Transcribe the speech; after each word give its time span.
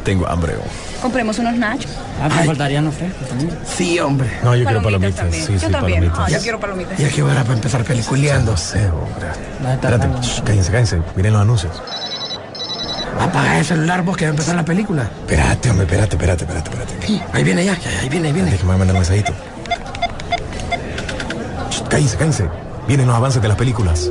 tengo 0.00 0.28
hambre. 0.28 0.54
Compremos 1.02 1.38
unos 1.38 1.54
nachos. 1.56 1.90
Ah, 2.22 2.28
me 2.28 2.44
faltarían 2.44 2.84
los 2.84 2.94
frescos 2.94 3.28
también. 3.28 3.50
Sí, 3.64 3.98
hombre. 4.00 4.28
No, 4.42 4.54
yo 4.54 4.64
quiero 4.64 4.82
Palomitas. 4.82 5.26
Sí, 5.34 5.52
Yo 5.54 5.58
sí, 5.60 5.66
también. 5.72 6.00
palomitas. 6.00 6.18
Ah, 6.18 6.28
yo 6.30 6.40
quiero 6.40 6.60
palomitas. 6.60 6.98
Ya 6.98 7.08
que 7.08 7.22
hora 7.22 7.42
para 7.42 7.54
empezar 7.54 7.84
peliculeando. 7.84 8.52
No 8.52 8.56
sé, 8.56 8.86
hombre. 8.88 9.28
Espérate, 9.72 10.08
shh, 10.22 10.42
cállense, 10.42 10.70
cállense. 10.72 10.98
Miren 11.16 11.32
los 11.32 11.42
anuncios. 11.42 11.82
Apaga 13.18 13.58
el 13.58 13.64
celular 13.64 14.02
vos 14.02 14.16
que 14.16 14.24
va 14.24 14.28
a 14.28 14.32
empezar 14.32 14.54
la 14.56 14.64
película. 14.64 15.02
Espérate, 15.20 15.70
hombre, 15.70 15.84
espérate, 15.86 16.16
espérate, 16.16 16.44
espérate, 16.44 16.70
espérate. 16.70 17.22
Ahí 17.32 17.44
viene 17.44 17.64
ya, 17.64 17.76
ahí 18.00 18.08
viene, 18.08 18.28
ahí 18.28 18.32
viene. 18.34 18.50
Déjame 18.50 18.76
mandar 18.76 18.94
un 18.94 19.00
mensajito. 19.00 19.32
Shh, 21.70 21.82
Cállense, 21.88 22.16
cállense. 22.16 22.48
Vienen 22.86 23.06
los 23.06 23.16
avances 23.16 23.40
de 23.42 23.48
las 23.48 23.56
películas. 23.56 24.10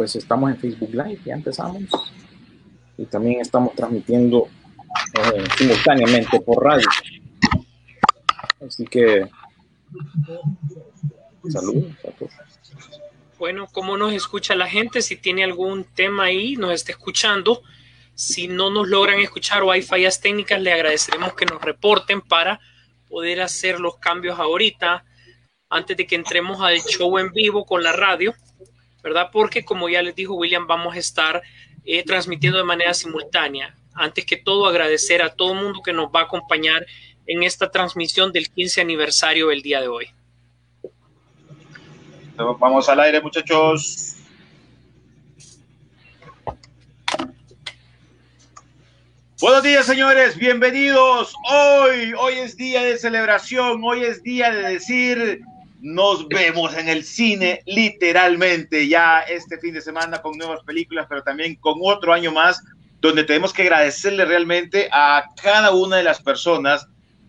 Pues 0.00 0.16
estamos 0.16 0.50
en 0.50 0.56
Facebook 0.56 0.94
Live, 0.94 1.20
ya 1.26 1.34
empezamos. 1.34 1.84
Y 2.96 3.04
también 3.04 3.42
estamos 3.42 3.74
transmitiendo 3.74 4.48
eh, 5.34 5.44
simultáneamente 5.58 6.40
por 6.40 6.64
radio. 6.64 6.88
Así 8.66 8.86
que 8.86 9.28
saludos 11.50 11.92
a 12.08 12.12
todos. 12.12 12.32
Bueno, 13.38 13.68
¿cómo 13.70 13.98
nos 13.98 14.14
escucha 14.14 14.54
la 14.54 14.66
gente? 14.66 15.02
Si 15.02 15.16
tiene 15.16 15.44
algún 15.44 15.84
tema 15.84 16.24
ahí, 16.24 16.56
nos 16.56 16.72
está 16.72 16.92
escuchando. 16.92 17.60
Si 18.14 18.48
no 18.48 18.70
nos 18.70 18.88
logran 18.88 19.20
escuchar 19.20 19.62
o 19.64 19.70
hay 19.70 19.82
fallas 19.82 20.18
técnicas, 20.22 20.62
le 20.62 20.72
agradeceremos 20.72 21.34
que 21.34 21.44
nos 21.44 21.60
reporten 21.60 22.22
para 22.22 22.58
poder 23.10 23.42
hacer 23.42 23.78
los 23.80 23.98
cambios 23.98 24.38
ahorita, 24.38 25.04
antes 25.68 25.94
de 25.94 26.06
que 26.06 26.14
entremos 26.14 26.58
al 26.62 26.78
show 26.78 27.18
en 27.18 27.30
vivo 27.32 27.66
con 27.66 27.82
la 27.82 27.92
radio, 27.92 28.34
¿verdad? 29.02 29.30
Porque 29.32 29.64
como 29.64 29.88
ya 29.88 30.02
les 30.02 30.14
dijo 30.14 30.34
William, 30.34 30.66
vamos 30.66 30.94
a 30.94 30.98
estar 30.98 31.42
eh, 31.84 32.04
transmitiendo 32.04 32.58
de 32.58 32.64
manera 32.64 32.94
simultánea. 32.94 33.74
Antes 33.94 34.24
que 34.24 34.36
todo, 34.36 34.66
agradecer 34.66 35.22
a 35.22 35.34
todo 35.34 35.52
el 35.52 35.62
mundo 35.62 35.82
que 35.82 35.92
nos 35.92 36.08
va 36.08 36.20
a 36.20 36.24
acompañar 36.24 36.86
en 37.26 37.42
esta 37.42 37.70
transmisión 37.70 38.32
del 38.32 38.50
15 38.50 38.80
aniversario 38.80 39.48
del 39.48 39.62
día 39.62 39.80
de 39.80 39.88
hoy. 39.88 40.08
Vamos 42.36 42.88
al 42.88 43.00
aire, 43.00 43.20
muchachos. 43.20 44.16
Buenos 49.40 49.62
días, 49.62 49.86
señores. 49.86 50.36
Bienvenidos. 50.36 51.34
Hoy, 51.50 52.12
hoy 52.18 52.34
es 52.34 52.56
día 52.56 52.82
de 52.82 52.98
celebración. 52.98 53.82
Hoy 53.82 54.04
es 54.04 54.22
día 54.22 54.50
de 54.50 54.62
decir 54.62 55.40
nos 55.80 56.28
vemos 56.28 56.76
en 56.76 56.88
el 56.88 57.04
cine, 57.04 57.62
literalmente, 57.66 58.88
ya 58.88 59.20
este 59.20 59.58
fin 59.58 59.74
de 59.74 59.80
semana 59.80 60.20
con 60.20 60.36
nuevas 60.36 60.62
películas, 60.64 61.06
pero 61.08 61.22
también 61.22 61.56
con 61.56 61.78
otro 61.82 62.12
año 62.12 62.32
más, 62.32 62.62
donde 63.00 63.24
tenemos 63.24 63.52
que 63.52 63.62
agradecerle 63.62 64.24
realmente 64.24 64.88
a 64.92 65.24
cada 65.42 65.70
una 65.72 65.96
de 65.96 66.02
las 66.02 66.20
personas 66.20 66.86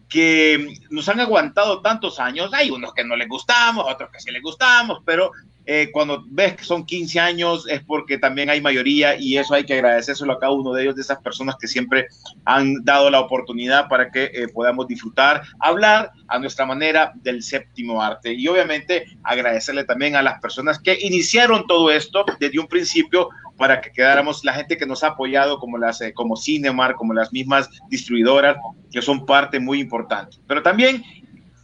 que 0.09 0.75
nos 0.89 1.07
han 1.07 1.21
aguantado 1.21 1.81
tantos 1.81 2.19
años. 2.19 2.53
Hay 2.53 2.69
unos 2.69 2.93
que 2.93 3.05
no 3.05 3.15
les 3.15 3.29
gustamos, 3.29 3.85
otros 3.87 4.11
que 4.11 4.19
sí 4.19 4.29
les 4.31 4.41
gustamos, 4.41 4.99
pero 5.05 5.31
eh, 5.65 5.89
cuando 5.91 6.23
ves 6.27 6.55
que 6.55 6.63
son 6.63 6.85
15 6.85 7.19
años 7.19 7.67
es 7.69 7.83
porque 7.83 8.17
también 8.17 8.49
hay 8.49 8.61
mayoría 8.61 9.15
y 9.19 9.37
eso 9.37 9.53
hay 9.53 9.63
que 9.63 9.75
agradecérselo 9.75 10.33
a 10.33 10.39
cada 10.39 10.51
uno 10.51 10.73
de 10.73 10.83
ellos, 10.83 10.95
de 10.95 11.01
esas 11.01 11.19
personas 11.19 11.55
que 11.59 11.67
siempre 11.67 12.07
han 12.45 12.83
dado 12.83 13.09
la 13.11 13.19
oportunidad 13.19 13.87
para 13.87 14.11
que 14.11 14.31
eh, 14.33 14.47
podamos 14.53 14.87
disfrutar, 14.87 15.43
hablar 15.59 16.11
a 16.27 16.39
nuestra 16.39 16.65
manera 16.65 17.13
del 17.15 17.43
séptimo 17.43 18.01
arte 18.01 18.33
y 18.33 18.47
obviamente 18.47 19.05
agradecerle 19.23 19.83
también 19.83 20.15
a 20.15 20.21
las 20.21 20.39
personas 20.39 20.79
que 20.79 20.97
iniciaron 20.99 21.67
todo 21.67 21.91
esto 21.91 22.25
desde 22.39 22.59
un 22.59 22.67
principio 22.67 23.29
para 23.57 23.79
que 23.79 23.91
quedáramos 23.91 24.43
la 24.43 24.53
gente 24.53 24.75
que 24.75 24.87
nos 24.87 25.03
ha 25.03 25.09
apoyado 25.09 25.59
como 25.59 25.77
las 25.77 26.01
eh, 26.01 26.13
como 26.13 26.35
Cinemar, 26.35 26.95
como 26.95 27.13
las 27.13 27.31
mismas 27.31 27.69
distribuidoras 27.89 28.57
que 28.91 29.01
son 29.01 29.25
parte 29.25 29.59
muy 29.59 29.79
importante. 29.79 30.37
Pero 30.47 30.63
también 30.63 31.03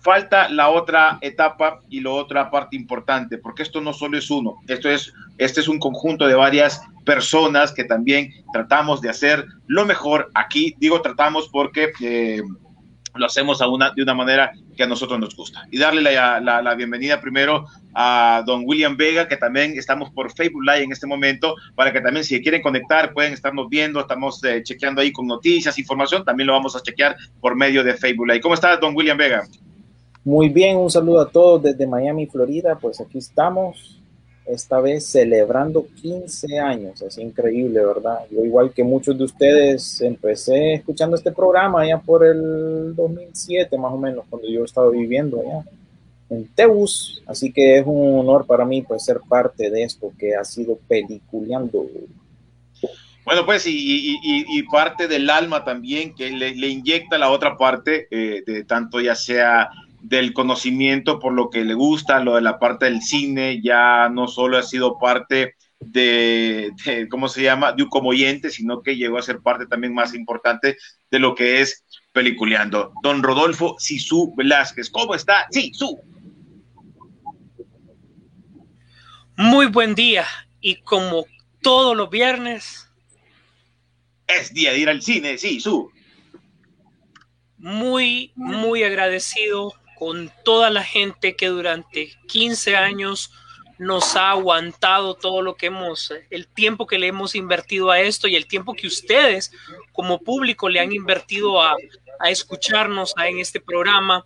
falta 0.07 0.47
la 0.47 0.69
otra 0.69 1.17
etapa 1.19 1.81
y 1.89 1.99
la 1.99 2.11
otra 2.11 2.49
parte 2.49 2.77
importante, 2.77 3.37
porque 3.37 3.63
esto 3.63 3.81
no 3.81 3.91
solo 3.91 4.17
es 4.17 4.31
uno, 4.31 4.55
esto 4.69 4.89
es, 4.89 5.13
este 5.37 5.59
es 5.59 5.67
un 5.67 5.79
conjunto 5.79 6.25
de 6.27 6.33
varias 6.33 6.81
personas 7.03 7.73
que 7.73 7.83
también 7.83 8.31
tratamos 8.53 9.01
de 9.01 9.09
hacer 9.09 9.45
lo 9.65 9.85
mejor 9.85 10.31
aquí. 10.33 10.73
Digo 10.79 11.01
tratamos 11.01 11.49
porque 11.49 11.91
eh, 11.99 12.41
lo 13.15 13.25
hacemos 13.25 13.59
de 13.59 14.01
una 14.01 14.13
manera 14.13 14.53
que 14.77 14.83
a 14.83 14.87
nosotros 14.87 15.19
nos 15.19 15.35
gusta. 15.35 15.67
Y 15.71 15.77
darle 15.77 16.01
la, 16.01 16.39
la, 16.39 16.61
la, 16.61 16.75
bienvenida 16.75 17.19
primero 17.19 17.65
a 17.93 18.43
don 18.45 18.61
William 18.63 18.95
Vega, 18.95 19.27
que 19.27 19.35
también 19.35 19.77
estamos 19.77 20.09
por 20.11 20.31
Facebook 20.31 20.63
Live 20.63 20.83
en 20.83 20.93
este 20.93 21.05
momento, 21.05 21.53
para 21.75 21.91
que 21.91 21.99
también 21.99 22.23
si 22.23 22.41
quieren 22.41 22.61
conectar 22.61 23.11
pueden 23.11 23.33
estarnos 23.33 23.67
viendo, 23.67 23.99
estamos 23.99 24.41
eh, 24.45 24.63
chequeando 24.63 25.01
ahí 25.01 25.11
con 25.11 25.27
noticias, 25.27 25.77
información, 25.77 26.23
también 26.23 26.47
lo 26.47 26.53
vamos 26.53 26.77
a 26.77 26.81
chequear 26.81 27.17
por 27.41 27.57
medio 27.57 27.83
de 27.83 27.93
Facebook 27.95 28.27
Live. 28.27 28.39
¿Cómo 28.39 28.53
está 28.53 28.77
don 28.77 28.95
William 28.95 29.17
Vega? 29.17 29.43
Muy 30.27 30.49
bien, 30.49 30.75
un 30.75 30.91
saludo 30.91 31.21
a 31.21 31.29
todos 31.29 31.63
desde 31.63 31.87
Miami, 31.87 32.25
Florida. 32.25 32.77
Pues 32.77 32.99
aquí 32.99 33.17
estamos, 33.17 33.97
esta 34.45 34.81
vez 34.81 35.05
celebrando 35.05 35.87
15 36.01 36.59
años. 36.59 37.01
Es 37.01 37.17
increíble, 37.17 37.79
¿verdad? 37.85 38.25
Yo, 38.29 38.43
igual 38.43 38.73
que 38.73 38.83
muchos 38.83 39.17
de 39.17 39.23
ustedes, 39.23 40.01
empecé 40.01 40.73
escuchando 40.73 41.15
este 41.15 41.31
programa 41.31 41.87
ya 41.87 41.99
por 41.99 42.25
el 42.25 42.93
2007, 42.93 43.77
más 43.77 43.93
o 43.93 43.97
menos, 43.97 44.25
cuando 44.29 44.49
yo 44.49 44.65
estaba 44.65 44.89
viviendo 44.89 45.39
allá 45.39 45.63
en 46.29 46.45
Teus. 46.53 47.23
Así 47.25 47.53
que 47.53 47.77
es 47.77 47.85
un 47.87 48.19
honor 48.19 48.45
para 48.45 48.65
mí 48.65 48.81
pues 48.81 49.05
ser 49.05 49.21
parte 49.29 49.69
de 49.69 49.83
esto 49.83 50.11
que 50.19 50.35
ha 50.35 50.43
sido 50.43 50.77
peliculeando. 50.89 51.85
Bueno, 53.23 53.45
pues, 53.45 53.65
y, 53.65 53.71
y, 53.71 54.17
y, 54.23 54.63
parte 54.63 55.07
del 55.07 55.29
alma 55.29 55.63
también 55.63 56.13
que 56.15 56.29
le, 56.29 56.53
le 56.53 56.67
inyecta 56.67 57.17
la 57.17 57.29
otra 57.29 57.57
parte, 57.57 58.07
eh, 58.11 58.41
de 58.45 58.63
tanto 58.65 59.01
ya 59.01 59.15
sea 59.15 59.69
del 60.07 60.31
conocimiento 60.31 61.19
por 61.19 61.33
lo 61.33 61.49
que 61.49 61.65
le 61.65 61.73
gusta, 61.73 62.21
lo 62.21 62.35
de 62.35 62.41
la 62.41 62.59
parte 62.59 62.85
del 62.85 63.01
cine, 63.01 63.61
ya 63.61 64.07
no 64.07 64.29
solo 64.29 64.57
ha 64.57 64.63
sido 64.63 64.97
parte 64.97 65.55
de, 65.81 66.71
de 66.85 67.09
¿cómo 67.09 67.27
se 67.27 67.43
llama?, 67.43 67.73
de 67.73 67.83
un 67.83 67.89
como 67.89 68.09
oyente, 68.09 68.49
sino 68.49 68.81
que 68.81 68.95
llegó 68.95 69.17
a 69.17 69.21
ser 69.21 69.41
parte 69.41 69.65
también 69.65 69.93
más 69.93 70.13
importante 70.13 70.77
de 71.11 71.19
lo 71.19 71.35
que 71.35 71.59
es 71.59 71.83
peliculeando. 72.13 72.93
Don 73.03 73.21
Rodolfo 73.21 73.75
Sisu 73.79 74.33
Velázquez, 74.37 74.89
¿cómo 74.89 75.13
está? 75.13 75.45
Sisu. 75.51 75.99
Muy 79.35 79.65
buen 79.65 79.93
día 79.93 80.25
y 80.61 80.75
como 80.81 81.25
todos 81.61 81.97
los 81.97 82.09
viernes... 82.09 82.89
Es 84.25 84.53
día 84.53 84.71
de 84.71 84.79
ir 84.79 84.89
al 84.89 85.01
cine, 85.01 85.37
Sisu. 85.37 85.91
Muy, 87.57 88.31
muy 88.35 88.83
agradecido 88.83 89.73
con 89.97 90.31
toda 90.43 90.69
la 90.69 90.83
gente 90.83 91.35
que 91.35 91.47
durante 91.47 92.11
15 92.27 92.75
años 92.75 93.31
nos 93.77 94.15
ha 94.15 94.31
aguantado 94.31 95.13
todo 95.13 95.41
lo 95.41 95.55
que 95.55 95.67
hemos, 95.67 96.11
el 96.29 96.47
tiempo 96.47 96.87
que 96.87 96.97
le 96.97 97.07
hemos 97.07 97.35
invertido 97.35 97.91
a 97.91 97.99
esto 97.99 98.27
y 98.27 98.35
el 98.35 98.47
tiempo 98.47 98.73
que 98.73 98.87
ustedes 98.87 99.51
como 99.91 100.19
público 100.19 100.67
le 100.67 100.79
han 100.79 100.91
invertido 100.91 101.61
a, 101.61 101.75
a 102.19 102.29
escucharnos 102.29 103.13
en 103.23 103.39
este 103.39 103.59
programa. 103.59 104.25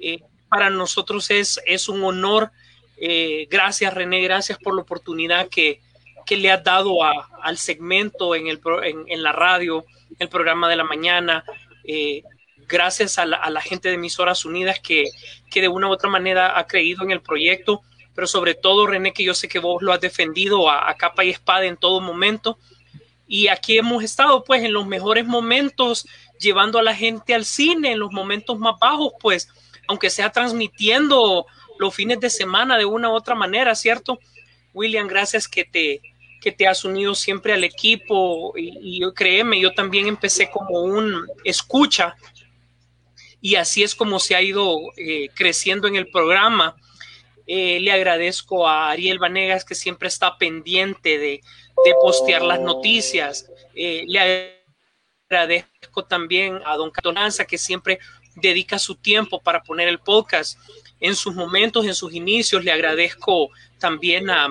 Eh, 0.00 0.20
para 0.48 0.70
nosotros 0.70 1.30
es, 1.30 1.60
es 1.66 1.88
un 1.88 2.02
honor. 2.04 2.50
Eh, 2.96 3.46
gracias 3.50 3.94
René, 3.94 4.20
gracias 4.22 4.58
por 4.58 4.74
la 4.74 4.82
oportunidad 4.82 5.48
que, 5.48 5.80
que 6.26 6.36
le 6.36 6.50
has 6.50 6.64
dado 6.64 6.98
al 7.04 7.58
segmento 7.58 8.34
en, 8.34 8.48
el, 8.48 8.60
en, 8.82 9.22
la 9.22 9.32
radio, 9.32 9.84
el 10.18 10.28
programa 10.28 10.68
de 10.68 10.76
la 10.76 10.84
mañana. 10.84 11.44
Eh, 11.84 12.22
gracias 12.68 13.18
a 13.18 13.26
la, 13.26 13.60
gente 13.60 13.88
de 13.88 13.94
Emisoras 13.94 14.44
Unidas 14.44 14.78
que, 14.80 15.04
que, 15.50 15.60
de 15.60 15.68
una 15.68 15.88
u 15.88 15.92
otra 15.92 16.10
manera 16.10 16.58
ha 16.58 16.66
creído 16.66 17.02
en 17.02 17.10
el 17.10 17.22
proyecto, 17.22 17.82
pero 18.14 18.26
sobre 18.26 18.54
todo, 18.54 18.86
René, 18.86 19.12
que 19.12 19.24
yo 19.24 19.34
sé 19.34 19.48
que 19.48 19.58
vos 19.58 19.82
lo 19.82 19.92
has 19.92 20.00
defendido 20.00 20.68
a, 20.68 20.88
a, 20.88 20.96
capa 20.96 21.24
y 21.24 21.30
espada 21.30 21.64
en 21.64 21.76
todo 21.76 22.00
momento. 22.00 22.58
Y 23.26 23.48
aquí 23.48 23.78
hemos 23.78 24.04
estado, 24.04 24.44
pues, 24.44 24.62
en 24.62 24.72
los 24.72 24.86
mejores 24.86 25.26
momentos, 25.26 26.06
llevando 26.38 26.78
a 26.78 26.82
la 26.82 26.94
gente 26.94 27.34
al 27.34 27.44
cine, 27.44 27.92
en 27.92 27.98
los 27.98 28.12
momentos 28.12 28.58
más 28.58 28.78
bajos, 28.78 29.12
pues, 29.20 29.48
aunque 29.86 30.10
sea 30.10 30.30
transmitiendo 30.30 31.46
los 31.78 31.94
fines 31.94 32.20
de 32.20 32.30
semana 32.30 32.76
de 32.76 32.84
una 32.84 33.08
u 33.08 33.14
otra 33.14 33.34
manera, 33.34 33.74
¿cierto? 33.74 34.18
William, 34.74 35.06
gracias 35.06 35.48
que 35.48 35.64
te, 35.64 36.00
que 36.40 36.52
te 36.52 36.66
has 36.66 36.84
unido 36.84 37.14
siempre 37.14 37.52
al 37.52 37.64
equipo 37.64 38.52
y, 38.56 39.00
y 39.04 39.12
créeme, 39.12 39.60
yo 39.60 39.72
también 39.72 40.06
empecé 40.06 40.50
como 40.50 40.82
un 40.82 41.26
escucha 41.44 42.16
y 43.40 43.54
así 43.54 43.82
es 43.82 43.94
como 43.94 44.18
se 44.18 44.34
ha 44.34 44.42
ido 44.42 44.78
eh, 44.96 45.28
creciendo 45.34 45.86
en 45.88 45.96
el 45.96 46.08
programa. 46.08 46.76
Eh, 47.46 47.78
le 47.80 47.92
agradezco 47.92 48.68
a 48.68 48.90
Ariel 48.90 49.18
Vanegas 49.18 49.64
que 49.64 49.74
siempre 49.74 50.08
está 50.08 50.36
pendiente 50.36 51.18
de, 51.18 51.40
postear 52.02 52.42
las 52.42 52.60
noticias. 52.60 53.48
Eh, 53.74 54.04
le 54.06 54.58
agradezco 55.30 56.04
también 56.04 56.60
a 56.66 56.76
Don 56.76 56.90
Catonanza 56.90 57.44
que 57.44 57.56
siempre 57.56 58.00
dedica 58.34 58.78
su 58.78 58.96
tiempo 58.96 59.40
para 59.40 59.62
poner 59.62 59.88
el 59.88 60.00
podcast 60.00 60.58
en 61.00 61.14
sus 61.14 61.34
momentos, 61.34 61.86
en 61.86 61.94
sus 61.94 62.12
inicios. 62.12 62.64
Le 62.64 62.72
agradezco 62.72 63.50
también 63.78 64.28
a, 64.28 64.48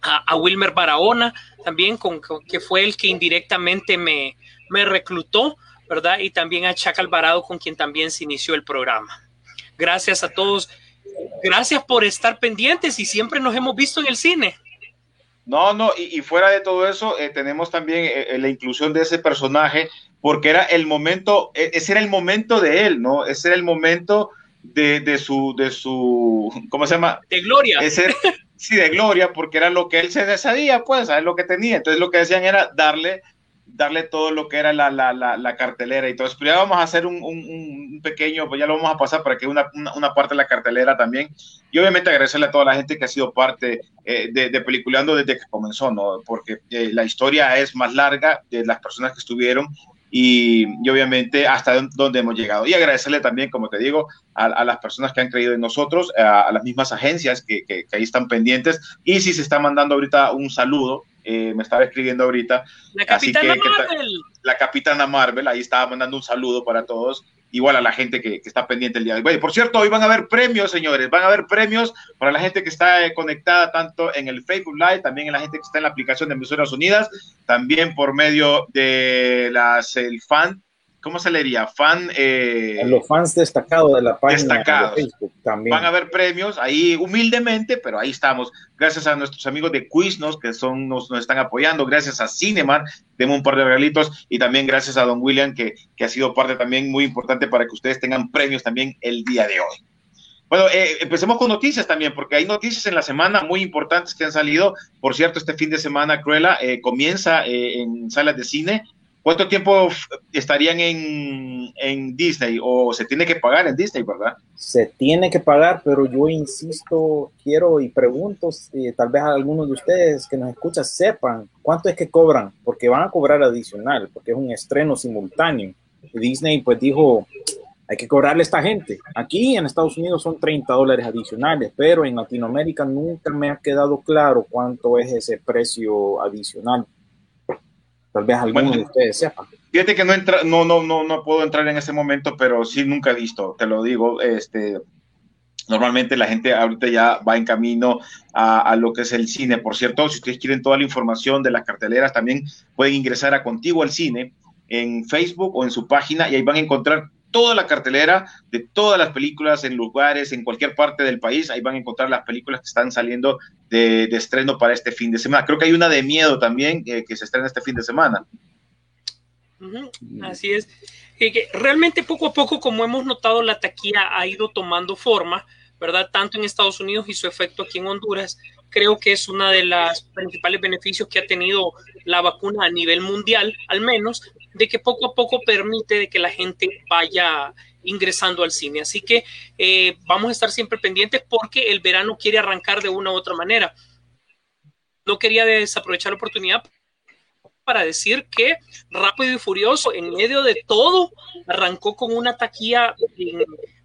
a, 0.00 0.16
a 0.26 0.36
Wilmer 0.36 0.70
Barahona, 0.70 1.34
también 1.64 1.96
con, 1.96 2.20
con, 2.20 2.44
que 2.44 2.60
fue 2.60 2.84
el 2.84 2.96
que 2.96 3.08
indirectamente 3.08 3.98
me, 3.98 4.36
me 4.70 4.84
reclutó, 4.84 5.56
¿verdad? 5.88 6.18
Y 6.18 6.30
también 6.30 6.66
a 6.66 6.74
Chac 6.74 6.98
Alvarado, 6.98 7.42
con 7.42 7.58
quien 7.58 7.76
también 7.76 8.10
se 8.10 8.24
inició 8.24 8.54
el 8.54 8.64
programa. 8.64 9.28
Gracias 9.76 10.22
a 10.22 10.28
todos. 10.28 10.68
Gracias 11.42 11.82
por 11.84 12.04
estar 12.04 12.38
pendientes 12.38 12.98
y 12.98 13.04
siempre 13.04 13.40
nos 13.40 13.54
hemos 13.54 13.74
visto 13.74 14.00
en 14.00 14.06
el 14.06 14.16
cine. 14.16 14.56
No, 15.46 15.72
no, 15.72 15.92
y, 15.96 16.18
y 16.18 16.20
fuera 16.20 16.50
de 16.50 16.60
todo 16.60 16.86
eso, 16.86 17.18
eh, 17.18 17.30
tenemos 17.30 17.70
también 17.70 18.04
eh, 18.04 18.36
la 18.38 18.48
inclusión 18.48 18.92
de 18.92 19.00
ese 19.00 19.18
personaje, 19.18 19.88
porque 20.20 20.50
era 20.50 20.64
el 20.64 20.86
momento, 20.86 21.52
eh, 21.54 21.70
ese 21.72 21.92
era 21.92 22.02
el 22.02 22.10
momento 22.10 22.60
de 22.60 22.86
él, 22.86 23.00
¿no? 23.00 23.24
Ese 23.24 23.48
era 23.48 23.56
el 23.56 23.62
momento 23.62 24.30
de, 24.62 25.00
de 25.00 25.16
su, 25.16 25.54
de 25.56 25.70
su, 25.70 26.52
¿cómo 26.68 26.86
se 26.86 26.96
llama? 26.96 27.20
De 27.30 27.40
gloria. 27.40 27.78
Ese, 27.80 28.14
sí, 28.56 28.76
de 28.76 28.90
gloria, 28.90 29.32
porque 29.32 29.56
era 29.56 29.70
lo 29.70 29.88
que 29.88 30.00
él 30.00 30.12
se 30.12 30.36
sabía, 30.36 30.84
pues, 30.84 31.08
es 31.08 31.22
lo 31.22 31.34
que 31.34 31.44
tenía. 31.44 31.76
Entonces 31.76 31.98
lo 31.98 32.10
que 32.10 32.18
decían 32.18 32.44
era 32.44 32.70
darle 32.74 33.22
darle 33.78 34.02
todo 34.02 34.32
lo 34.32 34.48
que 34.48 34.58
era 34.58 34.72
la, 34.72 34.90
la, 34.90 35.12
la, 35.12 35.36
la 35.36 35.56
cartelera 35.56 36.08
y 36.08 36.16
todo. 36.16 36.28
Pero 36.38 36.50
ya 36.50 36.58
vamos 36.58 36.76
a 36.76 36.82
hacer 36.82 37.06
un, 37.06 37.22
un, 37.22 37.38
un, 37.38 38.00
pequeño, 38.02 38.48
pues 38.48 38.58
ya 38.58 38.66
lo 38.66 38.76
vamos 38.76 38.92
a 38.92 38.98
pasar 38.98 39.22
para 39.22 39.38
que 39.38 39.46
una, 39.46 39.70
una, 39.72 39.94
una, 39.94 40.14
parte 40.14 40.34
de 40.34 40.38
la 40.38 40.48
cartelera 40.48 40.96
también. 40.96 41.28
Y 41.70 41.78
obviamente 41.78 42.10
agradecerle 42.10 42.46
a 42.46 42.50
toda 42.50 42.64
la 42.66 42.74
gente 42.74 42.98
que 42.98 43.04
ha 43.04 43.08
sido 43.08 43.32
parte 43.32 43.80
eh, 44.04 44.30
de, 44.32 44.50
de 44.50 44.60
Peliculeando 44.60 45.14
desde 45.14 45.38
que 45.38 45.46
comenzó, 45.48 45.92
¿no? 45.92 46.20
Porque 46.26 46.58
eh, 46.70 46.90
la 46.92 47.04
historia 47.04 47.56
es 47.56 47.74
más 47.76 47.94
larga 47.94 48.42
de 48.50 48.66
las 48.66 48.80
personas 48.80 49.12
que 49.12 49.20
estuvieron 49.20 49.68
y, 50.10 50.66
y, 50.82 50.90
obviamente 50.90 51.46
hasta 51.46 51.80
donde 51.94 52.18
hemos 52.18 52.34
llegado. 52.34 52.66
Y 52.66 52.74
agradecerle 52.74 53.20
también, 53.20 53.48
como 53.48 53.68
te 53.68 53.78
digo, 53.78 54.08
a, 54.34 54.46
a 54.46 54.64
las 54.64 54.78
personas 54.78 55.12
que 55.12 55.20
han 55.20 55.30
creído 55.30 55.54
en 55.54 55.60
nosotros, 55.60 56.12
a, 56.18 56.42
a 56.42 56.52
las 56.52 56.64
mismas 56.64 56.90
agencias 56.92 57.42
que, 57.42 57.64
que, 57.64 57.84
que, 57.84 57.96
ahí 57.96 58.02
están 58.02 58.26
pendientes. 58.26 58.80
Y 59.04 59.20
si 59.20 59.32
se 59.32 59.42
está 59.42 59.60
mandando 59.60 59.94
ahorita 59.94 60.32
un 60.32 60.50
saludo, 60.50 61.04
eh, 61.24 61.52
me 61.54 61.62
estaba 61.62 61.84
escribiendo 61.84 62.24
ahorita. 62.24 62.64
La 62.94 63.06
Capitana 63.06 63.52
Así 63.52 63.60
que, 63.60 63.68
Marvel. 63.68 64.20
la 64.42 64.56
Capitana 64.56 65.06
Marvel, 65.06 65.48
ahí 65.48 65.60
estaba 65.60 65.90
mandando 65.90 66.16
un 66.16 66.22
saludo 66.22 66.64
para 66.64 66.86
todos. 66.86 67.24
Igual 67.50 67.76
a 67.76 67.80
la 67.80 67.92
gente 67.92 68.20
que, 68.20 68.42
que 68.42 68.48
está 68.48 68.66
pendiente 68.66 68.98
el 68.98 69.04
día 69.04 69.14
de 69.14 69.22
hoy. 69.24 69.38
Por 69.38 69.52
cierto, 69.52 69.78
hoy 69.78 69.88
van 69.88 70.02
a 70.02 70.04
haber 70.04 70.28
premios, 70.28 70.70
señores. 70.70 71.08
Van 71.08 71.22
a 71.22 71.26
haber 71.26 71.46
premios 71.46 71.94
para 72.18 72.30
la 72.30 72.40
gente 72.40 72.62
que 72.62 72.68
está 72.68 73.06
eh, 73.06 73.14
conectada 73.14 73.72
tanto 73.72 74.14
en 74.14 74.28
el 74.28 74.44
Facebook 74.44 74.76
Live, 74.76 75.00
también 75.00 75.28
en 75.28 75.32
la 75.32 75.40
gente 75.40 75.56
que 75.56 75.62
está 75.62 75.78
en 75.78 75.84
la 75.84 75.88
aplicación 75.88 76.28
de 76.28 76.34
Emisoras 76.34 76.72
Unidas, 76.72 77.08
también 77.46 77.94
por 77.94 78.14
medio 78.14 78.66
de 78.72 79.48
las 79.50 79.96
el 79.96 80.20
fan 80.20 80.62
¿cómo 81.08 81.18
se 81.18 81.30
leería? 81.30 81.66
Fan. 81.66 82.10
Eh, 82.14 82.82
los 82.84 83.06
fans 83.06 83.34
destacados 83.34 83.94
de 83.94 84.02
la 84.02 84.20
página 84.20 84.56
destacados. 84.56 84.94
de 84.94 85.02
Facebook 85.04 85.32
también. 85.42 85.74
Van 85.74 85.86
a 85.86 85.88
haber 85.88 86.10
premios 86.10 86.58
ahí 86.58 86.96
humildemente, 86.96 87.78
pero 87.78 87.98
ahí 87.98 88.10
estamos. 88.10 88.52
Gracias 88.76 89.06
a 89.06 89.16
nuestros 89.16 89.46
amigos 89.46 89.72
de 89.72 89.88
Quiznos 89.88 90.38
que 90.38 90.52
son, 90.52 90.86
nos, 90.86 91.10
nos 91.10 91.20
están 91.20 91.38
apoyando. 91.38 91.86
Gracias 91.86 92.20
a 92.20 92.28
Cineman, 92.28 92.84
demos 93.16 93.38
un 93.38 93.42
par 93.42 93.56
de 93.56 93.64
regalitos. 93.64 94.26
Y 94.28 94.38
también 94.38 94.66
gracias 94.66 94.98
a 94.98 95.06
Don 95.06 95.22
William, 95.22 95.54
que, 95.54 95.76
que 95.96 96.04
ha 96.04 96.08
sido 96.10 96.34
parte 96.34 96.56
también 96.56 96.90
muy 96.90 97.04
importante 97.04 97.48
para 97.48 97.64
que 97.64 97.72
ustedes 97.72 97.98
tengan 97.98 98.30
premios 98.30 98.62
también 98.62 98.94
el 99.00 99.24
día 99.24 99.48
de 99.48 99.60
hoy. 99.60 99.88
Bueno, 100.50 100.66
eh, 100.72 100.98
empecemos 101.00 101.38
con 101.38 101.48
noticias 101.48 101.86
también, 101.86 102.14
porque 102.14 102.36
hay 102.36 102.44
noticias 102.44 102.84
en 102.84 102.94
la 102.94 103.02
semana 103.02 103.44
muy 103.44 103.62
importantes 103.62 104.14
que 104.14 104.24
han 104.24 104.32
salido. 104.32 104.74
Por 105.00 105.14
cierto, 105.14 105.38
este 105.38 105.54
fin 105.54 105.70
de 105.70 105.78
semana, 105.78 106.20
Cruella 106.20 106.58
eh, 106.60 106.80
comienza 106.82 107.46
eh, 107.46 107.80
en 107.80 108.10
salas 108.10 108.36
de 108.36 108.44
cine. 108.44 108.84
¿Cuánto 109.22 109.48
tiempo 109.48 109.88
estarían 110.32 110.80
en, 110.80 111.72
en, 111.76 112.16
Disney 112.16 112.58
o 112.62 112.92
se 112.92 113.04
tiene 113.04 113.26
que 113.26 113.36
pagar 113.36 113.66
en 113.66 113.76
Disney, 113.76 114.02
verdad? 114.02 114.34
Se 114.54 114.86
tiene 114.86 115.28
que 115.28 115.40
pagar, 115.40 115.82
pero 115.84 116.06
yo 116.06 116.28
insisto, 116.28 117.32
quiero 117.42 117.80
y 117.80 117.88
pregunto, 117.88 118.50
si 118.52 118.90
tal 118.92 119.10
vez 119.10 119.22
algunos 119.22 119.66
de 119.66 119.74
ustedes 119.74 120.26
que 120.26 120.36
nos 120.36 120.50
escuchan 120.50 120.84
sepan 120.84 121.48
cuánto 121.62 121.88
es 121.88 121.96
que 121.96 122.08
cobran, 122.08 122.52
porque 122.64 122.88
van 122.88 123.02
a 123.02 123.10
cobrar 123.10 123.42
adicional, 123.42 124.08
porque 124.14 124.30
es 124.30 124.36
un 124.36 124.50
estreno 124.50 124.96
simultáneo. 124.96 125.74
Disney 126.12 126.62
pues 126.62 126.80
dijo, 126.80 127.26
hay 127.88 127.96
que 127.96 128.08
cobrarle 128.08 128.42
a 128.42 128.44
esta 128.44 128.62
gente. 128.62 128.98
Aquí 129.14 129.56
en 129.56 129.66
Estados 129.66 129.98
Unidos 129.98 130.22
son 130.22 130.38
30 130.38 130.72
dólares 130.72 131.04
adicionales, 131.04 131.72
pero 131.76 132.04
en 132.04 132.16
Latinoamérica 132.16 132.84
nunca 132.84 133.30
me 133.30 133.50
ha 133.50 133.56
quedado 133.56 133.98
claro 134.00 134.46
cuánto 134.48 134.98
es 134.98 135.12
ese 135.12 135.38
precio 135.38 136.22
adicional 136.22 136.86
Tal 138.12 138.24
vez 138.24 138.36
alguno 138.36 138.52
bueno, 138.52 138.70
de 138.76 138.82
ustedes 138.84 139.18
sepa. 139.18 139.46
Fíjate 139.70 139.94
que 139.94 140.04
no, 140.04 140.14
entra, 140.14 140.44
no, 140.44 140.64
no, 140.64 140.82
no, 140.82 141.04
no 141.04 141.22
puedo 141.22 141.42
entrar 141.44 141.66
en 141.68 141.76
ese 141.76 141.92
momento, 141.92 142.36
pero 142.36 142.64
sí 142.64 142.84
nunca 142.84 143.10
he 143.10 143.14
visto, 143.14 143.54
te 143.58 143.66
lo 143.66 143.82
digo. 143.82 144.20
Este, 144.20 144.78
normalmente 145.68 146.16
la 146.16 146.26
gente 146.26 146.54
ahorita 146.54 146.88
ya 146.88 147.18
va 147.18 147.36
en 147.36 147.44
camino 147.44 147.98
a, 148.32 148.60
a, 148.60 148.76
lo 148.76 148.92
que 148.92 149.02
es 149.02 149.12
el 149.12 149.28
cine. 149.28 149.58
Por 149.58 149.76
cierto, 149.76 150.08
si 150.08 150.16
ustedes 150.16 150.38
quieren 150.38 150.62
toda 150.62 150.78
la 150.78 150.84
información 150.84 151.42
de 151.42 151.50
las 151.50 151.64
carteleras, 151.64 152.12
también 152.12 152.44
pueden 152.74 152.94
ingresar 152.94 153.34
a 153.34 153.42
Contigo 153.42 153.82
al 153.82 153.90
Cine 153.90 154.32
en 154.68 155.04
Facebook 155.04 155.54
o 155.54 155.64
en 155.64 155.70
su 155.70 155.86
página 155.86 156.28
y 156.28 156.34
ahí 156.34 156.42
van 156.42 156.56
a 156.56 156.60
encontrar 156.60 157.10
toda 157.30 157.54
la 157.54 157.66
cartelera 157.66 158.26
de 158.50 158.60
todas 158.60 158.98
las 158.98 159.10
películas 159.10 159.64
en 159.64 159.76
lugares, 159.76 160.32
en 160.32 160.44
cualquier 160.44 160.74
parte 160.74 161.02
del 161.02 161.20
país. 161.20 161.50
Ahí 161.50 161.60
van 161.60 161.74
a 161.74 161.78
encontrar 161.78 162.10
las 162.10 162.24
películas 162.24 162.60
que 162.60 162.66
están 162.66 162.90
saliendo 162.90 163.38
de, 163.68 164.04
estreno 164.04 164.58
para 164.58 164.74
este 164.74 164.92
fin 164.92 165.10
de 165.10 165.18
semana. 165.18 165.44
Creo 165.44 165.58
que 165.58 165.66
hay 165.66 165.72
una 165.72 165.88
de 165.88 166.02
miedo 166.02 166.38
también 166.38 166.82
eh, 166.86 167.04
que 167.06 167.16
se 167.16 167.24
estrena 167.24 167.46
este 167.46 167.60
fin 167.60 167.74
de 167.74 167.82
semana. 167.82 168.26
Así 170.22 170.52
es. 170.52 170.68
Realmente 171.52 172.04
poco 172.04 172.26
a 172.26 172.32
poco, 172.32 172.60
como 172.60 172.84
hemos 172.84 173.04
notado, 173.04 173.42
la 173.42 173.58
taquilla 173.58 174.16
ha 174.16 174.26
ido 174.26 174.50
tomando 174.50 174.94
forma, 174.94 175.44
¿verdad? 175.80 176.10
Tanto 176.12 176.38
en 176.38 176.44
Estados 176.44 176.80
Unidos 176.80 177.08
y 177.08 177.14
su 177.14 177.26
efecto 177.26 177.62
aquí 177.62 177.78
en 177.78 177.86
Honduras. 177.86 178.38
Creo 178.70 178.98
que 178.98 179.12
es 179.12 179.28
uno 179.28 179.48
de 179.48 179.64
los 179.64 180.02
principales 180.14 180.60
beneficios 180.60 181.08
que 181.08 181.20
ha 181.20 181.26
tenido 181.26 181.72
la 182.04 182.20
vacuna 182.20 182.66
a 182.66 182.70
nivel 182.70 183.00
mundial, 183.00 183.56
al 183.68 183.80
menos, 183.80 184.22
de 184.54 184.68
que 184.68 184.78
poco 184.78 185.06
a 185.06 185.14
poco 185.14 185.40
permite 185.46 185.94
de 185.94 186.10
que 186.10 186.18
la 186.18 186.30
gente 186.30 186.84
vaya 186.88 187.54
ingresando 187.82 188.42
al 188.42 188.50
cine. 188.50 188.80
Así 188.80 189.00
que 189.00 189.24
eh, 189.56 189.96
vamos 190.06 190.28
a 190.28 190.32
estar 190.32 190.50
siempre 190.50 190.78
pendientes 190.78 191.22
porque 191.28 191.70
el 191.70 191.80
verano 191.80 192.18
quiere 192.18 192.38
arrancar 192.38 192.82
de 192.82 192.88
una 192.88 193.10
u 193.10 193.14
otra 193.14 193.34
manera. 193.34 193.74
No 195.06 195.18
quería 195.18 195.44
desaprovechar 195.44 196.12
la 196.12 196.16
oportunidad 196.16 196.62
para 197.64 197.84
decir 197.84 198.26
que 198.30 198.56
Rápido 198.90 199.34
y 199.34 199.38
Furioso, 199.38 199.92
en 199.92 200.10
medio 200.10 200.42
de 200.42 200.62
todo, 200.66 201.12
arrancó 201.46 201.96
con 201.96 202.16
una 202.16 202.36
taquilla, 202.36 202.94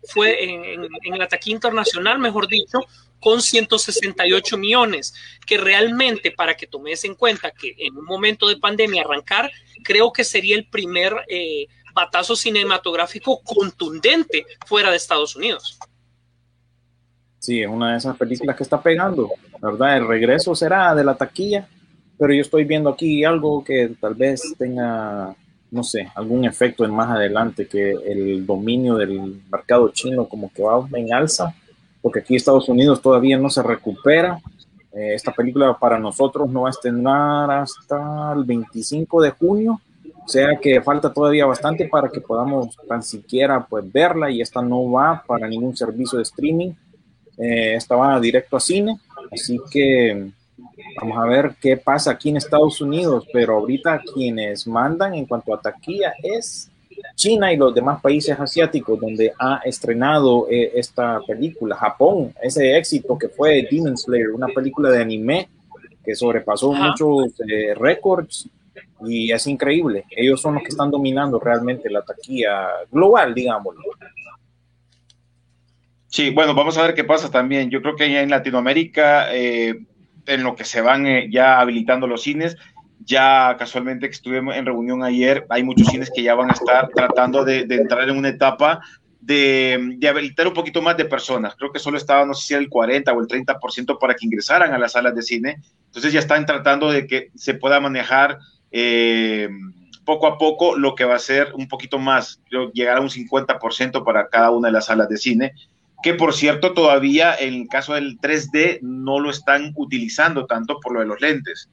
fue 0.07 0.43
en, 0.43 0.87
en 1.03 1.17
la 1.17 1.27
taquilla 1.27 1.55
internacional, 1.55 2.19
mejor 2.19 2.47
dicho, 2.47 2.79
con 3.23 3.41
168 3.41 4.57
millones, 4.57 5.13
que 5.47 5.57
realmente 5.57 6.31
para 6.31 6.55
que 6.55 6.67
tomes 6.67 7.05
en 7.05 7.15
cuenta 7.15 7.51
que 7.51 7.73
en 7.77 7.97
un 7.97 8.05
momento 8.05 8.47
de 8.49 8.57
pandemia 8.57 9.03
arrancar, 9.03 9.49
creo 9.83 10.11
que 10.11 10.25
sería 10.25 10.57
el 10.57 10.67
primer 10.67 11.13
eh, 11.29 11.67
batazo 11.93 12.35
cinematográfico 12.35 13.41
contundente 13.41 14.45
fuera 14.65 14.91
de 14.91 14.97
Estados 14.97 15.35
Unidos. 15.37 15.79
Sí, 17.39 17.61
es 17.61 17.67
una 17.67 17.91
de 17.91 17.97
esas 17.97 18.17
películas 18.17 18.57
que 18.57 18.63
está 18.63 18.81
pegando, 18.81 19.31
¿verdad? 19.61 19.97
El 19.97 20.07
regreso 20.07 20.53
será 20.55 20.93
de 20.93 21.03
la 21.03 21.15
taquilla, 21.15 21.67
pero 22.17 22.33
yo 22.33 22.41
estoy 22.41 22.65
viendo 22.65 22.89
aquí 22.89 23.23
algo 23.23 23.63
que 23.63 23.95
tal 23.99 24.15
vez 24.15 24.53
tenga, 24.57 25.35
no 25.73 25.83
sé, 25.83 26.07
algún 26.15 26.45
efecto 26.45 26.85
en 26.85 26.91
más 26.91 27.09
adelante, 27.09 27.67
que 27.67 27.91
el 27.91 28.45
dominio 28.45 28.95
del 28.95 29.41
mercado 29.51 29.89
chino 29.89 30.29
como 30.29 30.51
que 30.53 30.63
va 30.63 30.87
en 30.93 31.13
alza 31.13 31.53
porque 32.03 32.19
aquí 32.19 32.35
Estados 32.35 32.67
Unidos 32.67 33.01
todavía 33.01 33.37
no 33.37 33.49
se 33.49 33.63
recupera. 33.63 34.37
Eh, 34.91 35.15
esta 35.15 35.31
película 35.31 35.75
para 35.79 35.97
nosotros 35.97 36.49
no 36.49 36.63
va 36.63 36.67
a 36.67 36.71
estrenar 36.71 37.49
hasta 37.49 38.33
el 38.35 38.43
25 38.43 39.21
de 39.21 39.31
junio, 39.31 39.81
o 40.23 40.27
sea 40.27 40.57
que 40.61 40.81
falta 40.81 41.11
todavía 41.11 41.45
bastante 41.47 41.87
para 41.87 42.09
que 42.09 42.21
podamos 42.21 42.77
tan 42.87 43.01
siquiera 43.01 43.65
pues 43.65 43.91
verla 43.91 44.29
y 44.29 44.41
esta 44.41 44.61
no 44.61 44.91
va 44.91 45.23
para 45.25 45.47
ningún 45.47 45.75
servicio 45.75 46.17
de 46.17 46.23
streaming, 46.23 46.71
eh, 47.37 47.73
esta 47.75 47.95
va 47.95 48.19
directo 48.19 48.57
a 48.57 48.59
cine, 48.59 48.99
así 49.31 49.59
que 49.71 50.29
vamos 50.99 51.17
a 51.17 51.27
ver 51.27 51.55
qué 51.61 51.77
pasa 51.77 52.11
aquí 52.11 52.29
en 52.29 52.37
Estados 52.37 52.81
Unidos, 52.81 53.27
pero 53.31 53.55
ahorita 53.55 54.01
quienes 54.13 54.67
mandan 54.67 55.13
en 55.13 55.25
cuanto 55.25 55.53
a 55.53 55.61
taquilla 55.61 56.13
es 56.21 56.69
China 57.15 57.51
y 57.51 57.57
los 57.57 57.73
demás 57.73 58.01
países 58.01 58.39
asiáticos 58.39 58.99
donde 58.99 59.33
ha 59.37 59.61
estrenado 59.65 60.47
eh, 60.49 60.71
esta 60.75 61.19
película. 61.25 61.75
Japón, 61.75 62.33
ese 62.41 62.77
éxito 62.77 63.17
que 63.17 63.29
fue 63.29 63.67
Demon 63.69 63.97
Slayer, 63.97 64.31
una 64.31 64.47
película 64.47 64.89
de 64.89 65.01
anime 65.01 65.49
que 66.03 66.15
sobrepasó 66.15 66.73
Ajá. 66.73 66.89
muchos 66.89 67.33
eh, 67.47 67.73
récords 67.75 68.49
y 69.05 69.31
es 69.31 69.47
increíble. 69.47 70.05
Ellos 70.09 70.41
son 70.41 70.55
los 70.55 70.63
que 70.63 70.69
están 70.69 70.91
dominando 70.91 71.39
realmente 71.39 71.89
la 71.89 72.01
taquilla 72.01 72.67
global, 72.91 73.33
digámoslo. 73.33 73.81
Sí, 76.07 76.29
bueno, 76.29 76.53
vamos 76.53 76.77
a 76.77 76.83
ver 76.83 76.93
qué 76.93 77.03
pasa 77.03 77.31
también. 77.31 77.69
Yo 77.69 77.81
creo 77.81 77.95
que 77.95 78.05
en 78.05 78.29
Latinoamérica, 78.29 79.33
eh, 79.33 79.83
en 80.25 80.43
lo 80.43 80.55
que 80.55 80.65
se 80.65 80.81
van 80.81 81.05
eh, 81.07 81.29
ya 81.31 81.59
habilitando 81.59 82.07
los 82.07 82.23
cines, 82.23 82.57
ya 82.99 83.55
casualmente 83.57 84.07
que 84.07 84.15
estuvimos 84.15 84.55
en 84.55 84.65
reunión 84.65 85.03
ayer, 85.03 85.45
hay 85.49 85.63
muchos 85.63 85.87
cines 85.87 86.11
que 86.13 86.23
ya 86.23 86.35
van 86.35 86.49
a 86.49 86.53
estar 86.53 86.89
tratando 86.89 87.43
de, 87.43 87.65
de 87.65 87.75
entrar 87.75 88.09
en 88.09 88.17
una 88.17 88.29
etapa 88.29 88.81
de, 89.19 89.95
de, 89.97 90.07
habilitar 90.07 90.47
un 90.47 90.53
poquito 90.53 90.81
más 90.81 90.97
de 90.97 91.05
personas. 91.05 91.55
Creo 91.55 91.71
que 91.71 91.79
solo 91.79 91.97
estaba, 91.97 92.25
no 92.25 92.33
sé 92.33 92.47
si 92.47 92.53
era 92.53 92.61
el 92.61 92.69
40 92.69 93.11
o 93.13 93.21
el 93.21 93.27
30% 93.27 93.97
para 93.99 94.15
que 94.15 94.25
ingresaran 94.25 94.73
a 94.73 94.77
las 94.77 94.93
salas 94.93 95.15
de 95.15 95.21
cine. 95.21 95.61
Entonces 95.85 96.11
ya 96.11 96.19
están 96.19 96.45
tratando 96.45 96.91
de 96.91 97.07
que 97.07 97.29
se 97.35 97.53
pueda 97.53 97.79
manejar 97.79 98.37
eh, 98.71 99.49
poco 100.03 100.27
a 100.27 100.37
poco 100.37 100.77
lo 100.77 100.95
que 100.95 101.05
va 101.05 101.15
a 101.15 101.19
ser 101.19 101.53
un 101.53 101.67
poquito 101.67 101.99
más, 101.99 102.41
creo, 102.49 102.71
llegar 102.71 102.97
a 102.97 103.01
un 103.01 103.09
50% 103.09 104.03
para 104.03 104.27
cada 104.27 104.51
una 104.51 104.67
de 104.67 104.73
las 104.73 104.85
salas 104.87 105.07
de 105.07 105.17
cine 105.17 105.53
que 106.03 106.13
por 106.13 106.33
cierto 106.33 106.73
todavía 106.73 107.33
en 107.33 107.53
el 107.53 107.67
caso 107.67 107.93
del 107.93 108.19
3D 108.19 108.79
no 108.81 109.19
lo 109.19 109.29
están 109.29 109.71
utilizando 109.75 110.45
tanto 110.45 110.79
por 110.79 110.93
lo 110.93 110.99
de 110.99 111.07
los 111.07 111.21
lentes, 111.21 111.69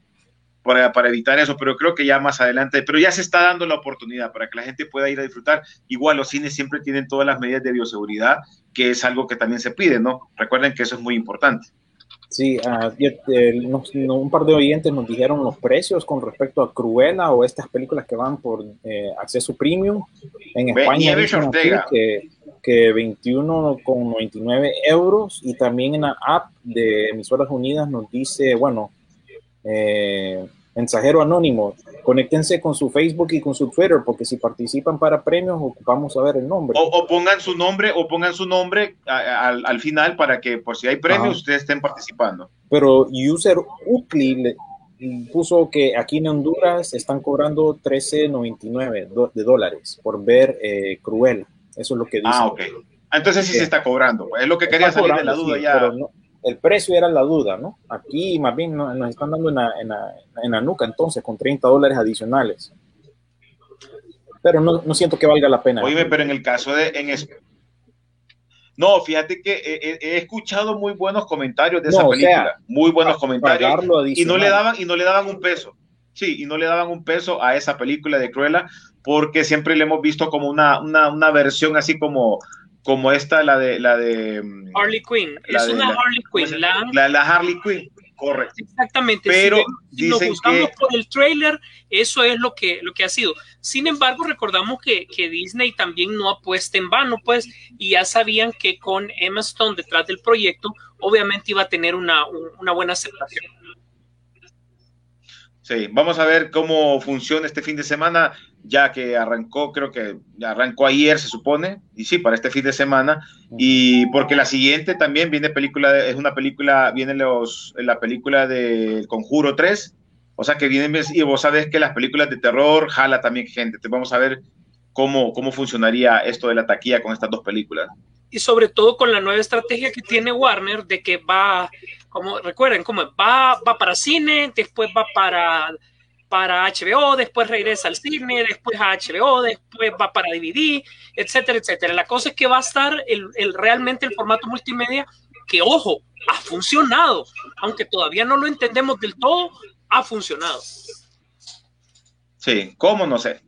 para, 0.63 0.91
para, 0.91 1.09
evitar 1.09 1.39
eso, 1.39 1.57
pero 1.57 1.75
creo 1.75 1.95
que 1.95 2.05
ya 2.05 2.19
más 2.19 2.39
adelante, 2.39 2.83
pero 2.83 2.99
ya 2.99 3.11
se 3.11 3.21
está 3.21 3.41
dando 3.41 3.65
la 3.65 3.75
oportunidad 3.75 4.31
para 4.31 4.47
que 4.47 4.57
la 4.57 4.63
gente 4.63 4.85
pueda 4.85 5.09
ir 5.09 5.19
a 5.19 5.23
disfrutar. 5.23 5.63
Igual 5.87 6.17
los 6.17 6.29
cines 6.29 6.53
siempre 6.53 6.81
tienen 6.81 7.07
todas 7.07 7.25
las 7.25 7.39
medidas 7.39 7.63
de 7.63 7.71
bioseguridad, 7.71 8.37
que 8.73 8.91
es 8.91 9.03
algo 9.03 9.27
que 9.27 9.35
también 9.35 9.59
se 9.59 9.71
pide, 9.71 9.99
¿no? 9.99 10.29
Recuerden 10.35 10.73
que 10.73 10.83
eso 10.83 10.95
es 10.95 11.01
muy 11.01 11.15
importante. 11.15 11.67
Sí, 12.31 12.57
uh, 12.57 12.91
eh, 12.97 13.53
nos, 13.55 13.93
no, 13.93 14.15
un 14.15 14.29
par 14.29 14.45
de 14.45 14.53
oyentes 14.53 14.93
nos 14.93 15.05
dijeron 15.05 15.43
los 15.43 15.57
precios 15.57 16.05
con 16.05 16.21
respecto 16.21 16.61
a 16.61 16.73
Cruella 16.73 17.29
o 17.29 17.43
estas 17.43 17.67
películas 17.67 18.05
que 18.05 18.15
van 18.15 18.37
por 18.37 18.63
eh, 18.85 19.09
acceso 19.21 19.53
premium. 19.53 20.01
En 20.55 20.69
España 20.69 21.13
que, 21.91 22.29
que 22.63 22.93
21,99 22.93 24.71
euros 24.87 25.41
y 25.43 25.55
también 25.55 25.95
en 25.95 26.01
la 26.01 26.15
app 26.25 26.51
de 26.63 27.09
Emisoras 27.09 27.49
Unidas 27.49 27.89
nos 27.89 28.09
dice, 28.09 28.55
bueno, 28.55 28.91
eh, 29.65 30.47
mensajero 30.75 31.21
anónimo, 31.21 31.75
conéctense 32.03 32.61
con 32.61 32.73
su 32.73 32.89
Facebook 32.89 33.33
y 33.33 33.41
con 33.41 33.53
su 33.53 33.69
Twitter, 33.69 33.99
porque 34.05 34.25
si 34.25 34.37
participan 34.37 34.97
para 34.97 35.23
premios, 35.23 35.57
ocupamos 35.61 36.13
saber 36.13 36.37
el 36.37 36.47
nombre. 36.47 36.77
O, 36.79 36.83
o 36.83 37.07
pongan 37.07 37.39
su 37.39 37.55
nombre, 37.55 37.91
o 37.95 38.07
pongan 38.07 38.33
su 38.33 38.45
nombre 38.45 38.95
al, 39.05 39.65
al 39.65 39.79
final 39.79 40.15
para 40.15 40.39
que, 40.39 40.57
por 40.57 40.77
si 40.77 40.87
hay 40.87 40.97
premios, 40.97 41.29
Ajá. 41.29 41.37
ustedes 41.37 41.61
estén 41.61 41.81
participando. 41.81 42.49
Pero 42.69 43.07
user 43.11 43.57
Ukli 43.85 44.35
le 44.35 44.55
puso 45.31 45.69
que 45.69 45.97
aquí 45.97 46.17
en 46.17 46.27
Honduras 46.27 46.93
están 46.93 47.21
cobrando 47.21 47.75
13.99 47.77 49.31
de 49.33 49.43
dólares 49.43 49.99
por 50.03 50.23
ver 50.23 50.57
eh, 50.61 50.99
Cruella. 51.01 51.45
Eso 51.75 51.95
es 51.95 51.97
lo 51.97 52.05
que 52.05 52.17
dice. 52.17 52.31
Ah, 52.31 52.47
ok. 52.47 52.61
Entonces 53.11 53.45
sí 53.45 53.53
se 53.53 53.63
está 53.63 53.83
cobrando. 53.83 54.29
Es 54.39 54.47
lo 54.47 54.57
que 54.57 54.67
quería 54.69 54.91
salir 54.91 55.13
de 55.15 55.23
la 55.23 55.33
duda 55.33 55.55
sí, 55.57 55.63
ya. 55.63 55.73
Pero 55.73 55.93
no, 55.93 56.11
el 56.43 56.57
precio 56.57 56.95
era 56.95 57.07
la 57.07 57.21
duda, 57.21 57.57
¿no? 57.57 57.79
Aquí 57.89 58.39
más 58.39 58.55
bien 58.55 58.75
nos, 58.75 59.09
están 59.09 59.31
dando 59.31 59.49
en 59.49 59.55
la, 59.55 59.73
en, 59.79 59.89
la, 59.89 60.15
en 60.43 60.51
la, 60.51 60.61
nuca 60.61 60.85
entonces 60.85 61.23
con 61.23 61.37
30 61.37 61.67
dólares 61.67 61.97
adicionales. 61.97 62.73
Pero 64.41 64.59
no, 64.59 64.81
no, 64.83 64.93
siento 64.95 65.19
que 65.19 65.27
valga 65.27 65.47
la 65.47 65.61
pena. 65.61 65.83
Oye, 65.83 66.05
pero 66.05 66.23
en 66.23 66.31
el 66.31 66.41
caso 66.41 66.73
de... 66.73 66.87
En 66.95 67.09
es... 67.09 67.29
No, 68.75 68.99
fíjate 69.01 69.41
que 69.43 69.53
he, 69.53 69.99
he, 70.01 70.17
escuchado 70.17 70.79
muy 70.79 70.93
buenos 70.93 71.27
comentarios 71.27 71.83
de 71.83 71.89
esa 71.89 72.07
película. 72.07 72.43
Sea, 72.43 72.55
muy 72.67 72.89
buenos 72.89 73.17
comentarios. 73.17 73.71
Y 74.15 74.25
no, 74.25 74.37
le 74.37 74.49
daban, 74.49 74.75
y 74.79 74.85
no 74.85 74.95
le 74.95 75.03
daban 75.03 75.27
un 75.27 75.39
peso. 75.39 75.75
Sí, 76.13 76.41
y 76.41 76.45
no 76.45 76.57
le 76.57 76.65
daban 76.65 76.89
un 76.89 77.03
peso 77.03 77.43
a 77.43 77.55
esa 77.55 77.77
película 77.77 78.17
de 78.17 78.31
Cruella 78.31 78.67
porque 79.03 79.43
siempre 79.43 79.75
le 79.75 79.83
hemos 79.83 80.01
visto 80.01 80.29
como 80.29 80.49
una, 80.49 80.79
una, 80.81 81.09
una 81.09 81.31
versión 81.31 81.77
así 81.77 81.99
como 81.99 82.39
como 82.83 83.11
esta, 83.11 83.43
la 83.43 83.57
de 83.57 83.79
la 83.79 83.97
de 83.97 84.41
Harley 84.75 85.01
Quinn. 85.01 85.39
Es 85.45 85.67
una 85.67 85.89
la, 85.89 85.97
Harley 85.99 86.23
Quinn. 86.31 86.61
La, 86.61 86.89
la, 86.91 87.09
la, 87.09 87.21
Harley 87.21 87.59
Quinn, 87.61 87.91
correcto. 88.15 88.55
Exactamente. 88.57 89.29
Pero 89.29 89.63
si, 89.95 90.09
nos 90.09 90.19
que 90.19 90.69
por 90.79 90.95
el 90.95 91.07
trailer, 91.07 91.59
eso 91.89 92.23
es 92.23 92.39
lo 92.39 92.53
que, 92.55 92.79
lo 92.81 92.93
que 92.93 93.03
ha 93.03 93.09
sido. 93.09 93.33
Sin 93.59 93.87
embargo, 93.87 94.23
recordamos 94.23 94.79
que, 94.81 95.05
que 95.05 95.29
Disney 95.29 95.73
también 95.73 96.15
no 96.15 96.29
apuesta 96.29 96.77
en 96.77 96.89
vano, 96.89 97.17
pues, 97.23 97.47
y 97.77 97.91
ya 97.91 98.05
sabían 98.05 98.51
que 98.51 98.79
con 98.79 99.11
Emma 99.17 99.41
Stone 99.41 99.75
detrás 99.75 100.07
del 100.07 100.19
proyecto, 100.19 100.73
obviamente 100.99 101.51
iba 101.51 101.63
a 101.63 101.69
tener 101.69 101.95
una, 101.95 102.25
una 102.59 102.71
buena 102.71 102.93
aceptación. 102.93 103.45
Sí, 105.61 105.87
vamos 105.91 106.17
a 106.17 106.25
ver 106.25 106.49
cómo 106.49 106.99
funciona 106.99 107.45
este 107.45 107.61
fin 107.61 107.75
de 107.75 107.83
semana, 107.83 108.33
ya 108.63 108.91
que 108.91 109.17
arrancó, 109.17 109.71
creo 109.71 109.91
que 109.91 110.17
arrancó 110.45 110.85
ayer, 110.85 111.19
se 111.19 111.27
supone, 111.27 111.81
y 111.95 112.05
sí, 112.05 112.17
para 112.17 112.35
este 112.35 112.51
fin 112.51 112.63
de 112.63 112.73
semana, 112.73 113.25
y 113.57 114.05
porque 114.07 114.35
la 114.35 114.45
siguiente 114.45 114.95
también 114.95 115.31
viene 115.31 115.49
película, 115.49 116.05
es 116.05 116.15
una 116.15 116.33
película, 116.33 116.91
viene 116.91 117.13
los, 117.13 117.73
la 117.77 117.99
película 117.99 118.47
de 118.47 119.05
Conjuro 119.07 119.55
3, 119.55 119.95
o 120.35 120.43
sea 120.43 120.55
que 120.55 120.67
vienen, 120.67 121.03
y 121.13 121.21
vos 121.23 121.41
sabes 121.41 121.67
que 121.69 121.79
las 121.79 121.93
películas 121.93 122.29
de 122.29 122.37
terror 122.37 122.89
jala 122.89 123.21
también 123.21 123.47
gente, 123.47 123.77
entonces 123.77 123.91
vamos 123.91 124.13
a 124.13 124.17
ver 124.17 124.41
cómo, 124.93 125.33
cómo 125.33 125.51
funcionaría 125.51 126.19
esto 126.19 126.47
de 126.47 126.55
la 126.55 126.65
taquilla 126.65 127.01
con 127.01 127.13
estas 127.13 127.29
dos 127.29 127.41
películas. 127.41 127.89
Y 128.29 128.39
sobre 128.39 128.69
todo 128.69 128.95
con 128.95 129.11
la 129.11 129.19
nueva 129.19 129.41
estrategia 129.41 129.91
que 129.91 130.01
tiene 130.01 130.31
Warner 130.31 130.85
de 130.85 131.03
que 131.03 131.17
va, 131.17 131.69
como 132.07 132.39
recuerden, 132.39 132.83
como 132.83 133.03
va, 133.19 133.59
va 133.67 133.77
para 133.77 133.93
cine, 133.93 134.53
después 134.55 134.89
va 134.95 135.05
para, 135.13 135.69
para 136.31 136.65
HBO, 136.65 137.17
después 137.17 137.49
regresa 137.49 137.89
al 137.89 137.97
cine, 137.97 138.45
después 138.47 138.79
a 138.79 138.93
HBO, 138.93 139.41
después 139.41 139.91
va 139.99 140.13
para 140.13 140.29
DVD, 140.33 140.81
etcétera, 141.13 141.57
etcétera. 141.59 141.93
La 141.93 142.05
cosa 142.05 142.29
es 142.29 142.35
que 142.35 142.47
va 142.47 142.55
a 142.55 142.61
estar 142.61 143.03
el, 143.05 143.27
el 143.35 143.53
realmente 143.53 144.05
el 144.05 144.13
formato 144.13 144.47
multimedia 144.47 145.05
que, 145.45 145.61
ojo, 145.61 145.99
ha 146.29 146.35
funcionado, 146.35 147.25
aunque 147.57 147.83
todavía 147.83 148.23
no 148.23 148.37
lo 148.37 148.47
entendemos 148.47 148.97
del 149.01 149.13
todo, 149.19 149.51
ha 149.89 150.03
funcionado. 150.03 150.61
Sí, 152.37 152.75
cómo 152.77 153.05
no 153.05 153.19
sé. 153.19 153.41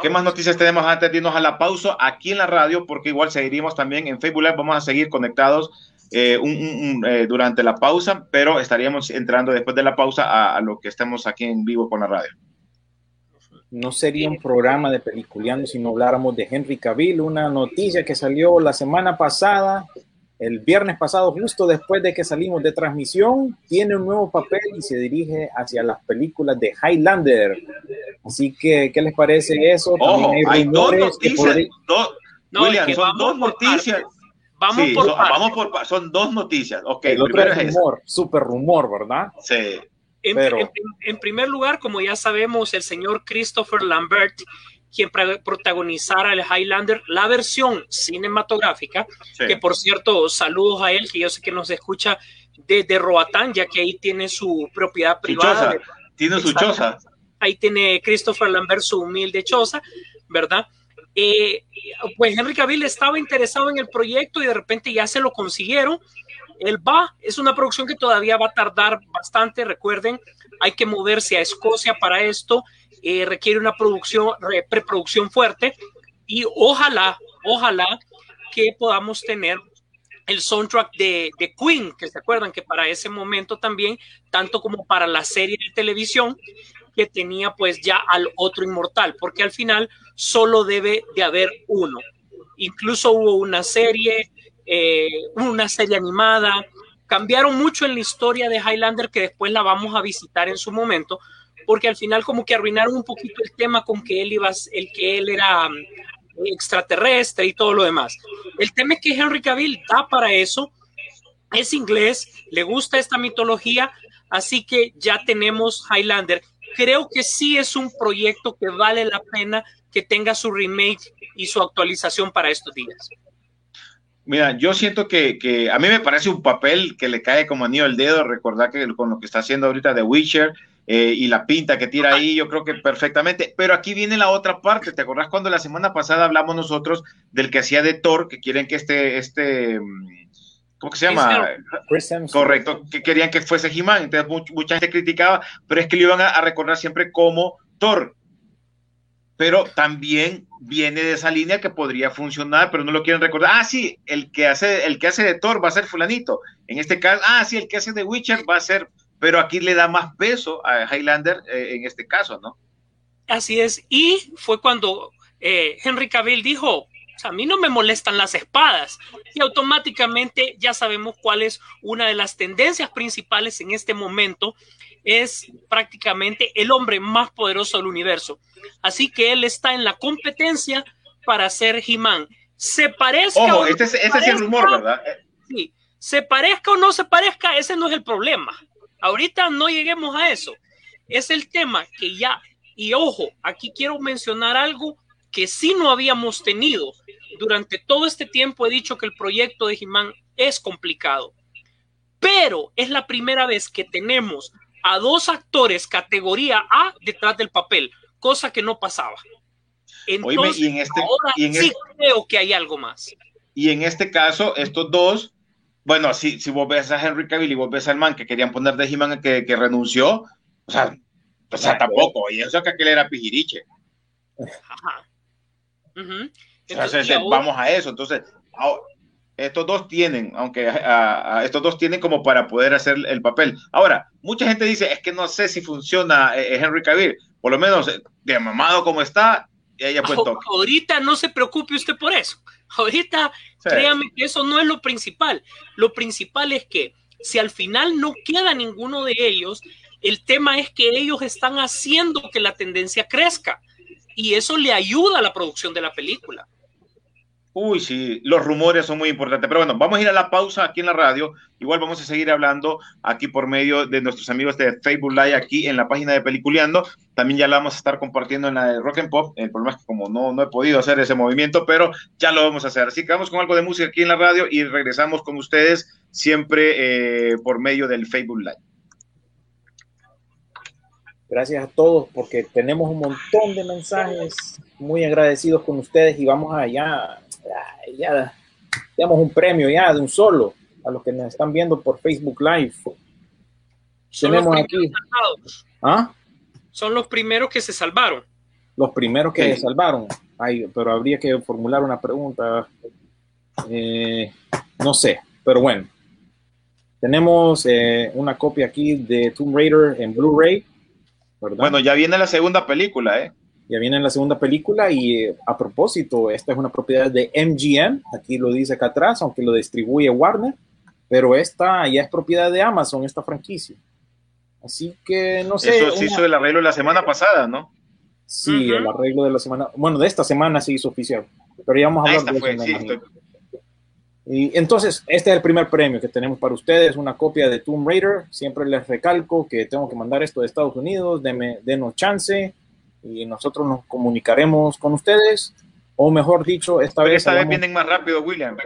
¿Qué 0.00 0.08
más 0.08 0.24
noticias 0.24 0.56
tenemos 0.56 0.86
antes 0.86 1.12
de 1.12 1.18
irnos 1.18 1.36
a 1.36 1.40
la 1.40 1.58
pausa 1.58 1.94
aquí 2.00 2.32
en 2.32 2.38
la 2.38 2.46
radio? 2.46 2.86
Porque 2.86 3.10
igual 3.10 3.30
seguiríamos 3.30 3.74
también 3.74 4.06
en 4.06 4.18
Facebook 4.18 4.44
Live, 4.44 4.56
vamos 4.56 4.76
a 4.76 4.80
seguir 4.80 5.10
conectados 5.10 5.89
eh, 6.10 6.36
un, 6.36 6.50
un, 6.50 7.06
eh, 7.06 7.26
durante 7.26 7.62
la 7.62 7.76
pausa, 7.76 8.26
pero 8.30 8.58
estaríamos 8.58 9.10
entrando 9.10 9.52
después 9.52 9.76
de 9.76 9.82
la 9.82 9.94
pausa 9.94 10.24
a, 10.24 10.56
a, 10.56 10.60
lo 10.60 10.78
que 10.80 10.88
estemos 10.88 11.26
aquí 11.26 11.44
en 11.44 11.64
vivo 11.64 11.88
con 11.88 12.00
la 12.00 12.06
radio. 12.06 12.30
No 13.70 13.92
sería 13.92 14.28
un 14.28 14.38
programa 14.38 14.90
de 14.90 14.98
peliculeando 14.98 15.66
si 15.66 15.78
no 15.78 15.90
habláramos 15.90 16.34
de 16.34 16.48
Henry 16.50 16.76
Cavill, 16.78 17.20
una 17.20 17.48
noticia 17.48 18.04
que 18.04 18.16
salió 18.16 18.58
la 18.58 18.72
semana 18.72 19.16
pasada, 19.16 19.86
el 20.40 20.58
viernes 20.58 20.98
pasado, 20.98 21.30
justo 21.32 21.66
después 21.66 22.02
de 22.02 22.14
que 22.14 22.24
salimos 22.24 22.62
de 22.62 22.72
transmisión, 22.72 23.56
tiene 23.68 23.94
un 23.94 24.06
nuevo 24.06 24.30
papel 24.30 24.60
y 24.76 24.80
se 24.80 24.96
dirige 24.96 25.50
hacia 25.54 25.82
las 25.82 26.02
películas 26.04 26.58
de 26.58 26.72
Highlander. 26.82 27.58
Así 28.24 28.56
que, 28.58 28.90
¿qué 28.92 29.02
les 29.02 29.14
parece 29.14 29.54
eso? 29.70 29.94
Ojo, 30.00 30.32
hay, 30.32 30.42
hay 30.48 30.64
dos 30.64 30.96
noticias. 30.96 31.46
Podría... 31.46 31.68
Dos, 31.86 32.14
no, 32.50 32.62
William, 32.62 32.88
es 32.88 32.96
son 32.96 33.18
dos 33.18 33.38
noticias. 33.38 34.02
Vamos, 34.60 34.86
sí, 34.86 34.94
por 34.94 35.06
son, 35.06 35.18
vamos 35.18 35.52
por 35.52 35.86
son 35.86 36.12
dos 36.12 36.32
noticias. 36.32 36.82
Okay, 36.84 37.14
el 37.14 37.22
otro 37.22 37.42
es 37.42 37.74
rumor, 37.74 38.02
es 38.04 38.12
super 38.12 38.42
rumor, 38.42 38.90
¿verdad? 38.90 39.28
Sí. 39.40 39.80
En, 40.22 40.36
Pero... 40.36 40.58
en, 40.58 40.70
en, 41.00 41.18
primer 41.18 41.48
lugar, 41.48 41.78
como 41.78 42.00
ya 42.00 42.14
sabemos, 42.14 42.74
el 42.74 42.82
señor 42.82 43.24
Christopher 43.24 43.82
Lambert, 43.82 44.34
quien 44.94 45.10
protagonizara 45.10 46.34
el 46.34 46.42
Highlander, 46.42 47.02
la 47.08 47.26
versión 47.26 47.84
cinematográfica, 47.88 49.06
sí. 49.32 49.46
que 49.46 49.56
por 49.56 49.74
cierto, 49.74 50.28
saludos 50.28 50.82
a 50.82 50.92
él, 50.92 51.10
que 51.10 51.20
yo 51.20 51.30
sé 51.30 51.40
que 51.40 51.52
nos 51.52 51.70
escucha 51.70 52.18
desde 52.66 52.98
Roatán, 52.98 53.54
ya 53.54 53.64
que 53.64 53.80
ahí 53.80 53.98
tiene 53.98 54.28
su 54.28 54.68
propiedad 54.74 55.20
privada. 55.20 55.72
Su 55.72 55.78
choza. 55.78 55.90
Tiene 56.16 56.40
su 56.40 56.52
choza 56.52 56.98
ahí 57.40 57.56
tiene 57.56 58.00
Christopher 58.04 58.50
Lambert 58.50 58.82
su 58.82 59.00
humilde 59.00 59.42
choza, 59.42 59.82
¿verdad? 60.28 60.66
Eh, 61.14 61.64
pues 62.16 62.38
Henry 62.38 62.54
Cavill 62.54 62.82
estaba 62.84 63.18
interesado 63.18 63.70
en 63.70 63.78
el 63.78 63.88
proyecto 63.88 64.42
y 64.42 64.46
de 64.46 64.54
repente 64.54 64.92
ya 64.92 65.06
se 65.06 65.20
lo 65.20 65.32
consiguieron. 65.32 65.98
Él 66.60 66.76
va, 66.86 67.14
es 67.20 67.38
una 67.38 67.54
producción 67.54 67.86
que 67.86 67.94
todavía 67.94 68.36
va 68.36 68.46
a 68.46 68.54
tardar 68.54 69.00
bastante, 69.06 69.64
recuerden, 69.64 70.20
hay 70.60 70.72
que 70.72 70.86
moverse 70.86 71.36
a 71.36 71.40
Escocia 71.40 71.94
para 71.98 72.20
esto, 72.22 72.64
eh, 73.02 73.24
requiere 73.24 73.58
una 73.58 73.72
producción, 73.72 74.34
preproducción 74.68 75.30
fuerte 75.30 75.74
y 76.26 76.44
ojalá, 76.54 77.18
ojalá 77.44 77.98
que 78.52 78.76
podamos 78.78 79.22
tener 79.22 79.58
el 80.26 80.40
soundtrack 80.40 80.92
de, 80.96 81.30
de, 81.38 81.54
Queen, 81.54 81.92
que 81.98 82.08
se 82.08 82.18
acuerdan 82.18 82.52
que 82.52 82.62
para 82.62 82.86
ese 82.86 83.08
momento 83.08 83.58
también, 83.58 83.98
tanto 84.30 84.60
como 84.60 84.84
para 84.84 85.06
la 85.06 85.24
serie 85.24 85.56
de 85.58 85.74
televisión, 85.74 86.36
que 86.94 87.06
tenía 87.06 87.52
pues 87.52 87.80
ya 87.80 87.96
al 87.96 88.30
otro 88.36 88.64
inmortal, 88.64 89.16
porque 89.18 89.42
al 89.42 89.50
final 89.50 89.88
solo 90.20 90.64
debe 90.64 91.02
de 91.16 91.22
haber 91.22 91.48
uno. 91.66 91.98
Incluso 92.58 93.10
hubo 93.12 93.36
una 93.36 93.62
serie, 93.62 94.30
eh, 94.66 95.08
una 95.34 95.66
serie 95.66 95.96
animada, 95.96 96.62
cambiaron 97.06 97.56
mucho 97.56 97.86
en 97.86 97.94
la 97.94 98.00
historia 98.00 98.50
de 98.50 98.58
Highlander 98.58 99.08
que 99.08 99.20
después 99.20 99.50
la 99.50 99.62
vamos 99.62 99.96
a 99.96 100.02
visitar 100.02 100.50
en 100.50 100.58
su 100.58 100.72
momento, 100.72 101.18
porque 101.64 101.88
al 101.88 101.96
final 101.96 102.22
como 102.22 102.44
que 102.44 102.54
arruinaron 102.54 102.96
un 102.96 103.02
poquito 103.02 103.42
el 103.42 103.52
tema 103.56 103.82
con 103.82 104.04
que 104.04 104.20
él 104.20 104.34
iba, 104.34 104.50
el 104.72 104.92
que 104.92 105.16
él 105.16 105.30
era 105.30 105.68
um, 105.68 105.74
extraterrestre 106.44 107.46
y 107.46 107.54
todo 107.54 107.72
lo 107.72 107.84
demás. 107.84 108.18
El 108.58 108.74
tema 108.74 108.94
es 108.94 109.00
que 109.00 109.14
Henry 109.14 109.40
Cavill 109.40 109.80
da 109.88 110.06
para 110.06 110.34
eso, 110.34 110.70
es 111.50 111.72
inglés, 111.72 112.28
le 112.50 112.62
gusta 112.62 112.98
esta 112.98 113.16
mitología, 113.16 113.90
así 114.28 114.64
que 114.64 114.92
ya 114.96 115.24
tenemos 115.24 115.86
Highlander. 115.90 116.42
Creo 116.76 117.08
que 117.10 117.22
sí 117.22 117.56
es 117.56 117.74
un 117.74 117.90
proyecto 117.98 118.58
que 118.60 118.68
vale 118.68 119.06
la 119.06 119.22
pena 119.32 119.64
que 119.92 120.02
tenga 120.02 120.34
su 120.34 120.50
remake 120.50 121.14
y 121.36 121.46
su 121.46 121.60
actualización 121.62 122.30
para 122.32 122.50
estos 122.50 122.74
días. 122.74 123.08
Mira, 124.24 124.56
yo 124.56 124.74
siento 124.74 125.08
que, 125.08 125.38
que, 125.38 125.70
a 125.70 125.78
mí 125.78 125.88
me 125.88 126.00
parece 126.00 126.28
un 126.28 126.42
papel 126.42 126.96
que 126.96 127.08
le 127.08 127.22
cae 127.22 127.46
como 127.46 127.64
anillo 127.64 127.84
al 127.84 127.96
dedo, 127.96 128.22
recordar 128.22 128.70
que 128.70 128.86
con 128.94 129.10
lo 129.10 129.18
que 129.18 129.26
está 129.26 129.40
haciendo 129.40 129.66
ahorita 129.66 129.94
The 129.94 130.02
Witcher 130.02 130.52
eh, 130.86 131.14
y 131.16 131.26
la 131.28 131.46
pinta 131.46 131.78
que 131.78 131.86
tira 131.86 132.14
ahí, 132.14 132.34
yo 132.34 132.48
creo 132.48 132.64
que 132.64 132.74
perfectamente, 132.74 133.54
pero 133.56 133.74
aquí 133.74 133.94
viene 133.94 134.16
la 134.16 134.28
otra 134.30 134.60
parte, 134.60 134.92
¿te 134.92 135.02
acordás 135.02 135.28
cuando 135.28 135.50
la 135.50 135.58
semana 135.58 135.92
pasada 135.92 136.24
hablamos 136.24 136.54
nosotros 136.54 137.02
del 137.32 137.50
que 137.50 137.60
hacía 137.60 137.82
de 137.82 137.94
Thor, 137.94 138.28
que 138.28 138.40
quieren 138.40 138.66
que 138.66 138.76
este, 138.76 139.18
este, 139.18 139.80
¿cómo 140.78 140.90
que 140.90 140.98
se 140.98 141.06
llama? 141.06 141.48
Correcto, 142.32 142.82
que 142.90 143.02
querían 143.02 143.30
que 143.30 143.40
fuese 143.40 143.68
He-Man, 143.68 144.04
entonces 144.04 144.28
mucha 144.52 144.76
gente 144.76 144.90
criticaba, 144.90 145.40
pero 145.66 145.80
es 145.80 145.86
que 145.86 145.96
le 145.96 146.02
iban 146.02 146.20
a, 146.20 146.28
a 146.28 146.40
recordar 146.40 146.76
siempre 146.76 147.10
como 147.10 147.58
Thor, 147.78 148.14
pero 149.40 149.64
también 149.64 150.46
viene 150.60 151.02
de 151.02 151.14
esa 151.14 151.30
línea 151.30 151.62
que 151.62 151.70
podría 151.70 152.10
funcionar, 152.10 152.70
pero 152.70 152.84
no 152.84 152.92
lo 152.92 153.02
quieren 153.02 153.22
recordar. 153.22 153.52
Ah, 153.54 153.64
sí, 153.64 153.98
el 154.04 154.30
que 154.30 154.46
hace, 154.46 154.84
el 154.84 154.98
que 154.98 155.06
hace 155.06 155.22
de 155.24 155.38
Thor 155.38 155.64
va 155.64 155.68
a 155.68 155.70
ser 155.70 155.86
fulanito. 155.86 156.40
En 156.66 156.78
este 156.78 157.00
caso, 157.00 157.22
ah, 157.26 157.42
sí, 157.46 157.56
el 157.56 157.66
que 157.66 157.78
hace 157.78 157.94
de 157.94 158.04
Witcher 158.04 158.44
va 158.46 158.56
a 158.56 158.60
ser, 158.60 158.90
pero 159.18 159.40
aquí 159.40 159.58
le 159.60 159.72
da 159.72 159.88
más 159.88 160.14
peso 160.16 160.60
a 160.66 160.94
Highlander 160.94 161.40
eh, 161.50 161.68
en 161.74 161.86
este 161.86 162.06
caso, 162.06 162.38
¿no? 162.42 162.58
Así 163.28 163.62
es. 163.62 163.82
Y 163.88 164.30
fue 164.36 164.60
cuando 164.60 165.10
eh, 165.40 165.78
Henry 165.82 166.10
Cavill 166.10 166.42
dijo, 166.42 166.86
a 167.24 167.32
mí 167.32 167.46
no 167.46 167.56
me 167.56 167.70
molestan 167.70 168.18
las 168.18 168.34
espadas. 168.34 168.98
Y 169.34 169.40
automáticamente 169.40 170.54
ya 170.58 170.74
sabemos 170.74 171.16
cuál 171.22 171.40
es 171.40 171.60
una 171.80 172.06
de 172.06 172.14
las 172.14 172.36
tendencias 172.36 172.90
principales 172.90 173.58
en 173.62 173.70
este 173.70 173.94
momento. 173.94 174.54
Es 175.04 175.50
prácticamente 175.68 176.52
el 176.54 176.70
hombre 176.70 177.00
más 177.00 177.30
poderoso 177.30 177.78
del 177.78 177.86
universo. 177.86 178.38
Así 178.82 179.10
que 179.10 179.32
él 179.32 179.44
está 179.44 179.74
en 179.74 179.84
la 179.84 179.94
competencia 179.94 180.84
para 181.24 181.48
ser 181.50 181.82
He-Man. 181.86 182.28
Se 182.56 182.90
parezca. 182.90 183.54
Ojo, 183.54 183.66
este, 183.66 183.84
es, 183.84 183.94
es 183.94 184.26
el 184.26 184.38
rumor, 184.38 184.70
¿verdad? 184.70 185.02
Sí, 185.48 185.72
se 185.98 186.22
parezca 186.22 186.72
o 186.72 186.76
no 186.76 186.92
se 186.92 187.04
parezca, 187.04 187.56
ese 187.56 187.76
no 187.76 187.88
es 187.88 187.94
el 187.94 188.02
problema. 188.02 188.58
Ahorita 189.00 189.50
no 189.50 189.68
lleguemos 189.68 190.14
a 190.16 190.30
eso. 190.30 190.54
Es 191.08 191.30
el 191.30 191.48
tema 191.48 191.86
que 191.98 192.16
ya, 192.16 192.40
y 192.76 192.94
ojo, 192.94 193.30
aquí 193.42 193.72
quiero 193.74 193.98
mencionar 193.98 194.56
algo 194.56 194.96
que 195.30 195.46
sí 195.46 195.74
no 195.76 195.90
habíamos 195.90 196.42
tenido. 196.42 196.92
Durante 197.38 197.78
todo 197.78 198.06
este 198.06 198.26
tiempo 198.26 198.66
he 198.66 198.70
dicho 198.70 198.96
que 198.96 199.06
el 199.06 199.14
proyecto 199.14 199.66
de 199.66 199.78
He-Man 199.80 200.12
es 200.36 200.60
complicado, 200.60 201.34
pero 202.18 202.72
es 202.76 202.90
la 202.90 203.06
primera 203.06 203.46
vez 203.46 203.68
que 203.68 203.84
tenemos 203.84 204.52
a 204.82 204.98
dos 204.98 205.28
actores 205.28 205.86
categoría 205.86 206.62
A 206.70 206.94
detrás 207.00 207.36
del 207.36 207.50
papel 207.50 207.90
cosa 208.20 208.52
que 208.52 208.62
no 208.62 208.78
pasaba. 208.78 209.16
Entonces, 210.06 210.58
y 210.58 210.66
en 210.66 210.76
este, 210.76 211.00
ahora 211.00 211.32
sí 211.34 211.44
este 211.46 211.72
creo 211.96 212.26
que 212.26 212.38
hay 212.38 212.52
algo 212.52 212.78
más. 212.78 213.14
Y 213.54 213.70
en 213.70 213.82
este 213.82 214.10
caso, 214.10 214.54
estos 214.56 214.90
dos, 214.90 215.34
bueno, 215.84 216.14
si, 216.14 216.40
si 216.40 216.50
vos 216.50 216.68
ves 216.68 216.90
a 216.92 217.04
Henry 217.04 217.26
Cavill 217.26 217.50
y 217.50 217.56
vos 217.56 217.70
ves 217.70 217.88
al 217.88 217.96
man 217.96 218.14
que 218.14 218.26
querían 218.26 218.52
poner 218.52 218.76
de 218.76 218.86
He-Man 218.86 219.20
que, 219.20 219.44
que, 219.44 219.56
renunció, 219.56 220.24
o 220.66 220.70
sea, 220.70 220.96
o 221.50 221.56
sea 221.56 221.76
tampoco, 221.76 222.30
y 222.30 222.40
eso 222.40 222.62
que 222.62 222.70
aquel 222.70 222.88
era 222.88 223.08
Pijiriche. 223.08 223.64
Ajá. 224.38 225.08
Uh 225.96 226.00
-huh. 226.00 226.32
Entonces, 226.68 227.10
ahora, 227.10 227.38
vamos 227.38 227.56
a 227.58 227.70
eso. 227.70 227.90
Entonces, 227.90 228.22
estos 229.46 229.66
dos 229.66 229.88
tienen, 229.88 230.32
aunque 230.36 230.68
a, 230.68 231.38
a, 231.38 231.44
estos 231.44 231.62
dos 231.62 231.78
tienen 231.78 232.00
como 232.00 232.22
para 232.22 232.46
poder 232.46 232.74
hacer 232.74 232.96
el 233.06 233.22
papel. 233.22 233.56
Ahora, 233.72 234.08
mucha 234.22 234.46
gente 234.46 234.64
dice, 234.64 234.92
es 234.92 235.00
que 235.00 235.12
no 235.12 235.28
sé 235.28 235.48
si 235.48 235.60
funciona 235.60 236.36
eh, 236.36 236.56
Henry 236.56 236.82
Cavill 236.82 237.16
por 237.40 237.52
lo 237.52 237.58
menos 237.58 237.88
eh, 237.88 238.02
de 238.24 238.38
mamado 238.38 238.84
como 238.84 239.02
está, 239.02 239.48
ella 239.78 240.02
pues 240.02 240.16
toque. 240.16 240.44
Ahorita 240.46 241.00
no 241.00 241.16
se 241.16 241.28
preocupe 241.28 241.74
usted 241.74 241.96
por 241.96 242.12
eso. 242.12 242.36
Ahorita, 242.76 243.32
sí. 243.58 243.68
créame 243.68 244.12
que 244.14 244.24
eso 244.24 244.44
no 244.44 244.60
es 244.60 244.66
lo 244.66 244.80
principal. 244.80 245.42
Lo 245.76 245.92
principal 245.92 246.52
es 246.52 246.66
que 246.66 246.94
si 247.20 247.38
al 247.38 247.50
final 247.50 247.98
no 247.98 248.14
queda 248.24 248.54
ninguno 248.54 249.04
de 249.04 249.14
ellos, 249.18 249.60
el 250.00 250.24
tema 250.24 250.58
es 250.58 250.70
que 250.70 250.90
ellos 250.90 251.22
están 251.22 251.58
haciendo 251.58 252.30
que 252.32 252.40
la 252.40 252.54
tendencia 252.54 253.08
crezca 253.08 253.60
y 254.14 254.34
eso 254.34 254.56
le 254.56 254.72
ayuda 254.72 255.18
a 255.18 255.22
la 255.22 255.32
producción 255.32 255.74
de 255.74 255.80
la 255.80 255.92
película. 255.92 256.46
Uy, 257.52 257.80
sí, 257.80 258.20
los 258.22 258.44
rumores 258.44 258.86
son 258.86 258.98
muy 258.98 259.08
importantes. 259.08 259.48
Pero 259.48 259.60
bueno, 259.60 259.76
vamos 259.76 259.98
a 259.98 260.02
ir 260.02 260.08
a 260.08 260.12
la 260.12 260.30
pausa 260.30 260.64
aquí 260.64 260.80
en 260.80 260.86
la 260.86 260.92
radio. 260.92 261.32
Igual 261.58 261.80
vamos 261.80 262.00
a 262.00 262.04
seguir 262.04 262.30
hablando 262.30 262.78
aquí 263.02 263.26
por 263.26 263.48
medio 263.48 263.86
de 263.86 264.00
nuestros 264.00 264.30
amigos 264.30 264.56
de 264.56 264.78
Facebook 264.80 265.12
Live, 265.12 265.34
aquí 265.34 265.66
en 265.66 265.76
la 265.76 265.88
página 265.88 266.12
de 266.12 266.20
Peliculeando. 266.20 266.86
También 267.14 267.38
ya 267.38 267.48
la 267.48 267.56
vamos 267.56 267.74
a 267.74 267.78
estar 267.78 267.98
compartiendo 267.98 268.46
en 268.46 268.54
la 268.54 268.72
de 268.72 268.80
Rock 268.80 268.98
and 268.98 269.10
Pop. 269.10 269.32
El 269.36 269.50
problema 269.50 269.72
es 269.72 269.80
que 269.80 269.86
como 269.86 270.08
no, 270.08 270.32
no 270.32 270.42
he 270.42 270.46
podido 270.46 270.78
hacer 270.78 271.00
ese 271.00 271.14
movimiento, 271.14 271.66
pero 271.66 271.90
ya 272.18 272.30
lo 272.30 272.44
vamos 272.44 272.64
a 272.64 272.68
hacer. 272.68 272.86
Así 272.86 273.04
que 273.04 273.12
vamos 273.12 273.30
con 273.30 273.40
algo 273.40 273.56
de 273.56 273.62
música 273.62 273.88
aquí 273.88 274.02
en 274.02 274.08
la 274.08 274.16
radio 274.16 274.46
y 274.48 274.62
regresamos 274.62 275.22
con 275.22 275.36
ustedes 275.36 276.00
siempre 276.12 277.32
eh, 277.32 277.36
por 277.42 277.58
medio 277.58 277.88
del 277.88 278.06
Facebook 278.06 278.38
Live. 278.38 278.58
Gracias 281.28 281.64
a 281.64 281.66
todos 281.68 282.08
porque 282.14 282.44
tenemos 282.44 282.90
un 282.90 283.00
montón 283.00 283.54
de 283.54 283.64
mensajes 283.64 284.60
muy 284.78 285.04
agradecidos 285.04 285.62
con 285.62 285.78
ustedes 285.78 286.18
y 286.18 286.24
vamos 286.24 286.54
allá 286.54 287.20
ya 287.96 288.32
damos 288.96 289.18
un 289.18 289.30
premio 289.30 289.68
ya 289.68 289.92
de 289.92 290.00
un 290.00 290.08
solo 290.08 290.54
a 290.84 290.90
los 290.90 291.02
que 291.02 291.12
nos 291.12 291.26
están 291.26 291.52
viendo 291.52 291.80
por 291.80 291.98
Facebook 291.98 292.40
Live. 292.40 292.74
Son 294.10 294.30
Tenemos 294.30 294.56
aquí. 294.56 294.92
¿Ah? 295.82 296.12
Son 296.70 296.94
los 296.94 297.06
primeros 297.06 297.48
que 297.48 297.60
se 297.60 297.72
salvaron. 297.72 298.22
Los 298.76 298.90
primeros 298.90 299.32
que 299.32 299.44
sí. 299.44 299.54
se 299.54 299.60
salvaron. 299.60 300.06
Ay, 300.38 300.66
pero 300.74 300.92
habría 300.92 301.18
que 301.18 301.38
formular 301.40 301.82
una 301.82 302.00
pregunta. 302.00 302.66
Eh, 303.68 304.32
no 304.78 304.94
sé, 304.94 305.20
pero 305.44 305.60
bueno. 305.60 305.86
Tenemos 307.00 307.64
eh, 307.66 308.10
una 308.14 308.36
copia 308.36 308.66
aquí 308.66 308.94
de 308.94 309.30
Tomb 309.30 309.56
Raider 309.56 310.00
en 310.00 310.14
Blu-ray. 310.14 310.64
Bueno, 311.40 311.78
ya 311.78 311.94
viene 311.94 312.18
la 312.18 312.26
segunda 312.26 312.66
película, 312.66 313.24
¿eh? 313.24 313.32
Ya 313.70 313.78
viene 313.78 313.98
en 313.98 314.02
la 314.02 314.10
segunda 314.10 314.36
película 314.36 314.90
y 314.90 315.24
eh, 315.24 315.36
a 315.46 315.56
propósito, 315.56 316.28
esta 316.28 316.50
es 316.50 316.58
una 316.58 316.70
propiedad 316.70 317.08
de 317.08 317.30
MGM, 317.34 318.02
aquí 318.12 318.36
lo 318.36 318.52
dice 318.52 318.72
acá 318.72 318.86
atrás, 318.86 319.22
aunque 319.22 319.42
lo 319.42 319.52
distribuye 319.52 320.10
Warner, 320.10 320.54
pero 321.08 321.36
esta 321.36 321.86
ya 321.86 322.02
es 322.02 322.08
propiedad 322.08 322.50
de 322.50 322.62
Amazon, 322.62 323.04
esta 323.04 323.22
franquicia. 323.22 323.76
Así 324.62 324.96
que 325.04 325.44
no 325.44 325.56
sé. 325.56 325.78
Eso 325.78 325.92
se 325.92 325.98
una... 325.98 326.06
hizo 326.06 326.24
el 326.24 326.34
arreglo 326.34 326.60
la 326.60 326.72
semana 326.72 327.04
pasada, 327.04 327.46
¿no? 327.46 327.70
Sí, 328.26 328.50
uh 328.50 328.74
-huh. 328.74 328.76
el 328.78 328.86
arreglo 328.88 329.22
de 329.24 329.30
la 329.30 329.38
semana, 329.38 329.68
bueno, 329.76 329.98
de 329.98 330.06
esta 330.08 330.24
semana 330.24 330.60
se 330.60 330.72
hizo 330.72 330.88
oficial, 330.88 331.24
pero 331.64 331.78
ya 331.78 331.86
vamos 331.86 332.08
a 332.08 332.18
hablar 332.18 332.34
de 332.34 332.40
fue, 332.40 332.54
eso. 332.54 332.64
sí, 332.64 332.72
estoy... 332.72 333.00
Y 334.26 334.56
entonces, 334.56 335.02
este 335.06 335.30
es 335.30 335.36
el 335.36 335.42
primer 335.42 335.68
premio 335.68 336.00
que 336.00 336.08
tenemos 336.08 336.38
para 336.38 336.54
ustedes, 336.54 336.96
una 336.96 337.16
copia 337.16 337.48
de 337.48 337.60
Tomb 337.60 337.88
Raider. 337.88 338.24
Siempre 338.30 338.64
les 338.64 338.86
recalco 338.86 339.48
que 339.48 339.66
tengo 339.66 339.88
que 339.88 339.96
mandar 339.96 340.22
esto 340.22 340.40
de 340.40 340.46
Estados 340.46 340.76
Unidos, 340.76 341.22
denme, 341.22 341.58
denos 341.62 341.94
chance 341.96 342.52
y 343.02 343.26
nosotros 343.26 343.66
nos 343.66 343.84
comunicaremos 343.86 344.78
con 344.78 344.92
ustedes, 344.92 345.54
o 345.96 346.10
mejor 346.10 346.44
dicho, 346.44 346.80
esta 346.80 347.02
pero 347.02 347.12
vez... 347.12 347.18
Esta 347.18 347.34
vez 347.34 347.48
vienen 347.48 347.72
más 347.72 347.86
rápido, 347.86 348.22
William. 348.22 348.56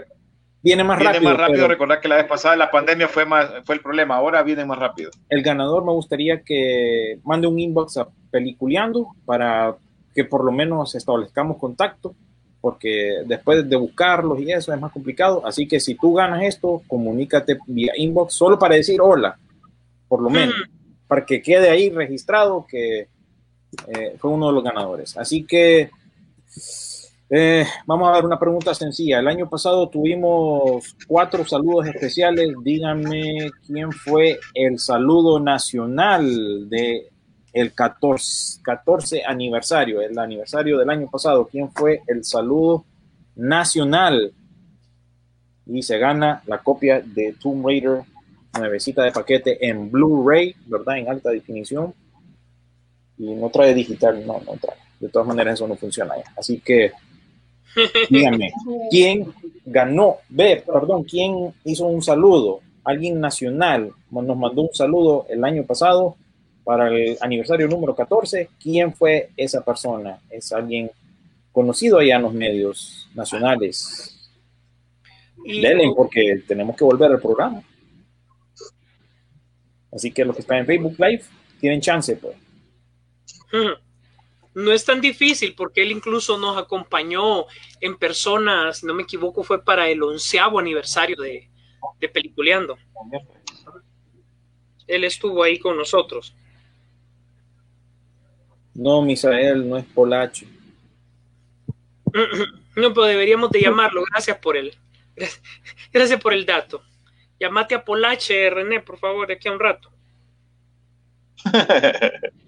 Viene 0.62 0.83
más 0.83 0.99
viene 0.99 1.12
rápido. 1.12 1.31
más 1.31 1.38
rápido, 1.38 1.68
recordar 1.68 2.01
que 2.01 2.09
la 2.09 2.16
vez 2.16 2.27
pasada 2.27 2.57
la 2.57 2.70
pandemia 2.70 3.07
fue, 3.07 3.27
más, 3.27 3.51
fue 3.64 3.75
el 3.75 3.83
problema, 3.83 4.16
ahora 4.16 4.42
viene 4.42 4.64
más 4.64 4.79
rápido. 4.79 5.11
El 5.29 5.42
ganador 5.42 5.85
me 5.85 5.92
gustaría 5.92 6.40
que 6.40 7.18
mande 7.23 7.47
un 7.47 7.59
inbox 7.59 7.99
a 7.99 8.09
Peliculeando 8.31 9.09
para 9.27 9.77
que 10.14 10.25
por 10.25 10.44
lo 10.44 10.53
menos 10.53 10.94
establezcamos 10.94 11.59
contacto, 11.59 12.14
porque 12.61 13.23
después 13.27 13.68
de 13.68 13.77
buscarlos 13.77 14.40
y 14.40 14.51
eso 14.51 14.73
es 14.73 14.81
más 14.81 14.90
complicado. 14.90 15.42
Así 15.44 15.68
que 15.68 15.81
si 15.81 15.97
tú 15.97 16.14
ganas 16.14 16.42
esto, 16.44 16.83
comunícate 16.87 17.59
vía 17.66 17.92
inbox 17.97 18.33
solo 18.33 18.59
para 18.59 18.77
decir 18.77 19.01
hola, 19.03 19.37
por 20.09 20.23
lo 20.23 20.31
menos, 20.31 20.55
mm. 20.55 21.07
para 21.07 21.27
que 21.27 21.42
quede 21.42 21.68
ahí 21.68 21.90
registrado 21.90 22.64
que 22.66 23.09
eh, 23.88 24.16
fue 24.18 24.30
uno 24.30 24.48
de 24.48 24.52
los 24.52 24.64
ganadores. 24.64 25.16
Así 25.16 25.44
que 25.44 25.90
eh, 27.30 27.66
vamos 27.87 28.08
a 28.08 28.12
ver 28.12 28.24
una 28.24 28.38
pregunta 28.38 28.74
sencilla. 28.74 29.18
El 29.18 29.28
año 29.28 29.48
pasado 29.48 29.88
tuvimos 29.88 30.96
cuatro 31.06 31.44
saludos 31.46 31.87
especiales. 31.87 32.54
Díganme 32.62 33.50
quién 33.66 33.92
fue 33.92 34.38
el 34.54 34.78
saludo 34.78 35.40
nacional 35.40 36.68
de 36.68 37.08
el 37.52 37.72
14, 37.72 38.62
14 38.62 39.22
aniversario, 39.24 40.00
el 40.00 40.18
aniversario 40.18 40.76
del 40.78 40.90
año 40.90 41.08
pasado, 41.08 41.48
quién 41.50 41.70
fue 41.70 42.02
el 42.08 42.24
saludo 42.24 42.84
nacional 43.37 44.32
y 45.66 45.82
se 45.82 45.98
gana 45.98 46.42
la 46.46 46.58
copia 46.58 47.00
de 47.00 47.34
Tomb 47.40 47.66
Raider 47.66 48.02
nuevecita 48.58 49.02
de 49.02 49.12
paquete 49.12 49.66
en 49.66 49.90
Blu-ray, 49.90 50.54
¿verdad? 50.66 50.98
En 50.98 51.08
alta 51.08 51.30
definición. 51.30 51.94
Y 53.18 53.35
no 53.35 53.48
trae 53.50 53.74
digital, 53.74 54.27
no, 54.27 54.40
no 54.44 54.57
trae. 54.61 54.77
De 55.00 55.09
todas 55.09 55.29
maneras, 55.29 55.55
eso 55.55 55.68
no 55.68 55.77
funciona 55.77 56.16
ya. 56.16 56.33
Así 56.37 56.61
que, 56.61 56.92
díganme, 58.11 58.53
¿quién 58.90 59.33
ganó? 59.64 60.18
Ve, 60.29 60.62
perdón, 60.66 61.05
¿quién 61.05 61.55
hizo 61.64 61.87
un 61.87 62.03
saludo? 62.03 62.61
Alguien 62.85 63.20
nacional 63.20 63.92
nos 64.11 64.37
mandó 64.37 64.62
un 64.62 64.74
saludo 64.74 65.27
el 65.29 65.42
año 65.44 65.64
pasado 65.64 66.16
para 66.64 66.88
el 66.88 67.16
aniversario 67.20 67.68
número 67.68 67.94
14. 67.94 68.50
¿Quién 68.61 68.94
fue 68.94 69.31
esa 69.37 69.64
persona? 69.64 70.18
Es 70.31 70.53
alguien 70.53 70.90
conocido 71.53 71.98
allá 71.98 72.16
en 72.16 72.22
los 72.22 72.35
medios 72.35 73.09
nacionales. 73.14 74.33
Denle, 75.46 75.92
porque 75.94 76.42
tenemos 76.46 76.77
que 76.77 76.85
volver 76.85 77.12
al 77.12 77.20
programa. 77.20 77.62
Así 79.92 80.11
que 80.11 80.24
los 80.24 80.35
que 80.35 80.42
están 80.42 80.59
en 80.59 80.66
Facebook 80.66 80.96
Live 80.98 81.22
tienen 81.61 81.81
chance, 81.81 82.16
pues. 82.16 82.43
No 84.55 84.73
es 84.73 84.85
tan 84.85 85.01
difícil 85.01 85.55
porque 85.55 85.83
él 85.83 85.90
incluso 85.90 86.38
nos 86.38 86.57
acompañó 86.57 87.47
en 87.81 87.97
persona, 87.97 88.73
si 88.73 88.87
no 88.87 88.95
me 88.95 89.03
equivoco, 89.03 89.43
fue 89.43 89.64
para 89.64 89.88
el 89.88 90.03
onceavo 90.03 90.61
aniversario 90.61 91.17
de, 91.17 91.51
de 92.01 92.09
Peliculeando. 92.09 92.79
Él 94.87 95.05
estuvo 95.05 95.43
ahí 95.43 95.59
con 95.59 95.77
nosotros. 95.77 96.35
No, 98.75 99.03
Misael, 99.03 99.69
no 99.69 99.77
es 99.77 99.85
Polacho. 99.87 100.47
No, 102.77 102.93
pero 102.93 103.07
deberíamos 103.07 103.51
de 103.53 103.61
llamarlo. 103.61 104.03
Gracias 104.11 104.37
por 104.38 104.57
el, 104.57 104.75
gracias 105.93 106.21
por 106.21 106.33
el 106.33 106.45
dato. 106.45 106.83
Llamate 107.38 107.77
a 107.77 107.85
Polache, 107.85 108.51
René, 108.51 108.81
por 108.81 108.99
favor, 108.99 109.29
de 109.29 109.35
aquí 109.35 109.47
a 109.47 109.53
un 109.53 109.61
rato. 109.61 109.93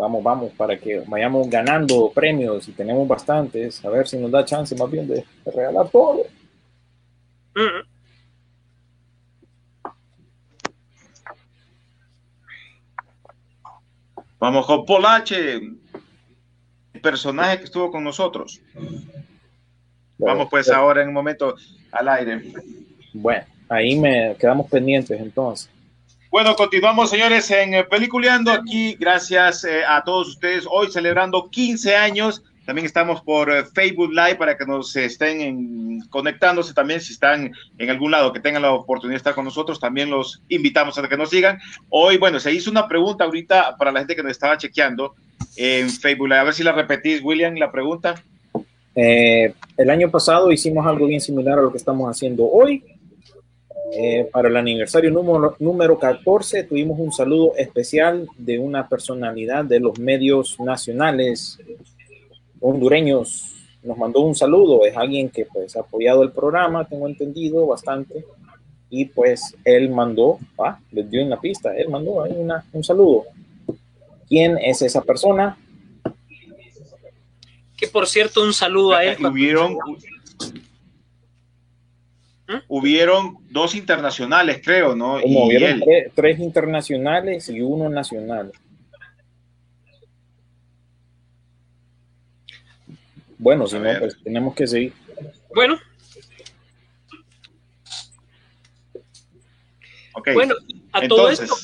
Vamos, 0.00 0.22
vamos, 0.22 0.52
para 0.52 0.78
que 0.78 1.00
vayamos 1.06 1.50
ganando 1.50 2.10
premios 2.10 2.66
y 2.68 2.72
tenemos 2.72 3.06
bastantes. 3.06 3.84
A 3.84 3.90
ver 3.90 4.08
si 4.08 4.16
nos 4.16 4.30
da 4.30 4.42
chance 4.46 4.74
más 4.74 4.90
bien 4.90 5.06
de, 5.06 5.16
de 5.16 5.52
regalar 5.54 5.90
todo. 5.90 6.22
Mm. 7.54 7.86
Vamos 14.38 14.64
con 14.64 14.86
Polache, 14.86 15.56
el 15.56 17.00
personaje 17.02 17.58
que 17.58 17.64
estuvo 17.64 17.90
con 17.90 18.02
nosotros. 18.02 18.58
Vamos 20.16 20.48
pues 20.48 20.70
ahora 20.70 21.02
en 21.02 21.08
un 21.08 21.14
momento 21.14 21.56
al 21.92 22.08
aire. 22.08 22.50
Bueno, 23.12 23.44
ahí 23.68 23.98
me 23.98 24.34
quedamos 24.38 24.66
pendientes 24.70 25.20
entonces. 25.20 25.70
Bueno, 26.30 26.54
continuamos, 26.54 27.10
señores, 27.10 27.50
en 27.50 27.74
eh, 27.74 27.84
Peliculeando 27.84 28.52
aquí. 28.52 28.94
Gracias 29.00 29.64
eh, 29.64 29.80
a 29.86 30.04
todos 30.04 30.28
ustedes. 30.28 30.64
Hoy 30.70 30.88
celebrando 30.90 31.48
15 31.50 31.96
años. 31.96 32.44
También 32.64 32.86
estamos 32.86 33.20
por 33.22 33.50
eh, 33.50 33.64
Facebook 33.64 34.10
Live 34.12 34.36
para 34.36 34.56
que 34.56 34.64
nos 34.64 34.94
estén 34.94 35.40
en- 35.40 36.00
conectándose 36.08 36.72
también. 36.72 37.00
Si 37.00 37.14
están 37.14 37.50
en 37.78 37.90
algún 37.90 38.12
lado 38.12 38.32
que 38.32 38.38
tengan 38.38 38.62
la 38.62 38.72
oportunidad 38.72 39.14
de 39.14 39.18
estar 39.18 39.34
con 39.34 39.44
nosotros, 39.44 39.80
también 39.80 40.08
los 40.08 40.40
invitamos 40.48 40.96
a 40.98 41.08
que 41.08 41.16
nos 41.16 41.30
sigan. 41.30 41.58
Hoy, 41.88 42.16
bueno, 42.16 42.38
se 42.38 42.52
hizo 42.52 42.70
una 42.70 42.86
pregunta 42.86 43.24
ahorita 43.24 43.76
para 43.76 43.90
la 43.90 43.98
gente 44.00 44.14
que 44.14 44.22
nos 44.22 44.30
estaba 44.32 44.56
chequeando 44.56 45.16
en 45.56 45.90
Facebook 45.90 46.28
Live. 46.28 46.38
A 46.40 46.44
ver 46.44 46.54
si 46.54 46.62
la 46.62 46.72
repetís, 46.72 47.20
William, 47.24 47.56
la 47.56 47.72
pregunta. 47.72 48.22
El 48.94 49.88
año 49.90 50.10
pasado 50.10 50.52
hicimos 50.52 50.86
algo 50.86 51.06
bien 51.06 51.20
similar 51.20 51.58
a 51.58 51.62
lo 51.62 51.72
que 51.72 51.78
estamos 51.78 52.08
haciendo 52.08 52.44
hoy. 52.46 52.84
Eh, 53.92 54.28
para 54.30 54.48
el 54.48 54.56
aniversario 54.56 55.10
número, 55.10 55.56
número 55.58 55.98
14 55.98 56.62
tuvimos 56.64 56.98
un 56.98 57.12
saludo 57.12 57.54
especial 57.56 58.28
de 58.36 58.58
una 58.58 58.88
personalidad 58.88 59.64
de 59.64 59.80
los 59.80 59.98
medios 59.98 60.58
nacionales 60.60 61.58
hondureños. 62.60 63.54
Nos 63.82 63.98
mandó 63.98 64.20
un 64.20 64.34
saludo, 64.36 64.84
es 64.84 64.96
alguien 64.96 65.28
que 65.28 65.46
pues 65.46 65.76
ha 65.76 65.80
apoyado 65.80 66.22
el 66.22 66.30
programa, 66.30 66.86
tengo 66.86 67.08
entendido 67.08 67.66
bastante. 67.66 68.24
Y 68.90 69.06
pues 69.06 69.56
él 69.64 69.88
mandó, 69.90 70.38
ah, 70.58 70.78
les 70.90 71.10
dio 71.10 71.24
una 71.24 71.40
pista, 71.40 71.76
él 71.76 71.88
mandó 71.88 72.22
ahí 72.22 72.32
una, 72.36 72.64
un 72.72 72.84
saludo. 72.84 73.24
¿Quién 74.28 74.58
es 74.58 74.82
esa 74.82 75.00
persona? 75.00 75.56
Que 77.76 77.88
por 77.88 78.06
cierto, 78.06 78.42
un 78.44 78.52
saludo 78.52 78.92
a 78.92 79.04
él. 79.04 79.24
Hubieron, 79.24 79.76
hubieron 82.68 83.38
dos 83.50 83.74
internacionales, 83.74 84.60
creo, 84.64 84.94
¿no? 84.94 85.20
Como 85.20 85.50
Y 85.50 85.56
él. 85.56 85.82
tres, 85.84 86.12
tres 86.14 86.38
internacionales 86.38 87.48
y 87.48 87.60
uno 87.60 87.88
nacional. 87.88 88.52
Bueno, 93.38 93.66
si 93.66 93.78
no, 93.78 93.98
pues 93.98 94.16
tenemos 94.22 94.54
que 94.54 94.66
seguir. 94.66 94.92
Bueno, 95.54 95.78
bueno, 100.34 100.54
a 100.92 101.06
todo 101.08 101.30
esto, 101.30 101.54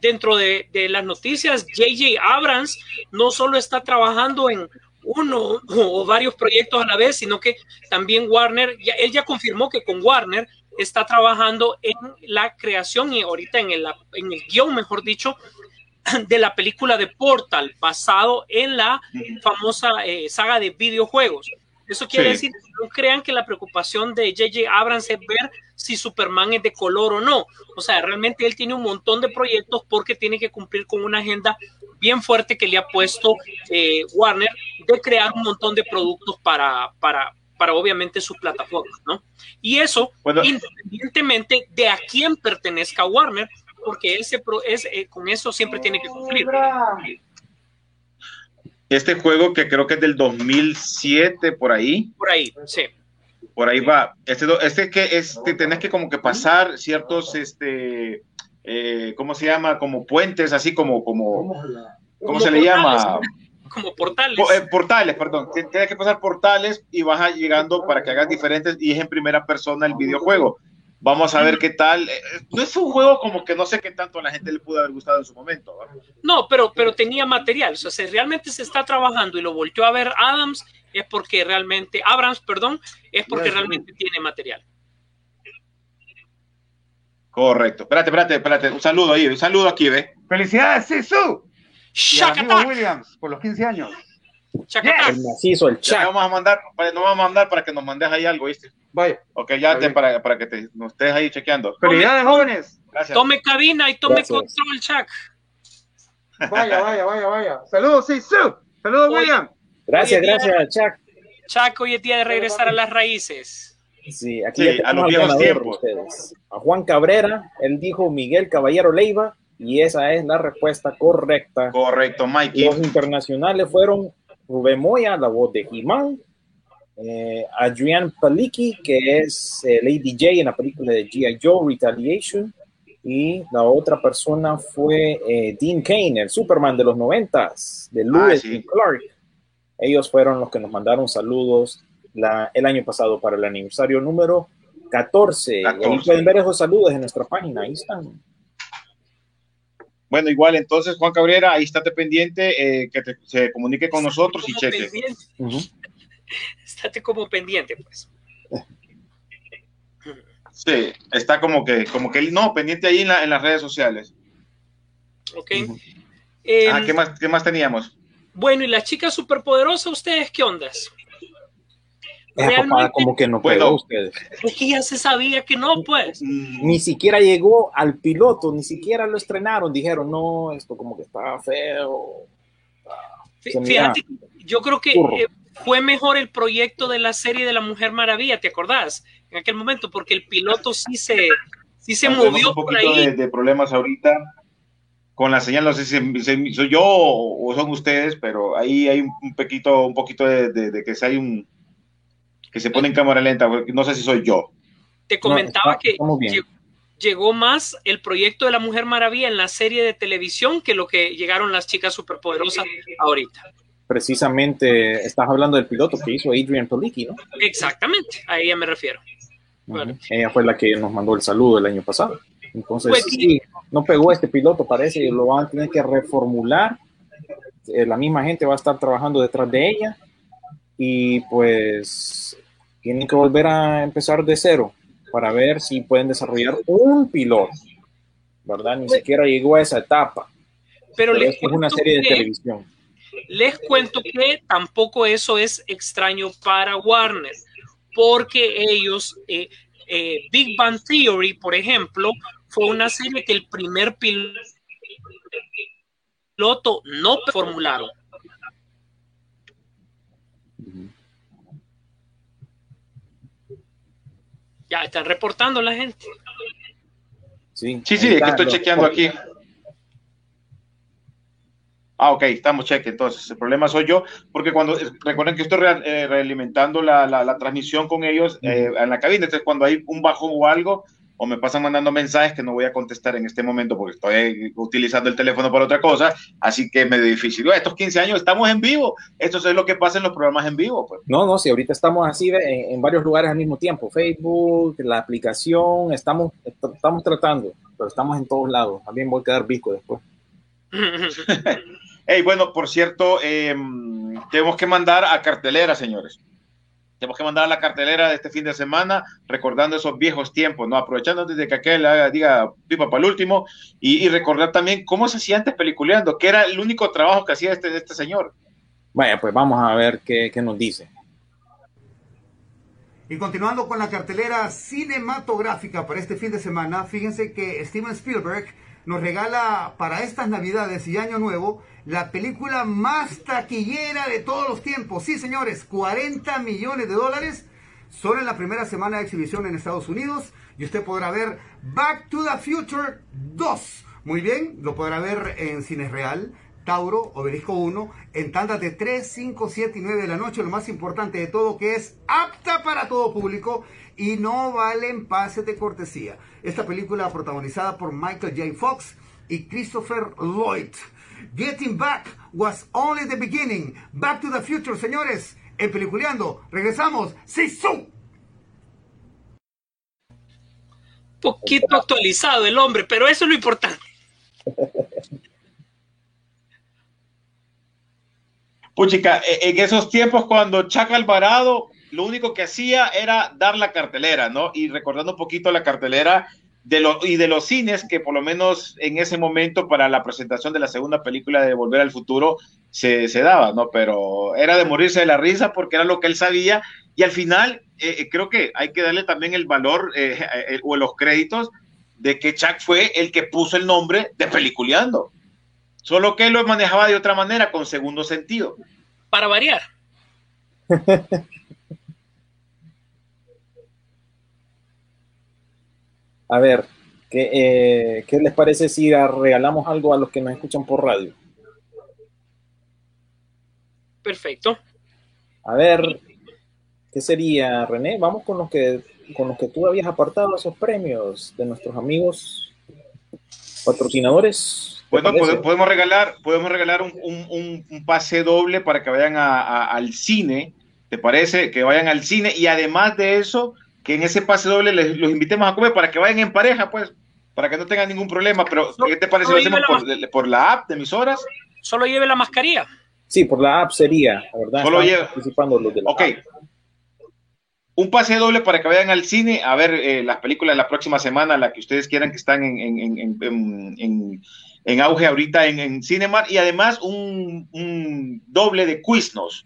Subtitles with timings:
[0.00, 2.78] dentro de, de las noticias, JJ Abrams
[3.10, 4.68] no solo está trabajando en
[5.04, 7.56] uno o varios proyectos a la vez, sino que
[7.90, 13.22] también Warner, ya, él ya confirmó que con Warner está trabajando en la creación y
[13.22, 15.36] ahorita en el, en el guion, mejor dicho,
[16.28, 19.00] de la película de Portal, basado en la
[19.42, 21.50] famosa eh, saga de videojuegos.
[21.86, 22.32] Eso quiere Sí.
[22.32, 26.62] decir que no crean que la preocupación de JJ Abrams es ver si Superman es
[26.62, 27.46] de color o no.
[27.76, 31.18] O sea, realmente él tiene un montón de proyectos porque tiene que cumplir con una
[31.18, 31.56] agenda
[32.00, 33.34] bien fuerte que le ha puesto
[33.70, 34.48] eh, Warner
[34.86, 39.22] de crear un montón de productos para, para, para obviamente sus plataformas, ¿no?
[39.62, 40.42] Y eso, Bueno.
[40.44, 43.48] independientemente de a quién pertenezca Warner,
[43.84, 46.46] porque él se pro- es, eh, con eso siempre tiene que cumplir.
[48.88, 52.82] Este juego que creo que es del 2007, por ahí, Por ahí, sí.
[53.54, 54.14] por ahí va.
[54.26, 58.22] Este, este que este, tenés que como que pasar ciertos, este,
[58.64, 59.78] eh, ¿cómo se llama?
[59.78, 61.54] Como puentes, así como, como, ¿cómo
[62.20, 63.20] Como se le llama?
[63.72, 64.38] Como portales.
[64.38, 65.48] Po- eh, portales, perdón.
[65.52, 69.44] Tienes que pasar portales y vas llegando para que hagas diferentes y es en primera
[69.46, 70.58] persona el videojuego.
[71.04, 72.08] Vamos a ver qué tal.
[72.08, 74.58] Eh, No es un juego como que no sé qué tanto a la gente le
[74.58, 75.76] pudo haber gustado en su momento.
[75.76, 75.86] ¿va?
[76.22, 77.74] No, pero, pero tenía material.
[77.74, 80.64] O sea, si realmente se está trabajando y lo volteó a ver Adams,
[80.94, 82.80] es porque realmente, Abrams, perdón,
[83.12, 84.64] es porque realmente tiene material.
[87.30, 87.82] Correcto.
[87.82, 88.70] Espérate, espérate, espérate.
[88.70, 90.14] Un saludo ahí, un saludo aquí, ve.
[90.26, 91.50] Felicidades, Sisu.
[91.92, 92.66] Y.
[92.66, 93.90] Williams por los 15 años.
[94.66, 95.08] ¡Shakatak!
[95.10, 96.04] El macizo, el chat.
[96.06, 98.70] vamos a mandar, para- nos vamos a mandar para que nos mandes ahí algo, ¿viste?
[98.92, 99.20] Vaya.
[99.32, 101.74] Ok, ya te, para, para que te, nos estés ahí chequeando.
[101.80, 102.80] Felicidades, jóvenes.
[102.92, 103.14] Gracias.
[103.14, 104.38] Tome cabina y tome Gracias.
[104.38, 105.08] control, Chuck.
[106.50, 107.60] Vaya, vaya, vaya, vaya.
[107.66, 108.56] Saludos, Sisu.
[108.82, 109.10] Saludos.
[109.10, 109.48] William.
[109.86, 110.94] Gracias, gracias, Chuck.
[111.48, 113.78] Chuck, hoy es día de regresar a las raíces.
[114.10, 115.76] Sí, aquí Sí, ya a los viejos tiempos.
[115.76, 116.34] ustedes.
[116.50, 121.70] A Juan Cabrera, él dijo Miguel Caballero Leiva, Y esa es la respuesta correcta.
[121.70, 122.64] Correcto, Mikey.
[122.64, 124.12] Los internacionales fueron
[124.48, 126.20] Rubén Moya, la voz de He-Man,
[126.96, 131.38] eh, Adrian Palicki, que es eh, Lady J en la película de G.I.
[131.42, 132.52] Joe Retaliation,
[133.02, 138.40] y la otra persona fue eh, Dean Kane, el Superman de los noventas, de Lewis
[138.40, 138.56] sí.
[138.56, 139.00] y Clark.
[139.78, 144.48] Ellos fueron los que nos mandaron saludos la- el año pasado para el aniversario número
[144.90, 145.52] 14.
[145.52, 146.02] Y ahí 14.
[146.06, 148.22] pueden ver esos saludos en nuestra página, ahí están.
[150.14, 154.48] Bueno, igual entonces, Juan Cabrera, ahí estate pendiente, eh, que te- se comunique con nosotros
[154.48, 154.84] y cheque.
[154.84, 155.58] pendiente, Ujú.
[156.64, 158.08] estate como pendiente, pues.
[160.52, 164.14] Sí, está como que, como que, no, pendiente ahí en, la- en las redes sociales.
[165.34, 165.50] ¿Ok?
[166.44, 167.96] Em, Ah, ¿qué más, qué más teníamos?
[168.34, 170.92] Bueno, y la chica superpoderosa, ¿ustedes qué ondas?
[172.36, 173.64] Esa Realmente- papada como que no Bueno.
[173.66, 174.12] a ustedes.
[174.42, 176.20] Es que ya se sabía que no, pues.
[176.22, 179.72] Mm, Ni siquiera llegó al piloto, ni siquiera lo estrenaron.
[179.72, 182.26] Dijeron, no, esto como que está feo.
[183.40, 184.04] Fíjate,
[184.44, 185.26] yo creo que eh,
[185.64, 189.04] fue mejor el proyecto de la serie de la Mujer Maravilla, ¿te acordás?
[189.30, 191.28] En aquel momento, porque el piloto sí se,
[191.78, 193.06] sí se movió un por poquito ahí.
[193.06, 194.10] de, de problemas ahorita
[195.14, 198.88] con la señal, no sé si se- se- soy yo o son ustedes, pero ahí
[198.88, 201.46] hay un, un poquito, un poquito de, de- de que se hay un
[202.54, 204.50] que se pone en cámara lenta, no sé si soy yo.
[205.08, 205.96] Te comentaba está- que
[206.30, 206.46] llegó,
[207.00, 210.86] llegó más el proyecto de la Mujer Maravilla en la serie de televisión que lo
[210.86, 212.64] que llegaron las chicas superpoderosas
[213.00, 213.42] ahorita.
[213.88, 217.16] Precisamente estás hablando del piloto que hizo Adrian Palicki, ¿no?
[217.40, 219.00] Exactamente, a ella me refiero.
[219.66, 219.98] Bueno.
[220.08, 222.20] Ella fue la que nos mandó el saludo el año pasado.
[222.54, 226.78] Entonces, Pues, sí, no pegó este piloto, parece que lo van a tener que reformular.
[227.66, 229.96] Eh, la misma gente va a estar trabajando detrás de ella
[230.78, 232.36] y pues
[232.84, 234.72] tienen que volver a empezar de cero
[235.10, 237.50] para ver si pueden desarrollar un piloto,
[238.44, 238.76] ¿verdad?
[238.76, 240.30] Ni Pues- siquiera llegó a esa etapa.
[240.96, 242.66] Pero, Pero les es una cuento serie de que- televisión.
[243.28, 247.32] Les cuento que tampoco eso es extraño para Warner,
[247.94, 249.48] porque ellos, eh,
[249.86, 252.10] eh, Big Bang Theory, por ejemplo,
[252.48, 253.96] fue una serie que el primer
[256.36, 257.88] piloto no formularon.
[264.74, 266.04] Ya están reportando la gente.
[267.52, 269.08] Sí, Sí, sí, que estoy chequeando aquí.
[271.96, 272.88] Ah, ok, estamos cheque.
[272.88, 277.22] Entonces, el problema soy yo, porque cuando recuerden que estoy re- eh, realimentando la, la-
[277.22, 280.84] la transmisión con ellos eh, en la cabina, entonces cuando hay un bajón o algo,
[281.16, 284.52] o me pasan mandando mensajes que no voy a contestar en este momento porque estoy
[284.56, 287.48] utilizando el teléfono para otra cosa, así que es medio difícil.
[287.52, 290.56] Estos 15 años estamos en vivo, esto es lo que pasa en los programas en
[290.56, 290.86] vivo.
[290.86, 291.00] Pues.
[291.06, 294.98] No, no, si ahorita estamos así en, en varios lugares al mismo tiempo, Facebook, la
[294.98, 298.82] aplicación, estamos, est- estamos tratando, pero estamos en todos lados.
[298.84, 300.00] También voy a quedar bico después.
[302.06, 303.54] Hey, bueno, por cierto, eh,
[304.30, 306.20] tenemos que mandar a cartelera, señores.
[307.04, 310.66] Tenemos que mandar a la cartelera de este fin de semana, recordando esos viejos tiempos,
[310.66, 310.78] ¿no?
[310.78, 313.46] Aprovechando desde que aquel haga- diga pipa para el último
[313.78, 317.34] y, y recordar también cómo se hacía antes peliculeando, que era el único trabajo que
[317.34, 318.32] hacía este, este señor.
[318.94, 320.88] Vaya, pues vamos a ver qué, qué nos dice.
[323.10, 328.46] Y continuando con la cartelera cinematográfica para este fin de semana, fíjense que Steven Spielberg
[328.86, 334.62] nos regala para estas navidades y año nuevo la película más taquillera de todos los
[334.62, 335.04] tiempos.
[335.04, 337.46] Sí, señores, 40 millones de dólares
[337.90, 342.08] solo en la primera semana de exhibición en Estados Unidos y usted podrá ver Back
[342.08, 343.84] to the Future 2.
[344.04, 346.32] Muy bien, lo podrá ver en Cines Real,
[346.64, 350.42] Tauro, Obelisco 1, en tandas de 3, 5, 7 y 9 de la noche.
[350.42, 353.64] Lo más importante de todo que es apta para todo público
[353.96, 356.18] y no valen pases de cortesía.
[356.42, 358.58] Esta película protagonizada por Michael J.
[358.58, 358.96] Fox
[359.28, 360.74] y Christopher Lloyd.
[361.36, 363.74] Getting Back was only the beginning.
[363.92, 365.36] Back to the Future, señores.
[365.56, 367.14] En Peliculeando, regresamos.
[367.24, 367.88] ¡Sí, su!
[371.20, 373.78] Poquito actualizado el hombre, pero eso es lo importante.
[378.74, 383.72] Puchica, e- en esos tiempos cuando Chaca Alvarado lo único que hacía era dar la
[383.72, 384.50] cartelera, ¿no?
[384.52, 386.26] Y recordando un poquito la cartelera
[386.64, 390.02] de los y de los cines que por lo menos en ese momento para la
[390.02, 392.38] presentación de la segunda película de Volver al Futuro
[392.70, 393.70] se, se daba, ¿no?
[393.70, 396.62] Pero era de morirse de la risa porque era lo que él sabía
[396.96, 400.60] y al final eh, eh, creo que hay que darle también el valor eh, eh,
[400.62, 401.50] o los créditos
[401.98, 405.12] de que Chuck fue el que puso el nombre de Peliculeando.
[405.84, 408.56] Solo que él lo manejaba de otra manera, con segundo sentido.
[409.10, 409.62] Para variar.
[416.28, 416.66] A ver,
[417.14, 421.14] ¿Qué, eh, ¿Qué les parece si regalamos algo a los que nos escuchan por radio?
[424.02, 424.58] Perfecto.
[425.44, 426.00] A ver,
[426.92, 427.98] ¿qué sería, René?
[427.98, 428.82] Vamos con los que
[429.16, 432.52] con los que tú habías apartado esos premios de nuestros amigos
[433.64, 434.73] patrocinadores.
[435.02, 439.64] Bueno, podemos regalar, podemos regalar un, un, un, pase doble para que vayan a, a,
[439.66, 440.54] al cine,
[440.88, 441.50] ¿te parece?
[441.50, 445.10] Que vayan al cine y además de eso, que en ese pase doble les, los
[445.10, 446.92] invitemos a comer para que vayan en pareja, pues,
[447.34, 448.44] para que no tengan ningún problema.
[448.44, 449.32] Pero, ¿qué te parece?
[449.32, 451.24] Lo hacemos por, por, la app de emisoras.
[451.60, 452.66] Solo lleve la mascarilla.
[453.06, 454.62] Sí, por la app sería, ¿verdad?
[454.62, 455.04] Solo lleve.
[455.04, 456.00] Participando los de la ok.
[456.00, 456.44] App
[457.76, 460.68] un pase doble para que vayan al cine a ver eh, las películas de la
[460.68, 464.22] próxima semana, la que ustedes quieran que están en, en, en,
[464.64, 469.44] en auge ahorita en, Cinemark y además un, un, doble de Quiznos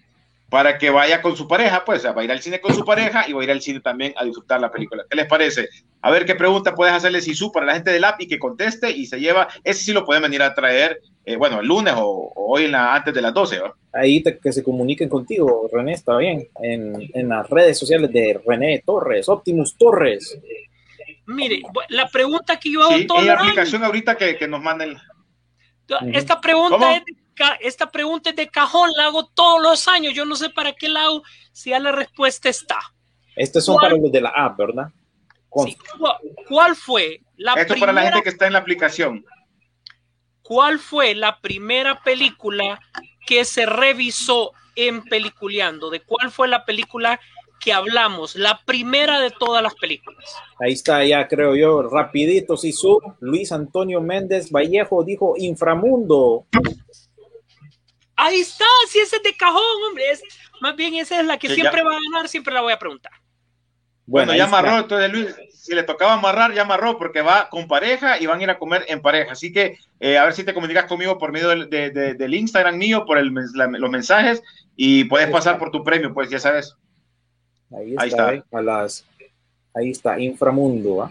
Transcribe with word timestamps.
para 0.48 0.78
que 0.78 0.88
vaya 0.88 1.20
con 1.20 1.36
su 1.36 1.46
pareja, 1.46 1.84
pues 1.84 2.06
va 2.06 2.18
a 2.18 2.24
ir 2.24 2.32
al 2.32 2.40
cine 2.40 2.60
con 2.60 2.74
su 2.74 2.84
pareja 2.84 3.28
y 3.28 3.32
va 3.32 3.42
a 3.42 3.44
ir 3.44 3.50
al 3.50 3.60
cine 3.60 3.80
también 3.80 4.14
a 4.16 4.24
disfrutar 4.24 4.60
la 4.60 4.70
película. 4.70 5.04
¿Qué 5.08 5.16
les 5.16 5.26
parece? 5.26 5.68
A 6.00 6.10
ver 6.10 6.24
qué 6.24 6.34
pregunta 6.34 6.74
puedes 6.74 6.94
hacerle 6.94 7.20
Sisu 7.20 7.52
para 7.52 7.66
la 7.66 7.74
gente 7.74 7.90
del 7.90 8.04
app 8.04 8.20
y 8.20 8.28
que 8.28 8.38
conteste 8.38 8.90
y 8.90 9.04
se 9.06 9.20
lleva, 9.20 9.48
ese 9.62 9.84
sí 9.84 9.92
lo 9.92 10.06
pueden 10.06 10.22
venir 10.22 10.42
a 10.42 10.54
traer, 10.54 11.00
eh, 11.26 11.36
bueno, 11.36 11.60
el 11.60 11.66
lunes 11.66 11.92
o, 11.98 12.32
hoy 12.34 12.64
en 12.64 12.72
la, 12.72 12.94
antes 12.94 13.12
de 13.12 13.20
las 13.20 13.34
12. 13.34 13.58
¿va? 13.58 13.74
Ahí 13.92 14.22
te, 14.22 14.38
que 14.38 14.52
se 14.52 14.62
comuniquen 14.62 15.10
contigo, 15.10 15.68
René, 15.70 15.92
está 15.92 16.16
bien, 16.16 16.48
en, 16.62 17.10
en 17.12 17.28
las 17.28 17.50
redes 17.50 17.78
sociales 17.78 18.10
de 18.10 18.40
René 18.46 18.82
Torres, 18.86 19.28
Optimus 19.28 19.76
Torres. 19.76 20.38
Mire, 21.28 21.60
la 21.90 22.08
pregunta 22.08 22.58
que 22.58 22.72
yo 22.72 22.82
hago 22.82 22.96
sí, 22.96 23.06
todo 23.06 23.20
la 23.20 23.34
aplicación 23.34 23.84
ahorita 23.84 24.16
que, 24.16 24.38
que 24.38 24.48
nos 24.48 24.62
manden. 24.62 24.98
Esta 26.12 26.40
pregunta 26.40 26.96
es 26.96 27.04
de 27.04 27.12
esta 27.60 27.90
pregunta 27.90 28.30
es 28.30 28.36
de 28.36 28.48
cajón, 28.48 28.90
la 28.96 29.04
hago 29.04 29.26
todos 29.26 29.62
los 29.62 29.86
años. 29.88 30.14
Yo 30.14 30.24
no 30.24 30.36
sé 30.36 30.48
para 30.50 30.72
qué 30.72 30.88
la 30.88 31.04
hago 31.04 31.22
si 31.52 31.70
ya 31.70 31.78
la 31.78 31.92
respuesta 31.92 32.48
está. 32.48 32.78
Estos 33.36 33.64
son 33.64 33.76
para 33.76 33.94
los 33.94 34.10
de 34.10 34.22
la 34.22 34.30
app, 34.30 34.56
¿verdad? 34.56 34.88
Sí, 35.64 35.76
¿Cuál 36.48 36.74
fue 36.74 37.20
la 37.36 37.52
Esto 37.52 37.74
primera, 37.74 37.92
para 37.92 37.92
la 37.92 38.02
gente 38.10 38.22
que 38.22 38.30
está 38.30 38.46
en 38.46 38.54
la 38.54 38.58
aplicación. 38.58 39.24
¿Cuál 40.42 40.78
fue 40.78 41.14
la 41.14 41.40
primera 41.40 42.02
película 42.02 42.80
que 43.26 43.44
se 43.44 43.66
revisó 43.66 44.52
en 44.76 45.04
Peliculeando? 45.04 45.90
¿De 45.90 46.00
cuál 46.00 46.30
fue 46.30 46.48
la 46.48 46.64
película 46.64 47.20
que 47.60 47.72
hablamos? 47.72 48.36
La 48.36 48.60
primera 48.64 49.20
de 49.20 49.30
todas 49.30 49.62
las 49.62 49.74
películas. 49.74 50.24
Ahí 50.60 50.72
está, 50.72 51.04
ya 51.04 51.26
creo 51.28 51.54
yo, 51.56 51.82
rapidito, 51.82 52.56
Sisu. 52.56 53.00
Luis 53.20 53.52
Antonio 53.52 54.00
Méndez 54.00 54.50
Vallejo 54.50 55.02
dijo 55.04 55.34
Inframundo. 55.36 56.46
Ahí 58.16 58.40
está, 58.40 58.64
si 58.88 58.98
ese 58.98 59.16
es 59.16 59.22
de 59.22 59.36
cajón, 59.36 59.62
hombre. 59.88 60.10
Es, 60.10 60.22
más 60.60 60.74
bien 60.74 60.94
esa 60.96 61.20
es 61.20 61.26
la 61.26 61.38
que 61.38 61.48
Sí, 61.48 61.54
siempre 61.54 61.80
ya. 61.82 61.84
va 61.88 61.96
a 61.96 62.00
ganar, 62.10 62.28
siempre 62.28 62.52
la 62.52 62.60
voy 62.62 62.72
a 62.72 62.78
preguntar. 62.78 63.12
Bueno, 64.06 64.34
ya 64.34 64.44
amarró, 64.44 64.78
entonces 64.78 65.12
Luis, 65.12 65.36
si 65.52 65.74
le 65.74 65.82
tocaba 65.82 66.14
amarrar, 66.14 66.54
ya 66.54 66.62
amarró 66.62 66.96
porque 66.96 67.20
va 67.20 67.50
con 67.50 67.68
pareja 67.68 68.18
y 68.18 68.24
van 68.26 68.40
a 68.40 68.42
ir 68.42 68.50
a 68.50 68.58
comer 68.58 68.86
en 68.88 69.02
pareja. 69.02 69.32
Así 69.32 69.52
que 69.52 69.76
eh, 70.00 70.16
a 70.16 70.24
ver 70.24 70.32
si 70.32 70.44
te 70.44 70.54
comunicas 70.54 70.86
conmigo 70.86 71.18
por 71.18 71.30
medio 71.30 71.50
del, 71.50 71.68
de- 71.68 71.90
de- 71.90 72.14
del 72.14 72.34
Instagram 72.34 72.76
mío, 72.78 73.04
por 73.06 73.18
el, 73.18 73.30
la- 73.54 73.66
los 73.66 73.90
mensajes 73.90 74.42
y 74.76 75.04
puedes 75.04 75.28
pasar 75.30 75.58
por 75.58 75.70
tu 75.70 75.84
premio, 75.84 76.14
pues 76.14 76.30
ya 76.30 76.38
sabes. 76.38 76.74
Ahí 77.76 77.90
está, 77.90 78.02
Ahí 78.02 78.08
está. 78.08 78.34
¿eh? 78.34 78.42
a 78.52 78.62
las, 78.62 79.06
ahí 79.74 79.90
está, 79.90 80.18
Inframundo. 80.20 81.02
¿ah? 81.02 81.10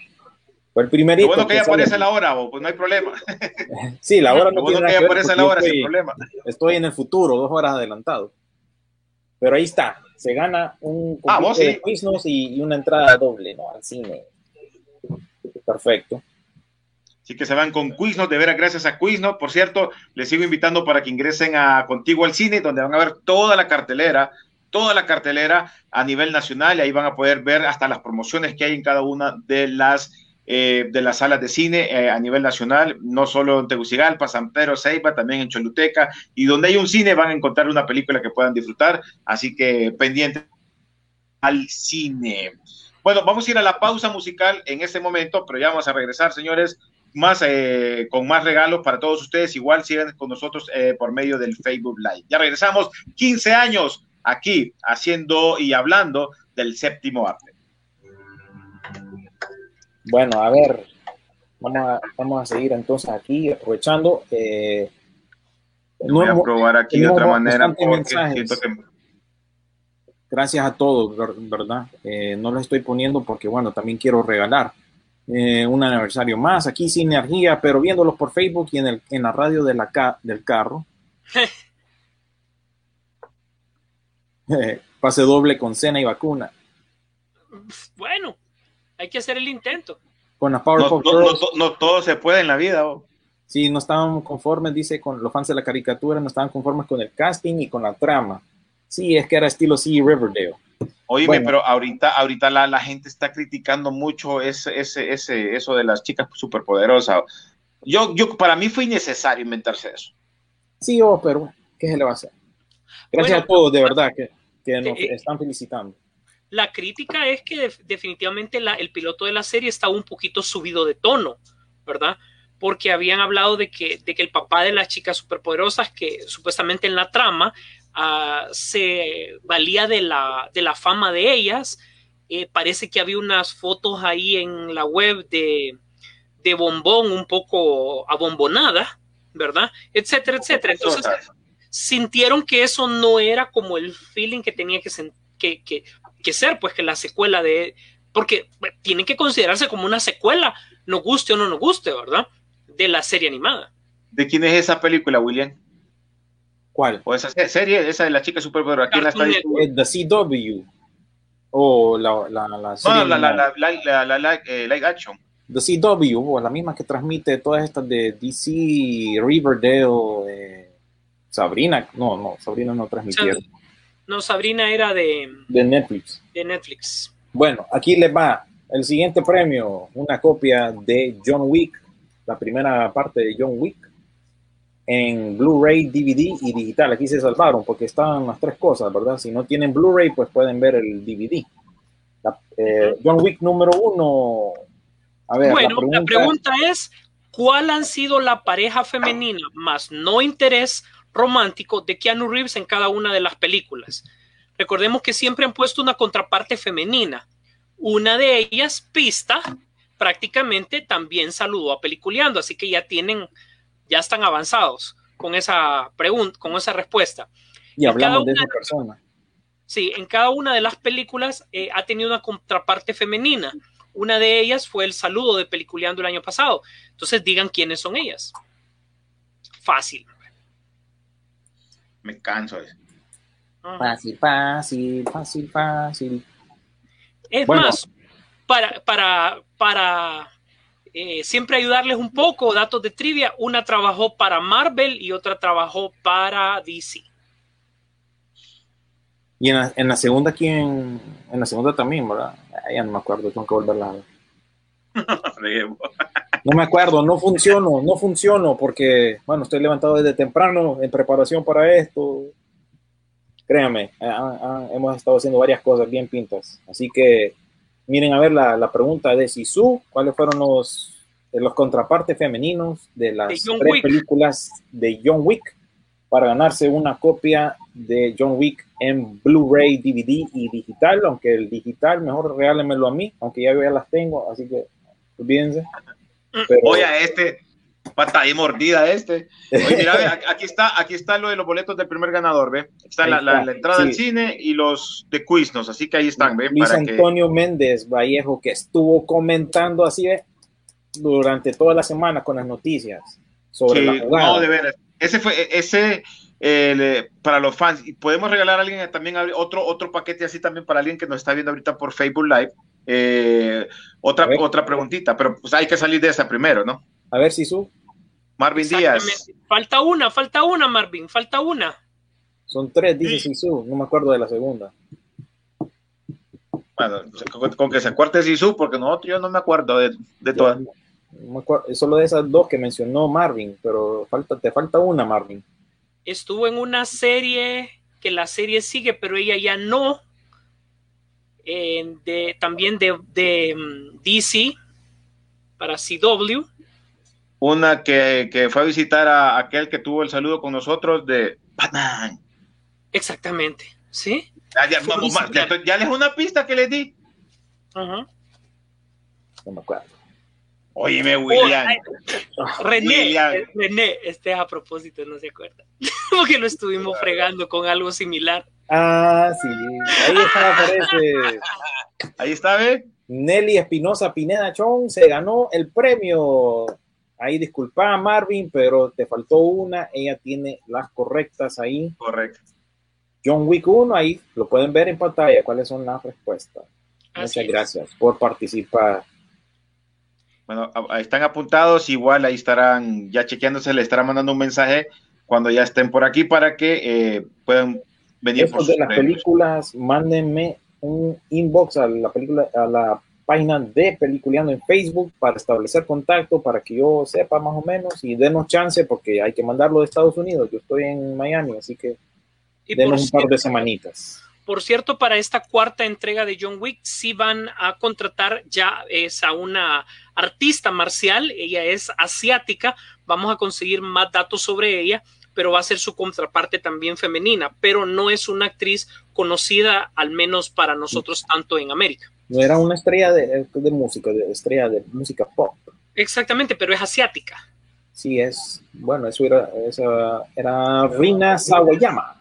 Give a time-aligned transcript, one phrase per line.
[0.73, 1.27] Fue el Lo primerito.
[1.27, 1.73] bueno que ya sale.
[1.73, 3.11] aparece la hora, bo, pues no hay problema.
[4.01, 6.15] Sí, la hora Lo no bueno tiene que ya aparece la hora sin estoy, problema.
[6.45, 8.31] estoy en el futuro, dos horas adelantado.
[9.39, 11.81] Pero ahí está, se gana un Ah, vos de sí.
[11.83, 13.69] quiznos y, y una entrada doble, ¿no?
[13.71, 14.23] Al cine.
[15.65, 16.21] Perfecto.
[17.23, 19.35] Así que se van con Quiznos, de veras, gracias a Quiznos.
[19.37, 22.97] Por cierto, les sigo invitando para que ingresen a Contigo al Cine, donde van a
[22.97, 24.31] ver toda la cartelera,
[24.69, 28.55] toda la cartelera a nivel nacional, y ahí van a poder ver hasta las promociones
[28.55, 30.11] que hay en cada una de las,
[30.45, 34.51] eh, de las salas de cine eh, a nivel nacional, no solo en Tegucigalpa, San
[34.51, 38.21] Pedro, Ceiba, también en Choluteca, y donde hay un cine van a encontrar una película
[38.21, 40.47] que puedan disfrutar, así que pendiente
[41.41, 42.53] al cine.
[43.03, 45.93] Bueno, vamos a ir a la pausa musical en este momento, pero ya vamos a
[45.93, 46.77] regresar, señores,
[47.13, 49.55] más eh, con más regalos para todos ustedes.
[49.55, 52.25] Igual sigan con nosotros eh, por medio del Facebook Live.
[52.29, 57.51] Ya regresamos 15 años aquí haciendo y hablando del séptimo arte.
[60.09, 60.85] Bueno, a ver,
[61.59, 64.23] vamos a, vamos a seguir entonces aquí, aprovechando.
[64.31, 64.89] eh,
[65.99, 68.33] Voy a probar aquí de otra manera porque mensajes.
[68.33, 68.87] siento que
[70.29, 71.87] Gracias a todos, ver- ¿verdad?
[72.03, 74.73] Eh, no lo estoy poniendo porque, bueno, también quiero regalar
[75.27, 79.23] eh, un aniversario más aquí sin energía, pero viéndolos por Facebook y en, el, en
[79.23, 80.85] la radio de la ca- del carro.
[84.99, 86.51] Pase doble con cena y vacuna.
[87.95, 88.35] Bueno,
[88.97, 89.99] hay que hacer el intento.
[90.37, 91.39] Con no, Powerpuff no- no Girls.
[91.39, 92.85] to- no todo se puede en la vida.
[92.87, 93.03] oh.
[93.45, 96.99] Sí, no estaban conformes, dice, con los fans de la caricatura, no estaban conformes con
[97.01, 98.41] el casting y con la trama.
[98.89, 100.53] Sí, es que era estilo sí Riverdale.
[101.07, 101.45] Oíme, Bueno.
[101.45, 106.03] pero ahorita, ahorita la, la gente está criticando mucho ese, ese, ese, eso de las
[106.03, 107.21] chicas superpoderosas.
[107.83, 110.11] Yo, yo, para mí fue innecesario inventarse eso.
[110.81, 112.31] Sí, oh, pero ¿qué se le va a hacer?
[113.11, 114.29] Gracias Bueno, a todos, de verdad, que,
[114.73, 115.97] que nos eh, están felicitando.
[116.49, 120.41] La crítica es que def- definitivamente la- el piloto de la serie estaba un poquito
[120.43, 121.37] subido de tono,
[121.85, 122.17] ¿verdad?
[122.59, 126.87] Porque habían hablado de que, de que el papá de las chicas superpoderosas, que supuestamente
[126.87, 127.53] en la trama
[127.93, 131.77] ah, se valía de la, de la fama de ellas,
[132.29, 135.77] eh, parece que había unas fotos ahí en la web de,
[136.43, 138.99] de bombón un poco abombonada,
[139.33, 139.69] ¿verdad?
[139.93, 140.73] Etcétera, etcétera.
[140.73, 141.05] Entonces,
[141.69, 144.89] sintieron que eso no era como el feeling que tenía que,
[145.37, 145.83] que, que,
[146.23, 147.75] que ser, pues que la secuela de...
[148.13, 148.49] Porque
[148.81, 150.53] tiene que considerarse como una secuela,
[150.85, 152.27] nos guste o no nos guste, ¿verdad?
[152.67, 153.71] De la serie animada.
[154.11, 155.53] ¿De quién es esa película, William?
[156.71, 157.01] ¿Cuál?
[157.03, 158.89] O esa se- serie, esa de la chica superpoderosa.
[158.89, 159.27] ¿Quién la está?
[159.27, 160.63] Eh, The CW.
[161.51, 164.85] O la, la, la No, serie la, la, la, la, la, la, la- eh, live
[164.85, 165.17] action.
[165.51, 168.51] The CW, o la misma que transmite todas estas de DC,
[169.23, 169.85] Riverdale,
[170.29, 170.66] eh,
[171.37, 173.43] Sabrina, no, no, Sabrina no transmitieron.
[174.07, 176.19] No, Sabrina era de, de Netflix.
[176.33, 177.13] de Netflix.
[177.31, 181.79] Bueno, aquí les va el siguiente premio, una copia de John Wick,
[182.25, 183.77] la primera parte de John Wick,
[184.87, 186.93] en Blu-ray, DVD y digital.
[186.93, 189.19] Aquí se salvaron porque estaban las tres cosas, ¿verdad?
[189.19, 191.43] Si no tienen Blu-ray, pues pueden ver el DVD.
[192.23, 194.53] La- eh, John Wick número uno.
[195.27, 196.89] A ver, bueno, la pregunta es,
[197.29, 200.83] ¿cuál han sido la pareja femenina más no interés
[201.17, 204.03] romántico de Keanu Reeves en cada una de las películas?
[204.57, 207.27] Recordemos que siempre han puesto una contraparte femenina.
[207.77, 209.41] Una de ellas, Pista,
[209.97, 213.27] prácticamente también saludó a Peliculeando, así que ya tienen,
[213.89, 217.29] ya están avanzados con esa pregunta, con esa respuesta.
[217.75, 219.01] y hablamos de esa persona.
[219.65, 223.53] Sí, en cada una de las películas eh, ha tenido una contraparte femenina.
[223.93, 226.61] Una de ellas fue el saludo de Peliculeando el año pasado.
[226.91, 228.31] Entonces digan quiénes son ellas.
[229.61, 230.05] Fácil.
[232.07, 232.55] Me canso.
[232.55, 232.75] de eso.
[233.63, 233.77] Ajá.
[233.79, 236.25] Fácil, fácil, fácil, fácil.
[237.29, 237.63] Es Bueno.
[237.63, 237.85] más,
[238.45, 240.29] para, para, para
[240.93, 245.91] eh, siempre ayudarles un poco, datos de trivia, una trabajó para Marvel y otra trabajó
[246.01, 247.03] para DC.
[249.39, 251.01] Y en la, en la segunda, ¿quién?
[251.29, 252.35] En la segunda también, ¿verdad?
[252.53, 254.03] Ah, ya no me acuerdo, tengo que volverla a ver.
[256.43, 261.43] No me acuerdo, no funciono, no funciono porque, bueno, estoy levantado desde temprano en preparación
[261.43, 262.23] para esto.
[263.45, 266.61] Créanme, ah, ah, hemos estado haciendo varias cosas bien pintas.
[266.69, 267.33] Así que
[267.87, 270.95] miren a ver la, la pregunta de Sisu, cuáles fueron los,
[271.33, 273.83] de los contrapartes femeninos de las De tres Wick.
[273.83, 275.55] películas de John Wick
[276.09, 282.01] para ganarse una copia de John Wick en Blu-ray, DVD y digital, aunque el digital
[282.01, 284.65] mejor regálenmelo a mí, aunque ya yo ya las tengo, así que
[285.17, 285.63] olvídense.
[286.31, 287.39] Pero- Oye, a este,
[287.95, 289.27] pata ahí mordida este.
[289.51, 292.69] Oye, mira, ve, aquí está, aquí está lo de los boletos del primer ganador, ¿ve?
[292.87, 293.83] Está la, la- entrada sí.
[293.83, 296.49] al cine y los de Quiznos, así que ahí están, ¿ve?
[296.49, 300.23] Luis Para que, Antonio Méndez Vallejo, que estuvo comentando así ¿ve?
[300.93, 303.01] durante toda la semana con las noticias
[303.51, 304.27] sobre Sí, la jugada.
[304.27, 304.75] no, de veras.
[304.99, 306.03] Ese fue, ese,
[306.39, 307.87] el, eh, para los fans.
[307.87, 311.17] Y podemos regalar a alguien también otro, otro paquete así también para alguien que nos
[311.17, 312.51] está viendo ahorita por Facebook Live.
[312.89, 313.67] Eh,
[313.99, 316.81] otra, otra preguntita, pero pues hay que salir de esa primero, ¿no?
[317.11, 317.69] A ver si su
[318.37, 319.27] Marvin Díaz.
[319.47, 321.75] Falta una, falta una, Marvin, falta una.
[322.45, 324.71] son tres, dice Sisu, no me acuerdo de la segunda.
[326.77, 330.33] Bueno, con, con que se acuerde Sisu, porque nosotros yo no me acuerdo de, de
[330.33, 330.59] todas.
[330.59, 335.03] No me acuerdo, solo de esas dos que mencionó Marvin, pero falta, te falta una,
[335.03, 335.43] Marvin.
[336.05, 337.69] Estuvo en una serie
[337.99, 339.99] que la serie sigue, pero ella ya no.
[341.49, 344.53] Eh, de, también de, de mm, DC
[345.57, 346.41] para CW.
[347.39, 351.37] Una que, que fue a visitar a aquel que tuvo el saludo con nosotros de
[351.55, 352.19] Batman.
[352.91, 353.65] Exactamente.
[353.91, 354.29] ¿Sí?
[354.53, 356.93] Ya, ya, vamos, ya, ya les una pista que les di.
[357.73, 358.05] No
[359.45, 359.85] me acuerdo.
[360.73, 361.65] Óyeme, William.
[362.35, 363.33] Oh, René, William.
[363.33, 365.63] eh, René, este es a propósito, no se acuerda.
[366.09, 368.45] Porque lo estuvimos fregando con algo similar.
[368.69, 371.39] Ah, sí, ahí está, aparece.
[372.17, 372.87] Ahí está, ¿ve?
[373.07, 376.65] Nelly Espinosa Pineda Chong se ganó el premio.
[377.17, 379.89] Ahí disculpa Marvin, pero te faltó una.
[379.93, 381.93] Ella tiene las correctas ahí.
[381.97, 382.39] Correcto.
[383.23, 385.43] John Wick 1, ahí lo pueden ver en pantalla.
[385.43, 386.63] ¿Cuáles son las respuestas?
[387.13, 387.47] Así Muchas es.
[387.47, 389.03] gracias por participar.
[390.45, 394.87] Bueno, están apuntados, igual ahí estarán ya chequeándose, le estarán mandando un mensaje
[395.25, 397.81] cuando ya estén por aquí para que eh, puedan
[398.31, 399.05] venir por de las premios.
[399.05, 405.35] películas, mándenme un inbox a la película, a la página de Peliculeando en Facebook para
[405.35, 409.43] establecer contacto, para que yo sepa más o menos y denos chance porque hay que
[409.43, 410.49] mandarlo de Estados Unidos.
[410.51, 411.97] Yo estoy en Miami, así que
[412.65, 414.23] Y denos un par de cierto, semanitas.
[414.45, 419.21] Por cierto, para esta cuarta entrega de John Wick, sí van a contratar ya es
[419.23, 425.03] a una artista marcial, ella es asiática, vamos a conseguir más datos sobre ella,
[425.37, 430.09] pero va a ser su contraparte también femenina, pero no es una actriz conocida, al
[430.09, 432.11] menos para nosotros, tanto en América.
[432.27, 435.53] No era una estrella de, de música, de estrella de música pop.
[435.93, 437.47] Exactamente, pero es asiática.
[437.93, 442.16] Sí, es, bueno, eso era, esa era Rina Sawayama.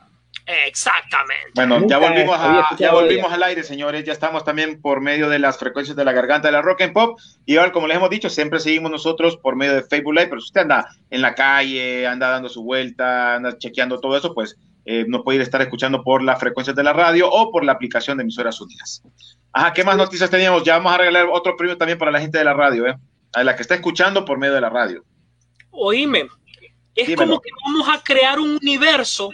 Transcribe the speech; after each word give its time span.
Exactamente. 0.46 1.50
Bueno, 1.54 1.86
ya 1.88 1.98
volvimos, 1.98 2.36
a, 2.38 2.76
ya 2.78 2.92
volvimos 2.92 3.32
al 3.32 3.42
aire, 3.42 3.64
señores. 3.64 4.04
Ya 4.04 4.12
estamos 4.12 4.44
también 4.44 4.80
por 4.80 5.00
medio 5.00 5.28
de 5.28 5.40
las 5.40 5.58
frecuencias 5.58 5.96
de 5.96 6.04
la 6.04 6.12
garganta 6.12 6.48
de 6.48 6.52
la 6.52 6.62
rock 6.62 6.82
and 6.82 6.92
pop. 6.92 7.18
Y 7.44 7.54
igual, 7.54 7.72
como 7.72 7.88
les 7.88 7.96
hemos 7.96 8.10
dicho, 8.10 8.30
siempre 8.30 8.60
seguimos 8.60 8.90
nosotros 8.90 9.36
por 9.36 9.56
medio 9.56 9.74
de 9.74 9.82
Facebook 9.82 10.14
Live. 10.14 10.28
Pero 10.28 10.40
si 10.40 10.46
usted 10.46 10.60
anda 10.62 10.88
en 11.10 11.20
la 11.20 11.34
calle, 11.34 12.06
anda 12.06 12.28
dando 12.28 12.48
su 12.48 12.62
vuelta, 12.62 13.34
anda 13.34 13.58
chequeando 13.58 13.98
todo 13.98 14.16
eso, 14.16 14.34
pues 14.34 14.56
eh, 14.84 15.04
nos 15.08 15.22
puede 15.24 15.36
ir 15.36 15.40
a 15.40 15.44
estar 15.44 15.60
escuchando 15.60 16.04
por 16.04 16.22
las 16.22 16.38
frecuencias 16.38 16.76
de 16.76 16.84
la 16.84 16.92
radio 16.92 17.28
o 17.28 17.50
por 17.50 17.64
la 17.64 17.72
aplicación 17.72 18.16
de 18.16 18.22
emisoras 18.22 18.60
unidas. 18.60 19.02
Ajá, 19.52 19.72
¿qué 19.72 19.82
más 19.82 19.96
noticias 19.96 20.30
teníamos? 20.30 20.62
Ya 20.62 20.76
vamos 20.76 20.92
a 20.92 20.98
regalar 20.98 21.26
otro 21.32 21.56
premio 21.56 21.76
también 21.76 21.98
para 21.98 22.12
la 22.12 22.20
gente 22.20 22.38
de 22.38 22.44
la 22.44 22.54
radio, 22.54 22.86
¿eh? 22.86 22.94
a 23.34 23.42
la 23.42 23.56
que 23.56 23.62
está 23.62 23.74
escuchando 23.74 24.24
por 24.24 24.38
medio 24.38 24.54
de 24.54 24.60
la 24.60 24.70
radio. 24.70 25.04
Oíme, 25.70 26.28
es 26.94 27.06
Dímelo. 27.08 27.32
como 27.32 27.40
que 27.40 27.50
vamos 27.66 27.88
a 27.88 28.00
crear 28.02 28.38
un 28.38 28.58
universo 28.62 29.30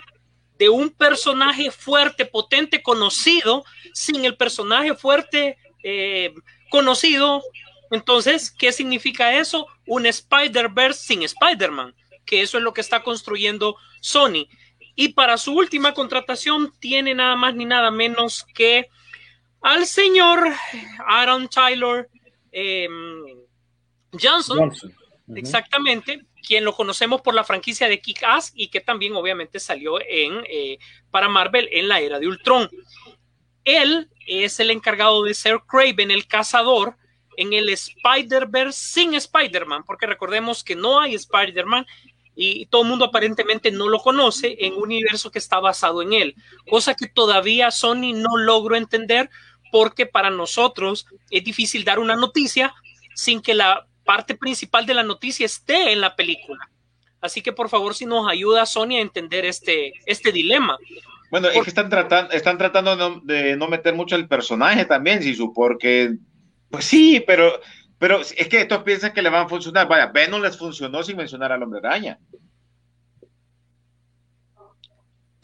de 0.63 0.69
un 0.69 0.91
personaje 0.91 1.73
fuerte, 1.73 2.25
potente, 2.25 2.85
conocido, 2.85 3.65
sin 3.93 4.25
el 4.25 4.37
personaje 4.37 4.95
fuerte 4.95 5.59
eh, 5.83 6.33
conocido. 6.71 7.43
Entonces, 7.91 8.53
¿qué 8.57 8.71
significa 8.71 9.37
eso? 9.37 9.67
Un 9.89 10.07
Spider-Verse 10.07 11.05
sin 11.05 11.25
Spider-Man, 11.25 11.97
que 12.25 12.43
eso 12.43 12.59
es 12.59 12.63
lo 12.63 12.73
que 12.73 12.81
está 12.81 13.03
construyendo 13.03 13.75
Sony. 14.01 14.47
Y 14.95 15.15
para 15.15 15.37
su 15.37 15.53
última 15.53 15.95
contratación 15.95 16.73
tiene 16.79 17.13
nada 17.13 17.35
más 17.35 17.57
ni 17.57 17.65
nada 17.65 17.91
menos 17.91 18.47
que 18.55 18.87
al 19.63 19.85
señor 19.85 20.47
Aaron 21.09 21.49
Tyler 21.49 22.09
eh, 22.53 22.89
Johnson, 24.13 24.59
Johnson. 24.59 24.95
Exactamente, 25.35 26.25
quien 26.43 26.65
lo 26.65 26.75
conocemos 26.75 27.23
por 27.23 27.35
la 27.35 27.45
franquicia 27.45 27.89
de 27.89 28.01
Kick-Ass 28.01 28.53
y 28.55 28.69
que 28.69 28.81
también 28.81 29.15
obviamente 29.15 29.61
salió 29.61 30.01
en, 30.01 30.45
eh, 30.49 30.79
para 31.11 31.29
Marvel 31.29 31.69
en 31.73 31.89
la 31.89 32.01
era 32.01 32.19
de 32.19 32.27
Ultron. 32.27 32.69
Él 33.65 34.11
es 34.27 34.61
el 34.61 34.71
encargado 34.71 35.23
de 35.23 35.35
ser 35.35 35.61
Craven, 35.67 36.11
el 36.11 36.27
cazador, 36.27 36.97
en 37.37 37.53
el 37.53 37.69
Spider-Verse 37.71 38.79
sin 38.79 39.15
Spider-Man, 39.15 39.85
porque 39.85 40.07
recordemos 40.07 40.63
que 40.63 40.77
no 40.77 41.01
hay 41.01 41.15
Spider-Man 41.15 41.87
y 42.35 42.67
todo 42.67 42.83
el 42.83 42.89
mundo 42.89 43.07
aparentemente 43.07 43.71
no 43.71 43.89
lo 43.89 43.99
conoce 43.99 44.57
en 44.61 44.75
un 44.75 44.85
universo 44.85 45.31
que 45.31 45.39
está 45.39 45.61
basado 45.61 46.03
en 46.03 46.15
él, 46.15 46.35
cosa 46.69 46.95
que 46.95 47.07
todavía 47.07 47.71
Sony 47.71 48.13
no 48.15 48.37
logró 48.37 48.77
entender 48.77 49.31
porque 49.71 50.07
para 50.07 50.31
nosotros 50.31 51.07
es 51.31 51.45
difícil 51.45 51.85
dar 51.85 51.99
una 51.99 52.17
noticia 52.17 52.75
sin 53.15 53.43
que 53.43 53.55
la 53.55 53.87
parte 54.05 54.35
principal 54.35 54.87
de 54.87 54.95
la 54.95 55.03
noticia 55.03 55.47
esté 55.47 55.93
en 55.93 56.01
la 56.01 56.17
película. 56.17 56.69
Así 57.21 57.41
que 57.41 57.53
por 57.53 57.69
favor, 57.69 57.95
si 57.95 58.05
nos 58.05 58.29
ayuda 58.29 58.67
Sony 58.67 58.97
a 58.97 59.01
entender 59.01 59.45
este, 59.45 59.93
este 60.07 60.33
dilema. 60.33 60.77
Bueno, 61.31 61.49
es 61.49 61.63
que 61.63 61.71
están 61.71 61.89
tratando, 61.89 62.33
están 62.33 62.59
tratando 62.59 62.91
de 62.91 62.97
no, 62.97 63.21
de 63.25 63.57
no 63.57 63.69
meter 63.69 63.95
mucho 63.95 64.17
el 64.17 64.29
personaje 64.29 64.85
también, 64.85 65.23
Sisu, 65.23 65.53
porque, 65.55 66.17
pues 66.69 66.85
sí, 66.85 67.25
pero, 67.27 67.61
pero 67.99 68.21
es 68.21 68.49
que 68.49 68.61
estos 68.61 68.83
piensan 68.83 69.13
que 69.13 69.23
le 69.23 69.31
van 69.31 69.47
a 69.47 69.49
funcionar. 69.49 69.89
Vaya, 69.89 70.07
Venom 70.07 70.43
les 70.43 70.59
funcionó 70.59 71.03
sin 71.03 71.17
mencionar 71.17 71.53
al 71.53 71.63
hombre 71.63 71.81
araña. 71.83 72.19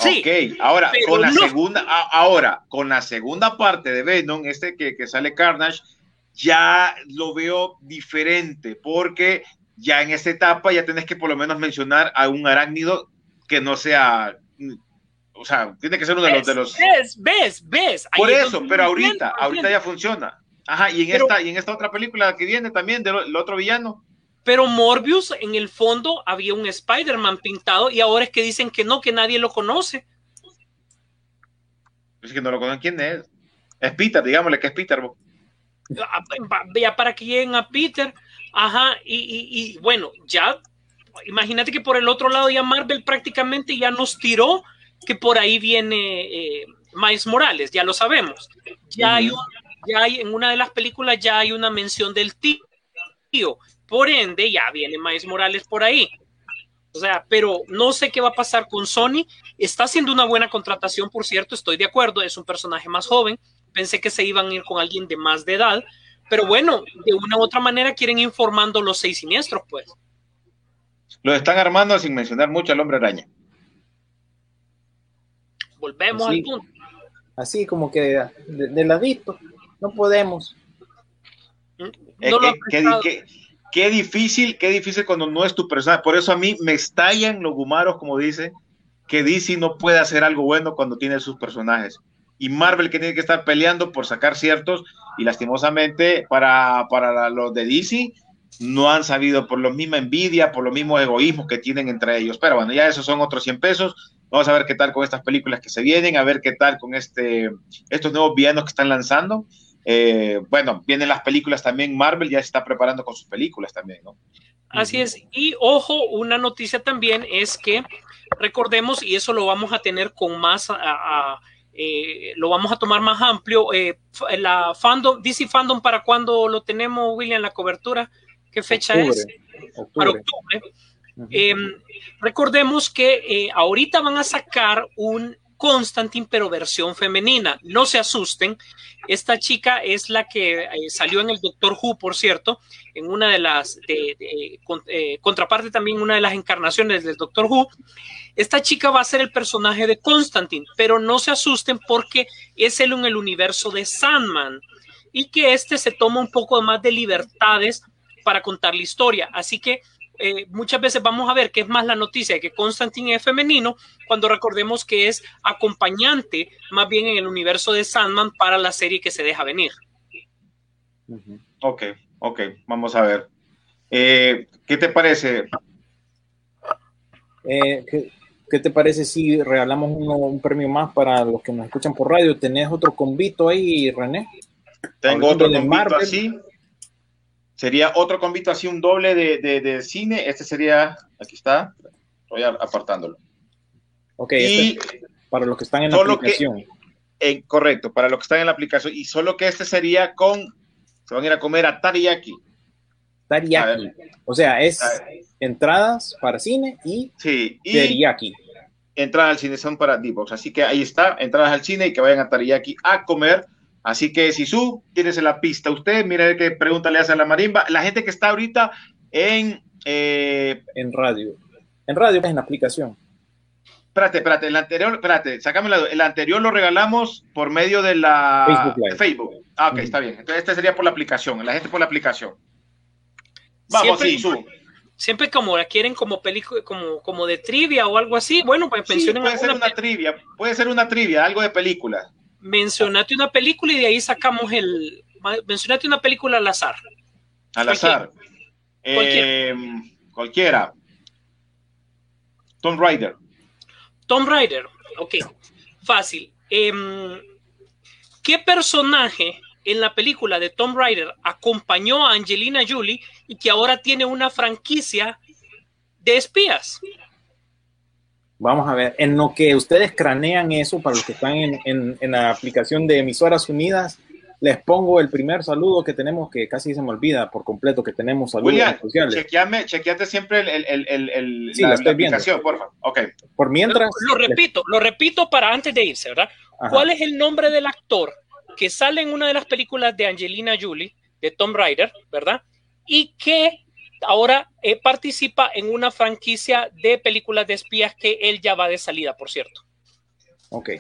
Sí, 0.01 0.21
ok, 0.21 0.61
ahora 0.61 0.93
con 1.09 1.21
la 1.21 1.31
no. 1.31 1.41
segunda, 1.41 1.81
ahora 2.13 2.65
con 2.69 2.89
la 2.89 3.01
segunda 3.01 3.57
parte 3.57 3.91
de 3.91 4.03
Venom, 4.03 4.47
este 4.47 4.77
que, 4.77 4.97
que 4.97 5.07
sale 5.07 5.35
Carnage, 5.35 5.81
ya 6.39 6.95
lo 7.09 7.35
veo 7.35 7.79
diferente, 7.83 8.77
porque 8.77 9.43
ya 9.77 10.03
en 10.03 10.11
esta 10.11 10.31
etapa 10.31 10.73
ya 10.73 10.85
tenés 10.85 11.05
que 11.05 11.17
por 11.17 11.29
lo 11.29 11.37
menos 11.37 11.59
mencionar 11.59 12.13
a 12.15 12.29
un 12.29 12.47
arácnido 12.47 13.11
que 13.49 13.61
no 13.61 13.77
sea, 13.77 14.39
o 15.33 15.45
sea, 15.45 15.77
tiene 15.81 15.99
que 15.99 16.07
ser 16.07 16.17
uno 16.17 16.25
de 16.25 16.33
los 16.33 16.47
de 16.47 16.55
los. 16.55 16.77
ves, 16.79 17.17
ves, 17.21 17.69
ves. 17.69 18.09
Por 18.17 18.31
es 18.31 18.47
eso, 18.47 18.63
pero 18.69 18.85
ahorita, 18.85 19.35
ahorita 19.39 19.69
ya 19.69 19.81
funciona. 19.81 20.39
Ajá, 20.67 20.91
y 20.91 21.03
en 21.03 21.11
Pero- 21.11 21.25
esta 21.25 21.43
y 21.43 21.49
en 21.49 21.57
esta 21.57 21.73
otra 21.73 21.91
película 21.91 22.37
que 22.37 22.45
viene 22.45 22.71
también 22.71 23.03
del 23.03 23.17
el 23.17 23.37
otro 23.37 23.57
villano. 23.57 24.05
Pero 24.45 24.67
Morbius, 24.67 25.35
en 25.41 25.55
el 25.57 25.69
fondo, 25.69 26.23
había 26.25 26.55
un 26.55 26.67
Spider-Man 26.67 27.39
pintado 27.39 27.91
y 27.91 28.01
ahora 28.01 28.25
es 28.25 28.31
que 28.31 28.43
dicen 28.43 28.71
que 28.71 28.85
no, 28.85 29.01
que 29.01 29.13
nadie 29.13 29.39
lo 29.39 29.49
conoce. 29.51 30.07
Es 32.23 32.33
que 32.33 32.41
no 32.41 32.51
lo 32.51 32.59
conocen 32.59 32.81
quién 32.81 33.01
es. 33.01 33.29
Es 33.81 33.93
Peter, 33.95 34.23
digámosle 34.23 34.59
que 34.59 34.69
es 34.69 34.73
Peter. 34.73 35.01
bo. 35.01 35.17
Ah, 36.01 36.23
Ya 36.75 36.95
para 36.97 37.15
que 37.15 37.25
lleguen 37.25 37.55
a 37.55 37.69
Peter. 37.69 38.13
Ajá, 38.53 38.97
y, 39.05 39.17
y- 39.17 39.49
y, 39.75 39.79
bueno, 39.79 40.11
ya, 40.27 40.59
imagínate 41.27 41.71
que 41.71 41.81
por 41.81 41.97
el 41.97 42.09
otro 42.09 42.29
lado 42.29 42.49
ya 42.51 42.63
Marvel 42.63 43.05
prácticamente 43.05 43.77
ya 43.77 43.91
nos 43.91 44.19
tiró 44.19 44.63
que 45.07 45.15
por 45.15 45.39
ahí 45.39 45.59
viene 45.59 46.23
eh, 46.63 46.67
Miles 46.95 47.27
Morales, 47.27 47.71
ya 47.71 47.85
lo 47.85 47.93
sabemos. 47.93 48.49
Ya 48.91 49.17
hay 49.17 49.31
un, 49.31 49.39
ya 49.87 50.01
hay 50.01 50.21
en 50.21 50.35
una 50.35 50.51
de 50.51 50.57
las 50.57 50.71
películas 50.71 51.19
ya 51.21 51.39
hay 51.39 51.53
una 51.53 51.71
mención 51.71 52.13
del 52.15 52.35
tío. 53.31 53.59
Por 53.87 54.09
ende, 54.11 54.51
ya 54.51 54.71
viene 54.73 54.99
Miles 54.99 55.27
Morales 55.27 55.65
por 55.67 55.83
ahí. 55.83 56.09
O 56.93 56.99
sea, 56.99 57.25
pero 57.29 57.61
no 57.69 57.93
sé 57.93 58.11
qué 58.11 58.21
va 58.21 58.29
a 58.29 58.33
pasar 58.33 58.67
con 58.69 58.87
Sony. 58.87 59.27
Está 59.57 59.85
haciendo 59.85 60.13
una 60.13 60.25
buena 60.25 60.49
contratación, 60.51 61.11
por 61.11 61.25
cierto, 61.25 61.55
estoy 61.55 61.77
de 61.77 61.85
acuerdo, 61.85 62.23
es 62.23 62.37
un 62.37 62.45
personaje 62.45 62.89
más 62.89 63.07
joven. 63.07 63.39
Pensé 63.79 64.01
que 64.01 64.11
se 64.11 64.25
iban 64.25 64.49
a 64.49 64.55
ir 64.55 64.65
con 64.65 64.81
alguien 64.81 65.07
de 65.07 65.17
más 65.17 65.45
de 65.45 65.55
edad, 65.55 65.85
pero 66.29 66.49
bueno, 66.49 66.83
de 67.07 67.15
una 67.15 67.37
u 67.37 67.43
otra 67.43 67.61
manera 67.61 67.95
quieren 67.95 68.19
informando 68.19 68.83
los 68.83 68.99
seis 68.99 69.19
siniestros, 69.19 69.63
pues. 69.69 69.87
Lo 71.23 71.33
están 71.33 71.59
armando 71.59 71.97
sin 71.97 72.13
mencionar 72.13 72.51
mucho 72.51 72.73
al 72.73 72.81
hombre 72.81 72.97
araña. 72.97 73.29
Volvemos 75.79 76.27
al 76.27 76.43
punto. 76.43 76.67
Así 77.37 77.67
como 77.67 77.89
que 77.93 78.01
de, 78.49 78.67
de 78.67 78.85
ladito. 78.85 79.39
No 79.79 79.95
podemos. 79.95 80.57
Eh, 81.79 81.93
No 82.33 82.41
lo 82.41 82.49
eh, 82.49 83.25
qué 83.71 83.91
difícil, 83.91 84.59
qué 84.59 84.71
difícil 84.71 85.07
cuando 85.07 85.29
no 85.29 85.45
es 85.45 85.55
tu 85.55 85.69
personaje. 85.69 86.03
Por 86.03 86.17
eso 86.17 86.33
a 86.33 86.37
mí 86.37 86.57
me 86.63 86.73
estallan 86.73 87.45
los 87.45 87.55
gumaros, 87.55 87.99
como 87.99 88.19
dice, 88.19 88.53
que 89.07 89.23
DC 89.23 89.57
no 89.57 89.79
puede 89.79 90.01
hacer 90.01 90.25
algo 90.25 90.43
bueno 90.43 90.75
cuando 90.75 90.99
tiene 90.99 91.21
sus 91.21 91.37
personajes. 91.37 92.01
Y 92.39 92.49
Marvel 92.49 92.91
que 92.91 92.99
tiene 92.99 93.15
que 93.15 93.21
estar 93.21 93.45
peleando 93.45 93.93
por 93.93 94.07
sacar 94.07 94.37
ciertos, 94.37 94.85
y 95.19 95.25
lastimosamente 95.25 96.27
para, 96.29 96.87
para 96.89 97.29
los 97.31 97.53
de 97.53 97.65
DC 97.65 98.13
no 98.61 98.91
han 98.91 99.05
sabido 99.05 99.47
por 99.47 99.61
la 99.61 99.71
misma 99.71 99.99
envidia, 99.99 100.53
por 100.53 100.65
los 100.65 100.73
mismos 100.73 101.01
egoísmos 101.01 101.47
que 101.47 101.59
tienen 101.59 101.89
entre 101.89 102.19
ellos. 102.19 102.39
Pero 102.39 102.57
bueno, 102.57 102.73
ya 102.73 102.89
esos 102.89 103.05
son 103.05 103.21
otros 103.21 103.45
100 103.45 103.61
pesos. 103.61 103.95
Vamos 104.31 104.49
a 104.49 104.53
ver 104.53 104.67
qué 104.67 104.75
tal 104.75 104.93
con 104.93 105.05
estas 105.05 105.23
películas 105.23 105.61
que 105.61 105.69
se 105.69 105.83
vienen, 105.83 106.17
a 106.17 106.25
ver 106.25 106.41
qué 106.41 106.53
tal 106.53 106.79
con 106.79 106.95
este, 106.95 107.51
estos 107.89 108.13
nuevos 108.13 108.35
villanos 108.35 108.65
que 108.65 108.69
están 108.69 108.89
lanzando. 108.89 109.47
Eh, 109.85 110.41
bueno, 110.51 110.83
vienen 110.87 111.09
las 111.09 111.23
películas 111.23 111.63
también, 111.63 111.97
Marvel 111.97 112.29
ya 112.29 112.41
se 112.41 112.47
está 112.47 112.65
preparando 112.65 113.05
con 113.05 113.15
sus 113.15 113.27
películas 113.27 113.73
también, 113.73 114.01
¿no? 114.05 114.17
Así 114.69 115.01
es. 115.01 115.17
Y 115.31 115.55
ojo, 115.59 116.05
una 116.11 116.37
noticia 116.37 116.81
también 116.81 117.25
es 117.31 117.57
que 117.57 117.83
recordemos, 118.39 119.03
y 119.03 119.17
eso 119.17 119.33
lo 119.33 119.47
vamos 119.47 119.73
a 119.73 119.79
tener 119.79 120.13
con 120.13 120.39
más, 120.39 120.69
eh, 121.81 122.33
lo 122.35 122.49
vamos 122.49 122.73
a 122.73 122.77
tomar 122.77 123.01
más 123.01 123.23
amplio, 123.23 123.73
eh, 123.73 124.01
la 124.37 124.75
fandom, 124.75 125.23
DC 125.23 125.47
Fandom, 125.47 125.81
¿para 125.81 126.03
cuándo 126.03 126.49
lo 126.49 126.63
tenemos, 126.63 127.17
William, 127.17 127.41
la 127.41 127.53
cobertura? 127.53 128.11
¿Qué 128.51 128.65
fecha 128.65 128.95
es? 128.95 129.25
Octubre, 129.77 129.87
Para 129.95 130.11
octubre. 130.11 130.61
Eh, 131.31 131.55
recordemos 132.21 132.91
que 132.91 133.15
eh, 133.15 133.51
ahorita 133.55 134.01
van 134.01 134.17
a 134.17 134.25
sacar 134.25 134.89
un 134.97 135.37
Constantine, 135.59 136.27
pero 136.31 136.49
versión 136.49 136.97
femenina. 136.97 137.59
No 137.63 137.85
se 137.85 137.99
asusten. 137.99 138.57
Esta 139.07 139.39
chica 139.39 139.79
es 139.79 140.09
la 140.09 140.29
que 140.29 140.63
eh, 140.63 140.69
salió 140.89 141.21
en 141.21 141.29
el 141.29 141.41
Doctor 141.41 141.77
Who, 141.81 141.99
por 141.99 142.15
cierto, 142.15 142.61
en 142.95 143.09
una 143.09 143.29
de 143.29 143.41
las, 143.41 143.79
eh, 143.89 144.59
contraparte 145.21 145.71
también 145.71 146.01
una 146.01 146.15
de 146.15 146.23
las 146.23 146.33
encarnaciones 146.33 147.05
del 147.05 147.17
Doctor 147.17 147.47
Who. 147.47 147.69
Esta 148.37 148.63
chica 148.63 148.91
va 148.91 149.01
a 149.01 149.05
ser 149.05 149.21
el 149.21 149.33
personaje 149.33 149.87
de 149.87 149.99
Constantine, 149.99 150.65
pero 150.77 150.99
no 150.99 151.19
se 151.19 151.33
asusten 151.33 151.79
porque 151.87 152.29
es 152.57 152.81
él 152.81 152.93
en 152.93 153.05
el 153.05 153.17
universo 153.17 153.71
de 153.71 153.85
Sandman 153.85 154.61
y 155.13 155.27
que 155.31 155.53
este 155.53 155.77
se 155.77 155.91
toma 155.91 156.21
un 156.21 156.31
poco 156.31 156.63
más 156.63 156.81
de 156.81 156.93
libertades 156.93 157.83
para 158.23 158.43
contar 158.43 158.75
la 158.75 158.83
historia. 158.83 159.29
Así 159.33 159.59
que 159.59 159.83
eh, 160.19 160.47
muchas 160.51 160.81
veces 160.81 161.03
vamos 161.03 161.29
a 161.31 161.35
ver 161.35 161.51
que 161.51 161.61
es 161.61 161.69
más 161.69 161.85
la 161.87 161.95
noticia 161.95 162.35
de 162.37 162.41
que 162.41 162.51
Constantine 162.53 163.15
es 163.15 163.23
femenino 163.23 163.77
cuando 164.07 164.29
recordemos 164.29 164.85
que 164.85 165.09
es 165.09 165.23
acompañante 165.43 166.51
más 166.73 166.89
bien 166.89 167.07
en 167.07 167.19
el 167.19 167.27
universo 167.27 167.73
de 167.73 167.85
Sandman 167.85 168.33
para 168.33 168.59
la 168.59 168.73
serie 168.73 169.01
que 169.01 169.11
se 169.11 169.23
deja 169.23 169.45
venir. 169.45 169.73
Ok, 171.63 171.83
ok, 172.19 172.41
vamos 172.67 172.95
a 172.95 173.03
ver. 173.03 173.29
Eh, 173.91 174.47
¿Qué 174.67 174.77
te 174.77 174.89
parece? 174.91 175.49
Eh, 177.45 177.85
¿qué, 177.91 178.11
qué 178.51 178.59
te 178.59 178.71
parece 178.71 179.05
si 179.05 179.43
regalamos 179.43 179.91
uno- 179.95 180.17
un 180.17 180.41
premio 180.41 180.69
más 180.69 180.93
para 180.93 181.25
los 181.25 181.43
que 181.43 181.53
nos 181.53 181.67
escuchan 181.67 181.95
por 181.95 182.11
radio? 182.11 182.39
¿Tenés 182.39 182.71
otro 182.71 182.95
convito 182.95 183.49
ahí, 183.49 183.91
René? 183.91 184.29
Tengo 185.01 185.29
Hablando 185.29 185.29
otro 185.29 185.47
convito 185.53 185.67
Marvel. 185.69 186.01
así. 186.03 186.39
Sería 187.59 187.91
otro 187.97 188.21
convito 188.21 188.53
así, 188.53 188.69
un 188.69 188.81
doble 188.81 189.17
de, 189.17 189.39
de- 189.39 189.61
de 189.61 189.83
cine. 189.83 190.29
Este 190.29 190.45
sería, 190.45 190.97
aquí 191.21 191.35
está, 191.35 191.75
voy 192.31 192.45
a- 192.45 192.51
apartándolo. 192.51 193.19
Ok, 194.17 194.33
Y 194.35 194.79
este, 194.79 195.03
para 195.29 195.45
los 195.45 195.59
que 195.59 195.65
están 195.65 195.83
en 195.83 195.91
la 195.91 195.97
solo 195.97 196.19
que- 196.21 196.27
aplicación. 196.29 196.65
eh, 197.19 197.43
correcto, 197.49 197.93
para 197.93 198.09
los 198.09 198.21
que 198.21 198.23
están 198.23 198.39
en 198.41 198.47
la 198.47 198.53
aplicación. 198.53 198.93
Y 198.95 199.05
solo 199.05 199.37
que 199.37 199.49
este 199.49 199.65
sería 199.65 200.15
con, 200.15 200.55
se 201.05 201.15
van 201.15 201.25
a 201.25 201.27
ir 201.27 201.33
a 201.33 201.41
comer 201.41 201.67
a 201.67 201.81
Tariyaki. 201.81 202.33
Teriyaki. 203.29 203.91
O 204.25 204.35
sea, 204.35 204.61
es 204.63 204.81
entradas 205.41 206.15
para 206.21 206.39
cine 206.39 206.79
y 206.85 207.13
Sí, 207.19 207.59
y 207.65 207.73
teriyaki. 207.73 208.33
entradas 208.95 209.31
al 209.33 209.39
cine 209.39 209.57
son 209.57 209.77
para 209.77 209.99
D-Box. 209.99 210.31
Así 210.33 210.53
que 210.53 210.63
ahí 210.63 210.83
está, 210.83 211.17
entradas 211.19 211.51
al 211.53 211.65
cine 211.65 211.89
y 211.89 211.93
que 211.93 212.01
vayan 212.01 212.21
a 212.21 212.29
Tariyaki 212.29 212.77
a 212.85 213.05
comer 213.05 213.47
Así 213.83 214.13
que 214.13 214.33
Sisu, 214.33 214.83
tienes 214.93 215.17
la 215.23 215.41
pista. 215.41 215.71
Usted, 215.71 216.05
mire 216.05 216.37
qué 216.37 216.51
pregunta 216.51 216.91
le 216.91 216.99
hace 216.99 217.13
a 217.13 217.17
la 217.17 217.25
marimba. 217.25 217.65
La 217.69 217.83
gente 217.83 218.05
que 218.05 218.11
está 218.11 218.31
ahorita 218.31 218.73
en... 219.11 219.63
Eh, 219.85 220.63
En 220.75 220.93
radio. 220.93 221.37
En 221.87 221.97
radio, 221.97 222.21
en 222.25 222.35
la 222.35 222.43
aplicación. 222.43 222.97
espérate, 223.89 224.19
espérate, 224.19 224.47
el 224.49 224.57
anterior, 224.57 224.93
espérate, 224.95 225.41
sácame 225.41 225.69
la- 225.71 225.87
el 225.87 226.01
anterior 226.01 226.41
lo 226.43 226.51
regalamos 226.51 227.25
por 227.33 227.51
medio 227.51 227.81
de 227.83 227.95
la 227.95 228.45
Facebook 228.47 228.75
Live. 228.85 228.97
Facebook. 228.97 229.31
Ah, 229.57 229.69
ok, 229.73 229.79
está 229.79 229.99
bien. 230.01 230.13
Entonces 230.19 230.39
este 230.39 230.55
sería 230.55 230.77
por 230.77 230.85
la 230.85 230.91
aplicación, 230.91 231.45
la 231.45 231.53
gente 231.55 231.69
por 231.69 231.81
la 231.81 231.87
aplicación. 231.87 232.35
Vamos, 233.71 233.99
Siempre- 234.01 234.11
Sisu. 234.11 234.45
Siempre 234.97 235.31
como 235.31 235.57
la 235.57 235.65
quieren 235.67 235.95
como 235.95 236.21
película, 236.23 236.63
como, 236.63 237.01
como 237.03 237.25
de 237.27 237.39
trivia 237.39 237.87
o 237.87 237.97
algo 237.99 238.17
así. 238.17 238.43
Bueno, 238.45 238.69
pues 238.69 238.83
Sí, 238.89 239.13
puede 239.13 239.39
ser 239.39 239.51
una 239.51 239.71
trivia, 239.71 240.17
puede 240.37 240.55
ser 240.57 240.67
una 240.69 240.89
trivia, 240.89 241.25
algo 241.25 241.41
de 241.41 241.51
película. 241.51 242.11
Mencionate 242.41 243.15
una 243.15 243.31
película 243.31 243.73
y 243.73 243.79
de 243.79 243.87
ahí 243.87 244.01
sacamos 244.01 244.53
el. 244.53 245.05
Mencionate 245.47 245.87
una 245.87 246.01
película 246.01 246.39
al 246.39 246.47
azar. 246.47 246.77
Al 247.55 247.67
Cualquiera. 247.67 247.95
azar. 247.97 248.13
Cualquiera. 248.83 249.27
Eh, 249.27 249.55
cualquiera. 250.13 250.73
Tomb 252.61 252.81
Raider. 252.81 253.17
Tomb 254.07 254.29
Raider. 254.29 254.67
Ok, 254.99 255.17
fácil. 255.85 256.33
Em, 256.51 257.21
¿Qué 258.23 258.39
personaje 258.39 259.41
en 259.65 259.81
la 259.81 259.95
película 259.95 260.39
de 260.39 260.51
Tomb 260.51 260.77
Raider 260.77 261.15
acompañó 261.23 262.07
a 262.07 262.13
Angelina 262.13 262.61
Jolie 262.69 263.01
y 263.27 263.37
que 263.37 263.51
ahora 263.51 263.79
tiene 263.79 264.05
una 264.05 264.29
franquicia 264.31 265.19
de 266.01 266.17
espías? 266.17 266.81
Vamos 268.39 268.69
a 268.69 268.75
ver, 268.75 268.95
en 268.99 269.17
lo 269.17 269.33
que 269.35 269.55
ustedes 269.57 269.93
cranean 269.97 270.53
eso, 270.53 270.81
para 270.81 270.95
los 270.97 271.05
que 271.05 271.13
están 271.13 271.33
en, 271.37 271.59
en- 271.65 271.99
en 272.01 272.11
la 272.13 272.31
aplicación 272.31 272.87
de 272.87 272.99
Emisoras 272.99 273.49
Unidas, 273.49 273.99
les 274.41 274.57
pongo 274.63 275.01
el 275.01 275.11
primer 275.11 275.43
saludo 275.43 275.83
que 275.83 275.93
tenemos, 275.93 276.31
que 276.31 276.49
casi 276.49 276.73
se 276.73 276.81
me 276.81 276.91
olvida 276.91 277.29
por 277.29 277.43
completo 277.43 277.83
que 277.83 277.93
tenemos 277.93 278.31
saludos 278.31 278.53
William, 278.53 278.75
especiales. 278.75 279.15
chequeame, 279.17 279.65
chequeate 279.67 280.07
siempre 280.07 280.41
el, 280.41 280.49
el, 280.49 280.65
el, 280.69 280.87
el- 280.89 281.11
el- 281.11 281.51
Sí, 281.55 281.63
la, 281.63 281.69
la 281.69 281.75
estoy 281.75 281.87
la 281.87 281.97
viendo. 281.97 282.17
aplicación, 282.17 282.41
por 282.43 282.59
favor. 282.59 282.73
Ok. 282.83 283.01
Por 283.35 283.51
mientras, 283.51 283.91
Lo 284.07 284.15
repito, 284.15 284.63
lo 284.69 284.79
repito 284.79 285.29
para 285.29 285.53
antes 285.53 285.75
de 285.75 285.85
irse, 285.85 286.11
¿verdad? 286.11 286.29
Ajá. 286.61 286.71
¿Cuál 286.71 286.91
es 286.91 287.01
el 287.01 287.19
nombre 287.19 287.51
del 287.51 287.67
actor 287.67 288.13
que 288.57 288.71
sale 288.71 289.01
en 289.03 289.13
una 289.13 289.27
de 289.27 289.35
las 289.35 289.45
películas 289.47 289.97
de 289.97 290.07
Angelina 290.07 290.55
Jolie, 290.61 290.95
de 291.21 291.33
Tomb 291.33 291.57
Raider, 291.57 291.93
¿verdad? 292.13 292.43
Y 292.87 293.15
que 293.19 293.65
ahora 294.07 294.51
eh, 294.63 294.81
participa 294.81 295.51
en 295.55 295.73
una 295.73 295.91
franquicia 295.91 296.71
de 296.83 296.99
películas 296.99 297.47
de 297.47 297.55
espías 297.55 297.95
que 297.95 298.19
él 298.23 298.41
ya 298.41 298.55
va 298.55 298.69
de 298.69 298.79
salida, 298.79 299.17
por 299.17 299.31
cierto. 299.31 299.63
ok, 300.51 300.71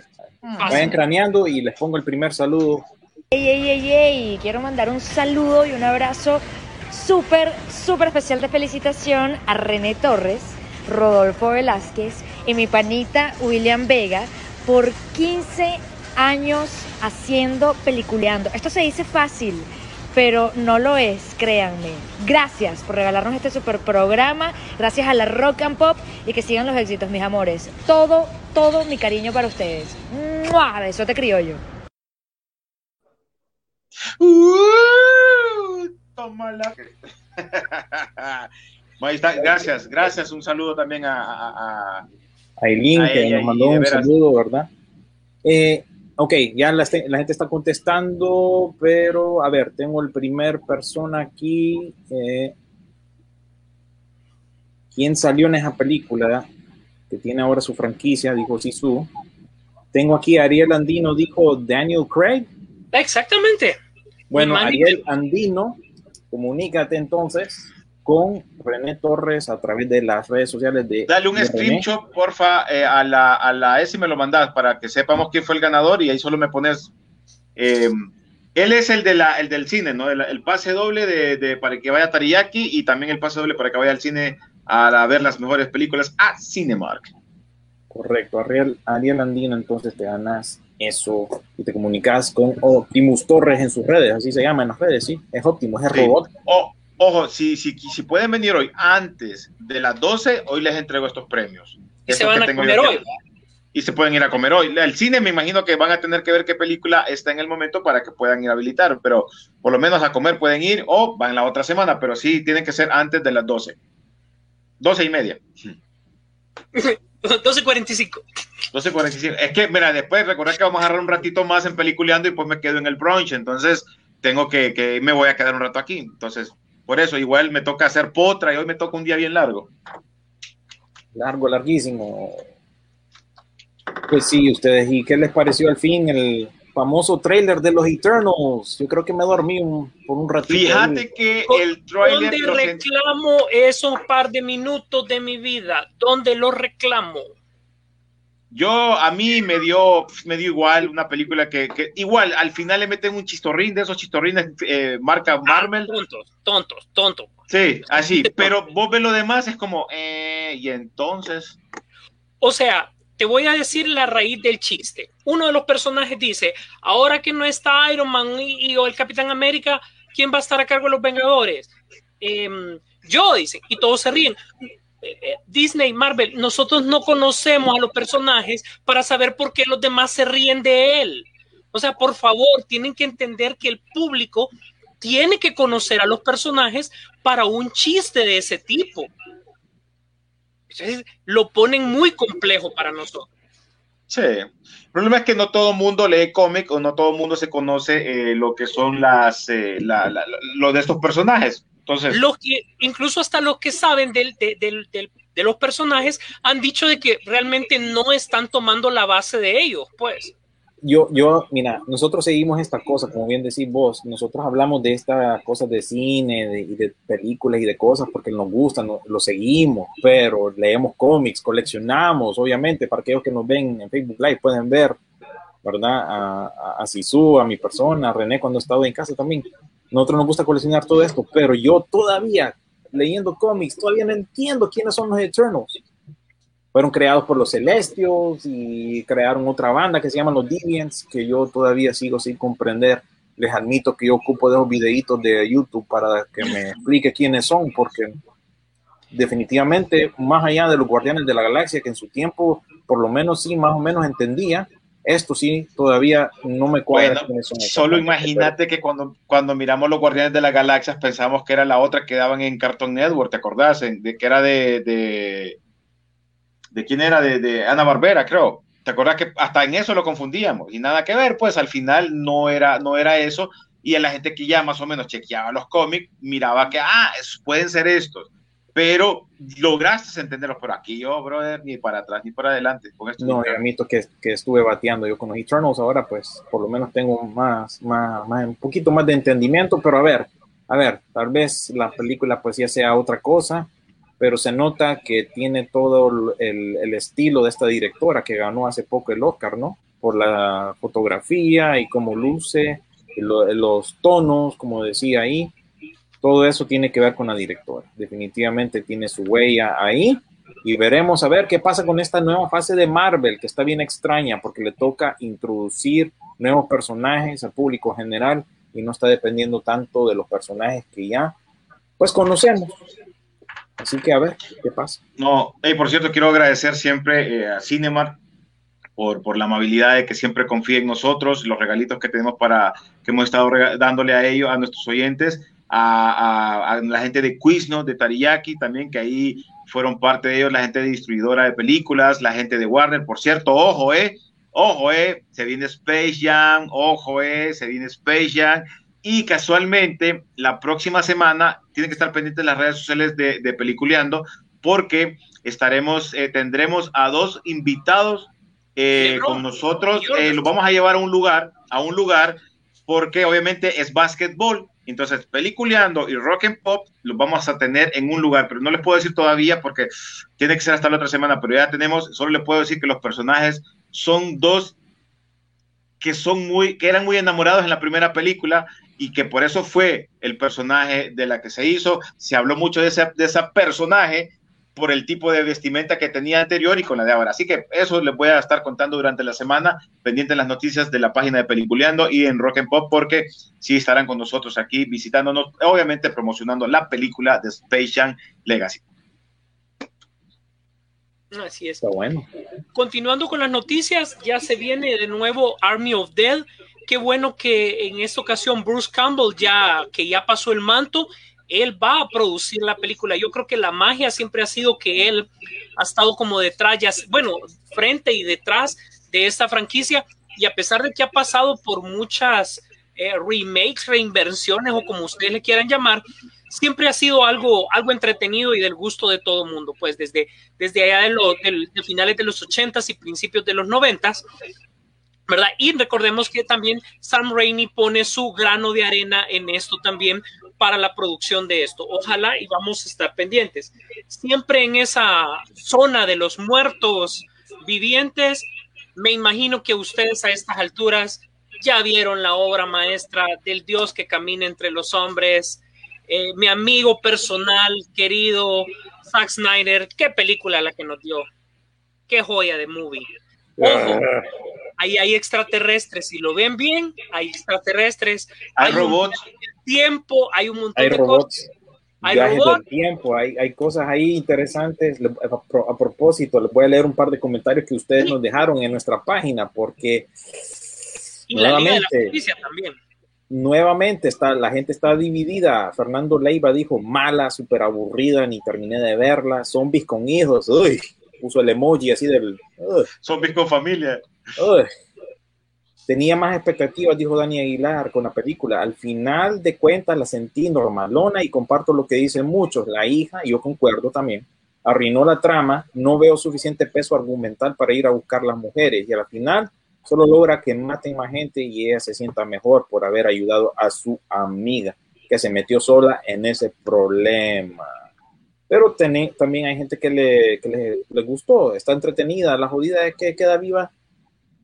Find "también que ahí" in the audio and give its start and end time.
338.57-339.45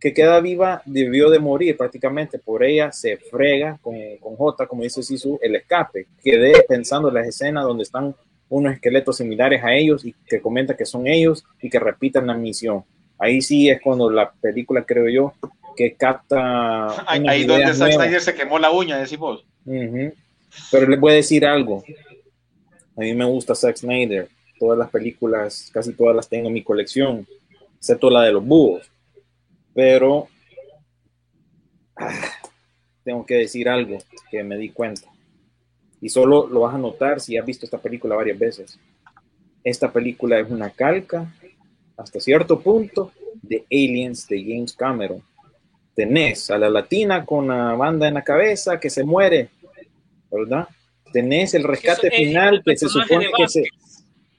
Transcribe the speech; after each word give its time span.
que 0.05 0.13
queda 0.13 0.39
viva, 0.39 0.83
debió 0.85 1.31
de 1.31 1.39
morir 1.39 1.79
prácticamente. 1.79 2.39
Por 2.39 2.63
ella 2.63 2.93
se 2.93 3.17
frega 3.17 3.79
con, 3.81 3.97
con 4.21 4.37
J, 4.37 4.67
como 4.67 4.83
dice 4.83 5.03
Sisu, 5.03 5.39
el 5.41 5.57
escape. 5.57 6.09
Quedé 6.23 6.63
pensando 6.69 7.09
en 7.09 7.15
las 7.15 7.27
escenas 7.27 7.65
donde 7.65 7.85
están 7.85 8.15
unos 8.51 8.75
esqueletos 8.75 9.17
similares 9.17 9.65
a 9.65 9.73
ellos 9.73 10.05
y 10.05 10.15
que 10.27 10.43
comenta 10.43 10.77
que 10.77 10.85
son 10.85 11.07
ellos 11.07 11.43
y 11.63 11.71
que 11.71 11.81
repitan 11.81 12.27
la 12.27 12.35
misión. 12.35 12.85
Ahí 13.19 13.41
sí 13.41 13.71
es 13.71 13.81
cuando 13.81 14.11
la 14.11 14.31
película, 14.31 14.85
creo 14.85 15.09
yo, 15.09 15.33
que 15.75 15.95
capta. 15.95 17.11
Ahí, 17.11 17.25
ahí 17.27 17.45
donde 17.45 17.73
Zack. 17.73 17.93
Snyder 17.93 18.21
se 18.21 18.35
quemó 18.35 18.59
la 18.59 18.71
uña, 18.73 18.99
decimos. 18.99 19.47
Ujú. 19.65 20.13
Pero 20.71 20.87
les 20.87 21.01
voy 21.01 21.13
a 21.13 21.17
decir 21.17 21.47
algo. 21.47 21.83
A 22.95 23.01
mí 23.01 23.15
me 23.15 23.25
gusta 23.25 23.55
Zack 23.55 23.79
Snyder. 23.79 24.29
Todas 24.59 24.79
las 24.79 24.91
películas, 24.91 25.71
casi 25.73 25.95
todas 25.95 26.15
las 26.15 26.29
tengo 26.29 26.49
en 26.49 26.53
mi 26.53 26.63
colección, 26.63 27.27
excepto 27.79 28.11
la 28.11 28.21
de 28.21 28.33
los 28.33 28.45
búhos. 28.45 28.91
Pero 29.75 30.29
ah, 31.97 32.31
tengo 33.05 33.27
que 33.27 33.35
decir 33.35 33.69
algo 33.69 33.99
que 34.31 34.43
me 34.43 34.57
di 34.57 34.71
cuenta. 34.71 35.09
Y 36.01 36.09
solo 36.09 36.47
lo 36.47 36.61
vas 36.61 36.75
a 36.75 36.79
notar 36.79 37.21
si 37.21 37.37
has 37.37 37.47
visto 37.47 37.67
esta 37.67 37.79
película 37.79 38.17
varias 38.17 38.39
veces. 38.39 38.79
Esta 39.63 39.91
película 39.91 40.39
es 40.39 40.51
una 40.51 40.71
calca, 40.71 41.33
hasta 41.97 42.21
cierto 42.21 42.61
punto, 42.61 43.13
de 43.43 43.65
Aliens 43.71 44.27
de 44.29 44.43
James 44.43 44.75
Cameron. 44.75 45.23
Tenés 45.95 46.51
a 46.51 46.59
la 46.59 46.69
latina 46.69 47.25
con 47.25 47.49
la 47.49 47.75
banda 47.75 48.09
en 48.09 48.15
la 48.15 48.25
cabeza 48.25 48.81
que 48.81 48.91
se 48.91 49.05
muere, 49.05 49.49
¿verdad? 50.31 50.69
Tenés 51.13 51.55
el 51.55 51.63
rescate 51.63 52.09
Eso 52.09 52.17
final 52.17 52.55
el 52.57 52.63
que 52.65 52.77
se 52.77 52.89
supone 52.89 53.29
que, 53.37 53.49
se. 53.49 53.63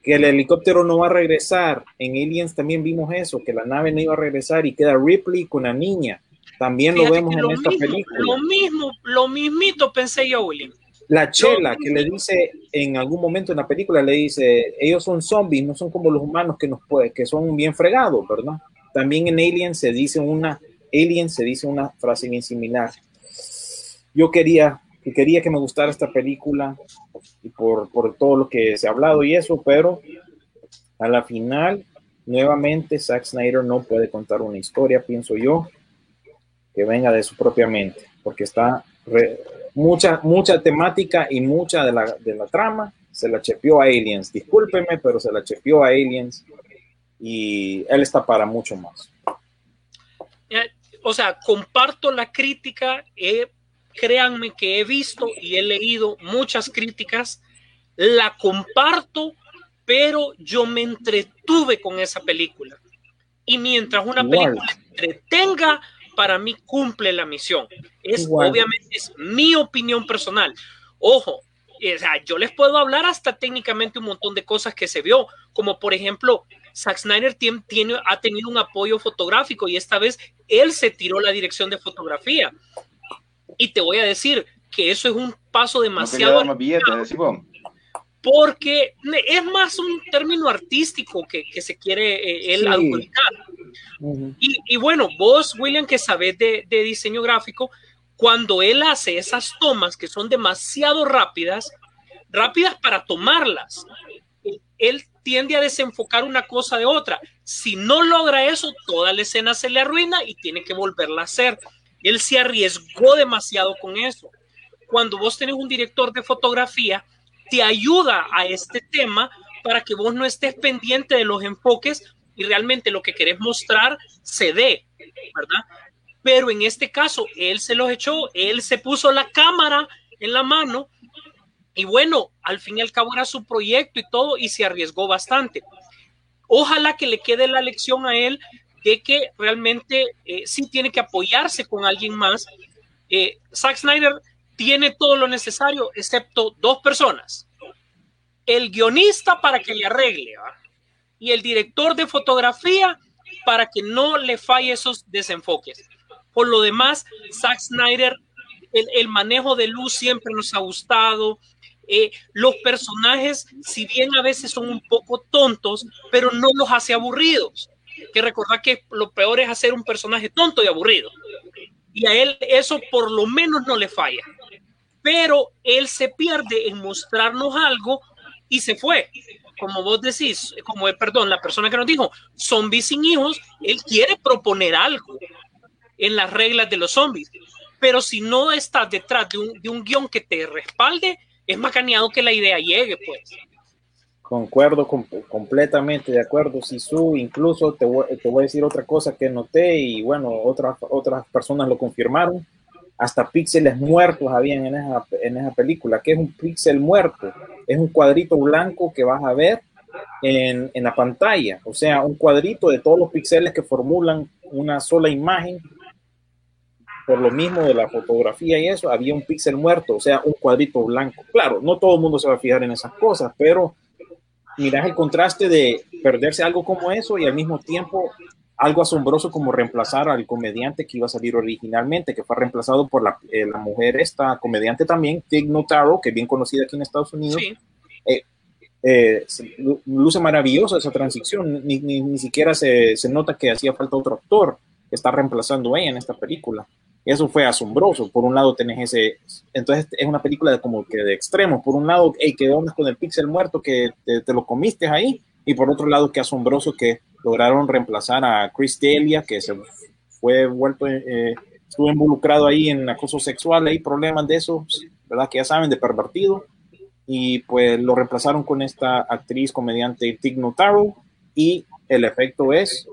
Que 0.06 0.14
el 0.14 0.24
helicóptero 0.24 0.84
no 0.84 1.00
va 1.00 1.08
a 1.08 1.14
regresar. 1.14 1.84
En 1.98 2.12
Aliens 2.12 2.54
también 2.54 2.84
vimos 2.84 3.12
eso, 3.12 3.42
que 3.44 3.52
la 3.52 3.66
nave 3.66 3.92
no 3.92 4.00
iba 4.00 4.14
a 4.14 4.18
regresar 4.18 4.64
y 4.68 4.76
queda 4.76 4.96
Ripley 4.96 5.46
con 5.46 5.64
la 5.64 5.74
niña. 5.74 6.22
También 6.60 6.94
lo 6.94 7.02
Fíjate 7.02 7.18
vemos 7.18 7.34
que 7.34 7.40
en 7.40 7.42
lo 7.42 7.52
esta 7.52 7.70
mismo, 7.72 7.86
película. 7.88 8.20
Lo 8.20 8.38
mismo, 8.38 8.92
lo 9.04 9.28
mismito 9.28 9.92
pensé 9.92 10.30
yo, 10.30 10.46
William. 10.46 10.72
La 11.08 11.30
chela 11.30 11.74
Lo 11.74 11.78
que 11.80 11.90
le 11.90 12.04
dice 12.04 12.52
en 12.72 12.98
algún 12.98 13.20
momento 13.20 13.52
en 13.52 13.58
la 13.58 13.68
película, 13.68 14.04
le 14.04 14.12
dice, 14.12 14.76
ellos 14.80 15.04
son 15.04 15.24
zombies, 15.24 15.66
no 15.66 15.76
son 15.76 15.90
como 15.90 16.12
los 16.12 16.22
humanos 16.22 16.56
que 16.60 16.68
nos 16.68 16.82
puede, 16.88 17.12
que 17.12 17.26
son 17.26 17.56
bien 17.56 17.74
fregados, 17.74 18.28
¿verdad? 18.28 18.60
También 18.94 19.28
en 19.28 19.36
Alien 19.36 19.74
se 19.74 19.92
dice 19.92 20.20
una, 20.20 20.60
Alien 20.94 21.30
se 21.30 21.44
dice 21.44 21.66
una 21.66 21.90
frase 21.98 22.30
bien 22.30 22.44
similar. 22.44 22.92
Yo 24.14 24.30
quería, 24.30 24.82
que 25.06 25.14
quería 25.14 25.42
que 25.42 25.52
me 25.52 25.60
gustara 25.60 25.92
esta 25.92 26.12
película 26.12 26.76
y 27.44 27.50
por, 27.50 27.90
por 27.92 28.16
todo 28.18 28.36
lo 28.36 28.50
que 28.50 28.76
se 28.76 28.88
ha 28.88 28.92
hablado 28.92 29.24
y 29.24 29.36
eso, 29.36 29.62
pero 29.62 30.02
a 30.98 31.08
la 31.08 31.22
final, 31.22 31.86
nuevamente, 32.26 32.98
Zack 32.98 33.24
Snyder 33.24 33.64
no 33.64 33.84
puede 33.84 34.10
contar 34.10 34.42
una 34.42 34.58
historia, 34.58 35.04
pienso 35.06 35.38
yo, 35.38 35.68
que 36.74 36.84
venga 36.84 37.12
de 37.12 37.22
su 37.22 37.36
propia 37.36 37.68
mente, 37.68 38.02
porque 38.24 38.46
está 38.46 38.84
re- 39.06 39.40
mucha, 39.76 40.20
mucha 40.24 40.60
temática 40.60 41.28
y 41.30 41.40
mucha 41.40 41.86
de 41.86 41.92
la, 41.92 42.16
de 42.20 42.34
la 42.36 42.48
trama 42.48 42.92
se 43.12 43.30
la 43.30 43.40
chepió 43.42 43.82
a 43.82 43.86
Aliens. 43.86 44.34
Discúlpeme, 44.34 44.98
pero 44.98 45.20
se 45.20 45.32
la 45.32 45.44
chepió 45.44 45.84
a 45.84 45.90
Aliens 45.90 46.44
y 47.20 47.86
él 47.88 48.02
está 48.02 48.26
para 48.26 48.46
mucho 48.48 48.76
más. 48.76 49.12
Eh, 50.50 50.66
O 51.04 51.14
sea, 51.14 51.38
comparto 51.40 52.12
la 52.12 52.32
crítica. 52.32 53.06
eh, 53.16 53.46
créanme 53.96 54.52
que 54.52 54.80
he 54.80 54.84
visto 54.84 55.28
y 55.42 55.56
he 55.56 55.64
leído 55.64 56.18
muchas 56.22 56.70
críticas. 56.70 57.42
La 57.96 58.36
comparto, 58.38 59.34
pero 59.86 60.34
yo 60.38 60.66
me 60.66 60.82
entretuve 60.82 61.80
con 61.80 62.00
esa 62.00 62.20
película. 62.22 62.78
Y 63.46 63.58
mientras 63.58 64.06
una 64.06 64.24
película 64.30 64.78
entretenga, 64.90 65.82
para 66.16 66.38
mí 66.40 66.56
cumple 66.66 67.12
la 67.14 67.26
misión. 67.26 67.68
Es 68.04 68.28
obviamente 68.50 68.88
es 68.92 69.12
mi 69.18 69.56
opinión 69.56 70.06
personal. 70.08 70.54
Ojo, 71.00 71.42
eh, 71.82 71.96
o 71.96 72.00
sea, 72.00 72.24
yo 72.24 72.38
les 72.38 72.52
puedo 72.52 72.78
hablar 72.78 73.06
hasta 73.06 73.38
técnicamente 73.38 74.00
un 74.00 74.06
montón 74.06 74.34
de 74.34 74.46
cosas 74.46 74.74
que 74.74 74.88
se 74.88 75.02
vio, 75.02 75.28
como 75.54 75.78
por 75.80 75.94
ejemplo, 75.94 76.46
Zack 76.74 76.98
Snyder 76.98 77.38
tien- 77.38 77.64
tiene, 77.68 77.96
ha 78.06 78.20
tenido 78.20 78.50
un 78.50 78.58
apoyo 78.58 78.98
fotográfico 78.98 79.68
y 79.68 79.76
esta 79.78 80.00
vez 80.00 80.18
él 80.48 80.72
se 80.72 80.90
tiró 80.90 81.20
la 81.20 81.32
dirección 81.32 81.70
de 81.70 81.78
fotografía. 81.78 82.52
Y 83.66 83.70
te 83.70 83.82
voy 83.82 83.98
a 83.98 84.04
decir 84.04 84.46
que 84.70 84.92
eso 84.92 85.10
es 85.10 85.16
un 85.16 85.34
paso 85.52 85.80
No 85.80 85.84
demasiado 85.86 86.46
más 86.46 86.56
billetes, 86.58 87.16
porque 88.22 88.94
es 89.28 89.44
más 89.46 89.80
un 89.80 90.02
término 90.12 90.48
artístico 90.48 91.26
que, 91.28 91.44
que 91.52 91.62
se 91.62 91.78
quiere 91.78 92.16
eh, 92.16 92.54
él 92.54 92.62
Sí. 92.62 92.68
adjudicar. 92.68 93.34
Y, 94.40 94.58
y 94.68 94.78
bueno, 94.78 95.10
vos, 95.18 95.56
William, 95.58 95.86
que 95.86 95.98
sabes 95.98 96.38
de, 96.38 96.64
de 96.68 96.84
diseño 96.84 97.22
gráfico, 97.24 97.72
cuando 98.16 98.62
él 98.62 98.84
hace 98.84 99.18
esas 99.18 99.54
tomas 99.60 99.98
que 99.98 100.08
son 100.08 100.30
demasiado 100.30 101.06
rápidas, 101.06 101.72
rápidas 102.30 102.76
para 102.82 103.04
tomarlas, 103.06 103.86
él 104.78 105.04
tiende 105.24 105.56
a 105.56 105.62
desenfocar 105.62 106.24
una 106.24 106.46
cosa 106.46 106.78
de 106.78 106.86
otra. 106.86 107.20
Si 107.44 107.76
no 107.76 108.04
logra 108.04 108.46
eso, 108.46 108.74
toda 108.86 109.12
la 109.12 109.24
escena 109.24 109.54
se 109.56 109.70
le 109.70 109.80
arruina 109.80 110.24
y 110.24 110.36
tiene 110.36 110.64
que 110.64 110.74
volverla 110.74 111.22
a 111.22 111.26
hacer. 111.26 111.58
Él 112.06 112.20
se 112.20 112.38
arriesgó 112.38 113.16
demasiado 113.16 113.76
con 113.82 113.98
eso. 113.98 114.30
Cuando 114.86 115.18
vos 115.18 115.40
tenés 115.40 115.56
un 115.56 115.68
director 115.68 116.14
de 116.14 116.22
fotografía, 116.22 117.04
te 117.50 117.64
ayuda 117.64 118.28
a 118.32 118.46
este 118.46 118.80
tema 118.80 119.32
para 119.64 119.82
que 119.82 119.96
vos 119.96 120.14
no 120.14 120.24
estés 120.24 120.54
pendiente 120.54 121.16
de 121.16 121.26
los 121.26 121.42
enfoques 121.42 122.04
y 122.36 122.44
realmente 122.44 122.92
lo 122.92 123.02
que 123.02 123.16
querés 123.16 123.40
mostrar 123.40 123.98
se 124.22 124.54
dé, 124.54 124.86
¿verdad? 125.00 125.66
Pero 126.22 126.52
en 126.52 126.62
este 126.62 126.92
caso, 126.92 127.26
él 127.36 127.60
se 127.60 127.74
los 127.74 127.90
echó, 127.90 128.30
él 128.36 128.62
se 128.62 128.78
puso 128.78 129.12
la 129.12 129.28
cámara 129.32 129.88
en 130.20 130.32
la 130.32 130.44
mano 130.44 130.90
y 131.74 131.86
bueno, 131.86 132.30
al 132.44 132.60
fin 132.60 132.78
y 132.78 132.82
al 132.82 132.92
cabo 132.92 133.16
era 133.16 133.26
su 133.26 133.46
proyecto 133.46 134.00
y 134.00 134.10
todo 134.12 134.38
y 134.38 134.50
se 134.50 134.64
arriesgó 134.64 135.08
bastante. 135.08 135.64
Ojalá 136.48 136.98
que 136.98 137.08
le 137.08 137.18
quede 137.18 137.48
la 137.48 137.62
lección 137.62 138.06
a 138.06 138.16
él 138.16 138.40
de 138.86 139.02
que 139.02 139.32
realmente 139.36 140.06
eh, 140.26 140.44
sí 140.46 140.70
tiene 140.70 140.92
que 140.92 141.00
apoyarse 141.00 141.66
con 141.66 141.86
alguien 141.86 142.14
más. 142.14 142.46
Eh, 143.10 143.40
Zack 143.54 143.78
Snyder 143.78 144.14
tiene 144.56 144.96
todo 144.98 145.16
lo 145.16 145.28
necesario 145.28 145.90
excepto 145.96 146.56
dos 146.60 146.78
personas. 146.84 147.48
El 148.46 148.70
guionista 148.70 149.42
para 149.42 149.60
que 149.60 149.74
le 149.74 149.88
arregle 149.88 150.36
y 151.18 151.32
el 151.32 151.42
director 151.42 151.96
de 151.96 152.06
fotografía 152.06 153.00
para 153.44 153.66
que 153.74 153.82
no 153.82 154.20
le 154.20 154.38
falle 154.38 154.74
esos 154.74 155.10
desenfoques. 155.10 155.90
Por 156.32 156.48
lo 156.48 156.62
demás, 156.62 157.06
Zack 157.34 157.60
Snyder, 157.60 158.16
el, 158.72 158.86
el 158.94 159.08
manejo 159.08 159.56
de 159.56 159.66
luz 159.66 159.94
siempre 159.94 160.32
nos 160.32 160.54
ha 160.54 160.60
gustado. 160.60 161.40
Eh, 161.88 162.12
los 162.34 162.54
personajes, 162.64 163.48
si 163.64 163.88
bien 163.88 164.16
a 164.16 164.22
veces 164.22 164.52
son 164.52 164.70
un 164.70 164.82
poco 164.82 165.26
tontos, 165.32 165.88
pero 166.12 166.30
no 166.30 166.50
los 166.54 166.70
hace 166.72 166.94
aburridos. 166.94 167.72
Que 168.14 168.22
recordar 168.22 168.62
que 168.62 168.84
lo 168.92 169.12
peor 169.12 169.40
es 169.40 169.50
hacer 169.50 169.74
un 169.74 169.84
personaje 169.84 170.30
tonto 170.30 170.64
y 170.64 170.68
aburrido. 170.68 171.10
Y 171.94 172.06
a 172.08 172.14
él 172.14 172.38
eso 172.42 172.80
por 172.92 173.12
lo 173.12 173.26
menos 173.26 173.64
no 173.66 173.78
le 173.78 173.88
falla. 173.88 174.22
Pero 175.02 175.52
él 175.64 175.88
se 175.88 176.10
pierde 176.10 176.68
en 176.68 176.78
mostrarnos 176.78 177.56
algo 177.56 178.02
y 178.50 178.60
se 178.60 178.76
fue. 178.76 179.10
Como 179.60 179.84
vos 179.84 180.02
decís, 180.02 180.54
como 180.66 180.86
perdón, 180.98 181.30
la 181.30 181.42
persona 181.42 181.70
que 181.70 181.78
nos 181.78 181.86
dijo, 181.86 182.12
zombies 182.36 182.88
sin 182.88 183.06
hijos, 183.06 183.40
él 183.62 183.82
quiere 183.84 184.18
proponer 184.18 184.76
algo 184.76 185.18
en 185.98 186.16
las 186.16 186.32
reglas 186.32 186.70
de 186.70 186.78
los 186.78 186.92
zombies. 186.92 187.32
Pero 187.80 188.02
si 188.02 188.22
no 188.22 188.52
estás 188.52 188.90
detrás 188.90 189.30
de 189.30 189.38
un, 189.38 189.62
de 189.62 189.70
un 189.70 189.84
guion 189.84 190.10
que 190.10 190.22
te 190.22 190.46
respalde, 190.48 191.18
es 191.48 191.58
más 191.58 191.72
caneado 191.72 192.10
que 192.10 192.24
la 192.24 192.34
idea 192.34 192.58
llegue, 192.58 192.98
pues. 193.06 193.22
Concuerdo 194.28 194.88
com- 194.88 195.06
completamente 195.30 196.12
de 196.12 196.20
acuerdo, 196.20 196.62
Sisu. 196.62 197.16
Incluso 197.16 197.74
te 197.74 197.86
voy, 197.86 198.06
te 198.22 198.28
voy 198.30 198.42
a 198.42 198.48
decir 198.48 198.64
otra 198.64 198.84
cosa 198.84 199.16
que 199.16 199.30
noté 199.30 199.78
y 199.78 200.02
bueno, 200.02 200.32
otras, 200.32 200.78
otras 200.90 201.26
personas 201.28 201.68
lo 201.68 201.78
confirmaron. 201.78 202.46
Hasta 202.98 203.30
píxeles 203.30 203.78
muertos 203.78 204.32
habían 204.32 204.66
en 204.66 204.76
esa, 204.76 205.06
en 205.22 205.38
esa 205.38 205.52
película. 205.52 206.02
¿Qué 206.04 206.14
es 206.14 206.18
un 206.18 206.32
píxel 206.32 206.80
muerto? 206.80 207.32
Es 207.68 207.78
un 207.78 207.90
cuadrito 207.90 208.38
blanco 208.38 208.92
que 208.92 209.04
vas 209.04 209.24
a 209.24 209.34
ver 209.34 209.62
en, 210.24 210.72
en 210.74 210.84
la 210.84 210.96
pantalla. 210.96 211.60
O 211.64 211.74
sea, 211.74 212.02
un 212.02 212.16
cuadrito 212.16 212.70
de 212.70 212.80
todos 212.80 212.98
los 212.98 213.12
píxeles 213.12 213.54
que 213.54 213.62
formulan 213.62 214.28
una 214.52 214.80
sola 214.80 215.10
imagen. 215.10 215.60
Por 217.06 217.20
lo 217.20 217.30
mismo 217.30 217.62
de 217.62 217.76
la 217.76 217.88
fotografía 217.88 218.58
y 218.58 218.70
eso, 218.70 218.90
había 218.90 219.14
un 219.14 219.22
píxel 219.22 219.56
muerto, 219.56 219.98
o 219.98 220.00
sea, 220.00 220.22
un 220.26 220.34
cuadrito 220.40 220.84
blanco. 220.84 221.22
Claro, 221.32 221.60
no 221.62 221.78
todo 221.78 221.94
el 221.94 222.02
mundo 222.02 222.18
se 222.18 222.28
va 222.28 222.34
a 222.34 222.40
fijar 222.40 222.64
en 222.64 222.72
esas 222.72 222.94
cosas, 222.94 223.32
pero 223.38 223.76
miras 224.58 224.86
el 224.86 224.96
contraste 224.96 225.50
de 225.50 225.86
perderse 226.04 226.44
algo 226.44 226.64
como 226.64 226.92
eso 226.92 227.18
y 227.18 227.26
al 227.26 227.34
mismo 227.34 227.60
tiempo 227.60 228.12
algo 228.58 228.82
asombroso 228.82 229.30
como 229.32 229.52
reemplazar 229.52 230.08
al 230.08 230.26
comediante 230.26 230.86
que 230.86 230.98
iba 230.98 231.06
a 231.06 231.10
salir 231.10 231.36
originalmente, 231.36 232.16
que 232.16 232.24
fue 232.24 232.38
reemplazado 232.38 232.88
por 232.88 233.04
la, 233.04 233.18
eh, 233.30 233.46
la 233.46 233.58
mujer, 233.58 234.00
esta 234.00 234.38
comediante 234.38 234.86
también, 234.86 235.24
Tig 235.28 235.50
Notaro, 235.50 236.00
que 236.02 236.10
es 236.10 236.16
bien 236.16 236.28
conocida 236.28 236.64
aquí 236.64 236.76
en 236.76 236.82
Estados 236.82 237.14
Unidos. 237.14 237.42
Sí. 237.42 237.58
Eh, 238.06 238.22
eh, 238.84 239.26
luce 239.86 240.20
maravillosa 240.20 240.78
esa 240.78 240.92
transición, 240.92 241.66
ni, 241.66 241.80
ni, 241.80 242.02
ni 242.02 242.18
siquiera 242.18 242.54
se, 242.54 242.96
se 242.96 243.10
nota 243.10 243.38
que 243.38 243.52
hacía 243.52 243.74
falta 243.74 243.98
otro 243.98 244.16
actor 244.16 244.58
que 244.90 244.96
está 244.96 245.12
reemplazando 245.12 245.76
a 245.76 245.80
ella 245.80 245.90
en 245.90 245.98
esta 245.98 246.14
película. 246.14 246.66
Eso 247.06 247.28
fue 247.28 247.46
asombroso. 247.46 248.10
Por 248.12 248.24
un 248.24 248.34
lado 248.34 248.56
tenés 248.56 248.92
ese, 248.92 249.20
entonces 249.54 249.88
es 249.92 250.08
una 250.08 250.22
película 250.22 250.52
de 250.52 250.60
como 250.60 250.84
que 250.86 250.98
de 250.98 251.14
extremos. 251.14 251.62
Por 251.64 251.76
un 251.76 251.86
lado, 251.86 252.14
hey, 252.20 252.34
¿qué 252.36 252.50
onda 252.50 252.74
con 252.74 252.88
el 252.88 252.98
pixel 252.98 253.28
muerto 253.28 253.62
que 253.62 253.92
te, 254.04 254.22
te 254.22 254.34
lo 254.34 254.46
comiste 254.46 254.88
ahí? 254.88 255.22
Y 255.46 255.54
por 255.54 255.70
otro 255.70 255.86
lado, 255.88 256.12
qué 256.12 256.20
asombroso 256.20 256.74
que 256.74 257.02
lograron 257.24 257.68
reemplazar 257.68 258.26
a 258.26 258.52
Chris 258.52 258.80
Delia, 258.80 259.22
que 259.22 259.40
se 259.40 259.54
fue 260.20 260.48
vuelto, 260.48 260.88
eh, 260.88 261.36
estuvo 261.70 261.92
involucrado 261.92 262.48
ahí 262.48 262.70
en 262.70 262.90
acoso 262.90 263.20
sexual, 263.20 263.68
hay 263.68 263.78
problemas 263.80 264.28
de 264.28 264.38
eso, 264.38 264.66
¿verdad? 265.08 265.30
Que 265.30 265.38
ya 265.38 265.44
saben, 265.44 265.70
de 265.70 265.78
pervertido. 265.78 266.46
Y 267.06 267.40
pues 267.40 267.80
lo 267.80 267.94
reemplazaron 267.94 268.42
con 268.42 268.64
esta 268.64 269.02
actriz 269.02 269.52
comediante 269.52 270.18
Tig 270.20 270.40
Notaro 270.40 270.96
y 271.36 271.68
el 271.88 272.04
efecto 272.04 272.52
es 272.52 272.88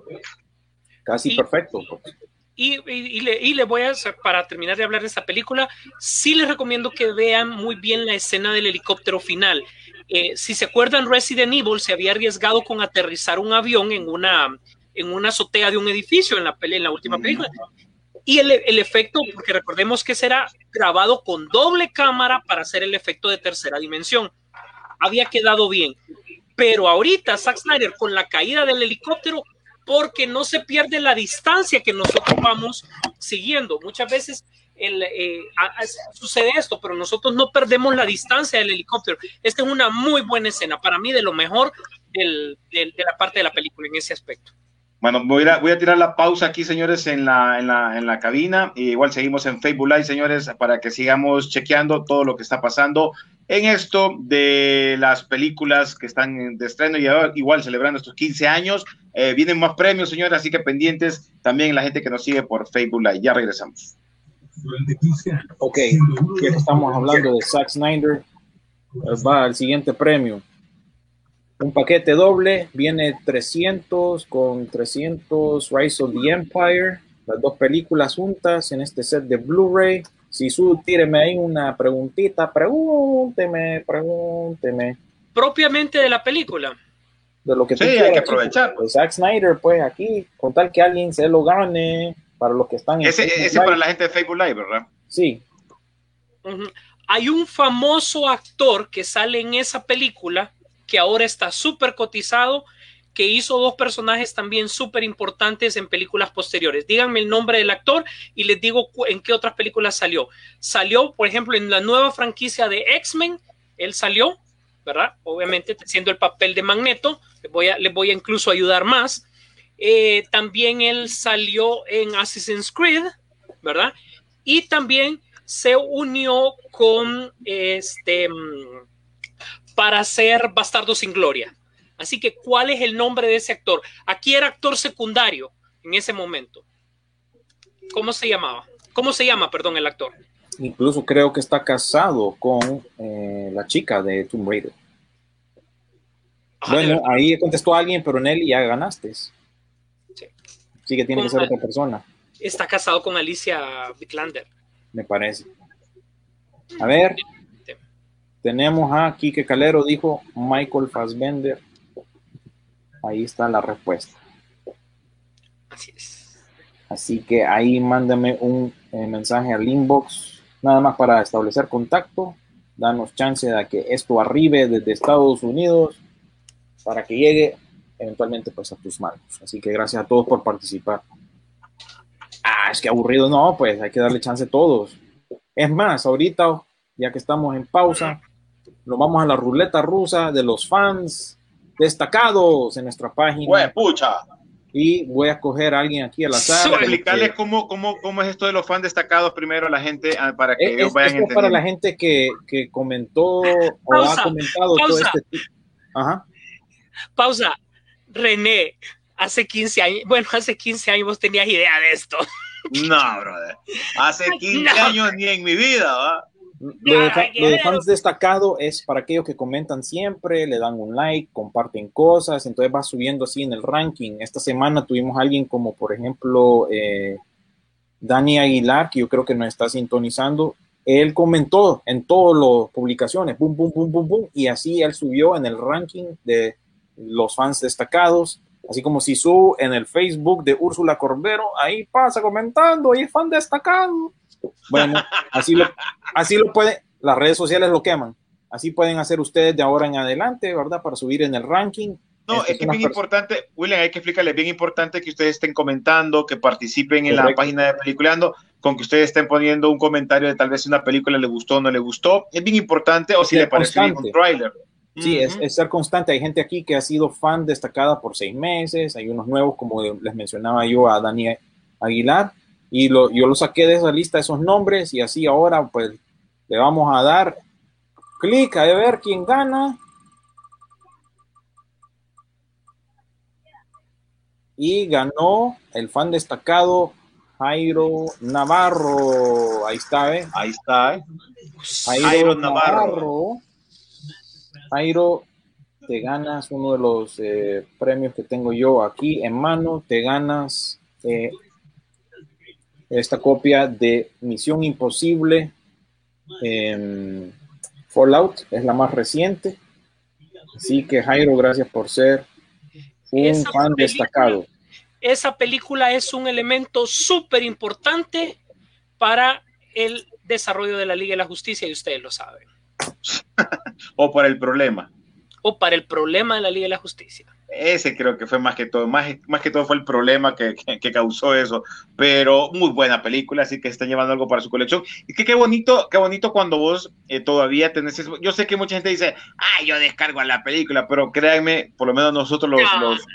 casi 1.03 1.33
Y- 1.33 1.37
perfecto. 1.37 1.79
pues. 1.89 2.15
Y, 2.65 2.75
y- 2.91 3.17
y 3.19 3.21
le, 3.23 3.39
y 3.41 3.55
le 3.55 3.65
voy 3.65 3.83
a 3.83 3.91
hacer, 3.91 4.15
para 4.23 4.47
terminar 4.47 4.77
de 4.77 4.85
hablar 4.85 5.01
de 5.01 5.09
esta 5.09 5.25
película, 5.27 5.69
sí 5.99 6.35
les 6.35 6.47
recomiendo 6.49 6.91
que 6.91 7.13
vean 7.13 7.49
muy 7.51 7.75
bien 7.75 8.07
la 8.07 8.15
escena 8.15 8.53
del 8.53 8.67
helicóptero 8.67 9.19
final. 9.19 9.65
Eh, 10.09 10.37
si 10.37 10.55
se 10.55 10.67
acuerdan, 10.67 11.09
Resident 11.11 11.53
Evil 11.53 11.81
se 11.81 11.93
había 11.93 12.13
arriesgado 12.13 12.63
con 12.63 12.81
aterrizar 12.81 13.39
un 13.39 13.53
avión 13.53 13.91
en 13.91 14.09
una, 14.09 14.57
en 14.95 15.13
una 15.13 15.31
azotea 15.31 15.71
de 15.71 15.77
un 15.77 15.89
edificio 15.89 16.37
en 16.39 16.45
la, 16.45 16.57
en 16.61 16.83
la 16.83 16.91
última 16.91 17.19
película. 17.19 17.49
Y 18.25 18.39
el, 18.39 18.53
el 18.53 18.79
efecto, 18.79 19.19
porque 19.35 19.53
recordemos 19.53 20.05
que 20.05 20.15
será 20.15 20.47
grabado 20.71 21.25
con 21.25 21.49
doble 21.49 21.91
cámara 21.93 22.43
para 22.47 22.63
hacer 22.63 22.85
el 22.85 22.95
efecto 22.95 23.29
de 23.29 23.39
tercera 23.39 23.81
dimensión. 23.81 24.31
Había 25.01 25.25
quedado 25.25 25.69
bien. 25.69 25.95
Pero 26.55 26.89
ahorita 26.89 27.37
Zack 27.37 27.57
Snyder 27.57 27.95
con 27.99 28.15
la 28.15 28.29
caída 28.29 28.65
del 28.65 28.83
helicóptero 28.83 29.43
porque 29.87 30.27
no 30.27 30.45
se 30.45 30.61
pierde 30.61 31.01
la 31.01 31.15
distancia 31.15 31.83
que 31.83 31.93
nosotros 31.93 32.37
vamos 32.43 32.85
siguiendo. 33.19 33.79
Muchas 33.83 34.11
veces 34.11 34.45
el, 34.75 35.03
eh, 35.03 35.41
sucede 36.13 36.51
esto, 36.57 36.81
pero 36.81 36.95
nosotros 36.95 37.35
no 37.35 37.51
perdemos 37.53 37.95
la 37.95 38.07
distancia 38.07 38.59
del 38.59 38.71
helicóptero. 38.71 39.19
Esta 39.43 39.63
es 39.63 39.69
una 39.69 39.91
muy 39.91 40.23
buena 40.23 40.49
escena, 40.49 40.81
para 40.81 40.99
mí 40.99 41.13
de 41.13 41.23
lo 41.23 41.33
mejor 41.33 41.73
del- 42.11 42.59
del- 42.71 42.93
de 42.93 43.05
la 43.05 43.17
parte 43.17 43.39
de 43.39 43.45
la 43.45 43.53
película 43.53 43.89
en 43.89 43.97
ese 43.97 44.13
aspecto. 44.13 44.53
Bueno, 45.01 45.21
voy 45.25 45.43
a, 45.49 45.59
voy 45.59 45.73
a 45.73 45.79
tirar 45.79 45.99
la 45.99 46.15
pausa 46.15 46.47
aquí, 46.47 46.63
señores, 46.63 47.09
en 47.09 47.25
la, 47.25 47.59
en 47.59 47.67
la, 47.67 47.99
en 47.99 48.07
la 48.07 48.21
cabina. 48.21 48.73
Y 48.77 48.91
igual 48.91 49.13
seguimos 49.13 49.47
en 49.47 49.61
Facebook 49.61 49.89
Live, 49.89 50.05
señores, 50.05 50.49
para 50.59 50.79
que 50.81 50.93
sigamos 50.93 51.51
chequeando 51.51 52.05
todo 52.05 52.23
lo 52.23 52.37
que 52.37 52.45
está 52.45 52.61
pasando 52.61 53.11
en 53.49 53.65
esto 53.67 54.17
de 54.21 54.97
las 54.99 55.25
películas 55.25 55.95
que 55.95 56.07
están 56.07 56.57
de 56.57 56.67
estreno 56.67 56.99
y 56.99 57.07
ahora 57.07 57.33
igual 57.35 57.63
celebrando 57.63 57.99
estos 57.99 58.15
15 58.15 58.47
años. 58.47 58.85
Eh, 59.15 59.35
vienen 59.35 59.59
más 59.59 59.75
premios, 59.75 60.11
señores, 60.11 60.33
así 60.33 60.51
que 60.51 60.61
pendientes 60.61 61.31
también 61.43 61.75
la 61.75 61.83
gente 61.83 62.01
que 62.01 62.11
nos 62.11 62.25
sigue 62.25 62.43
por 62.43 62.69
Facebook 62.71 63.03
Live. 63.03 63.21
Ya 63.21 63.35
regresamos. 63.35 63.97
Ok, 65.59 65.79
ya 65.79 66.51
que 66.51 66.57
estamos 66.57 66.95
hablando 66.95 67.35
de 67.35 67.45
Zack 67.45 67.69
Snyder, 67.71 68.23
pues 68.93 69.25
va 69.27 69.45
al 69.45 69.55
siguiente 69.55 69.93
premio. 69.93 70.41
Un 71.61 71.73
paquete 71.73 72.13
doble, 72.13 72.69
viene 72.73 73.19
300 73.25 74.27
con 74.27 74.67
300 74.67 75.71
Rise 75.71 76.03
of 76.03 76.13
the 76.13 76.31
Empire, 76.31 76.99
las 77.27 77.41
dos 77.41 77.57
películas 77.57 78.15
juntas 78.17 78.73
en 78.73 78.83
este 78.83 79.03
set 79.03 79.25
de 79.25 79.37
Blu-ray. 79.37 80.03
Si 80.33 80.49
su, 80.49 80.83
tíreme 80.85 81.23
ahí 81.23 81.37
una 81.37 81.77
preguntita, 81.77 82.51
pregúnteme, 82.51 83.85
pregúnteme 83.87 84.97
Propiamente 85.35 85.99
de 85.99 86.09
la 86.09 86.25
película. 86.25 86.75
de 87.45 87.55
lo 87.57 87.67
que 87.67 87.77
tú 87.77 87.85
Sí, 87.85 87.91
hay 87.91 87.97
quieras, 87.97 88.13
que 88.13 88.19
aprovechar. 88.21 88.75
Pues 88.75 88.93
Zack 88.95 89.13
Snyder, 89.13 89.59
pues 89.61 89.83
aquí, 89.83 90.27
con 90.39 90.55
tal 90.55 90.73
que 90.73 90.81
alguien 90.81 91.13
se 91.13 91.29
lo 91.29 91.45
gane, 91.45 92.17
para 92.39 92.55
los 92.55 92.67
que 92.69 92.77
están 92.77 93.01
en 93.03 93.09
Ese, 93.09 93.25
Facebook 93.25 93.45
ese 93.47 93.55
Live. 93.57 93.65
para 93.67 93.77
la 93.77 93.87
gente 93.87 94.03
de 94.05 94.09
Facebook 94.11 94.37
Live, 94.39 94.55
¿verdad? 94.55 94.87
Sí. 95.07 95.43
Hay 97.07 97.29
un 97.29 97.47
famoso 97.47 98.29
actor 98.29 98.89
que 98.91 99.05
sale 99.05 99.39
en 99.41 99.55
esa 99.55 99.85
película 99.85 100.51
que 100.87 100.99
ahora 100.99 101.25
está 101.25 101.53
súper 101.53 101.95
cotizado, 101.95 102.65
que 103.15 103.27
hizo 103.27 103.59
dos 103.59 103.75
personajes 103.75 104.35
también 104.35 104.69
súper 104.69 105.05
importantes 105.05 105.77
en 105.77 105.89
películas 105.89 106.31
posteriores. 106.31 106.87
Díganme 106.87 107.21
el 107.21 107.29
nombre 107.29 107.59
del 107.59 107.71
actor 107.71 108.05
y 108.35 108.45
les 108.45 108.61
digo 108.61 108.91
en 109.07 109.21
qué 109.21 109.33
otras 109.33 109.55
películas 109.55 109.97
salió. 109.97 110.29
Salió, 110.61 111.13
por 111.13 111.29
ejemplo, 111.29 111.57
en 111.57 111.71
la 111.71 111.81
nueva 111.81 112.13
franquicia 112.13 112.69
de 112.69 112.85
X-Men, 112.97 113.39
él 113.77 113.95
salió, 113.95 114.39
¿verdad? 114.85 115.15
Obviamente 115.25 115.77
siendo 115.85 116.11
el 116.11 116.19
papel 116.19 116.55
de 116.55 116.63
Magneto, 116.63 117.21
les 117.43 117.53
voy 117.53 117.69
a, 117.69 117.79
les 117.79 117.93
voy 117.93 118.11
a 118.11 118.15
incluso 118.15 118.51
ayudar 118.51 118.85
más. 118.85 119.25
Eh, 119.79 120.25
también 120.31 120.81
él 120.81 121.09
salió 121.09 121.87
en 121.87 122.15
Assassin's 122.15 122.71
Creed, 122.71 123.05
¿verdad? 123.63 123.93
Y 124.45 124.63
también 124.69 125.21
se 125.45 125.77
unió 125.77 126.55
con 126.71 127.33
este 127.45 128.29
mm, 128.29 128.87
para 129.75 130.01
hacer 130.01 130.51
Bastardo 130.55 130.95
sin 130.95 131.13
Gloria. 131.13 131.55
Así 132.03 132.19
que, 132.19 132.35
¿cuál 132.35 132.69
es 132.71 132.81
el 132.81 132.97
nombre 132.97 133.29
de 133.29 133.37
ese 133.37 133.53
actor? 133.53 133.81
Aquí 134.05 134.35
era 134.35 134.49
actor 134.49 134.77
secundario 134.77 135.53
en 135.85 135.95
ese 135.95 136.13
momento. 136.13 136.65
¿Cómo 137.95 138.13
se 138.13 138.29
llamaba? 138.29 138.67
¿Cómo 138.93 139.13
se 139.13 139.25
llama, 139.25 139.53
perdón, 139.53 139.77
el 139.77 139.87
actor? 139.87 140.13
Incluso 140.59 141.05
creo 141.05 141.33
que 141.33 141.39
está 141.39 141.63
casado 141.63 142.35
con 142.41 142.85
eh, 142.99 143.51
la 143.53 143.69
chica 143.69 144.03
de 144.03 144.25
Tomb 144.25 144.51
Raider. 144.51 144.73
Ah, 146.61 146.73
bueno, 146.73 147.03
ahí 147.09 147.39
contestó 147.39 147.73
alguien, 147.73 148.03
pero 148.03 148.19
Nelly 148.19 148.49
ya 148.49 148.61
ganaste. 148.63 149.15
Sí. 149.15 150.27
Sí 150.85 150.97
que 150.97 151.05
tiene 151.05 151.23
que 151.23 151.29
ser 151.29 151.43
otra 151.43 151.59
persona, 151.59 152.05
Está 152.41 152.67
casado 152.67 153.01
con 153.01 153.17
Alicia 153.17 153.93
Vikander. 153.97 154.49
me 154.93 155.05
parece. 155.05 155.45
A 156.81 156.87
ver, 156.87 157.15
tenemos 158.43 158.91
a 158.93 159.17
Kike 159.17 159.47
Calero, 159.47 159.85
dijo 159.85 160.21
Michael 160.35 160.89
Fassbender. 160.89 161.61
Ahí 163.03 163.25
está 163.25 163.49
la 163.49 163.61
respuesta. 163.61 164.19
Así 165.71 165.93
es. 165.97 166.39
Así 166.89 167.21
que 167.21 167.45
ahí 167.45 167.81
mándame 167.81 168.37
un 168.41 168.73
eh, 168.93 169.07
mensaje 169.07 169.53
al 169.53 169.67
inbox, 169.67 170.43
nada 170.61 170.81
más 170.81 170.97
para 170.97 171.23
establecer 171.23 171.69
contacto. 171.69 172.37
Danos 172.77 173.15
chance 173.15 173.51
de 173.51 173.67
que 173.67 173.87
esto 173.89 174.21
arribe 174.21 174.69
desde 174.69 174.93
Estados 174.93 175.43
Unidos 175.43 175.97
para 176.85 177.05
que 177.05 177.17
llegue 177.17 177.57
eventualmente 177.99 178.51
pues 178.51 178.73
a 178.73 178.77
tus 178.77 179.01
manos. 179.01 179.21
Así 179.43 179.61
que 179.61 179.73
gracias 179.73 180.03
a 180.03 180.07
todos 180.07 180.27
por 180.27 180.43
participar. 180.43 181.03
Ah, 182.45 182.71
es 182.71 182.81
que 182.81 182.89
aburrido, 182.89 183.29
no, 183.29 183.57
pues 183.57 183.81
hay 183.81 183.91
que 183.91 184.01
darle 184.01 184.21
chance 184.21 184.45
a 184.45 184.51
todos. 184.51 184.97
Es 185.55 185.71
más, 185.71 186.05
ahorita, 186.05 186.63
ya 186.97 187.13
que 187.13 187.19
estamos 187.19 187.57
en 187.57 187.67
pausa, 187.67 188.21
nos 188.85 188.99
vamos 188.99 189.23
a 189.23 189.27
la 189.27 189.37
ruleta 189.37 189.81
rusa 189.81 190.33
de 190.33 190.43
los 190.43 190.69
fans 190.69 191.39
destacados 191.79 192.77
en 192.77 192.85
nuestra 192.85 193.13
página 193.13 193.47
Güey, 193.47 193.73
pucha. 193.73 194.17
y 194.73 195.05
voy 195.07 195.29
a 195.29 195.33
escoger 195.33 195.75
a 195.75 195.81
alguien 195.81 196.05
aquí 196.05 196.25
al 196.25 196.35
azar. 196.35 196.69
Suele 196.69 196.77
Explicarles 196.87 197.33
cómo, 197.35 197.69
cómo, 197.69 197.97
cómo 198.01 198.23
es 198.23 198.29
esto 198.29 198.47
de 198.47 198.53
los 198.53 198.67
fans 198.67 198.83
destacados 198.83 199.33
primero 199.33 199.67
a 199.67 199.71
la 199.71 199.81
gente 199.81 200.17
ah, 200.19 200.35
para 200.37 200.57
que 200.57 200.65
Es, 200.65 200.71
ellos 200.73 200.93
vayan 200.93 201.15
esto 201.17 201.29
es 201.29 201.35
para 201.35 201.51
la 201.51 201.63
gente 201.63 201.97
que, 201.97 202.31
que 202.47 202.71
comentó 202.71 203.25
o 203.43 203.79
Pausa, 203.87 204.21
ha 204.21 204.25
comentado 204.25 204.77
todo 204.77 204.89
pausa. 204.89 205.07
este 205.15 205.21
tipo. 205.31 205.45
Ajá. 205.95 206.25
Pausa. 207.15 207.53
René, 208.15 208.75
hace 209.17 209.47
15 209.47 209.83
años, 209.83 210.01
bueno, 210.07 210.29
hace 210.33 210.57
15 210.57 210.91
años 210.91 211.07
vos 211.07 211.19
tenías 211.19 211.47
idea 211.47 211.81
de 211.81 211.93
esto. 211.93 212.19
No, 212.87 213.21
brother. 213.21 213.57
Hace 213.99 214.27
15 214.39 214.65
No. 214.77 214.85
años 214.85 215.13
ni 215.15 215.25
en 215.27 215.43
mi 215.43 215.57
vida, 215.57 215.93
¿va? 215.93 216.25
Lo 216.63 216.71
de, 216.71 216.85
lo 216.85 217.01
de 217.01 217.31
guerrero. 217.35 217.63
fans 217.65 217.85
destacado 217.85 218.57
es 218.57 218.83
para 218.83 219.01
aquellos 219.01 219.25
que 219.25 219.35
comentan 219.35 219.83
siempre, 219.83 220.47
le 220.47 220.61
dan 220.61 220.79
un 220.79 220.95
like, 220.95 221.29
comparten 221.33 221.89
cosas, 221.89 222.47
entonces 222.47 222.73
va 222.73 222.85
subiendo 222.85 223.25
así 223.25 223.43
en 223.43 223.53
el 223.53 223.65
ranking. 223.65 224.19
Esta 224.21 224.39
semana 224.39 224.87
tuvimos 224.87 225.19
a 225.19 225.23
alguien 225.23 225.47
como, 225.47 225.73
por 225.75 225.93
ejemplo, 225.93 226.69
eh, 226.71 227.19
Dani 228.01 228.39
Aguilar, 228.39 228.91
que 228.91 229.01
yo 229.01 229.09
creo 229.09 229.25
que 229.25 229.35
nos 229.35 229.49
está 229.49 229.69
sintonizando. 229.69 230.55
Él 230.85 231.13
comentó 231.13 231.83
en 231.85 232.05
todas 232.05 232.41
las 232.41 232.71
publicaciones, 232.71 233.37
boom, 233.37 233.57
boom, 233.57 233.73
boom, 233.75 233.91
boom, 233.91 234.09
boom, 234.09 234.29
y 234.33 234.47
así 234.47 234.83
él 234.83 234.95
subió 234.95 235.35
en 235.37 235.47
el 235.47 235.59
ranking 235.59 236.15
de 236.23 236.55
los 236.97 237.35
fans 237.35 237.61
destacados. 237.61 238.41
Así 238.71 238.83
como 238.83 239.01
si 239.01 239.17
su 239.17 239.57
en 239.59 239.73
el 239.73 239.87
Facebook 239.87 240.45
de 240.45 240.57
Úrsula 240.59 240.97
Corbero, 240.97 241.51
ahí 241.61 241.83
pasa 241.87 242.23
comentando, 242.23 242.95
y 242.95 243.03
es 243.03 243.11
fan 243.11 243.29
destacado. 243.29 244.13
Bueno, 244.71 245.03
así 245.31 245.55
lo, 245.55 245.69
así 246.15 246.37
lo 246.37 246.53
pueden, 246.53 246.77
las 247.01 247.17
redes 247.17 247.37
sociales 247.37 247.71
lo 247.71 247.83
queman. 247.83 248.17
Así 248.51 248.71
pueden 248.71 248.99
hacer 248.99 249.19
ustedes 249.19 249.57
de 249.57 249.63
ahora 249.63 249.87
en 249.87 249.97
adelante, 249.97 250.55
¿verdad? 250.55 250.83
Para 250.83 250.97
subir 250.97 251.23
en 251.23 251.35
el 251.35 251.43
ranking 251.43 251.97
No, 252.29 252.45
es 252.45 252.59
que 252.59 252.65
es 252.65 252.71
bien 252.71 252.83
importante, 252.83 253.49
William, 253.57 253.81
hay 253.81 253.91
que 253.91 253.99
explicarle, 253.99 254.31
es 254.31 254.37
bien 254.37 254.49
importante 254.49 255.01
que 255.01 255.11
ustedes 255.11 255.37
estén 255.37 255.55
comentando, 255.55 256.27
que 256.27 256.37
participen 256.37 257.07
en 257.07 257.17
la 257.17 257.35
página 257.35 257.67
de 257.67 257.75
Peliculeando, 257.75 258.35
con 258.61 258.77
que 258.77 258.83
ustedes 258.83 259.07
estén 259.07 259.27
poniendo 259.27 259.71
un 259.71 259.79
comentario 259.79 260.29
de 260.29 260.35
tal 260.35 260.51
vez 260.51 260.63
si 260.63 260.69
una 260.69 260.85
película 260.85 261.19
le 261.19 261.27
gustó 261.27 261.57
o 261.57 261.61
no 261.61 261.71
le 261.71 261.79
gustó. 261.79 262.27
Es 262.33 262.45
bien 262.45 262.57
importante, 262.57 263.17
o 263.17 263.25
si 263.25 263.37
le 263.37 263.47
pareció 263.47 263.83
un 263.85 264.13
tráiler. 264.13 264.53
Sí, 264.97 265.19
es, 265.19 265.39
es 265.41 265.55
ser 265.55 265.69
constante. 265.69 266.13
Hay 266.13 266.21
gente 266.21 266.41
aquí 266.41 266.63
que 266.63 266.77
ha 266.77 266.81
sido 266.83 267.09
fan 267.09 267.47
destacada 267.47 268.01
por 268.01 268.15
seis 268.15 268.35
meses. 268.35 268.95
Hay 268.95 269.09
unos 269.09 269.27
nuevos, 269.27 269.57
como 269.57 269.83
les 269.83 270.15
mencionaba 270.15 270.67
yo, 270.67 270.89
a 270.89 271.01
Dani 271.01 271.35
Aguilar. 271.81 272.33
Y 272.75 272.89
lo, 272.89 273.11
yo 273.11 273.27
lo 273.27 273.35
saqué 273.35 273.67
de 273.67 273.75
esa 273.75 273.93
lista, 273.93 274.19
esos 274.19 274.41
nombres. 274.41 274.95
Y 274.95 275.03
así 275.03 275.27
ahora, 275.27 275.69
pues, 275.69 275.93
le 276.49 276.59
vamos 276.59 276.91
a 276.97 277.03
dar 277.03 277.37
clic 278.19 278.57
a 278.57 278.65
ver 278.65 278.99
quién 278.99 279.27
gana. 279.27 279.79
Y 284.57 284.87
ganó 284.87 285.59
el 285.75 285.91
fan 285.91 286.11
destacado 286.11 286.95
Jairo 287.39 288.07
Navarro. 288.23 289.67
Ahí 289.67 289.77
está, 289.77 290.17
¿eh? 290.17 290.27
Ahí 290.33 290.51
está, 290.51 290.95
¿eh? 290.95 291.05
Jairo, 291.85 292.09
Jairo 292.09 292.35
Navarro. 292.37 292.87
Navarro. 292.87 293.39
Jairo, 294.71 295.25
te 295.87 296.01
ganas 296.01 296.51
uno 296.51 296.73
de 296.73 296.79
los 296.79 297.19
eh, 297.19 297.67
premios 297.79 298.15
que 298.15 298.23
tengo 298.23 298.55
yo 298.55 298.83
aquí 298.83 299.23
en 299.23 299.35
mano. 299.35 299.85
Te 299.87 300.01
ganas 300.01 300.81
eh, 301.03 301.33
esta 302.99 303.19
copia 303.19 303.67
de 303.67 304.11
Misión 304.21 304.63
Imposible 304.65 305.51
em, 306.43 307.33
Fallout. 307.89 308.41
Es 308.51 308.65
la 308.65 308.73
más 308.73 308.93
reciente. 308.93 309.59
Así 310.57 310.85
que 310.85 311.03
Jairo, 311.03 311.35
gracias 311.37 311.69
por 311.69 311.89
ser 311.89 312.25
un 313.11 313.27
Esa 313.27 313.51
fan 313.51 313.75
película- 313.75 313.77
destacado. 313.77 314.47
Esa 315.01 315.37
película 315.37 315.93
es 315.93 316.15
un 316.15 316.29
elemento 316.29 316.87
súper 316.87 317.43
importante 317.43 318.39
para 318.99 319.43
el 319.75 320.07
desarrollo 320.23 320.77
de 320.79 320.87
la 320.87 320.95
Liga 320.95 321.15
de 321.15 321.17
la 321.17 321.25
Justicia 321.27 321.67
y 321.67 321.73
ustedes 321.73 322.01
lo 322.03 322.11
saben. 322.11 322.47
O 323.97 324.13
por 324.13 324.25
el 324.27 324.39
problema. 324.39 324.93
O 325.43 325.59
para 325.59 325.75
el 325.75 325.85
problema 325.85 326.37
de 326.37 326.41
la 326.43 326.51
Liga 326.51 326.67
de 326.67 326.69
la 326.71 326.77
Justicia. 326.77 327.27
Ese 327.55 327.95
creo 327.97 328.17
que 328.17 328.27
fue 328.27 328.39
más 328.39 328.55
que 328.55 328.67
todo, 328.67 328.87
más, 328.89 329.15
más 329.29 329.41
que 329.43 329.51
todo 329.51 329.67
fue 329.67 329.77
el 329.77 329.85
problema 329.85 330.35
que, 330.35 330.55
que- 330.55 330.81
que 330.81 330.91
causó 330.93 331.35
eso. 331.35 331.63
Pero 331.97 332.51
muy 332.53 332.71
buena 332.71 333.03
película, 333.03 333.43
así 333.43 333.61
que 333.61 333.69
están 333.69 333.89
llevando 333.89 334.13
algo 334.13 334.27
para 334.27 334.41
su 334.41 334.49
colección. 334.51 334.83
Y 335.07 335.13
que 335.15 335.25
qué 335.25 335.35
bonito, 335.35 335.89
qué 335.91 335.99
bonito 335.99 336.33
cuando 336.33 336.57
vos 336.59 336.93
eh, 337.09 337.21
todavía 337.21 337.73
tenés 337.73 337.99
eso. 337.99 338.19
Yo 338.21 338.33
sé 338.33 338.47
que 338.47 338.57
mucha 338.57 338.77
gente 338.77 338.89
dice, 338.89 339.15
ah, 339.39 339.63
yo 339.65 339.79
descargo 339.79 340.21
a 340.21 340.25
la 340.25 340.43
película, 340.43 340.89
pero 340.89 341.13
créanme, 341.13 341.73
por 341.77 341.89
lo 341.89 341.95
menos 341.95 342.13
nosotros 342.13 342.51
los, 342.51 342.63
No. 342.63 342.81
los- 342.93 343.07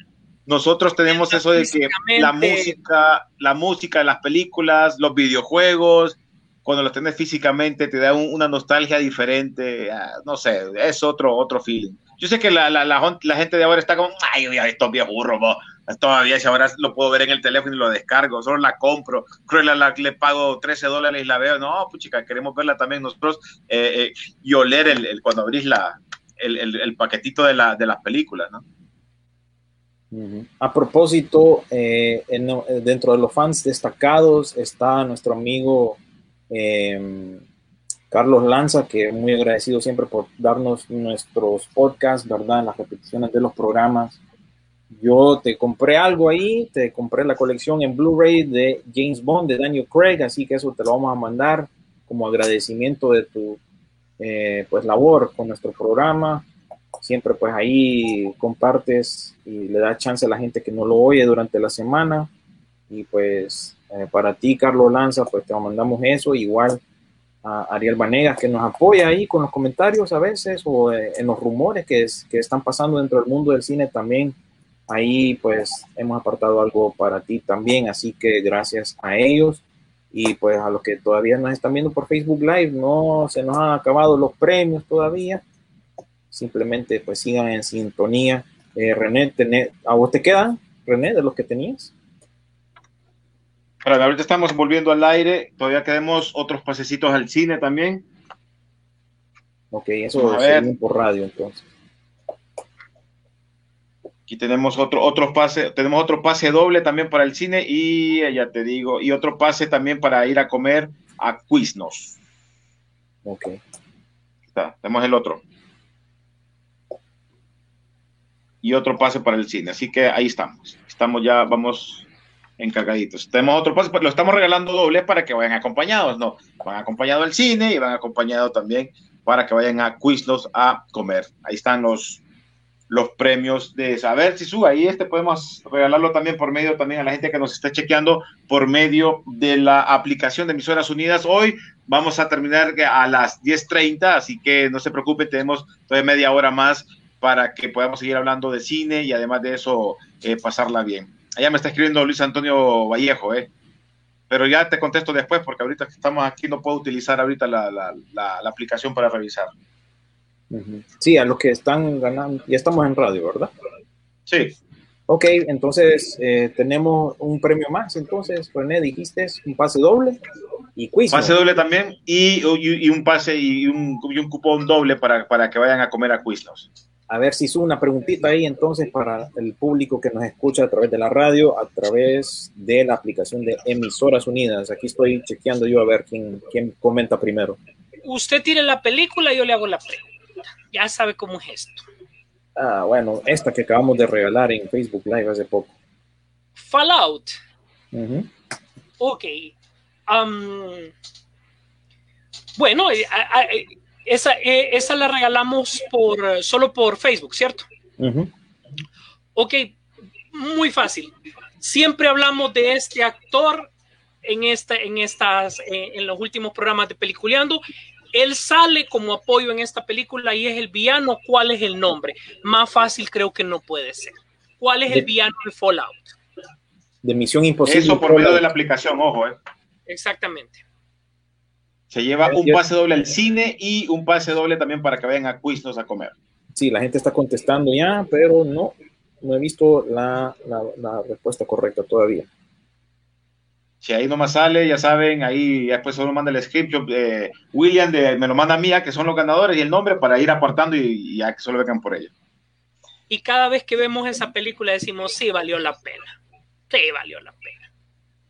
nosotros 0.46 0.96
tenemos 0.96 1.34
eso 1.34 1.52
de 1.52 1.64
que 1.68 1.90
la 2.20 2.32
música, 2.32 3.28
la 3.40 3.54
música, 3.54 4.04
las 4.04 4.20
películas, 4.20 4.96
los 5.00 5.14
videojuegos, 5.14 6.18
cuando 6.64 6.84
los 6.84 6.92
tenés 6.92 7.16
físicamente 7.16 7.88
te 7.88 7.98
da 7.98 8.14
un- 8.14 8.34
una 8.34 8.48
nostalgia 8.48 8.98
diferente, 8.98 9.90
no 10.26 10.38
sé, 10.38 10.62
es 10.76 11.02
otro, 11.04 11.36
otro 11.36 11.60
feeling. 11.62 11.94
Yo 12.18 12.28
sé 12.28 12.40
que 12.40 12.52
la, 12.52 12.70
la, 12.70 13.36
gente 13.36 13.58
de 13.58 13.64
ahora 13.64 13.80
está 13.80 13.96
como, 13.96 14.10
ay, 14.34 14.46
estos 14.46 14.92
viejos 14.92 15.14
burros, 15.14 15.40
bo, 15.40 15.58
todavía 16.00 16.40
si 16.40 16.48
ahora 16.48 16.70
lo 16.78 16.94
puedo 16.94 17.12
ver 17.12 17.22
en 17.22 17.30
el 17.30 17.42
teléfono 17.42 17.76
y 17.76 17.78
lo 17.78 17.90
descargo, 17.90 18.42
solo 18.42 18.58
la 18.58 18.78
compro, 18.78 19.26
Cruella 19.46 19.76
la, 19.76 19.94
le 19.96 20.14
pago 20.14 20.60
13 20.60 20.88
dólares 20.88 21.22
y 21.22 21.26
la 21.26 21.38
veo, 21.38 21.60
no, 21.60 21.88
pues 21.90 22.02
chica, 22.02 22.26
queremos 22.26 22.56
verla 22.56 22.76
también 22.76 23.04
nosotros 23.04 23.40
eh, 23.68 23.94
eh, 23.96 24.14
y 24.42 24.54
oler 24.54 24.88
el, 24.88 25.22
cuando 25.22 25.44
abrís 25.44 25.66
la, 25.66 26.00
el, 26.38 26.96
paquetito 26.96 27.44
de, 27.44 27.54
la, 27.54 27.76
de 27.76 27.86
las 27.86 28.02
películas, 28.02 28.50
¿no? 28.52 28.64
A 30.60 30.74
propósito, 30.74 31.66
eh, 31.70 32.24
eh, 32.30 32.82
dentro 32.82 33.12
de 33.12 33.18
los 33.18 33.34
fans 33.34 33.64
destacados 33.64 34.56
está 34.56 35.04
nuestro 35.04 35.34
amigo 35.34 35.98
eh, 36.50 37.40
Carlos 38.10 38.44
Lanza, 38.44 38.88
que 38.88 39.12
muy 39.12 39.34
agradecido 39.34 39.82
siempre 39.82 40.06
por 40.06 40.28
darnos 40.38 40.90
nuestros 40.90 41.68
podcasts, 41.68 42.28
¿verdad? 42.28 42.64
Las 42.64 42.78
repeticiones 42.78 43.32
de 43.32 43.42
los 43.42 43.54
programas. 43.54 44.20
Yo 45.02 45.42
te 45.44 45.58
compré 45.58 45.98
algo 45.98 46.30
ahí, 46.30 46.70
te 46.72 46.94
compré 46.94 47.26
la 47.26 47.36
colección 47.36 47.82
en 47.82 47.96
Blu-ray 47.96 48.44
de 48.44 48.82
James 48.94 49.24
Bond, 49.24 49.50
de 49.50 49.58
Daniel 49.58 49.88
Craig, 49.92 50.24
así 50.24 50.48
que 50.48 50.56
eso 50.56 50.74
te 50.76 50.84
lo 50.84 50.92
vamos 50.92 51.12
a 51.12 51.20
mandar 51.20 51.68
como 52.08 52.28
agradecimiento 52.28 53.12
de 53.12 53.24
tu 53.24 53.58
eh, 54.20 54.66
pues 54.70 54.86
labor 54.86 55.34
con 55.36 55.50
nuestro 55.50 55.72
programa 55.74 56.44
siempre 57.02 57.34
pues 57.34 57.54
ahí 57.54 58.34
compartes 58.38 59.36
y 59.46 59.68
le 59.68 59.80
das 59.80 59.98
chance 59.98 60.26
a 60.26 60.30
la 60.30 60.38
gente 60.38 60.62
que 60.62 60.72
no 60.72 60.86
lo 60.86 60.96
oye 60.96 61.26
durante 61.26 61.60
la 61.60 61.70
semana 61.70 62.30
y 62.90 63.04
pues 63.04 63.76
eh, 63.92 64.08
para 64.10 64.34
ti 64.34 64.58
Carlos 64.58 64.92
Lanza 64.92 65.26
pues 65.26 65.46
te 65.46 65.54
mandamos 65.54 66.00
eso 66.04 66.36
igual 66.36 66.80
a 67.50 67.68
Ariel 67.76 67.96
Vanegas 67.96 68.38
que 68.38 68.48
nos 68.50 68.62
apoya 68.64 69.08
ahí 69.08 69.26
con 69.28 69.42
los 69.44 69.52
comentarios 69.52 70.12
a 70.12 70.20
veces 70.20 70.62
o 70.66 70.92
eh, 70.92 71.14
en 71.18 71.28
los 71.28 71.40
rumores 71.40 71.86
que, 71.86 72.04
es- 72.04 72.26
que 72.30 72.40
están 72.40 72.62
pasando 72.62 72.98
dentro 73.00 73.20
del 73.20 73.30
mundo 73.30 73.52
del 73.52 73.64
cine 73.64 73.88
también 73.88 74.34
ahí 74.90 75.36
pues 75.36 75.70
hemos 75.96 76.20
apartado 76.20 76.62
algo 76.62 76.94
para 76.98 77.20
ti 77.22 77.40
también 77.40 77.90
así 77.90 78.14
que 78.14 78.42
gracias 78.42 78.98
a 79.02 79.16
ellos 79.18 79.62
y 80.12 80.34
pues 80.36 80.58
a 80.58 80.70
los 80.70 80.82
que 80.82 80.98
todavía 80.98 81.38
nos 81.38 81.52
están 81.54 81.74
viendo 81.74 81.92
por 81.92 82.08
Facebook 82.08 82.42
Live 82.42 82.72
no 82.72 83.28
se 83.30 83.44
nos 83.44 83.58
han 83.58 83.72
acabado 83.74 84.18
los 84.18 84.34
premios 84.34 84.84
todavía 84.86 85.42
simplemente 86.30 87.00
pues 87.00 87.20
sigan 87.20 87.50
en 87.50 87.64
sintonía. 87.64 88.44
Eh, 88.76 88.94
René, 88.94 89.34
tené- 89.36 89.72
¿a 89.86 89.96
vos 89.96 90.12
te 90.12 90.22
quedan, 90.22 90.60
René, 90.86 91.14
de 91.14 91.22
los 91.24 91.34
que 91.34 91.44
tenías? 91.44 91.94
Pero 93.88 94.04
ahorita 94.04 94.22
estamos 94.22 94.54
volviendo 94.54 94.92
al 94.92 95.02
aire, 95.02 95.54
todavía 95.58 95.82
quedamos 95.82 96.32
otros 96.36 96.62
pasecitos 96.62 97.14
al 97.14 97.30
cine 97.30 97.58
también. 97.58 98.04
Ok, 99.70 99.88
eso 99.88 100.34
a 100.34 100.40
ver. 100.40 100.78
por 100.78 100.94
radio 100.94 101.24
entonces. 101.24 101.64
Aquí 104.24 104.36
tenemos 104.36 104.78
otro, 104.78 105.02
otro 105.02 105.32
pase, 105.32 105.72
tenemos 105.72 106.04
otro 106.04 106.22
pase 106.22 106.52
doble 106.52 106.82
también 106.82 107.10
para 107.10 107.24
el 107.24 107.34
cine 107.34 107.66
y 107.66 108.20
eh, 108.24 108.34
ya 108.34 108.52
te 108.52 108.66
digo, 108.66 109.00
y 109.00 109.12
otro 109.12 109.38
pase 109.38 109.68
también 109.68 110.02
para 110.02 110.28
ir 110.28 110.38
a 110.38 110.50
comer 110.50 110.90
a 111.18 111.38
Quiznos. 111.38 112.18
Ok. 113.24 113.48
Está, 114.46 114.76
tenemos 114.82 115.06
el 115.06 115.14
otro. 115.14 115.42
Y 118.62 118.74
otro 118.74 118.98
pase 118.98 119.22
para 119.22 119.38
el 119.38 119.48
cine. 119.48 119.72
Así 119.72 119.90
que 119.90 120.08
ahí 120.08 120.26
estamos. 120.26 120.78
Estamos 120.90 121.24
ya, 121.24 121.46
vamos 121.46 122.06
encargaditos. 122.58 123.30
Tenemos 123.30 123.60
otro 123.60 123.76
pase, 123.76 123.90
pero 123.90 124.04
lo 124.04 124.10
estamos 124.10 124.34
regalando 124.34 124.72
doble 124.72 125.04
para 125.04 125.26
que 125.26 125.34
vayan 125.34 125.54
acompañados, 125.54 126.18
¿no? 126.18 126.38
Van 126.64 126.78
acompañados 126.78 127.24
al 127.24 127.34
cine 127.34 127.74
y 127.74 127.78
van 127.78 127.94
acompañados 127.94 128.52
también 128.52 128.90
para 129.24 129.46
que 129.46 129.54
vayan 129.54 129.80
a 129.80 129.98
Quiznos 129.98 130.50
a 130.54 130.86
comer. 130.92 131.28
Ahí 131.44 131.56
están 131.56 131.82
los, 131.82 132.22
los 132.88 133.10
premios 133.12 133.76
de 133.76 133.98
saber 133.98 134.38
si 134.38 134.46
sube 134.46 134.70
ahí 134.70 134.88
este 134.88 135.06
podemos 135.06 135.62
regalarlo 135.70 136.12
también 136.12 136.38
por 136.38 136.52
medio 136.52 136.78
también 136.78 137.02
a 137.02 137.04
la 137.04 137.12
gente 137.12 137.32
que 137.32 137.40
nos 137.40 137.54
está 137.54 137.72
chequeando 137.72 138.24
por 138.48 138.68
medio 138.68 139.24
de 139.26 139.58
la 139.58 139.82
aplicación 139.82 140.48
de 140.48 140.54
emisoras 140.54 140.90
unidas 140.90 141.26
hoy 141.26 141.58
vamos 141.86 142.20
a 142.20 142.30
terminar 142.30 142.74
a 142.90 143.08
las 143.08 143.42
10.30 143.44 144.16
así 144.16 144.40
que 144.40 144.70
no 144.70 144.80
se 144.80 144.92
preocupe 144.92 145.26
tenemos 145.26 145.66
todavía 145.88 146.14
media 146.14 146.32
hora 146.32 146.50
más 146.50 146.86
para 147.20 147.54
que 147.54 147.68
podamos 147.68 148.00
seguir 148.00 148.16
hablando 148.16 148.52
de 148.52 148.62
cine 148.62 149.04
y 149.04 149.12
además 149.12 149.42
de 149.42 149.56
eso 149.56 149.98
eh, 150.24 150.38
pasarla 150.42 150.84
bien 150.84 151.17
allá 151.38 151.50
me 151.50 151.58
está 151.58 151.70
escribiendo 151.70 152.04
Luis 152.04 152.20
Antonio 152.22 152.88
Vallejo 152.90 153.34
eh 153.34 153.50
pero 154.30 154.46
ya 154.46 154.68
te 154.68 154.78
contesto 154.78 155.14
después 155.14 155.42
porque 155.46 155.64
ahorita 155.64 155.86
que 155.86 155.94
estamos 155.94 156.26
aquí 156.26 156.50
no 156.50 156.62
puedo 156.62 156.78
utilizar 156.78 157.20
ahorita 157.22 157.48
la, 157.48 157.72
la, 157.72 157.96
la, 158.14 158.42
la 158.42 158.50
aplicación 158.50 158.94
para 158.94 159.08
revisar. 159.08 159.46
Sí, 161.00 161.18
a 161.18 161.24
los 161.24 161.38
que 161.38 161.52
están 161.52 162.00
ganando, 162.02 162.44
ya 162.46 162.58
estamos 162.58 162.86
en 162.86 162.94
radio, 162.96 163.28
¿verdad? 163.28 163.50
sí 164.26 164.50
Ok, 165.06 165.24
entonces 165.48 166.18
eh, 166.20 166.52
tenemos 166.58 167.16
un 167.20 167.40
premio 167.40 167.68
más, 167.70 167.96
entonces, 167.96 168.52
René, 168.54 168.82
dijiste 168.82 169.28
un 169.46 169.56
pase 169.56 169.80
doble 169.80 170.20
y 170.76 170.90
quiz. 170.90 171.12
Pase 171.12 171.32
doble 171.32 171.54
también 171.54 171.96
y, 172.06 172.42
y- 172.46 172.86
y 172.86 172.90
un 172.90 173.06
pase 173.06 173.38
y 173.38 173.68
un, 173.68 173.98
y 174.10 174.18
un 174.20 174.30
cupón 174.30 174.68
doble 174.68 174.98
para, 174.98 175.26
para 175.26 175.50
que 175.50 175.58
vayan 175.60 175.80
a 175.80 175.90
comer 175.90 176.12
a 176.12 176.22
Quiznos. 176.22 176.70
A 177.10 177.18
ver 177.20 177.34
si 177.34 177.48
sube 177.48 177.64
una 177.64 177.80
preguntita 177.80 178.28
ahí 178.28 178.46
entonces 178.46 178.90
para 178.92 179.30
el 179.38 179.54
público 179.54 180.02
que 180.02 180.10
nos 180.10 180.24
escucha 180.26 180.66
a 180.66 180.70
través 180.70 180.92
de 180.92 180.98
la 180.98 181.08
radio, 181.10 181.58
a 181.58 181.66
través 181.70 182.52
de 182.56 182.84
la 182.84 182.96
aplicación 182.96 183.46
de 183.46 183.58
Emisoras 183.66 184.28
Unidas. 184.28 184.70
Aquí 184.72 184.88
estoy 184.88 185.22
chequeando 185.24 185.66
yo 185.68 185.80
a 185.80 185.86
ver 185.86 186.04
quién, 186.04 186.42
quién 186.52 186.72
comenta 186.80 187.18
primero. 187.20 187.58
Usted 188.04 188.42
tire 188.44 188.62
la 188.62 188.82
película, 188.82 189.34
yo 189.34 189.46
le 189.46 189.54
hago 189.54 189.68
la 189.68 189.78
pregunta. 189.80 190.50
Ya 190.74 190.90
sabe 190.90 191.16
cómo 191.16 191.40
es 191.40 191.48
esto. 191.66 191.84
Ah, 192.56 192.84
bueno, 192.86 193.22
esta 193.26 193.54
que 193.54 193.62
acabamos 193.62 193.98
de 193.98 194.06
regalar 194.08 194.52
en 194.52 194.68
Facebook 194.70 195.04
Live 195.06 195.30
hace 195.30 195.46
poco. 195.46 195.70
Fallout. 196.56 197.30
Ujú. 197.92 198.26
Ok. 198.98 199.24
Am, 200.06 200.92
bueno, 202.58 202.90
eh, 202.92 203.06
a- 203.10 203.40
a- 203.40 203.44
eh, 203.46 203.66
esa, 204.08 204.34
eh, 204.40 204.70
esa 204.76 204.96
la 204.96 205.08
regalamos 205.10 205.84
por, 205.92 206.26
eh, 206.26 206.44
solo 206.44 206.72
por 206.72 206.98
Facebook, 206.98 207.36
¿cierto? 207.36 207.66
Ujú. 207.98 208.32
Ok, 209.34 209.54
muy 210.32 210.72
fácil. 210.72 211.14
Siempre 211.60 212.08
hablamos 212.08 212.54
de 212.54 212.74
este 212.74 213.04
actor 213.04 213.70
en, 214.22 214.46
esta, 214.46 214.76
en, 214.76 214.98
estas, 214.98 215.60
eh, 215.60 215.92
en 215.96 216.08
los 216.08 216.20
últimos 216.20 216.54
programas 216.54 216.88
de 216.88 216.96
Peliculeando. 216.96 217.60
Él 218.14 218.36
sale 218.36 218.88
como 218.88 219.14
apoyo 219.14 219.52
en 219.52 219.60
esta 219.60 219.86
película 219.86 220.34
y 220.34 220.48
es 220.48 220.58
el 220.58 220.70
villano. 220.70 221.20
¿Cuál 221.26 221.52
es 221.52 221.62
el 221.62 221.78
nombre? 221.78 222.16
Más 222.44 222.70
fácil 222.70 223.10
creo 223.10 223.34
que 223.34 223.44
no 223.44 223.60
puede 223.60 223.94
ser. 223.94 224.14
¿Cuál 224.58 224.84
es 224.84 224.96
el 224.96 225.04
villano 225.04 225.36
de 225.44 225.52
Fallout? 225.52 225.96
De 227.02 227.14
Misión 227.14 227.44
Imposible. 227.44 227.82
Eso 227.82 228.00
por 228.00 228.16
medio 228.16 228.34
de 228.34 228.42
la 228.42 228.48
aplicación, 228.48 229.00
ojo, 229.02 229.28
eh. 229.28 229.36
Exactamente. 229.86 230.67
Se 231.88 232.04
lleva 232.04 232.30
un 232.36 232.46
pase 232.52 232.76
doble 232.76 232.96
al 232.96 233.06
cine 233.06 233.56
y 233.60 233.88
un 233.88 234.04
pase 234.06 234.34
doble 234.34 234.58
también 234.58 234.82
para 234.82 234.98
que 234.98 235.08
vayan 235.08 235.26
a 235.26 235.40
Quiznos 235.40 235.78
a 235.78 235.86
comer. 235.86 236.12
Sí, 236.54 236.70
la 236.70 236.82
gente 236.82 236.98
está 236.98 237.12
contestando 237.12 237.72
ya, 237.74 238.06
pero 238.10 238.44
no, 238.44 238.74
no 239.22 239.36
he 239.36 239.40
visto 239.40 239.86
la, 239.90 240.36
la- 240.48 240.64
la 240.78 241.02
respuesta 241.08 241.46
correcta 241.46 241.84
todavía. 241.84 242.26
Si 243.80 243.94
ahí 243.94 244.08
nomás 244.08 244.34
sale, 244.34 244.68
ya 244.68 244.78
saben, 244.78 245.24
ahí 245.24 245.68
ya 245.68 245.76
después 245.76 245.96
solo 245.96 246.12
manda 246.12 246.32
el 246.32 246.42
script. 246.42 246.72
yo, 246.72 246.86
eh, 246.90 247.32
William 247.54 247.92
de, 247.92 248.18
me 248.18 248.28
lo 248.28 248.36
manda 248.36 248.56
a 248.56 248.58
mí, 248.58 248.72
que 248.84 248.92
son 248.92 249.06
los 249.06 249.16
ganadores 249.16 249.56
y 249.56 249.62
el 249.62 249.70
nombre 249.70 249.96
para 249.96 250.20
ir 250.20 250.30
apartando 250.32 250.76
y, 250.76 250.82
y 251.14 251.18
ya 251.20 251.34
que 251.34 251.40
solo 251.40 251.60
vengan 251.60 251.80
por 251.80 251.96
ella. 251.96 252.10
Y 253.08 253.22
cada 253.22 253.48
vez 253.48 253.64
que 253.64 253.78
vemos 253.78 254.08
esa 254.10 254.34
película 254.34 254.74
decimos, 254.74 255.14
sí, 255.14 255.32
valió 255.32 255.58
la 255.60 255.74
pena. 255.80 256.22
Sí, 256.70 256.80
valió 256.94 257.22
la 257.22 257.32
pena. 257.32 257.72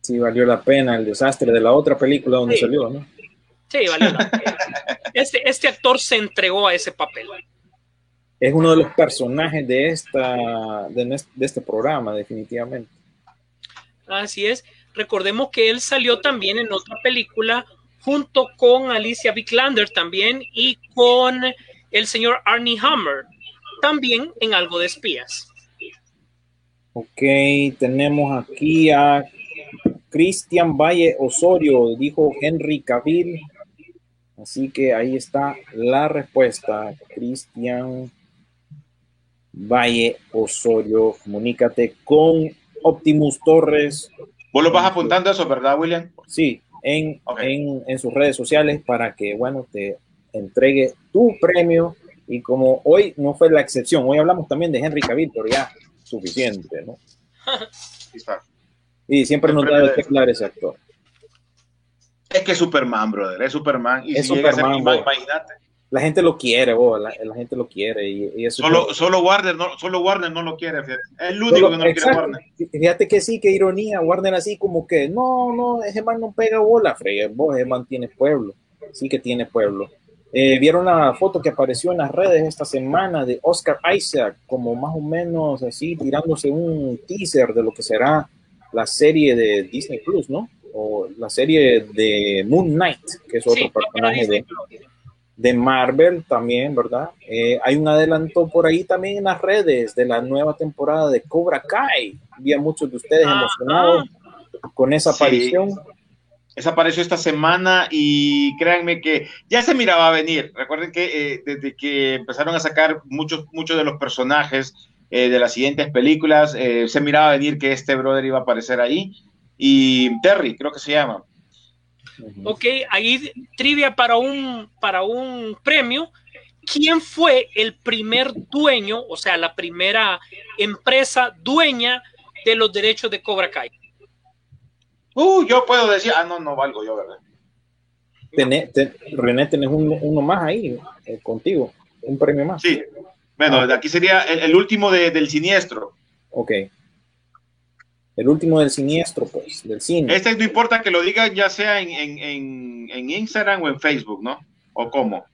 Sí, 0.02 0.18
valió 0.18 0.44
la 0.46 0.60
pena 0.62 0.96
el 0.96 1.04
desastre 1.06 1.50
de 1.50 1.60
la 1.60 1.72
otra 1.72 1.98
película 1.98 2.36
donde 2.36 2.54
Sí. 2.54 2.60
salió, 2.60 2.88
¿no? 2.88 3.04
Sí, 3.68 3.86
valió 3.88 4.10
la 4.10 4.30
pena. 4.30 4.56
Este, 5.12 5.48
este 5.48 5.68
actor 5.68 5.98
se 6.00 6.16
entregó 6.16 6.66
a 6.68 6.74
ese 6.74 6.92
papel. 6.92 7.26
Es 8.40 8.54
uno 8.54 8.70
de 8.70 8.82
los 8.84 8.94
personajes 8.94 9.66
de, 9.66 9.88
esta, 9.88 10.36
de, 10.88 11.04
nes- 11.04 11.26
de 11.34 11.46
este 11.46 11.60
programa, 11.60 12.14
definitivamente. 12.14 12.90
Así 14.06 14.46
es. 14.46 14.64
Recordemos 14.94 15.50
que 15.50 15.70
él 15.70 15.80
salió 15.80 16.20
también 16.20 16.58
en 16.58 16.72
otra 16.72 16.96
película 17.02 17.66
junto 18.00 18.48
con 18.56 18.90
Alicia 18.90 19.32
Vikander 19.32 19.90
también 19.90 20.40
y 20.54 20.76
con 20.94 21.42
el 21.90 22.06
señor 22.06 22.38
Arnie 22.44 22.78
Hammer 22.80 23.24
también 23.82 24.32
en 24.40 24.54
algo 24.54 24.78
de 24.78 24.86
espías. 24.86 25.48
Ok, 26.94 27.22
tenemos 27.78 28.42
aquí 28.44 28.90
a 28.90 29.24
Cristian 30.08 30.76
Valle 30.76 31.16
Osorio, 31.18 31.94
dijo 31.96 32.32
Henry 32.40 32.80
Cavill. 32.80 33.40
Así 34.40 34.70
que 34.70 34.94
ahí 34.94 35.16
está 35.16 35.56
la 35.74 36.08
respuesta. 36.08 36.94
Cristian 37.08 38.10
Valle 39.52 40.16
Osorio, 40.32 41.16
comunícate 41.24 41.94
con 42.04 42.48
Optimus 42.82 43.40
Torres. 43.44 44.10
Vos 44.52 44.62
lo 44.62 44.70
vas 44.70 44.86
apuntando 44.90 45.30
eso, 45.30 45.46
¿verdad, 45.48 45.78
William? 45.78 46.10
Sí, 46.26 46.62
en, 46.82 47.20
en, 47.40 47.82
en 47.86 47.98
sus 47.98 48.14
redes 48.14 48.36
sociales 48.36 48.82
para 48.86 49.14
que, 49.14 49.34
bueno, 49.34 49.66
te 49.70 49.98
entregue 50.32 50.94
tu 51.12 51.34
premio. 51.40 51.96
Y 52.28 52.40
como 52.40 52.82
hoy 52.84 53.14
no 53.16 53.34
fue 53.34 53.50
la 53.50 53.60
excepción, 53.60 54.04
hoy 54.06 54.18
hablamos 54.18 54.46
también 54.46 54.70
de 54.70 54.78
Henry 54.78 55.00
Cavill, 55.00 55.32
pero 55.34 55.46
ya 55.46 55.70
suficiente, 56.04 56.82
¿no? 56.84 56.98
Y 59.10 59.24
siempre 59.24 59.54
nos 59.54 59.64
da 59.64 59.80
de 59.80 59.94
qué 59.94 60.02
hablar 60.02 60.28
ese 60.28 60.44
actor. 60.44 60.76
Es 62.30 62.42
que 62.42 62.52
es 62.52 62.58
Superman, 62.58 63.10
brother, 63.10 63.42
es 63.42 63.52
Superman. 63.52 64.02
Y 64.06 64.16
Es 64.16 64.26
si 64.26 64.34
llega 64.34 64.50
a 64.50 64.52
ser 64.52 64.64
Superman, 64.64 64.80
ima- 64.82 64.92
bro. 64.92 65.02
imagínate. 65.02 65.54
La 65.90 66.02
gente 66.02 66.20
lo 66.20 66.36
quiere, 66.36 66.74
bo, 66.74 66.98
la, 66.98 67.10
la 67.24 67.34
gente 67.34 67.56
lo 67.56 67.66
quiere. 67.66 68.06
Y, 68.06 68.30
y 68.36 68.44
eso 68.46 68.62
Solo, 68.62 68.92
solo, 68.92 69.20
Warner 69.22 69.56
no, 69.56 69.78
solo 69.78 70.00
Warner 70.00 70.30
no 70.30 70.42
lo 70.42 70.54
quiere, 70.58 70.82
fíjate. 70.84 71.00
Es 71.18 71.30
el 71.30 71.42
único 71.42 71.56
Solo- 71.56 71.70
que 71.70 71.76
no 71.78 71.84
lo 71.86 71.92
quiere. 71.94 72.16
Warner. 72.16 72.40
Fíjate 72.70 73.08
que 73.08 73.20
sí, 73.22 73.40
qué 73.40 73.50
ironía. 73.50 74.00
Warner 74.02 74.34
así 74.34 74.58
como 74.58 74.86
que, 74.86 75.08
no, 75.08 75.54
no, 75.54 75.82
ese 75.82 76.02
man 76.02 76.20
no 76.20 76.32
pega 76.32 76.58
bola, 76.58 76.94
fregue. 76.94 77.28
Vos, 77.28 77.56
ese 77.56 77.64
man 77.64 77.86
tiene 77.86 78.08
pueblo. 78.08 78.52
Sí 78.92 79.08
que 79.08 79.18
tiene 79.18 79.46
pueblo. 79.46 79.88
Eh, 80.30 80.58
¿Vieron 80.58 80.84
la 80.84 81.14
foto 81.14 81.40
que 81.40 81.48
apareció 81.48 81.92
en 81.92 81.98
las 81.98 82.10
redes 82.12 82.42
esta 82.46 82.66
semana 82.66 83.24
de 83.24 83.38
Oscar 83.42 83.78
Isaac? 83.94 84.36
Como 84.46 84.74
más 84.74 84.94
o 84.94 85.00
menos 85.00 85.62
así, 85.62 85.96
tirándose 85.96 86.50
un 86.50 87.00
teaser 87.08 87.54
de 87.54 87.62
lo 87.62 87.72
que 87.72 87.82
será 87.82 88.28
la 88.72 88.86
serie 88.86 89.34
de 89.34 89.62
Disney 89.62 90.00
Plus, 90.00 90.28
¿no? 90.28 90.50
O 90.80 91.08
la 91.18 91.28
serie 91.28 91.86
de 91.92 92.44
Moon 92.46 92.68
Knight, 92.72 93.00
que 93.28 93.38
es 93.38 93.46
otro 93.48 93.64
Sí, 93.64 93.70
personaje 93.74 94.28
de, 94.28 94.44
de 95.36 95.52
Marvel 95.52 96.22
también, 96.28 96.72
¿verdad? 96.72 97.10
Eh, 97.28 97.58
hay 97.64 97.74
un 97.74 97.88
adelanto 97.88 98.46
por 98.46 98.64
ahí 98.64 98.84
también 98.84 99.18
en 99.18 99.24
las 99.24 99.40
redes 99.42 99.96
de 99.96 100.04
la 100.04 100.20
nueva 100.22 100.56
temporada 100.56 101.10
de 101.10 101.20
Cobra 101.22 101.60
Kai. 101.60 102.16
Vi 102.38 102.52
a 102.52 102.58
muchos 102.60 102.88
de 102.90 102.96
ustedes 102.96 103.26
Ajá. 103.26 103.40
emocionados 103.40 104.04
con 104.74 104.92
esa 104.92 105.12
Sí. 105.12 105.24
aparición. 105.24 105.70
Esa 106.54 106.70
apareció 106.70 107.02
esta 107.02 107.16
semana 107.16 107.88
y 107.90 108.56
créanme 108.58 109.00
que 109.00 109.26
ya 109.48 109.62
se 109.62 109.74
miraba 109.74 110.10
venir. 110.12 110.52
Recuerden 110.54 110.92
que 110.92 111.34
eh, 111.34 111.42
desde 111.44 111.74
que 111.74 112.14
empezaron 112.14 112.54
a 112.54 112.60
sacar 112.60 113.00
muchos, 113.04 113.46
muchos 113.52 113.76
de 113.76 113.84
los 113.84 113.98
personajes 113.98 114.74
eh, 115.10 115.28
de 115.28 115.38
las 115.40 115.52
siguientes 115.54 115.90
películas, 115.90 116.54
eh, 116.56 116.86
se 116.86 117.00
miraba 117.00 117.32
venir 117.32 117.58
que 117.58 117.72
este 117.72 117.96
brother 117.96 118.24
iba 118.24 118.38
a 118.38 118.42
aparecer 118.42 118.80
ahí. 118.80 119.12
Y 119.58 120.20
Terry, 120.22 120.56
creo 120.56 120.70
que 120.72 120.78
se 120.78 120.92
llama. 120.92 121.22
Ok, 122.44 122.64
ahí 122.90 123.30
trivia 123.56 123.94
para 123.94 124.16
un, 124.16 124.70
para 124.80 125.02
un 125.02 125.56
premio. 125.62 126.10
¿Quién 126.64 127.00
fue 127.00 127.48
el 127.54 127.74
primer 127.78 128.32
dueño, 128.50 129.00
o 129.08 129.16
sea, 129.16 129.36
la 129.36 129.54
primera 129.54 130.20
empresa 130.58 131.34
dueña 131.42 132.02
de 132.44 132.54
los 132.54 132.72
derechos 132.72 133.10
de 133.10 133.20
Cobra 133.22 133.50
Kai? 133.50 133.70
Uh, 135.14 135.44
yo 135.46 135.64
puedo 135.66 135.88
decir, 135.90 136.12
ah, 136.14 136.24
no, 136.24 136.38
no 136.38 136.54
valgo 136.54 136.84
yo, 136.84 136.94
¿verdad? 136.96 137.16
Tené- 138.32 138.70
te- 138.72 138.94
René, 139.16 139.46
tenés 139.46 139.68
un- 139.68 139.98
uno 140.00 140.20
más 140.20 140.42
ahí 140.44 140.78
eh, 141.06 141.18
contigo, 141.22 141.72
un 142.02 142.18
premio 142.18 142.44
más. 142.44 142.60
Sí. 142.62 142.82
Bueno, 143.36 143.60
Ah. 143.60 143.66
de 143.66 143.74
aquí 143.74 143.88
sería 143.88 144.20
el, 144.22 144.40
el 144.40 144.54
último 144.54 144.90
de- 144.90 145.10
del 145.10 145.28
siniestro. 145.30 145.92
Ok. 146.30 146.52
El 148.18 148.28
último 148.28 148.58
del 148.58 148.70
siniestro, 148.70 149.26
pues, 149.26 149.62
del 149.62 149.80
cine. 149.80 150.14
Este 150.16 150.34
no 150.34 150.42
importa 150.42 150.82
que 150.82 150.90
lo 150.90 151.00
digan 151.02 151.32
ya 151.34 151.48
sea 151.48 151.80
en, 151.80 151.90
en, 151.90 152.18
en, 152.18 152.90
en 152.90 153.10
Instagram 153.10 153.62
o 153.62 153.68
en 153.68 153.78
Facebook, 153.78 154.22
¿no? 154.24 154.40
¿O 154.72 154.90
cómo? 154.90 155.24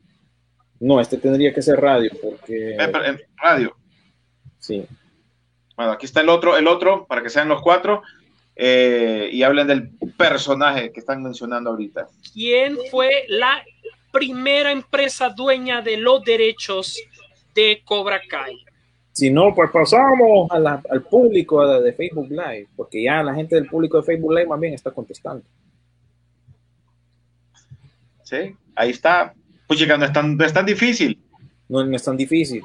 No, 0.81 1.01
este 1.01 1.17
tendría 1.17 1.55
que 1.55 1.63
ser 1.63 1.81
radio, 1.81 2.11
porque 2.21 2.73
Eh, 2.75 2.77
En 2.79 3.21
radio. 3.37 3.75
sí. 4.59 4.85
Bueno, 5.77 5.93
aquí 5.93 6.05
está 6.07 6.21
el 6.21 6.29
otro, 6.29 6.57
el 6.59 6.69
otro, 6.69 7.07
para 7.07 7.23
que 7.23 7.31
sean 7.31 7.49
los 7.49 7.61
cuatro, 7.63 8.03
eh, 8.55 9.29
y 9.33 9.43
hablen 9.43 9.67
del 9.67 9.91
personaje 10.17 10.93
que 10.93 11.01
están 11.01 11.23
mencionando 11.23 11.71
ahorita. 11.71 12.07
¿Quién 12.33 12.77
fue 12.91 13.25
la 13.29 13.65
primera 14.13 14.71
empresa 14.71 15.31
dueña 15.31 15.81
de 15.81 15.97
los 15.97 16.23
derechos 16.23 16.97
de 17.55 17.81
Cobra 17.85 18.21
Kai? 18.29 18.65
Si 19.15 19.31
no, 19.31 19.55
pues 19.55 19.71
pasamos 19.71 20.51
a 20.51 20.59
la- 20.59 20.83
al 20.91 21.03
público 21.03 21.61
a 21.61 21.67
la 21.67 21.81
de 21.81 21.93
Facebook 21.93 22.29
Live, 22.31 22.67
porque 22.77 23.01
ya 23.05 23.23
la 23.23 23.33
gente 23.35 23.55
del 23.55 23.67
público 23.67 23.97
de 23.99 24.03
Facebook 24.03 24.33
Live 24.35 24.47
más 24.49 24.59
bien 24.59 24.75
está 24.75 24.91
contestando. 24.91 25.45
¿Sí? 28.25 28.57
Ahí 28.75 28.91
está. 28.91 29.33
Pues 29.69 29.79
chica, 29.79 29.97
no 29.97 30.05
es 30.05 30.13
tan, 30.13 30.37
no 30.37 30.45
es 30.45 30.53
tan 30.53 30.67
difícil 30.67 31.19
No, 31.69 31.85
no 31.85 31.95
es 31.97 32.03
tan 32.05 32.17
difícil. 32.17 32.63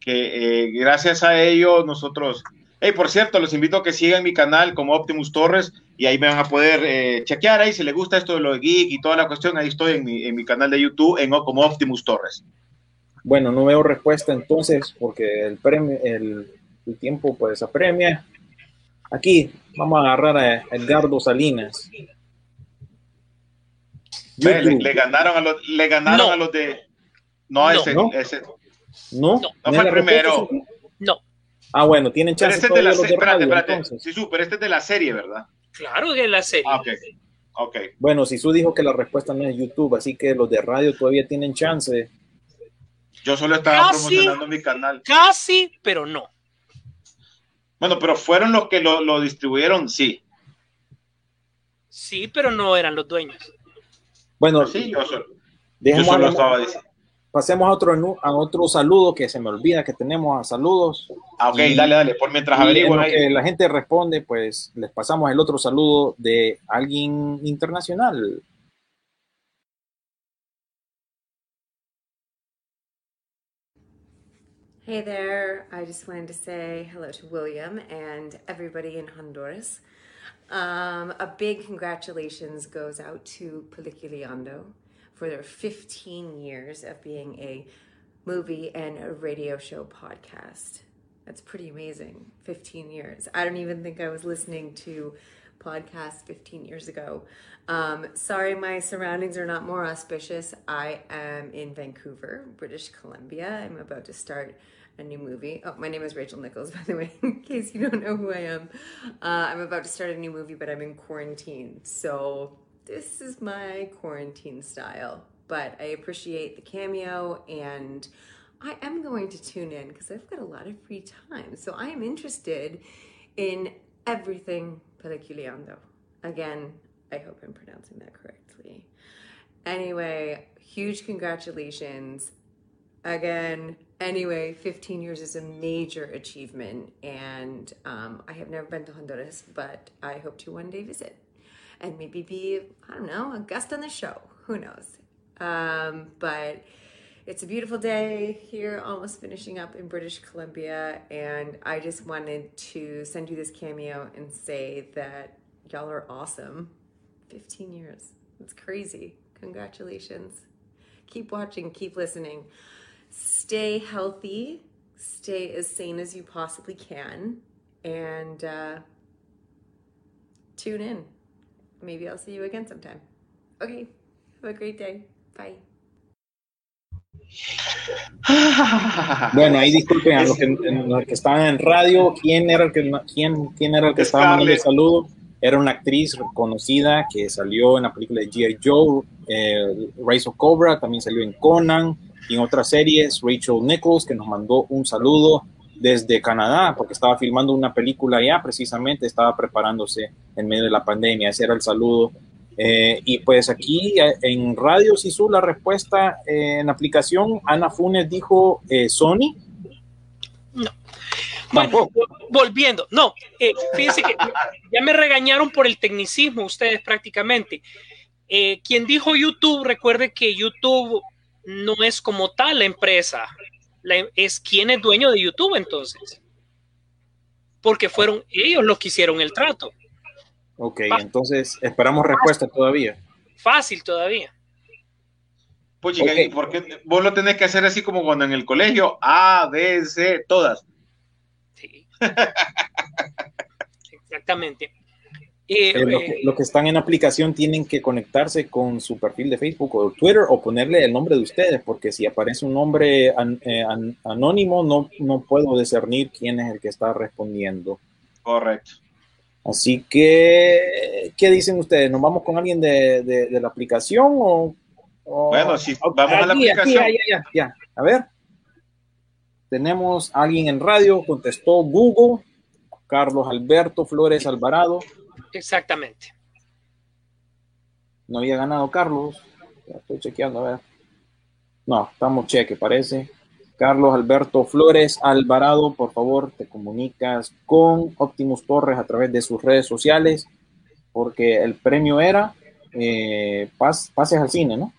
que 0.00 0.64
eh, 0.66 0.70
gracias 0.72 1.22
a 1.22 1.40
ello 1.42 1.84
nosotros... 1.84 2.42
Hey, 2.80 2.92
por 2.94 3.08
cierto, 3.08 3.38
los 3.40 3.54
invito 3.54 3.78
a 3.78 3.82
que 3.82 3.92
sigan 3.92 4.22
mi 4.22 4.34
canal 4.34 4.74
como 4.74 4.94
Optimus 4.94 5.32
Torres 5.32 5.72
y 5.96 6.04
ahí 6.06 6.18
me 6.18 6.26
van 6.28 6.38
a 6.38 6.44
poder 6.44 6.80
eh, 6.84 7.24
chequear 7.24 7.60
ahí 7.62 7.72
si 7.72 7.82
les 7.82 7.94
gusta 7.94 8.18
esto 8.18 8.34
de 8.34 8.40
lo 8.40 8.52
de 8.52 8.58
geek 8.60 8.90
y 8.90 9.00
toda 9.00 9.16
la 9.16 9.26
cuestión. 9.26 9.56
Ahí 9.56 9.68
estoy 9.68 9.92
en 9.94 10.04
mi, 10.04 10.24
en 10.24 10.34
mi 10.34 10.44
canal 10.44 10.70
de 10.70 10.80
YouTube 10.80 11.18
en, 11.18 11.30
como 11.30 11.62
Optimus 11.62 12.04
Torres. 12.04 12.44
Bueno, 13.24 13.50
no 13.50 13.64
veo 13.64 13.82
respuesta 13.82 14.32
entonces, 14.32 14.94
porque 14.98 15.46
el 15.46 15.56
premio, 15.56 15.98
el, 16.04 16.46
el 16.86 16.98
tiempo 16.98 17.36
pues 17.36 17.62
apremia. 17.62 18.24
Aquí 19.10 19.50
vamos 19.76 19.98
a 19.98 20.02
agarrar 20.12 20.36
a 20.36 20.54
Edgardo 20.70 21.18
Salinas. 21.18 21.90
Le, 24.36 24.62
le 24.62 24.92
ganaron 24.92 25.36
a 25.36 25.40
los, 25.40 25.68
le 25.68 25.88
ganaron 25.88 26.26
No. 26.26 26.32
a 26.32 26.36
los 26.36 26.52
de... 26.52 26.80
No, 27.48 27.72
No. 27.72 27.80
ese, 27.80 27.94
¿No? 27.94 28.10
ese. 28.12 28.40
¿No? 29.12 29.34
No. 29.34 29.40
No 29.40 29.50
¿No 29.64 29.72
fue 29.74 29.84
el 29.84 29.90
primero. 29.90 30.48
No, 30.98 31.18
Ah, 31.72 31.84
bueno, 31.86 32.12
tienen 32.12 32.36
Pero 32.36 32.50
chance 32.52 32.66
este 32.66 32.68
es 32.68 32.74
de 32.74 32.82
la 32.82 32.94
serie. 32.94 33.14
Espérate, 33.14 33.32
radio, 33.32 33.44
espérate. 33.46 33.72
entonces. 33.72 34.02
Sí, 34.02 34.12
su, 34.12 34.30
pero 34.30 34.42
este 34.42 34.54
es 34.56 34.60
de 34.60 34.68
la 34.68 34.80
serie, 34.80 35.12
¿verdad? 35.12 35.46
claro 35.72 36.14
que 36.14 36.24
es 36.24 36.30
la 36.30 36.42
serie. 36.42 36.64
Ah, 36.68 36.76
ok. 36.80 36.88
Ok. 37.56 37.76
Bueno, 37.98 38.24
Sisu 38.26 38.52
dijo 38.52 38.72
que 38.74 38.82
la 38.84 38.92
respuesta 38.92 39.34
no 39.34 39.44
es 39.48 39.56
YouTube, 39.56 39.96
así 39.96 40.14
que 40.16 40.34
los 40.34 40.48
de 40.50 40.60
radio 40.60 40.94
todavía 40.96 41.26
tienen 41.26 41.52
chance. 41.54 42.10
Yo 43.24 43.36
solo 43.36 43.56
estaba 43.56 43.88
Casi. 43.90 44.06
promocionando 44.08 44.46
mi 44.46 44.62
canal. 44.62 45.02
Casi, 45.02 45.72
pero 45.82 46.04
no. 46.06 46.28
Bueno, 47.80 47.98
pero 47.98 48.14
fueron 48.16 48.52
los 48.52 48.68
que 48.68 48.80
lo, 48.80 49.00
lo 49.02 49.20
distribuyeron, 49.20 49.88
sí. 49.88 50.22
Sí, 51.88 52.28
pero 52.28 52.50
no 52.50 52.76
eran 52.76 52.94
los 52.94 53.08
dueños. 53.08 53.38
Bueno, 54.38 54.66
Sí, 54.66 54.90
yo 54.90 55.04
solo, 55.04 55.24
yo 55.80 56.04
solo 56.04 56.28
estaba 56.28 56.58
diciendo. 56.58 56.88
pasemos 57.30 57.66
a 57.68 57.72
otro, 57.72 58.16
a 58.22 58.32
otro 58.32 58.68
saludo 58.68 59.14
que 59.14 59.28
se 59.28 59.40
me 59.40 59.48
olvida 59.48 59.84
que 59.84 59.92
tenemos 59.94 60.38
a 60.40 60.44
saludos. 60.44 61.08
Ah, 61.38 61.50
ok, 61.50 61.58
Y- 61.70 61.74
dale, 61.74 61.94
dale, 61.94 62.14
por 62.16 62.30
mientras 62.30 62.58
que 62.60 63.30
la 63.30 63.42
gente 63.42 63.68
responde, 63.68 64.20
pues 64.22 64.70
les 64.74 64.90
pasamos 64.90 65.30
el 65.30 65.40
otro 65.40 65.56
saludo 65.56 66.14
de 66.18 66.58
alguien 66.68 67.40
internacional. 67.44 68.42
Hey 74.86 75.00
there, 75.00 75.66
I 75.72 75.86
just 75.86 76.06
wanted 76.06 76.28
to 76.28 76.34
say 76.34 76.90
hello 76.92 77.10
to 77.10 77.24
William 77.28 77.80
and 77.88 78.38
everybody 78.46 78.98
in 78.98 79.06
Honduras. 79.06 79.80
Um, 80.50 81.14
a 81.18 81.32
big 81.38 81.64
congratulations 81.64 82.66
goes 82.66 83.00
out 83.00 83.24
to 83.24 83.64
Peliculando 83.70 84.64
for 85.14 85.30
their 85.30 85.42
15 85.42 86.38
years 86.38 86.84
of 86.84 87.00
being 87.00 87.38
a 87.38 87.66
movie 88.26 88.74
and 88.74 88.98
a 89.02 89.14
radio 89.14 89.56
show 89.56 89.84
podcast. 89.84 90.80
That's 91.24 91.40
pretty 91.40 91.70
amazing. 91.70 92.26
15 92.42 92.90
years. 92.90 93.26
I 93.32 93.46
don't 93.46 93.56
even 93.56 93.82
think 93.82 94.02
I 94.02 94.10
was 94.10 94.22
listening 94.22 94.74
to 94.74 95.14
podcasts 95.64 96.24
15 96.26 96.64
years 96.64 96.88
ago. 96.88 97.22
Um, 97.68 98.08
sorry, 98.14 98.54
my 98.54 98.78
surroundings 98.78 99.38
are 99.38 99.46
not 99.46 99.64
more 99.64 99.86
auspicious. 99.86 100.54
I 100.68 101.00
am 101.10 101.50
in 101.52 101.74
Vancouver, 101.74 102.44
British 102.56 102.90
Columbia. 102.90 103.60
I'm 103.64 103.78
about 103.78 104.04
to 104.06 104.12
start 104.12 104.54
a 104.98 105.02
new 105.02 105.18
movie. 105.18 105.62
Oh, 105.64 105.74
my 105.78 105.88
name 105.88 106.02
is 106.02 106.14
Rachel 106.14 106.38
Nichols, 106.40 106.70
by 106.72 106.80
the 106.86 106.94
way, 106.94 107.12
in 107.22 107.40
case 107.40 107.74
you 107.74 107.88
don't 107.88 108.02
know 108.02 108.16
who 108.16 108.32
I 108.32 108.40
am. 108.40 108.68
Uh, 109.22 109.48
I'm 109.50 109.60
about 109.60 109.84
to 109.84 109.90
start 109.90 110.10
a 110.10 110.18
new 110.18 110.30
movie, 110.30 110.54
but 110.54 110.68
I'm 110.68 110.82
in 110.82 110.94
quarantine. 110.94 111.80
So 111.82 112.58
this 112.84 113.20
is 113.20 113.40
my 113.40 113.88
quarantine 114.00 114.62
style. 114.62 115.24
But 115.48 115.76
I 115.80 115.84
appreciate 115.84 116.56
the 116.56 116.62
cameo 116.62 117.44
and 117.48 118.06
I 118.60 118.76
am 118.82 119.02
going 119.02 119.28
to 119.28 119.42
tune 119.42 119.72
in 119.72 119.88
because 119.88 120.10
I've 120.10 120.28
got 120.30 120.38
a 120.38 120.44
lot 120.44 120.66
of 120.66 120.80
free 120.86 121.04
time. 121.30 121.56
So 121.56 121.72
I 121.72 121.88
am 121.88 122.02
interested 122.02 122.80
in 123.36 123.72
everything 124.06 124.80
Peliculeando. 125.04 125.76
Again, 126.22 126.72
I 127.12 127.18
hope 127.18 127.38
I'm 127.42 127.52
pronouncing 127.52 127.98
that 127.98 128.14
correctly. 128.14 128.86
Anyway, 129.66 130.46
huge 130.58 131.04
congratulations. 131.04 132.30
Again, 133.04 133.76
anyway, 134.00 134.54
15 134.54 135.02
years 135.02 135.20
is 135.20 135.36
a 135.36 135.42
major 135.42 136.04
achievement, 136.04 136.92
and 137.02 137.72
um, 137.84 138.22
I 138.26 138.32
have 138.32 138.48
never 138.48 138.66
been 138.66 138.84
to 138.86 138.92
Honduras, 138.92 139.44
but 139.54 139.90
I 140.02 140.18
hope 140.18 140.38
to 140.38 140.52
one 140.52 140.70
day 140.70 140.82
visit 140.82 141.18
and 141.80 141.98
maybe 141.98 142.22
be, 142.22 142.60
I 142.88 142.94
don't 142.94 143.06
know, 143.06 143.32
a 143.34 143.40
guest 143.40 143.72
on 143.72 143.80
the 143.80 143.90
show. 143.90 144.22
Who 144.46 144.58
knows? 144.58 144.96
Um, 145.38 146.08
but 146.18 146.64
it's 147.26 147.42
a 147.42 147.46
beautiful 147.46 147.78
day 147.78 148.38
here, 148.48 148.82
almost 148.84 149.20
finishing 149.20 149.58
up 149.58 149.74
in 149.76 149.88
British 149.88 150.18
Columbia, 150.18 151.00
and 151.10 151.56
I 151.62 151.80
just 151.80 152.04
wanted 152.06 152.54
to 152.56 153.04
send 153.06 153.30
you 153.30 153.36
this 153.36 153.50
cameo 153.50 154.10
and 154.14 154.30
say 154.30 154.88
that 154.94 155.38
y'all 155.70 155.88
are 155.88 156.04
awesome. 156.08 156.70
15 157.30 157.72
years. 157.72 158.12
It's 158.40 158.52
crazy. 158.52 159.14
Congratulations. 159.40 160.42
Keep 161.06 161.32
watching, 161.32 161.70
keep 161.70 161.96
listening. 161.96 162.44
Stay 163.10 163.78
healthy, 163.78 164.62
stay 164.96 165.54
as 165.54 165.66
sane 165.66 165.98
as 165.98 166.14
you 166.14 166.22
possibly 166.22 166.74
can, 166.74 167.38
and 167.84 168.44
uh, 168.44 168.78
tune 170.56 170.80
in. 170.82 171.04
Maybe 171.80 172.06
I'll 172.08 172.18
see 172.18 172.32
you 172.32 172.44
again 172.44 172.66
sometime. 172.66 173.00
Okay, 173.62 173.86
have 174.42 174.50
a 174.50 174.52
great 174.52 174.76
day. 174.76 175.04
Bye. 175.36 175.54
Bueno, 179.32 179.58
ahí 179.58 179.72
disculpen 179.72 180.18
a 180.18 180.22
los 180.22 180.36
que, 180.36 180.46
los 180.46 181.04
que 181.04 181.14
estaban 181.14 181.46
en 181.46 181.58
radio, 181.58 182.14
¿quién 182.20 182.48
era 182.50 182.64
el 182.64 182.72
que, 182.72 182.90
quién, 183.12 183.46
quién 183.56 183.74
era 183.74 183.88
el 183.88 183.94
que 183.94 184.02
estaba 184.02 184.28
mandando 184.28 184.52
el 184.52 184.58
saludo? 184.58 185.08
Era 185.40 185.58
una 185.58 185.72
actriz 185.72 186.16
reconocida 186.16 187.06
que 187.12 187.28
salió 187.28 187.76
en 187.76 187.82
la 187.82 187.92
película 187.92 188.22
de 188.22 188.30
G.I. 188.30 188.58
Joe, 188.64 189.02
eh, 189.28 189.88
Rise 190.06 190.28
of 190.28 190.36
Cobra, 190.36 190.80
también 190.80 191.02
salió 191.02 191.22
en 191.22 191.32
Conan 191.34 191.96
y 192.28 192.34
en 192.34 192.40
otras 192.40 192.70
series, 192.70 193.20
Rachel 193.22 193.60
Nichols, 193.62 194.06
que 194.06 194.14
nos 194.14 194.26
mandó 194.26 194.64
un 194.70 194.86
saludo 194.86 195.42
desde 195.76 196.22
Canadá, 196.22 196.74
porque 196.76 196.94
estaba 196.94 197.18
filmando 197.18 197.52
una 197.52 197.74
película 197.74 198.18
allá, 198.18 198.40
precisamente 198.42 199.06
estaba 199.06 199.36
preparándose 199.36 200.12
en 200.34 200.48
medio 200.48 200.64
de 200.64 200.70
la 200.70 200.84
pandemia, 200.84 201.28
ese 201.28 201.44
era 201.44 201.54
el 201.54 201.60
saludo. 201.60 202.12
Eh, 202.56 203.00
y 203.04 203.18
pues 203.18 203.50
aquí 203.50 203.98
eh, 203.98 204.14
en 204.22 204.56
Radio 204.56 204.96
Sisu 204.96 205.28
la 205.28 205.40
respuesta 205.40 206.18
eh, 206.26 206.60
en 206.60 206.70
aplicación, 206.70 207.40
Ana 207.44 207.70
Funes 207.70 208.08
dijo 208.08 208.62
eh, 208.68 208.88
Sony. 208.88 209.34
No. 210.52 210.70
Bueno, 211.52 211.88
volviendo, 212.30 212.88
no, 212.90 213.14
fíjense 213.76 214.02
que 214.02 214.16
ya 214.72 214.80
me 214.82 214.92
regañaron 214.92 215.50
por 215.50 215.68
el 215.68 215.78
tecnicismo 215.78 216.44
ustedes 216.44 216.80
prácticamente. 216.82 217.62
Quien 218.64 218.86
dijo 218.86 219.14
YouTube, 219.14 219.62
recuerde 219.62 220.12
que 220.12 220.34
YouTube 220.34 221.00
no 221.44 221.74
es 221.84 222.00
como 222.00 222.32
tal 222.32 222.58
la 222.58 222.64
empresa, 222.64 223.28
la, 223.82 224.04
es 224.16 224.40
quien 224.40 224.70
es 224.70 224.82
dueño 224.82 225.12
de 225.12 225.20
YouTube 225.20 225.54
entonces. 225.54 226.20
Porque 227.60 227.88
fueron 227.88 228.24
ellos 228.30 228.64
los 228.64 228.76
que 228.78 228.88
hicieron 228.88 229.20
el 229.20 229.32
trato. 229.32 229.70
Ok, 230.56 230.80
entonces 231.00 231.58
esperamos 231.60 232.06
respuesta 232.06 232.46
todavía. 232.46 232.96
Fácil 233.36 233.82
todavía. 233.82 234.32
Pues 235.80 235.96
chica, 235.96 236.14
¿y 236.18 236.28
por 236.30 236.48
qué 236.48 236.80
vos 236.84 237.04
lo 237.04 237.12
tenés 237.12 237.36
que 237.36 237.44
hacer 237.44 237.64
así 237.64 237.82
como 237.82 238.02
cuando 238.02 238.24
en 238.24 238.32
el 238.32 238.44
colegio? 238.44 238.96
A, 239.02 239.48
B, 239.52 239.84
C, 239.84 240.24
todas. 240.26 240.64
Sí. 241.54 241.86
Exactamente. 243.92 244.72
Eh, 245.46 245.72
Eh, 245.76 246.20
lo, 246.22 246.34
que, 246.34 246.42
están 246.42 246.66
en 246.66 246.78
aplicación 246.78 247.34
tienen 247.34 247.66
que 247.66 247.82
conectarse 247.82 248.46
con 248.46 248.80
su 248.80 248.98
perfil 248.98 249.28
de 249.28 249.36
Facebook 249.36 249.74
o 249.74 249.90
Twitter 249.90 250.22
o 250.26 250.40
ponerle 250.40 250.84
el 250.84 250.92
nombre 250.92 251.16
de 251.16 251.22
ustedes, 251.22 251.62
porque 251.62 251.92
si 251.92 252.06
aparece 252.06 252.46
un 252.46 252.54
nombre 252.54 253.10
an, 253.14 253.38
eh, 253.44 253.62
an, 253.62 253.94
anónimo, 254.04 254.64
no, 254.64 254.88
no 255.00 255.20
puedo 255.20 255.58
discernir 255.58 256.10
quién 256.10 256.40
es 256.40 256.50
el 256.50 256.60
que 256.60 256.68
está 256.68 256.94
respondiendo. 256.94 257.78
Correcto. 258.22 258.72
Así 259.44 259.84
que, 259.88 261.12
¿qué 261.16 261.30
dicen 261.30 261.58
ustedes? 261.58 261.90
¿Nos 261.90 262.00
vamos 262.00 262.22
con 262.22 262.38
alguien 262.38 262.60
de, 262.60 263.02
de, 263.02 263.26
de 263.26 263.40
la 263.40 263.48
aplicación 263.48 264.06
o, 264.18 264.54
o, 265.04 265.28
Bueno, 265.28 265.58
si 265.58 265.74
vamos 265.74 265.98
a 265.98 266.26
la 266.26 266.32
aplicación. 266.32 266.82
aquí, 266.82 266.96
ya, 267.08 267.18
ya, 267.18 267.24
ya. 267.34 267.54
A 267.76 267.82
ver. 267.82 268.04
Tenemos 269.50 270.10
a 270.16 270.22
alguien 270.22 270.48
en 270.48 270.58
radio, 270.58 271.04
contestó 271.04 271.62
Google, 271.62 272.24
Carlos 272.86 273.26
Alberto 273.28 273.84
Flores 273.84 274.26
Alvarado. 274.26 274.80
Exactamente. 275.32 276.14
No 278.08 278.18
había 278.18 278.36
ganado 278.36 278.70
Carlos. 278.70 279.22
Ya 279.68 279.76
estoy 279.76 280.00
chequeando, 280.00 280.44
a 280.44 280.50
ver. 280.52 280.60
No, 281.66 281.88
estamos 281.92 282.26
cheque, 282.26 282.56
parece. 282.56 283.10
Carlos 283.56 283.94
Alberto 283.94 284.44
Flores 284.44 284.98
Alvarado, 285.02 285.74
por 285.74 285.92
favor, 285.92 286.32
te 286.36 286.48
comunicas 286.48 287.34
con 287.46 287.94
Optimus 287.96 288.46
Torres 288.46 288.78
a 288.78 288.86
través 288.86 289.12
de 289.12 289.22
sus 289.22 289.42
redes 289.42 289.66
sociales, 289.66 290.26
porque 290.92 291.42
el 291.42 291.54
premio 291.54 292.00
era 292.00 292.34
eh, 292.72 293.48
pas, 293.56 293.90
pases 293.94 294.18
al 294.18 294.30
cine, 294.30 294.56
¿no? 294.56 294.72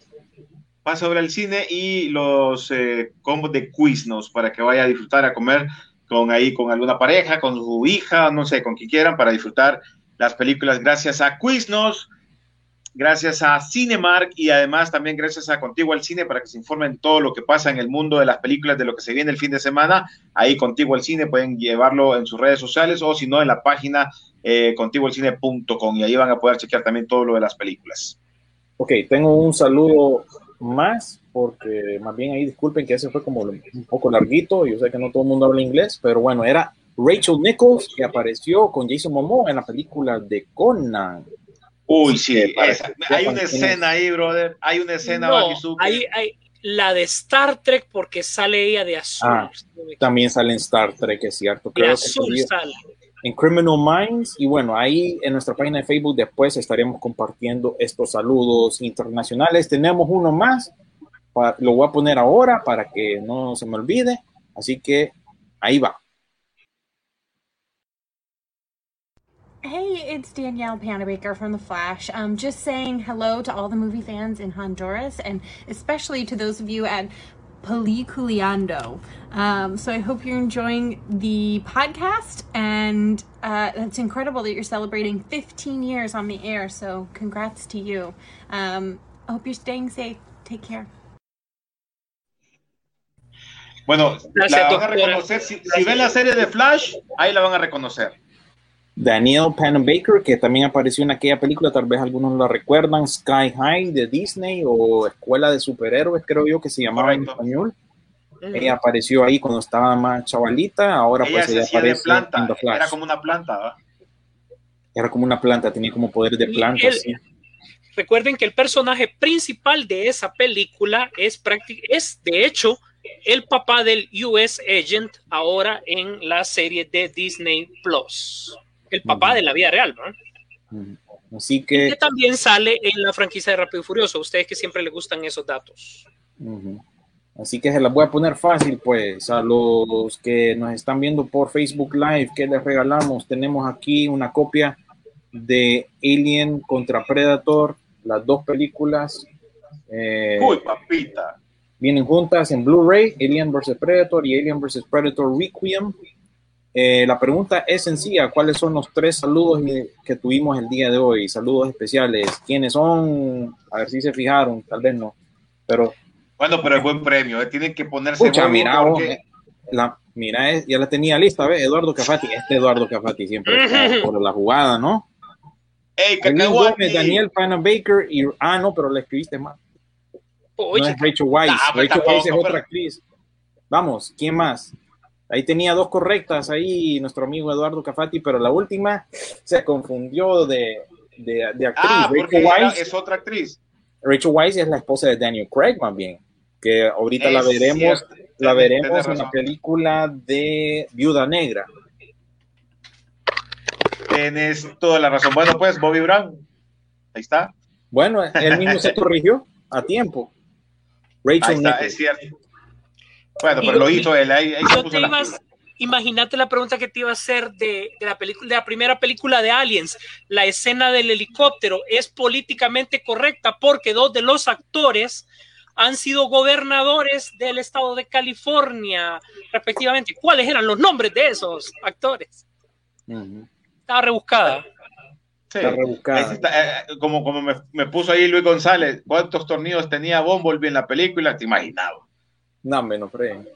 Pase 0.83 1.05
sobre 1.05 1.19
el 1.19 1.29
cine 1.29 1.65
y 1.69 2.09
los 2.09 2.69
eh, 2.71 3.13
combos 3.21 3.51
de 3.51 3.71
Quiznos 3.71 4.29
para 4.29 4.51
que 4.51 4.61
vaya 4.61 4.83
a 4.83 4.87
disfrutar, 4.87 5.25
a 5.25 5.33
comer 5.33 5.67
con 6.07 6.29
ahí, 6.29 6.53
con 6.53 6.71
alguna 6.71 6.99
pareja, 6.99 7.39
con 7.39 7.55
su 7.55 7.85
hija, 7.87 8.29
no 8.29 8.45
sé, 8.45 8.61
con 8.61 8.75
quien 8.75 8.89
quieran, 8.89 9.17
para 9.17 9.31
disfrutar 9.31 9.81
las 10.17 10.35
películas 10.35 10.79
gracias 10.79 11.21
a 11.21 11.37
Quiznos, 11.39 12.09
gracias 12.95 13.43
a 13.43 13.59
Cinemark 13.59 14.31
y 14.35 14.49
además 14.49 14.89
también 14.89 15.17
gracias 15.17 15.49
a 15.49 15.59
Contigo 15.59 15.93
al 15.93 16.01
Cine 16.01 16.25
para 16.25 16.39
que 16.39 16.47
se 16.47 16.57
informen 16.57 16.97
todo 16.97 17.19
lo 17.19 17.33
que 17.33 17.41
pasa 17.41 17.69
en 17.69 17.77
el 17.77 17.89
mundo 17.89 18.19
de 18.19 18.25
las 18.25 18.37
películas, 18.37 18.77
de 18.77 18.85
lo 18.85 18.95
que 18.95 19.01
se 19.01 19.13
viene 19.13 19.29
el 19.29 19.37
fin 19.37 19.51
de 19.51 19.59
semana. 19.59 20.09
Ahí 20.33 20.55
Contigo 20.55 20.95
al 20.95 21.03
Cine 21.03 21.27
pueden 21.27 21.59
llevarlo 21.59 22.15
en 22.15 22.25
sus 22.25 22.39
redes 22.39 22.59
sociales 22.59 23.01
o 23.01 23.13
si 23.13 23.27
no 23.27 23.41
en 23.41 23.49
la 23.49 23.61
página 23.61 24.09
eh, 24.41 24.73
contigualcine.com 24.75 25.97
y 25.97 26.03
ahí 26.03 26.15
van 26.15 26.31
a 26.31 26.39
poder 26.39 26.57
chequear 26.57 26.83
también 26.83 27.05
todo 27.05 27.25
lo 27.25 27.35
de 27.35 27.41
las 27.41 27.55
películas. 27.55 28.17
Ok, 28.77 28.91
tengo 29.09 29.35
un 29.35 29.53
saludo 29.53 30.25
más 30.59 31.21
porque 31.33 31.99
más 32.01 32.15
bien 32.15 32.33
ahí 32.33 32.45
disculpen 32.45 32.85
que 32.85 32.93
ese 32.93 33.09
fue 33.09 33.21
como 33.21 33.41
un 33.41 33.85
poco 33.89 34.09
larguito, 34.09 34.65
yo 34.65 34.79
sé 34.79 34.89
que 34.89 34.97
no 34.97 35.11
todo 35.11 35.23
el 35.23 35.29
mundo 35.29 35.47
habla 35.47 35.61
inglés, 35.61 35.99
pero 36.01 36.21
bueno, 36.21 36.45
era 36.45 36.73
Rachel 36.97 37.39
Nichols 37.41 37.89
que 37.93 38.05
apareció 38.05 38.71
con 38.71 38.87
Jason 38.87 39.11
Momoa 39.11 39.49
en 39.49 39.57
la 39.57 39.65
película 39.65 40.19
de 40.19 40.47
Conan. 40.53 41.25
Uy, 41.87 42.17
sí, 42.17 42.53
esa, 42.57 42.93
hay 43.09 43.27
una 43.27 43.41
escena 43.41 43.89
ahí, 43.89 44.09
brother. 44.11 44.57
Hay 44.61 44.79
una 44.79 44.93
escena. 44.93 45.27
No, 45.27 45.55
hay, 45.79 46.05
hay, 46.11 46.39
la 46.61 46.93
de 46.93 47.03
Star 47.03 47.61
Trek 47.61 47.87
porque 47.91 48.23
sale 48.23 48.69
ella 48.69 48.83
de 48.83 48.97
azul. 48.97 49.29
Ah, 49.29 49.51
también 49.99 50.29
sale 50.29 50.51
en 50.51 50.57
Star 50.57 50.93
Trek, 50.93 51.23
es 51.23 51.37
cierto. 51.37 51.71
De 51.75 51.87
azul 51.87 52.33
que 52.33 52.43
sale. 52.43 52.73
En 53.23 53.33
Criminal 53.33 53.77
Minds. 53.77 54.35
Y 54.39 54.47
bueno, 54.47 54.75
ahí 54.75 55.19
en 55.21 55.33
nuestra 55.33 55.53
página 55.53 55.79
de 55.79 55.83
Facebook 55.83 56.15
después 56.15 56.57
estaremos 56.57 56.99
compartiendo 56.99 57.75
estos 57.77 58.11
saludos 58.11 58.81
internacionales. 58.81 59.69
Tenemos 59.69 60.07
uno 60.09 60.31
más 60.31 60.71
lo 61.59 61.73
voy 61.73 61.87
a 61.87 61.91
poner 61.91 62.17
ahora 62.17 62.61
para 62.63 62.89
que 62.89 63.19
no 63.21 63.55
se 63.55 63.65
me 63.65 63.75
olvide. 63.75 64.19
Así 64.55 64.79
que 64.79 65.11
ahí 65.59 65.79
va. 65.79 65.99
Hey, 69.65 70.13
it's 70.13 70.31
Danielle 70.31 70.77
Panabaker 70.77 71.35
from 71.35 71.51
The 71.51 71.57
Flash. 71.57 72.11
Um, 72.13 72.37
just 72.37 72.59
saying 72.59 72.99
hello 72.99 73.41
to 73.41 73.51
all 73.51 73.67
the 73.67 73.75
movie 73.75 73.99
fans 73.99 74.39
in 74.39 74.51
Honduras 74.51 75.19
and 75.19 75.41
especially 75.67 76.23
to 76.25 76.35
those 76.35 76.61
of 76.61 76.69
you 76.69 76.85
at 76.85 77.09
Peliculeando. 77.63 78.99
Um, 79.31 79.75
so 79.75 79.91
I 79.91 79.97
hope 79.97 80.23
you're 80.23 80.37
enjoying 80.37 81.01
the 81.09 81.63
podcast 81.65 82.43
and 82.53 83.23
uh, 83.41 83.71
it's 83.75 83.97
incredible 83.97 84.43
that 84.43 84.53
you're 84.53 84.61
celebrating 84.61 85.23
15 85.23 85.81
years 85.81 86.13
on 86.13 86.27
the 86.27 86.39
air. 86.43 86.69
So 86.69 87.07
congrats 87.15 87.65
to 87.67 87.79
you. 87.79 88.13
Um, 88.51 88.99
I 89.27 89.31
hope 89.31 89.47
you're 89.47 89.55
staying 89.55 89.89
safe. 89.89 90.17
Take 90.43 90.61
care. 90.61 90.85
Bueno, 93.87 94.19
la 94.35 94.77
van 94.77 94.83
a 94.83 94.87
reconocer. 94.87 95.41
Si, 95.41 95.59
si 95.63 95.83
ven 95.83 95.97
la 95.97 96.09
serie 96.09 96.35
de 96.35 96.45
Flash, 96.45 96.93
ahí 97.17 97.33
la 97.33 97.41
van 97.41 97.53
a 97.53 97.57
reconocer. 97.57 98.13
Daniel 98.95 99.47
Panabaker, 99.57 100.23
que 100.23 100.37
también 100.37 100.65
apareció 100.65 101.03
en 101.03 101.11
aquella 101.11 101.37
película, 101.39 101.71
tal 101.71 101.85
vez 101.85 101.99
algunos 101.99 102.37
la 102.37 102.47
recuerdan, 102.47 103.05
Sky 103.07 103.51
High 103.55 103.91
de 103.91 104.07
Disney 104.07 104.63
o 104.65 105.05
Escuela 105.07 105.51
de 105.51 105.59
Superhéroes, 105.59 106.23
creo 106.25 106.47
yo 106.47 106.61
que 106.61 106.69
se 106.69 106.81
llamaba 106.83 107.13
en 107.13 107.23
español. 107.27 107.73
Ella 108.41 108.73
apareció 108.73 109.23
ahí 109.23 109.39
cuando 109.39 109.59
estaba 109.59 109.95
más 109.95 110.23
chavalita, 110.25 110.93
ahora 110.93 111.25
Ella 111.25 111.33
pues 111.33 111.45
se 111.47 111.51
ella 111.53 111.61
de 111.61 111.67
aparece 111.67 112.03
planta, 112.03 112.39
en 112.39 112.47
The 112.47 112.55
Flash. 112.55 112.75
era 112.75 112.89
como 112.89 113.03
una 113.03 113.21
planta. 113.21 113.57
¿va? 113.57 113.75
Era 114.93 115.09
como 115.09 115.25
una 115.25 115.41
planta, 115.41 115.73
tenía 115.73 115.91
como 115.91 116.09
poder 116.11 116.37
de 116.37 116.47
planta. 116.47 116.87
él- 116.87 116.93
sí. 116.93 117.13
Recuerden 117.97 118.35
que 118.35 118.45
el 118.45 118.53
personaje 118.53 119.07
principal 119.19 119.87
de 119.87 120.07
esa 120.09 120.33
película 120.33 121.09
es, 121.17 121.41
es 121.89 122.21
de 122.23 122.45
hecho 122.45 122.77
el 123.25 123.45
papá 123.45 123.83
del 123.83 124.09
US 124.25 124.59
Agent 124.67 125.17
ahora 125.29 125.81
en 125.85 126.27
la 126.27 126.43
serie 126.43 126.85
de 126.85 127.07
Disney 127.09 127.69
Plus. 127.83 128.57
El 128.95 129.01
papá 129.03 129.33
de 129.35 129.41
la 129.41 129.53
vida 129.53 129.71
real, 129.71 129.95
¿no? 129.95 131.37
Así 131.37 131.63
Que 131.63 131.89
que, 131.89 131.95
también 131.95 132.37
sale 132.37 132.77
en 132.81 133.01
la 133.01 133.11
franquicia 133.13 133.51
de 133.51 133.57
Rápido 133.57 133.81
y 133.81 133.83
Furioso. 133.83 134.19
Ustedes 134.19 134.47
que 134.47 134.55
siempre 134.55 134.83
les 134.83 134.91
gustan 134.93 135.23
esos 135.25 135.45
datos. 135.45 136.05
así 137.37 137.59
que 137.59 137.71
se 137.71 137.79
las 137.79 137.93
voy 137.93 138.05
a 138.05 138.11
poner 138.11 138.35
fácil, 138.35 138.79
pues, 138.83 139.29
a 139.29 139.41
los 139.41 140.17
que 140.19 140.55
nos 140.55 140.71
están 140.73 140.99
viendo 140.99 141.25
por 141.25 141.49
Facebook 141.49 141.95
Live, 141.95 142.29
que 142.35 142.47
les 142.47 142.63
regalamos? 142.63 143.27
Tenemos 143.27 143.67
aquí 143.69 144.07
una 144.07 144.31
copia 144.31 144.77
de 145.31 145.87
Alien 146.01 146.61
contra 146.61 147.03
Predator, 147.03 147.75
las 148.03 148.25
dos 148.25 148.43
películas. 148.45 149.25
eh, 149.91 150.39
Uy, 150.41 150.59
papita. 150.63 151.35
vienen 151.79 152.05
juntas 152.05 152.51
en 152.51 152.63
Blu-ray, 152.63 153.15
Alien 153.19 153.51
vs. 153.51 153.77
Predator 153.79 154.25
y 154.25 154.37
Alien 154.39 154.59
vs. 154.61 154.83
Predator 154.89 155.37
Requiem. 155.37 155.91
Eh, 156.77 157.05
la 157.07 157.17
pregunta 157.17 157.59
es 157.65 157.85
sencilla, 157.85 158.29
¿cuáles 158.29 158.57
son 158.57 158.73
los 158.73 158.91
tres 158.93 159.15
saludos 159.17 159.61
que 160.03 160.17
tuvimos 160.17 160.59
el 160.59 160.67
día 160.67 160.91
de 160.91 160.97
hoy? 160.97 161.29
Saludos 161.29 161.69
especiales. 161.69 162.27
¿Quiénes 162.45 162.73
son? 162.73 163.55
A 163.71 163.77
ver 163.77 163.89
si 163.89 164.01
se 164.01 164.11
fijaron, 164.11 164.61
tal 164.63 164.81
vez 164.81 164.93
no. 164.93 165.15
Pero, 165.65 165.93
Bueno, 166.37 166.61
pero 166.61 166.75
es 166.75 166.83
buen 166.83 167.01
premio. 167.01 167.41
eh, 167.41 167.45
Tienen 167.45 167.73
que 167.73 167.85
ponerse. 167.85 168.23
escucha, 168.25 168.41
huevo 168.41 168.53
mira, 168.53 168.81
vos, 168.81 168.91
porque- 168.99 169.19
la, 169.71 169.97
mira, 170.15 170.51
eh, 170.51 170.65
ya 170.67 170.77
la 170.77 170.89
tenía 170.89 171.17
lista, 171.17 171.47
¿ves? 171.47 171.61
Eduardo 171.61 171.93
Cafati. 171.93 172.27
Este 172.27 172.55
Eduardo 172.55 172.89
Cafati 172.89 173.25
siempre 173.25 173.63
está 173.63 173.77
por 174.11 174.21
la 174.21 174.33
jugada, 174.33 174.77
¿no? 174.77 175.07
Ey, 175.95 176.19
Aileen 176.21 176.37
cacahuate. 176.39 176.71
Gómez, 176.71 176.93
Daniel 176.93 177.29
Pana 177.29 177.55
Baker 177.55 178.07
y... 178.09 178.25
Ah, 178.37 178.59
no, 178.59 178.73
pero 178.73 178.89
la 178.89 178.99
escribiste 178.99 179.39
mal. 179.39 179.55
Oye, 180.57 180.81
no 180.81 180.87
es 180.89 180.95
Rachel 180.99 181.27
Weisz. 181.29 181.53
Ah, 181.53 181.71
pues 181.73 181.87
Rachel 181.89 182.03
Weisz 182.05 182.25
es 182.25 182.31
otra 182.33 182.59
actriz. 182.59 183.01
Vamos, 183.69 184.13
¿quién 184.17 184.35
más? 184.35 184.73
Ahí 185.27 185.43
tenía 185.43 185.73
dos 185.73 185.89
correctas 185.89 186.49
ahí 186.49 186.99
nuestro 186.99 187.25
amigo 187.25 187.51
Eduardo 187.51 187.81
Cafati, 187.81 188.19
pero 188.19 188.37
la 188.37 188.51
última 188.51 189.07
se 189.43 189.63
confundió 189.63 190.45
de, 190.45 190.81
de, 191.17 191.51
de 191.55 191.67
actriz. 191.67 191.91
Ah, 191.91 192.11
porque 192.15 192.41
Rachel 192.41 192.63
Weisz, 192.63 192.79
es 192.79 192.93
otra 192.93 193.15
actriz. 193.15 193.59
Rachel 194.01 194.31
Weisz 194.31 194.57
es 194.57 194.67
la 194.67 194.77
esposa 194.77 195.09
de 195.09 195.17
Daniel 195.17 195.47
Craig, 195.49 195.77
más 195.79 195.95
bien. 195.95 196.19
Que 196.61 196.87
ahorita 196.87 197.31
la 197.31 197.41
veremos, 197.41 198.05
cierto. 198.07 198.15
la 198.39 198.53
veremos 198.53 199.07
en 199.07 199.17
la 199.17 199.29
película 199.31 200.13
de 200.13 200.87
Viuda 200.93 201.25
Negra. 201.25 201.65
Tienes 204.13 204.67
toda 204.79 204.99
la 204.99 205.09
razón. 205.09 205.33
Bueno, 205.33 205.57
pues, 205.57 205.79
Bobby 205.79 205.99
Brown. 205.99 206.47
Ahí 207.13 207.21
está. 207.21 207.53
Bueno, 207.89 208.23
él 208.23 208.57
mismo 208.57 208.79
se 208.79 208.93
corrigió 208.93 209.47
a 209.69 209.81
tiempo. 209.81 210.31
Ahí 211.27 211.39
Rachel 211.39 211.57
está, 211.57 211.69
Nichols. 211.71 211.87
es 211.87 211.95
cierto. 211.95 212.39
Bueno, 213.41 213.61
pero 213.61 213.79
lo 213.79 213.89
hizo 213.89 214.15
él. 214.15 214.31
Ahí, 214.31 214.53
ahí 214.53 214.63
se 214.65 214.75
Yo 214.75 214.83
puso 214.83 214.97
te 214.97 215.01
ibas, 215.01 215.41
imagínate 215.77 216.37
la 216.37 216.49
pregunta 216.49 216.77
que 216.77 216.87
te 216.87 217.01
iba 217.01 217.09
a 217.09 217.13
hacer 217.13 217.51
de, 217.53 217.91
de 217.99 218.05
la 218.05 218.17
película, 218.17 218.49
de 218.49 218.55
la 218.55 218.65
primera 218.65 218.99
película 218.99 219.41
de 219.41 219.51
Aliens. 219.51 219.97
La 220.27 220.45
escena 220.45 220.91
del 220.91 221.11
helicóptero 221.11 221.81
es 221.87 222.07
políticamente 222.07 223.03
correcta 223.03 223.57
porque 223.59 223.93
dos 223.93 224.13
de 224.13 224.21
los 224.21 224.47
actores 224.47 225.27
han 225.75 225.97
sido 225.97 226.29
gobernadores 226.29 227.33
del 227.37 227.57
estado 227.57 227.95
de 227.95 228.07
California, 228.07 229.19
respectivamente. 229.51 230.13
¿Cuáles 230.13 230.47
eran 230.47 230.65
los 230.65 230.79
nombres 230.79 231.13
de 231.13 231.27
esos 231.27 231.71
actores? 231.83 232.47
Estaba 233.81 234.01
rebuscada. 234.01 234.65
Sí. 235.49 235.59
Está 235.59 235.71
rebuscada. 235.71 236.33
Está, 236.33 236.81
eh, 236.81 236.85
como 236.99 237.23
como 237.23 237.41
me, 237.41 237.55
me 237.73 237.87
puso 237.87 238.13
ahí 238.13 238.27
Luis 238.27 238.43
González, 238.43 239.03
¿cuántos 239.05 239.45
tornillos 239.45 239.89
tenía 239.89 240.21
Bumblebee 240.21 240.69
en 240.69 240.73
la 240.75 240.87
película? 240.87 241.37
Te 241.37 241.43
imaginaba. 241.43 242.04
No, 242.71 242.81
menos 242.83 243.11
freguen. 243.11 243.47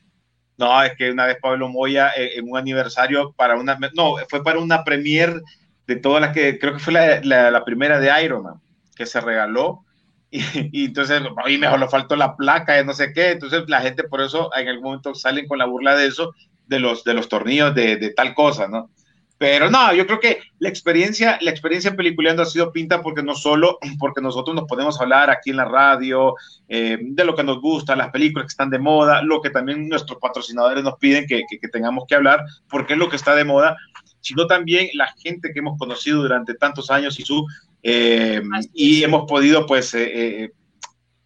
No, 0.58 0.84
es 0.84 0.96
que 0.98 1.12
una 1.12 1.26
vez 1.26 1.38
Pablo 1.42 1.70
Moya 1.70 2.12
eh, 2.16 2.38
en 2.38 2.50
un 2.50 2.58
aniversario 2.58 3.32
para 3.34 3.56
una, 3.58 3.78
no, 3.96 4.16
fue 4.30 4.44
para 4.44 4.60
una 4.60 4.84
premier 4.84 5.42
de 5.88 5.96
todas 5.96 6.22
las 6.22 6.34
que, 6.34 6.60
creo 6.60 6.74
que 6.74 6.80
fue 6.80 6.94
la, 6.94 7.22
la- 7.52 7.66
primera 7.66 8.00
de 8.00 8.12
Iron 8.24 8.44
Man, 8.44 8.62
que 8.96 9.06
se 9.06 9.22
regaló. 9.22 9.86
Y, 10.32 10.44
y 10.84 10.86
entonces, 10.86 11.24
y 11.48 11.58
mejor 11.58 11.80
le 11.80 11.88
faltó 11.90 12.16
la 12.16 12.36
placa 12.36 12.74
de 12.76 12.86
no 12.86 12.94
sé 12.94 13.14
qué. 13.14 13.32
Entonces, 13.32 13.64
la 13.68 13.82
gente 13.82 14.04
por 14.04 14.22
eso 14.22 14.52
en 14.56 14.68
algún 14.68 14.84
momento 14.86 15.16
salen 15.16 15.48
con 15.48 15.58
la 15.58 15.66
burla 15.66 15.96
de 15.96 16.06
eso, 16.08 16.36
de 16.68 16.80
los, 16.80 17.04
de 17.04 17.16
los 17.16 17.30
tornillos 17.30 17.74
de, 17.74 17.98
de 17.98 18.12
tal 18.14 18.36
cosa, 18.36 18.68
¿no? 18.68 18.92
Pero 19.40 19.70
no, 19.72 19.94
yo 19.94 20.06
creo 20.06 20.20
que 20.20 20.42
la 20.60 20.68
experiencia, 20.68 21.38
la 21.40 21.50
experiencia 21.50 21.96
peliculeando 21.96 22.44
ha 22.44 22.46
sido 22.46 22.74
pinta 22.74 23.02
porque 23.02 23.24
no 23.24 23.36
solo 23.36 23.80
porque 23.98 24.20
nosotros 24.22 24.54
nos 24.54 24.66
podemos 24.68 25.00
hablar 25.00 25.30
aquí 25.30 25.52
en 25.52 25.56
la 25.56 25.64
radio 25.66 26.36
eh, 26.68 26.98
de 27.02 27.24
lo 27.24 27.34
que 27.36 27.44
nos 27.46 27.62
gusta, 27.62 27.96
las 27.96 28.10
películas 28.12 28.48
que 28.48 28.52
están 28.52 28.70
de 28.70 28.80
moda, 28.80 29.22
lo 29.24 29.42
que 29.42 29.50
también 29.50 29.88
nuestros 29.88 30.20
patrocinadores 30.20 30.84
nos 30.84 30.98
piden 30.98 31.26
que, 31.26 31.44
que- 31.50 31.58
que 31.58 31.68
tengamos 31.70 32.04
que 32.06 32.16
hablar, 32.16 32.44
porque 32.70 32.94
es 32.94 33.00
lo 33.00 33.08
que 33.08 33.16
está 33.16 33.34
de 33.34 33.46
moda, 33.46 33.78
sino 34.20 34.46
también 34.46 34.90
la 34.94 35.08
gente 35.24 35.52
que 35.54 35.60
hemos 35.60 35.78
conocido 35.80 36.22
durante 36.22 36.54
tantos 36.56 36.92
años 36.92 37.18
y 37.18 37.24
su 37.24 37.48
eh, 37.82 38.42
y 38.74 39.04
hemos 39.06 39.26
podido 39.26 39.66
pues 39.66 39.94
eh, 39.94 40.44
eh, 40.44 40.52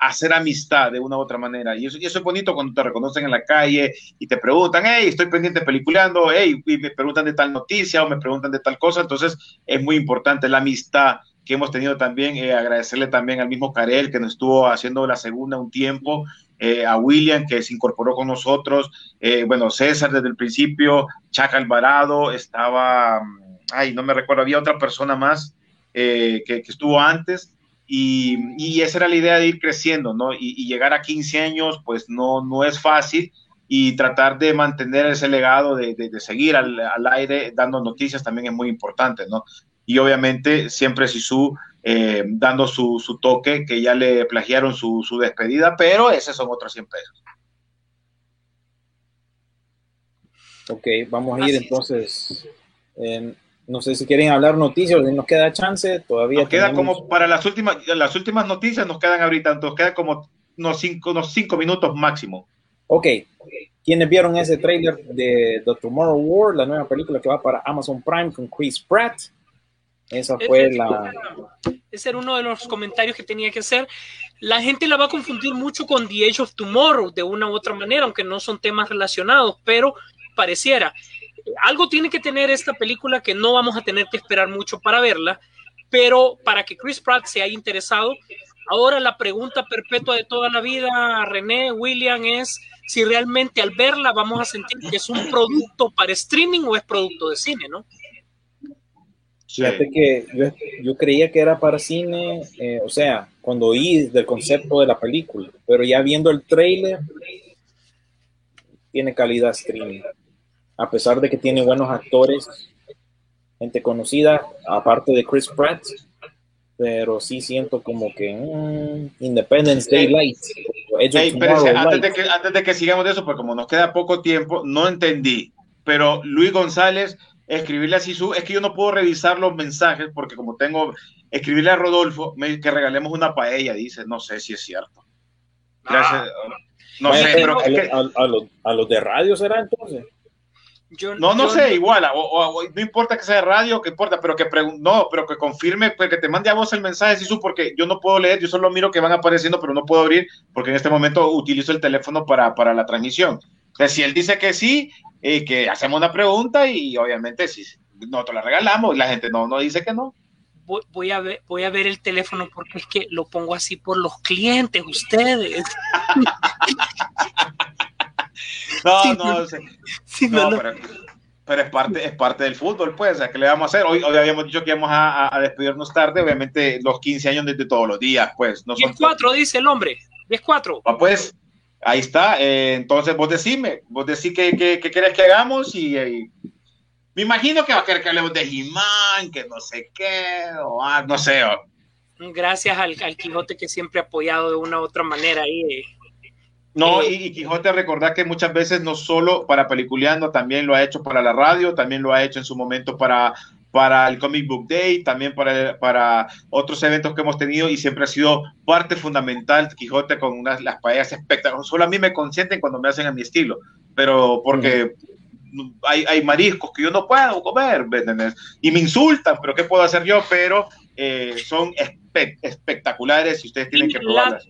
hacer 0.08 0.34
amistad 0.34 0.92
de 0.92 1.00
una 1.00 1.18
u 1.18 1.22
otra 1.22 1.38
manera. 1.38 1.76
Y 1.78 1.86
eso, 1.86 1.98
y 1.98 2.06
eso 2.06 2.18
es 2.20 2.24
bonito 2.24 2.54
cuando 2.54 2.74
te 2.74 2.84
reconocen 2.84 3.26
en 3.26 3.32
la 3.32 3.44
calle 3.44 3.94
y 4.20 4.28
te 4.28 4.38
preguntan, 4.38 4.84
hey, 4.86 5.08
estoy 5.08 5.28
pendiente 5.28 5.62
peliculeando, 5.62 6.32
hey, 6.32 6.62
y 6.66 6.78
me 6.78 6.92
preguntan 6.92 7.26
de 7.26 7.34
tal 7.34 7.54
noticia 7.54 8.04
o 8.04 8.10
me 8.10 8.18
preguntan 8.18 8.52
de 8.52 8.60
tal 8.60 8.78
cosa. 8.78 9.02
Entonces 9.02 9.38
es 9.66 9.82
muy 9.82 9.96
importante 9.96 10.50
la 10.50 10.58
amistad 10.60 11.18
que 11.46 11.54
hemos 11.56 11.72
tenido 11.72 11.98
también. 11.98 12.36
eh, 12.38 12.54
agradecerle 12.54 13.08
también 13.08 13.40
al 13.42 13.48
mismo 13.50 13.74
Karel 13.74 14.12
que 14.12 14.20
nos 14.20 14.34
estuvo 14.34 14.68
haciendo 14.68 15.06
la 15.08 15.16
segunda 15.16 15.58
un 15.60 15.72
tiempo. 15.72 16.26
eh, 16.60 16.86
a 16.86 16.96
William 16.98 17.46
que 17.48 17.62
se 17.62 17.74
incorporó 17.74 18.16
con 18.16 18.28
nosotros, 18.28 18.90
eh, 19.20 19.44
bueno, 19.44 19.70
César 19.70 20.12
desde 20.12 20.30
el 20.30 20.36
principio, 20.38 21.08
Chaca 21.32 21.58
Alvarado, 21.58 22.32
estaba, 22.32 23.22
mm, 23.22 23.58
ay, 23.74 23.94
no 23.94 24.04
me 24.04 24.14
recuerdo, 24.14 24.44
había 24.44 24.60
otra 24.60 24.78
persona 24.78 25.16
más 25.16 25.56
eh, 25.94 26.44
que 26.46 26.64
estuvo 26.66 27.00
antes, 27.00 27.53
y, 27.96 28.38
y 28.58 28.82
esa 28.82 28.98
era 28.98 29.08
la 29.08 29.16
idea 29.16 29.38
de 29.38 29.46
ir 29.48 29.60
creciendo, 29.60 30.14
¿no? 30.16 30.34
Y, 30.34 30.56
y 30.58 30.68
llegar 30.68 30.94
a 30.94 31.02
15 31.04 31.40
años, 31.42 31.80
pues 31.86 32.06
no, 32.10 32.44
no 32.44 32.64
es 32.64 32.80
fácil 32.80 33.32
y 33.68 33.96
tratar 33.96 34.40
de 34.40 34.52
mantener 34.54 35.06
ese 35.06 35.28
legado, 35.28 35.76
de, 35.76 35.94
de- 35.94 36.10
de 36.10 36.20
seguir 36.20 36.56
al, 36.56 36.80
al 36.80 37.06
aire 37.08 37.52
dando 37.56 37.84
noticias 37.84 38.24
también 38.24 38.48
es 38.48 38.54
muy 38.54 38.68
importante, 38.68 39.26
¿no? 39.30 39.44
Y 39.86 40.00
obviamente 40.00 40.70
siempre 40.72 41.08
Sisu 41.08 41.56
eh, 41.84 42.24
dando 42.28 42.66
su, 42.66 43.00
su 43.00 43.20
toque, 43.20 43.64
que 43.68 43.80
ya 43.82 43.94
le 43.94 44.26
plagiaron 44.26 44.74
su, 44.74 45.04
su 45.08 45.20
despedida, 45.20 45.76
pero 45.78 46.10
esos 46.10 46.36
son 46.36 46.48
otros 46.50 46.74
100 46.74 46.88
pesos. 46.88 47.24
Ok, 50.70 50.88
vamos 51.10 51.40
a 51.40 51.48
ir 51.48 51.56
entonces. 51.56 52.48
eh, 52.96 53.36
no 53.68 53.82
sé 53.82 53.96
si 53.96 54.06
quieren 54.06 54.30
hablar 54.30 54.56
noticias, 54.58 55.00
o 55.00 55.06
si 55.06 55.14
nos 55.14 55.26
queda 55.26 55.52
chance, 55.54 56.00
todavía 56.02 56.42
Nos 56.42 56.50
queda 56.50 56.68
tenemos- 56.72 56.98
como 56.98 57.08
para 57.10 57.28
las 57.28 57.46
últimas, 57.46 57.78
las 57.88 58.16
últimas 58.16 58.46
noticias 58.48 58.86
nos 58.86 59.00
quedan 59.00 59.22
ahorita, 59.22 59.56
nos 59.56 59.76
queda 59.76 59.94
como 59.94 60.30
unos 60.58 60.80
cinco, 60.80 61.12
unos 61.12 61.34
cinco 61.34 61.58
minutos 61.58 61.96
máximo. 61.96 62.48
Ok, 62.88 63.08
¿quiénes 63.84 64.10
vieron 64.10 64.36
ese 64.38 64.58
tráiler 64.58 64.98
de 65.06 65.62
The 65.66 65.76
Tomorrow 65.82 66.18
War, 66.20 66.56
la 66.56 66.66
nueva 66.66 66.88
película 66.88 67.20
que 67.22 67.30
va 67.30 67.42
para 67.42 67.62
Amazon 67.66 68.02
Prime 68.02 68.32
con 68.32 68.48
Chris 68.48 68.80
Pratt? 68.80 69.20
Esa 70.10 70.38
fue 70.38 70.66
Ese- 70.68 70.78
la... 70.78 71.12
Ese 71.90 72.10
era 72.10 72.18
uno 72.18 72.36
de 72.36 72.44
los 72.44 72.68
comentarios 72.68 73.16
que 73.16 73.24
tenía 73.24 73.50
que 73.52 73.60
hacer. 73.60 73.88
La 74.42 74.62
gente 74.62 74.88
la 74.88 74.98
va 74.98 75.06
a 75.06 75.10
confundir 75.10 75.54
mucho 75.54 75.86
con 75.86 76.08
The 76.08 76.28
Age 76.30 76.42
of 76.42 76.54
Tomorrow 76.56 77.12
de 77.14 77.24
una 77.24 77.48
u 77.50 77.54
otra 77.54 77.74
manera, 77.74 78.04
aunque 78.04 78.24
no 78.24 78.40
son 78.40 78.60
temas 78.60 78.90
relacionados, 78.90 79.58
pero 79.64 79.96
pareciera. 80.36 80.94
Algo 81.62 81.90
tiene 81.90 82.10
que 82.10 82.20
tener 82.20 82.50
esta 82.50 82.74
película 82.74 83.22
que 83.22 83.34
no 83.34 83.54
vamos 83.54 83.76
a 83.76 83.82
tener 83.82 84.08
que 84.10 84.18
esperar 84.18 84.48
mucho 84.48 84.80
para 84.80 85.02
verla, 85.02 85.40
pero 85.90 86.38
para 86.44 86.64
que 86.64 86.78
Chris 86.78 87.00
Pratt 87.00 87.26
se 87.26 87.42
haya 87.42 87.54
interesado, 87.54 88.14
ahora 88.70 89.00
la 89.00 89.18
pregunta 89.18 89.66
perpetua 89.66 90.16
de 90.16 90.24
toda 90.24 90.50
la 90.50 90.62
vida, 90.62 91.26
René, 91.26 91.72
William, 91.72 92.24
es 92.26 92.60
si 92.88 93.04
realmente 93.04 93.62
al 93.62 93.72
verla 93.72 94.12
vamos 94.12 94.42
a 94.42 94.46
sentir 94.46 94.78
que 94.90 94.98
es 94.98 95.10
un 95.10 95.30
producto 95.30 95.92
para 95.92 96.14
streaming 96.14 96.62
o 96.62 96.76
es 96.76 96.84
producto 96.84 97.30
de 97.30 97.36
cine, 97.36 97.68
¿no? 97.70 97.86
Fíjate 99.48 99.90
que 99.92 100.26
yo, 100.34 100.46
yo, 100.82 100.98
creía 100.98 101.32
que 101.32 101.40
era 101.40 101.60
para 101.60 101.78
cine, 101.78 102.42
eh, 102.60 102.80
o 102.84 102.90
sea, 102.90 103.30
cuando 103.40 103.68
oí 103.68 104.08
del 104.08 104.26
concepto 104.26 104.80
de 104.80 104.88
la 104.88 105.00
película, 105.00 105.48
pero 105.68 105.84
ya 105.84 106.02
viendo 106.02 106.32
el 106.32 106.42
trailer, 106.42 107.02
tiene 108.92 109.14
calidad 109.14 109.52
streaming. 109.52 110.02
A 110.78 110.90
pesar 110.90 111.22
de 111.22 111.30
que 111.30 111.38
tiene 111.38 111.64
buenos 111.64 111.90
actores, 111.90 112.48
gente 113.60 113.82
conocida, 113.82 114.46
aparte 114.68 115.14
de 115.14 115.24
Chris 115.24 115.48
Pratt, 115.48 115.84
pero 116.78 117.20
sí 117.20 117.42
siento 117.42 117.82
como 117.82 118.14
que 118.14 118.34
mm, 118.34 119.24
Independence 119.24 119.90
Day 119.90 120.08
Light. 120.08 120.38
antes, 121.00 122.02
de 122.02 122.14
que, 122.14 122.22
antes 122.24 122.54
de 122.54 122.64
que 122.64 122.74
sigamos 122.74 123.06
de 123.06 123.12
eso, 123.12 123.24
porque 123.24 123.38
como 123.38 123.56
nos 123.56 123.68
queda 123.68 123.94
poco 123.94 124.22
tiempo, 124.22 124.64
no 124.66 124.88
entendí, 124.88 125.54
pero 125.84 126.22
Luis 126.24 126.52
González 126.52 127.18
escribirle 127.48 127.98
así 127.98 128.14
su, 128.14 128.34
es 128.34 128.44
que 128.44 128.54
yo 128.54 128.62
no 128.62 128.74
puedo 128.74 128.92
revisar 128.92 129.40
los 129.40 129.56
mensajes 129.56 130.10
porque 130.14 130.36
como 130.36 130.56
tengo, 130.56 130.94
escribirle 131.30 131.72
a 131.72 131.76
Rodolfo 131.76 132.34
me, 132.38 132.60
que 132.60 132.72
regalemos 132.72 133.12
una 133.12 133.36
paella, 133.36 133.74
dice, 133.74 134.04
no 134.06 134.20
sé 134.20 134.40
si 134.40 134.54
es 134.54 134.62
cierto. 134.62 135.06
Gracias. 135.84 136.30
Ah. 136.30 136.56
No 137.00 137.14
sé, 137.14 137.32
pero 137.34 137.58
a, 137.60 138.28
los, 138.28 138.46
a, 138.64 138.74
los, 138.74 138.88
de 138.88 139.00
radio 139.00 139.36
será 139.36 139.60
entonces. 139.60 140.06
Yo, 140.98 141.16
no, 141.16 141.34
no 141.34 141.50
sé, 141.50 141.74
igual, 141.74 142.06
o, 142.14 142.62
no 142.74 142.82
importa 142.82 143.18
que 143.18 143.24
sea 143.24 143.38
de 143.38 143.42
radio, 143.42 143.82
que 143.82 143.90
importa, 143.90 144.20
pero 144.22 144.36
que 144.36 144.46
no, 144.80 145.08
pero 145.10 145.26
que 145.26 145.38
confirme, 145.38 145.92
pues, 145.92 146.10
que 146.10 146.18
te 146.18 146.30
mande 146.30 146.50
a 146.50 146.54
vos 146.54 146.72
el 146.74 146.82
mensaje, 146.82 147.18
su 147.26 147.40
porque 147.40 147.74
yo 147.78 147.88
no 147.88 148.00
puedo 148.00 148.20
leer, 148.20 148.40
yo 148.40 148.48
solo 148.48 148.70
miro 148.70 148.92
que 148.92 149.00
van 149.00 149.12
apareciendo, 149.12 149.60
pero 149.60 149.74
no 149.74 149.86
puedo 149.86 150.04
abrir, 150.04 150.28
porque 150.54 150.70
en 150.70 150.76
este 150.76 150.90
momento 150.90 151.32
utilizo 151.32 151.72
el 151.72 151.82
teléfono 151.82 152.26
para, 152.26 152.54
para 152.54 152.74
la 152.74 152.86
transmisión. 152.86 153.40
Sea, 153.76 153.88
si 153.88 154.04
él 154.04 154.14
dice 154.14 154.38
que 154.38 154.54
sí, 154.54 154.92
y 155.24 155.46
que 155.46 155.70
hacemos 155.70 155.98
una 155.98 156.12
pregunta 156.12 156.68
y 156.68 156.98
obviamente 156.98 157.48
si 157.48 157.64
nosotros 158.08 158.36
la 158.36 158.42
regalamos 158.42 158.94
y 158.94 158.98
la 158.98 159.08
gente 159.08 159.30
no, 159.30 159.48
no 159.48 159.60
dice 159.60 159.84
que 159.84 159.94
no. 159.94 160.14
Voy, 160.66 161.12
a 161.12 161.20
ver, 161.20 161.42
voy 161.48 161.64
a 161.64 161.70
ver 161.70 161.88
el 161.88 162.02
teléfono 162.02 162.50
porque 162.54 162.78
es 162.78 162.86
que 162.88 163.08
lo 163.10 163.26
pongo 163.26 163.54
así 163.54 163.76
por 163.76 163.98
los 163.98 164.18
clientes, 164.20 164.84
ustedes. 164.86 165.64
no, 168.84 169.14
no, 169.14 169.46
sí, 170.06 170.30
no, 170.30 170.50
Pero, 171.46 171.62
es 171.62 171.70
parte, 171.70 172.06
es 172.06 172.14
parte 172.14 172.46
del 172.46 172.56
fútbol, 172.56 172.96
pues, 172.96 173.16
o 173.16 173.18
sea, 173.20 173.32
¿qué 173.32 173.38
le 173.38 173.48
vamos 173.48 173.64
a 173.64 173.78
hacer? 173.78 173.86
Hoy, 173.86 174.02
hoy 174.02 174.18
habíamos 174.18 174.46
dicho 174.46 174.64
que 174.64 174.72
íbamos 174.72 174.90
a, 174.92 175.38
despedirnos 175.42 175.94
tarde, 175.94 176.22
obviamente 176.22 176.80
los 176.82 177.00
15 177.00 177.30
años 177.30 177.46
desde 177.46 177.66
todos 177.66 177.88
los 177.88 178.00
días, 178.00 178.32
pues. 178.38 178.66
No 178.66 178.76
4 178.98 179.34
dice 179.34 179.58
el 179.58 179.68
hombre, 179.68 179.98
10-4. 180.30 180.82
Ah, 180.86 180.98
pues, 180.98 181.36
Ahí 181.86 182.00
está. 182.00 182.42
Eh, 182.42 182.76
entonces 182.76 183.16
vos 183.16 183.30
decime, 183.30 183.82
vos 183.90 184.06
decís 184.06 184.34
qué, 184.36 184.56
qué, 184.58 184.80
qué 184.80 184.92
querés 184.92 185.14
que 185.14 185.24
hagamos 185.24 185.76
y, 185.76 185.96
me 187.16 187.22
imagino 187.22 187.64
que 187.64 187.74
va 187.74 187.82
a 187.82 187.86
querer 187.86 188.02
que 188.02 188.10
hablemos 188.10 188.34
de 188.34 188.42
he 188.42 189.32
que 189.32 189.46
no 189.48 189.60
sé 189.60 189.92
qué, 189.94 190.46
o 190.66 190.84
ah, 190.84 191.06
no 191.08 191.18
sé. 191.18 191.44
Gracias 192.18 192.76
al, 192.78 192.96
al, 193.04 193.16
Quijote 193.16 193.56
que 193.56 193.68
siempre 193.68 194.00
ha 194.00 194.04
apoyado 194.04 194.50
de 194.50 194.56
una 194.56 194.80
u 194.80 194.84
otra 194.84 195.04
manera 195.04 195.44
ahí. 195.44 195.62
Eh. 195.62 195.84
No, 196.76 197.02
eh, 197.02 197.12
y, 197.12 197.32
Quijote 197.32 197.72
recordar 197.72 198.14
que 198.14 198.26
muchas 198.26 198.54
veces 198.54 198.82
no 198.82 198.96
solo 198.96 199.46
para 199.46 199.68
peliculeando, 199.68 200.32
también 200.32 200.66
lo 200.66 200.76
ha 200.76 200.84
hecho 200.84 201.04
para 201.04 201.22
la 201.22 201.34
radio, 201.34 201.76
también 201.76 202.02
lo 202.02 202.14
ha 202.14 202.24
hecho 202.24 202.40
en 202.40 202.46
su 202.46 202.56
momento 202.56 202.98
para, 202.98 203.34
para 203.72 204.08
el 204.08 204.18
Comic 204.18 204.48
Book 204.48 204.68
Day, 204.68 205.04
también 205.04 205.36
para, 205.36 205.78
para 205.78 206.28
otros 206.50 206.82
eventos 206.84 207.14
que 207.14 207.22
hemos 207.22 207.38
tenido 207.38 207.70
y 207.70 207.78
siempre 207.78 208.06
ha 208.06 208.08
sido 208.08 208.44
parte 208.66 208.96
fundamental 208.96 209.70
Quijote 209.76 210.18
con 210.18 210.34
unas 210.38 210.62
las 210.62 210.82
paellas 210.82 211.12
espectaculares. 211.12 211.68
Solo 211.68 211.84
a 211.84 211.88
mí 211.88 212.00
me 212.00 212.14
consienten 212.14 212.60
cuando 212.60 212.80
me 212.80 212.90
hacen 212.90 213.06
a 213.06 213.12
mi 213.12 213.22
estilo, 213.22 213.60
pero 213.96 214.42
porque 214.44 214.96
hay, 215.84 216.06
hay, 216.08 216.24
mariscos 216.24 216.72
que 216.76 216.84
yo 216.84 216.92
no 216.92 217.08
puedo 217.08 217.42
comer, 217.44 217.86
Y 218.62 218.72
me 218.72 218.80
insultan, 218.80 219.38
pero 219.42 219.54
¿qué 219.54 219.64
puedo 219.64 219.84
hacer 219.84 220.04
yo? 220.04 220.24
Pero 220.28 220.68
eh, 220.96 221.36
son 221.46 221.74
espectaculares 222.42 223.44
y 223.44 223.48
ustedes 223.48 223.70
tienen 223.70 223.90
que 223.90 224.00
probarlas. 224.00 224.48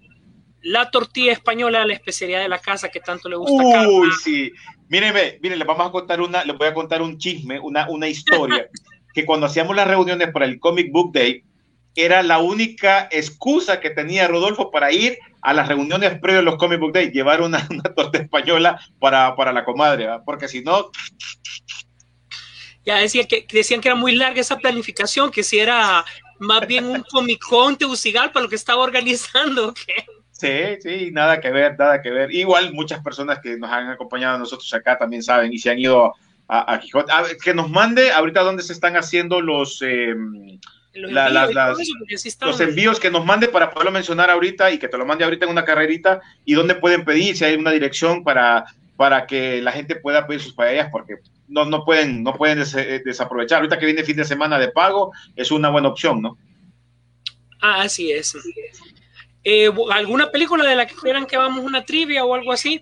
La, 0.64 0.90
tortilla 0.90 1.31
española, 1.31 1.85
la 1.85 1.94
especialidad 1.94 2.41
de 2.41 2.49
la 2.49 2.60
casa 2.60 2.90
que 2.90 2.99
tanto 2.99 3.30
le 3.30 3.35
gusta 3.35 3.81
a 3.81 3.88
Uy, 3.88 4.10
sí. 4.23 4.52
Mírenme, 4.90 5.40
miren, 5.41 5.60
les 5.60 5.68
vamos 5.68 5.88
a 5.88 5.91
contar 5.91 6.22
una, 6.22 6.44
les 6.44 6.57
voy 6.57 6.68
a 6.68 6.73
contar 6.73 7.02
un 7.02 7.18
chisme, 7.18 7.60
una, 7.60 7.90
una 7.90 8.07
historia. 8.07 8.68
que 9.14 9.26
cuando 9.26 9.45
hacíamos 9.45 9.76
las 9.76 9.88
reuniones 9.88 10.31
para 10.31 10.45
el 10.45 10.60
Comic 10.60 10.91
Book 10.91 11.14
Day, 11.14 11.44
era 11.95 12.23
la 12.23 12.40
única 12.40 13.07
excusa 13.11 13.80
que 13.80 13.91
tenía 13.91 14.27
Rodolfo 14.27 14.72
para 14.72 14.91
ir 14.91 15.18
a 15.41 15.53
las 15.53 15.68
reuniones 15.68 16.19
previas 16.19 16.41
a 16.41 16.44
los 16.44 16.57
Comic 16.57 16.80
Book 16.80 16.94
Day, 16.94 17.11
llevar 17.11 17.41
una, 17.41 17.68
una 17.69 17.84
torta 17.84 18.18
española 18.18 18.80
para, 18.99 19.35
para 19.35 19.53
la 19.53 19.64
comadre, 19.64 20.07
porque 20.26 20.48
si 20.48 20.61
no... 20.61 20.90
Ya 22.85 22.98
decía 22.98 23.26
que, 23.26 23.48
decían 23.49 23.80
que 23.80 23.88
era 23.88 23.95
muy 23.95 24.14
larga 24.14 24.41
esa 24.41 24.57
planificación, 24.57 25.31
que 25.31 25.44
si 25.44 25.57
era 25.57 26.03
más 26.40 26.68
bien 26.68 26.85
un 26.85 27.02
Comic 27.03 27.41
Con 27.41 27.77
para 27.77 28.41
lo 28.41 28.49
que 28.49 28.56
estaba 28.56 28.84
organizando. 28.84 29.73
Sí, 30.44 30.82
sí, 30.82 31.11
nada 31.11 31.40
que 31.40 31.52
ver, 31.52 31.80
nada 31.80 32.02
que 32.02 32.10
ver. 32.10 32.30
Igual 32.34 32.74
muchas 32.74 33.02
personas 33.02 33.40
que 33.40 33.57
nos 33.57 33.72
han 33.72 33.90
acompañado 33.90 34.36
a 34.36 34.40
nosotros 34.40 34.74
acá 34.74 34.98
también 34.98 35.24
saben 35.24 35.53
y 35.53 35.57
se 35.57 35.70
han 35.70 35.80
ido 35.80 36.14
a, 36.49 36.80
Quijote. 36.80 37.14
que 37.41 37.53
nos 37.53 37.70
mande 37.70 38.11
ahorita 38.11 38.41
dónde 38.41 38.61
se 38.61 38.74
están 38.74 38.98
haciendo 38.98 39.40
los, 39.41 39.82
eh, 39.82 40.14
los, 40.94 42.60
envíos, 42.60 42.99
que 42.99 43.10
nos 43.10 43.26
mande 43.26 43.48
para 43.48 43.72
poderlo 43.72 43.91
mencionar 43.91 44.30
ahorita 44.30 44.70
y 44.72 44.78
que 44.78 44.90
te 44.90 44.98
lo 44.98 45.06
mande 45.06 45.24
ahorita 45.24 45.45
en 45.45 45.52
una 45.52 45.64
carrerita 45.64 46.22
y 46.44 46.53
dónde 46.53 46.76
pueden 46.76 47.06
pedir, 47.06 47.38
si 47.38 47.45
hay 47.45 47.56
una 47.56 47.72
dirección 47.72 48.24
para, 48.26 48.65
para 48.98 49.26
que 49.26 49.61
la 49.61 49.72
gente 49.72 49.95
pueda 49.95 50.28
pedir 50.28 50.41
sus 50.41 50.53
paellas, 50.53 50.90
porque 50.91 51.15
no, 51.48 51.64
no 51.64 51.86
pueden, 51.86 52.22
no 52.22 52.34
pueden 52.36 52.60
eh, 52.60 53.02
desaprovechar. 53.06 53.60
Ahorita 53.60 53.80
que 53.80 53.86
viene 53.86 54.03
fin 54.03 54.18
de 54.18 54.26
semana 54.26 54.60
de 54.60 54.68
pago, 54.68 55.14
es 55.38 55.52
una 55.52 55.70
buena 55.70 55.88
opción, 55.88 56.22
¿no? 56.22 56.38
Ah, 57.61 57.84
así 57.84 58.11
es. 58.11 58.36
Eh, 59.44 59.72
¿Alguna 59.91 60.32
película 60.32 60.64
de 60.65 60.76
la 60.76 60.86
que 60.86 60.95
quieran 60.95 61.26
que 61.26 61.36
hagamos 61.36 61.64
una 61.64 61.84
trivia 61.84 62.24
o 62.24 62.34
algo 62.34 62.52
así? 62.52 62.82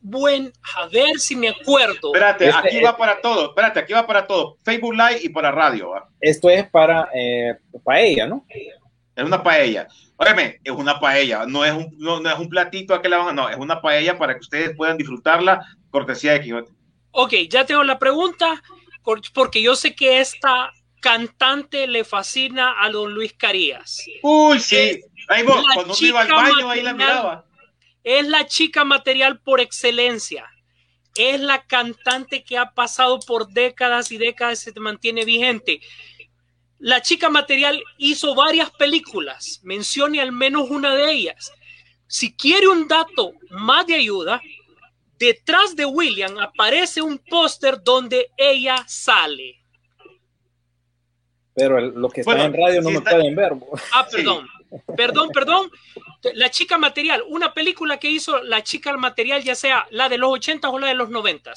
buen, 0.00 0.52
a 0.76 0.86
ver 0.88 1.18
si 1.18 1.36
me 1.36 1.48
acuerdo. 1.48 2.12
Espérate, 2.14 2.48
este 2.48 2.68
aquí 2.68 2.80
va 2.80 2.96
para 2.96 3.20
todo, 3.20 3.48
espérate, 3.48 3.80
aquí 3.80 3.92
va 3.92 4.06
para 4.06 4.26
todo, 4.26 4.56
Facebook 4.64 4.94
Live 4.94 5.20
y 5.22 5.28
para 5.28 5.50
radio. 5.50 5.92
Esto 6.20 6.48
es 6.50 6.68
para 6.68 7.08
eh, 7.14 7.56
paella, 7.84 8.26
¿no? 8.26 8.46
Es 9.14 9.24
una 9.24 9.42
paella. 9.42 9.86
Óyeme, 10.16 10.60
es 10.64 10.72
una 10.72 11.00
paella, 11.00 11.44
no 11.46 11.64
es 11.64 11.72
un, 11.72 11.94
no, 11.98 12.18
es 12.28 12.38
un 12.38 12.48
platito 12.48 12.94
a 12.94 13.02
que 13.02 13.08
la 13.08 13.18
van 13.18 13.36
no, 13.36 13.48
es 13.48 13.56
una 13.56 13.80
paella 13.80 14.18
para 14.18 14.34
que 14.34 14.40
ustedes 14.40 14.76
puedan 14.76 14.96
disfrutarla, 14.96 15.64
cortesía 15.90 16.32
de 16.32 16.40
Quijote. 16.42 16.72
Ok, 17.12 17.34
ya 17.48 17.64
tengo 17.64 17.82
la 17.82 17.98
pregunta, 17.98 18.62
porque 19.34 19.62
yo 19.62 19.74
sé 19.76 19.94
que 19.94 20.20
esta 20.20 20.72
cantante 21.00 21.86
le 21.86 22.04
fascina 22.04 22.74
a 22.82 22.90
don 22.90 23.12
Luis 23.14 23.32
Carías. 23.32 24.04
Uy, 24.22 24.60
sí, 24.60 25.02
ahí 25.30 25.42
vos, 25.42 25.64
cuando 25.74 25.94
uno 25.94 26.06
iba 26.06 26.20
al 26.20 26.28
baño, 26.28 26.70
ahí 26.70 26.82
la 26.82 26.92
miraba 26.92 27.44
es 28.04 28.26
la 28.26 28.46
chica 28.46 28.84
material 28.84 29.40
por 29.40 29.60
excelencia. 29.60 30.46
Es 31.16 31.40
la 31.40 31.64
cantante 31.66 32.44
que 32.44 32.56
ha 32.56 32.72
pasado 32.72 33.18
por 33.20 33.48
décadas 33.48 34.12
y 34.12 34.18
décadas 34.18 34.66
y 34.66 34.72
se 34.72 34.80
mantiene 34.80 35.24
vigente. 35.24 35.80
La 36.78 37.02
chica 37.02 37.28
material 37.28 37.82
hizo 37.98 38.34
varias 38.34 38.70
películas. 38.70 39.60
Mencione 39.62 40.20
al 40.20 40.32
menos 40.32 40.70
una 40.70 40.94
de 40.94 41.10
ellas. 41.10 41.52
Si 42.06 42.34
quiere 42.34 42.68
un 42.68 42.88
dato 42.88 43.32
más 43.50 43.86
de 43.86 43.96
ayuda, 43.96 44.40
detrás 45.18 45.76
de 45.76 45.84
William 45.84 46.38
aparece 46.38 47.02
un 47.02 47.18
póster 47.18 47.82
donde 47.82 48.30
ella 48.36 48.84
sale. 48.86 49.56
Pero 51.54 51.80
lo 51.80 52.08
que 52.08 52.22
está 52.22 52.44
en 52.44 52.54
radio 52.54 52.80
no 52.80 52.90
me 52.90 53.00
pueden 53.00 53.34
ver. 53.34 53.52
Ah, 53.92 54.06
perdón. 54.10 54.48
Perdón, 54.96 55.30
perdón. 55.32 55.70
La 56.34 56.50
chica 56.50 56.78
material, 56.78 57.22
una 57.28 57.52
película 57.54 57.98
que 57.98 58.10
hizo 58.10 58.42
la 58.42 58.62
chica 58.62 58.96
material, 58.96 59.42
ya 59.42 59.54
sea 59.54 59.86
la 59.90 60.08
de 60.08 60.18
los 60.18 60.30
80 60.30 60.68
o 60.68 60.78
la 60.78 60.88
de 60.88 60.94
los 60.94 61.10
90. 61.10 61.52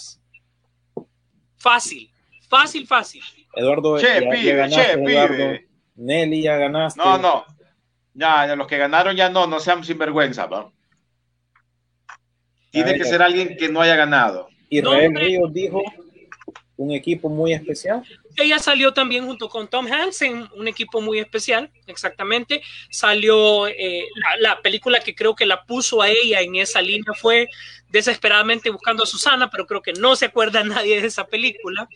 Fácil, 1.57 2.11
fácil, 2.49 2.87
fácil. 2.87 3.23
Eduardo, 3.55 3.97
che, 3.97 4.21
pibe, 4.21 4.69
che, 4.69 4.97
pibe. 4.97 5.67
Nelly, 5.95 6.41
ya 6.41 6.57
ganaste. 6.57 6.99
No, 6.99 7.17
no. 7.17 7.45
Ya, 8.13 8.55
los 8.55 8.67
que 8.67 8.77
ganaron 8.77 9.15
ya 9.15 9.29
no, 9.29 9.47
no 9.47 9.59
sean 9.59 9.83
sinvergüenza, 9.83 10.47
¿no? 10.47 10.73
Tiene 12.71 12.95
que 12.95 13.05
ser 13.05 13.21
alguien 13.21 13.55
que 13.57 13.69
no 13.69 13.81
haya 13.81 13.95
ganado. 13.95 14.49
Israel 14.69 15.13
Ríos 15.15 15.53
dijo 15.53 15.81
un 16.77 16.91
equipo 16.91 17.29
muy 17.29 17.53
especial. 17.53 18.03
Ella 18.35 18.59
salió 18.59 18.93
también 18.93 19.25
junto 19.25 19.47
con 19.47 19.67
Tom 19.67 19.85
Hanks 19.85 20.23
en 20.23 20.47
un 20.55 20.67
equipo 20.67 21.01
muy 21.01 21.19
especial, 21.19 21.71
exactamente. 21.87 22.61
Salió 22.89 23.67
eh, 23.67 24.05
la, 24.15 24.55
la, 24.55 24.61
película 24.61 24.99
que 24.99 25.13
creo 25.13 25.35
que 25.35 25.45
la 25.45 25.63
puso 25.65 26.01
a 26.01 26.09
ella 26.09 26.41
en 26.41 26.55
esa 26.55 26.81
línea 26.81 27.13
fue 27.13 27.47
Desesperadamente 27.93 28.71
buscando 28.71 29.03
a 29.03 29.05
Susana, 29.05 29.51
pero 29.51 29.67
creo 29.67 29.83
que 29.83 29.93
no 29.93 30.15
se 30.15 30.25
acuerda 30.25 30.63
nadie 30.63 30.99
de 30.99 31.07
esa 31.07 31.27
película. 31.27 31.87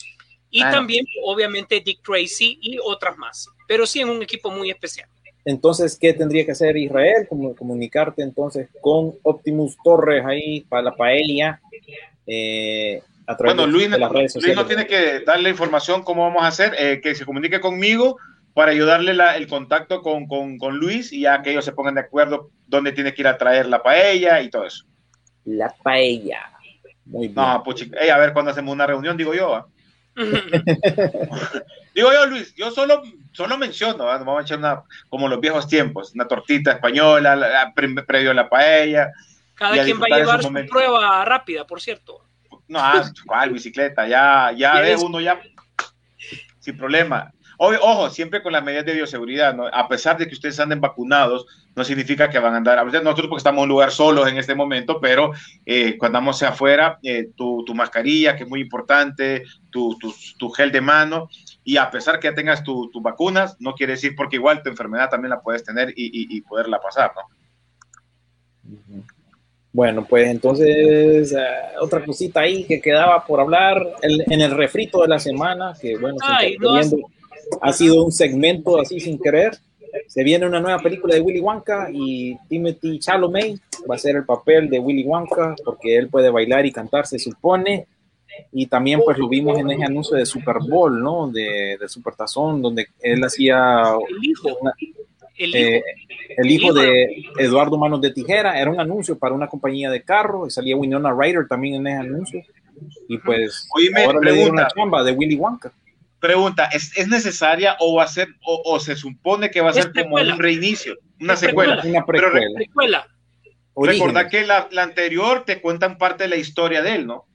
Y 0.52 0.62
Ah, 0.62 0.70
también, 0.70 1.06
obviamente, 1.24 1.82
Dick 1.82 2.04
Tracy 2.04 2.60
y 2.62 2.78
otras 2.78 3.18
más. 3.18 3.48
Pero 3.68 3.88
sí 3.88 4.00
en 4.02 4.10
un 4.10 4.22
equipo 4.22 4.52
muy 4.52 4.70
especial. 4.70 5.10
Entonces, 5.44 5.98
¿qué 6.00 6.14
tendría 6.14 6.46
que 6.46 6.52
hacer 6.52 6.78
Israel? 6.78 7.26
Como 7.28 7.56
comunicarte 7.56 8.22
entonces 8.22 8.70
con 8.80 9.16
Optimus 9.24 9.76
Torres 9.84 10.24
ahí 10.24 10.62
para 10.70 10.84
la 10.84 10.96
paella 10.96 11.60
eh, 12.28 13.02
a 13.28 13.36
través 13.38 13.56
Bueno, 13.56 13.72
Luis, 13.72 13.92
de 13.92 14.00
las 14.00 14.12
redes 14.12 14.36
Luis 14.42 14.56
no 14.56 14.66
tiene 14.66 14.88
que 14.88 15.20
darle 15.20 15.50
información 15.50 16.02
cómo 16.04 16.24
vamos 16.24 16.44
a 16.44 16.48
hacer, 16.48 16.74
eh, 16.80 17.02
que 17.02 17.14
se 17.14 17.26
comunique 17.26 17.60
conmigo 17.60 18.18
para 18.54 18.72
ayudarle 18.72 19.14
la- 19.14 19.36
el 19.38 19.48
contacto 19.48 20.02
con, 20.02 20.28
con, 20.28 20.58
con 20.58 20.78
Luis 20.78 21.12
y 21.14 21.22
ya 21.22 21.42
que 21.42 21.52
ellos 21.52 21.66
se 21.66 21.74
pongan 21.74 21.96
de 21.96 22.02
acuerdo 22.02 22.50
dónde 22.66 22.92
tiene 22.94 23.14
que 23.14 23.22
ir 23.22 23.28
a 23.28 23.38
traer 23.38 23.68
la 23.68 23.84
paella 23.84 24.42
y 24.42 24.50
todo 24.50 24.66
eso. 24.66 24.86
La 25.46 25.74
paella. 25.84 26.42
Muy 27.06 27.28
bien. 27.28 27.36
No, 27.36 27.64
ey, 28.02 28.10
a 28.10 28.18
ver 28.18 28.34
cuándo 28.34 28.52
hacemos 28.52 28.74
una 28.74 28.88
reunión, 28.88 29.16
digo 29.18 29.34
yo. 29.34 29.56
¿ah? 29.56 29.68
digo 31.96 32.12
yo, 32.12 32.26
Luis, 32.26 32.54
yo 32.56 32.72
solo, 32.72 33.04
solo 33.32 33.58
menciono, 33.58 34.10
¿ah? 34.10 34.18
vamos 34.18 34.40
a 34.40 34.42
echar 34.44 34.58
una, 34.58 34.84
como 35.10 35.28
los 35.28 35.40
viejos 35.40 35.68
tiempos, 35.68 36.14
una 36.16 36.28
tortita 36.28 36.72
española, 36.72 37.36
la- 37.36 37.48
la- 37.50 37.74
pre- 37.74 38.04
previo 38.04 38.32
a 38.32 38.34
la 38.34 38.50
paella. 38.50 39.12
Cada 39.56 39.76
quien 39.86 39.98
va 40.02 40.06
a 40.06 40.20
llevar 40.20 40.42
su 40.44 40.48
prueba 40.70 41.26
rápida, 41.26 41.66
por 41.66 41.82
cierto. 41.82 42.24
No, 42.68 42.80
ah, 42.80 43.02
¿cuál 43.26 43.52
bicicleta? 43.52 44.08
Ya, 44.08 44.52
ya 44.56 44.74
uno 45.02 45.20
ya 45.22 45.40
sin 46.60 46.78
problema. 46.78 47.32
O- 47.60 47.72
ojo, 47.74 48.10
siempre 48.10 48.44
con 48.44 48.52
las 48.52 48.64
medidas 48.64 48.86
de 48.86 48.94
bioseguridad, 48.94 49.56
¿no? 49.56 49.66
A 49.68 49.88
pesar 49.88 50.18
de 50.18 50.28
que 50.28 50.34
ustedes 50.34 50.60
anden 50.60 50.80
vacunados, 50.82 51.46
no 51.76 51.84
significa 51.84 52.30
que 52.30 52.38
van 52.40 52.54
a 52.54 52.58
andar, 52.58 52.78
a 52.78 52.84
veces 52.84 53.02
nosotros 53.04 53.28
porque 53.30 53.40
estamos 53.40 53.60
en 53.60 53.64
un 53.64 53.70
lugar 53.70 53.92
solos 53.92 54.28
en 54.28 54.38
este 54.38 54.54
momento, 54.54 55.00
pero 55.00 55.32
eh, 55.66 55.98
cuando 55.98 56.18
andamos 56.20 56.36
hacia 56.36 56.50
afuera, 56.50 57.00
eh, 57.04 57.30
tu, 57.36 57.64
tu 57.66 57.74
mascarilla, 57.74 58.36
que 58.36 58.44
es 58.44 58.50
muy 58.50 58.60
importante, 58.62 59.44
tu, 59.72 59.98
tu, 59.98 60.14
tu 60.38 60.50
gel 60.50 60.72
de 60.72 60.82
mano, 60.82 61.30
y 61.64 61.78
a 61.78 61.90
pesar 61.90 62.20
que 62.20 62.28
ya 62.28 62.36
tengas 62.36 62.64
tu- 62.64 62.90
tus 62.92 63.02
vacunas, 63.02 63.56
no 63.60 63.74
quiere 63.74 63.94
decir 63.94 64.14
porque 64.16 64.36
igual 64.36 64.62
tu 64.62 64.70
enfermedad 64.70 65.10
también 65.10 65.30
la 65.32 65.42
puedes 65.42 65.64
tener 65.64 65.90
y, 65.96 66.06
y- 66.06 66.38
y 66.38 66.42
poderla 66.42 66.80
pasar, 66.80 67.12
¿no? 67.16 67.22
Bueno, 69.78 70.08
pues 70.10 70.28
entonces 70.28 71.32
eh, 71.34 71.38
otra 71.80 72.04
cosita 72.04 72.40
ahí 72.40 72.64
que 72.64 72.82
quedaba 72.82 73.24
por 73.24 73.40
hablar 73.40 73.80
el- 74.02 74.24
en 74.26 74.42
el 74.42 74.50
refrito 74.58 75.04
de 75.04 75.08
la 75.08 75.20
semana, 75.20 75.76
que 75.80 75.96
bueno, 75.98 76.18
Ay, 76.24 76.56
ha 77.62 77.72
sido 77.74 78.04
un 78.04 78.12
segmento 78.12 78.82
así 78.82 79.00
sin 79.00 79.20
querer. 79.20 79.56
Se 80.08 80.24
viene 80.24 80.48
una 80.48 80.60
nueva 80.60 80.80
película 80.80 81.14
de 81.14 81.22
Willy 81.22 81.42
Wonka 81.42 81.90
y 81.94 82.36
Timothy 82.50 82.98
Chalamet 82.98 83.60
va 83.88 83.94
a 83.94 84.00
ser 84.00 84.16
el 84.16 84.26
papel 84.26 84.68
de 84.68 84.80
Willy 84.80 85.04
Wonka 85.04 85.54
porque 85.64 85.96
él 85.96 86.10
puede 86.10 86.32
bailar 86.32 86.66
y 86.66 86.72
cantar, 86.72 87.06
se 87.06 87.20
supone. 87.20 87.86
Y 88.52 88.66
también 88.66 89.00
pues 89.06 89.20
lo 89.20 89.30
vimos 89.30 89.60
en 89.60 89.70
ese 89.70 89.84
anuncio 89.84 90.18
de 90.18 90.26
Super 90.26 90.56
Bowl, 90.68 91.00
¿no? 91.04 91.28
De, 91.28 91.78
de 91.80 91.88
Super 91.88 92.16
Tazón, 92.16 92.64
donde 92.64 92.88
él 93.00 93.24
hacía 93.24 93.84
El 95.38 95.50
hijo. 95.56 95.58
eh, 95.58 95.84
el 96.38 96.52
hijo 96.52 96.74
de 96.74 97.24
Eduardo 97.40 97.78
Manos 97.78 98.02
de 98.02 98.12
Tijera 98.12 98.60
era 98.60 98.70
un 98.72 98.80
anuncio 98.80 99.18
para 99.18 99.34
una 99.36 99.48
compañía 99.48 99.90
de 99.90 100.04
carros 100.04 100.48
y 100.48 100.52
salía 100.52 100.76
Winona 100.76 101.12
Ryder 101.18 101.48
también 101.48 101.76
en 101.76 101.88
ese 101.88 101.98
anuncio 101.98 102.42
y 103.08 103.18
pues 103.20 103.68
Oíme, 103.76 104.04
ahora 104.04 104.20
le 104.22 104.34
dieron 104.34 104.56
la 104.56 104.64
pregunta. 104.64 104.76
chamba 104.76 105.04
de 105.04 105.12
Willy 105.14 105.36
Wonka 105.36 105.72
Pregunta, 106.20 106.66
¿es, 106.74 106.98
es 106.98 107.08
necesaria 107.08 107.76
o 107.80 107.96
va 107.96 108.04
a 108.04 108.08
ser, 108.08 108.28
o, 108.44 108.62
o 108.66 108.80
se 108.80 108.96
supone 108.96 109.52
que 109.52 109.62
va 109.62 109.70
a 109.70 109.74
ser 109.74 109.92
como 109.94 110.16
un 110.16 110.40
reinicio, 110.40 110.96
una 111.22 111.34
Es 111.34 111.40
secuela? 111.40 111.74
precuela. 111.82 111.98
una 112.00 112.06
Pero 112.06 112.30
re- 112.30 112.42
precuela 112.56 113.08
Precuela. 113.76 113.94
Recordad 113.94 114.30
que 114.30 114.44
la, 114.46 114.68
la 114.72 114.82
anterior 114.84 115.44
te 115.46 115.62
cuentan 115.62 116.00
parte 116.00 116.24
de 116.24 116.30
la 116.30 116.36
historia 116.38 116.82
de 116.82 116.96
él, 116.96 117.06
¿no? 117.08 117.26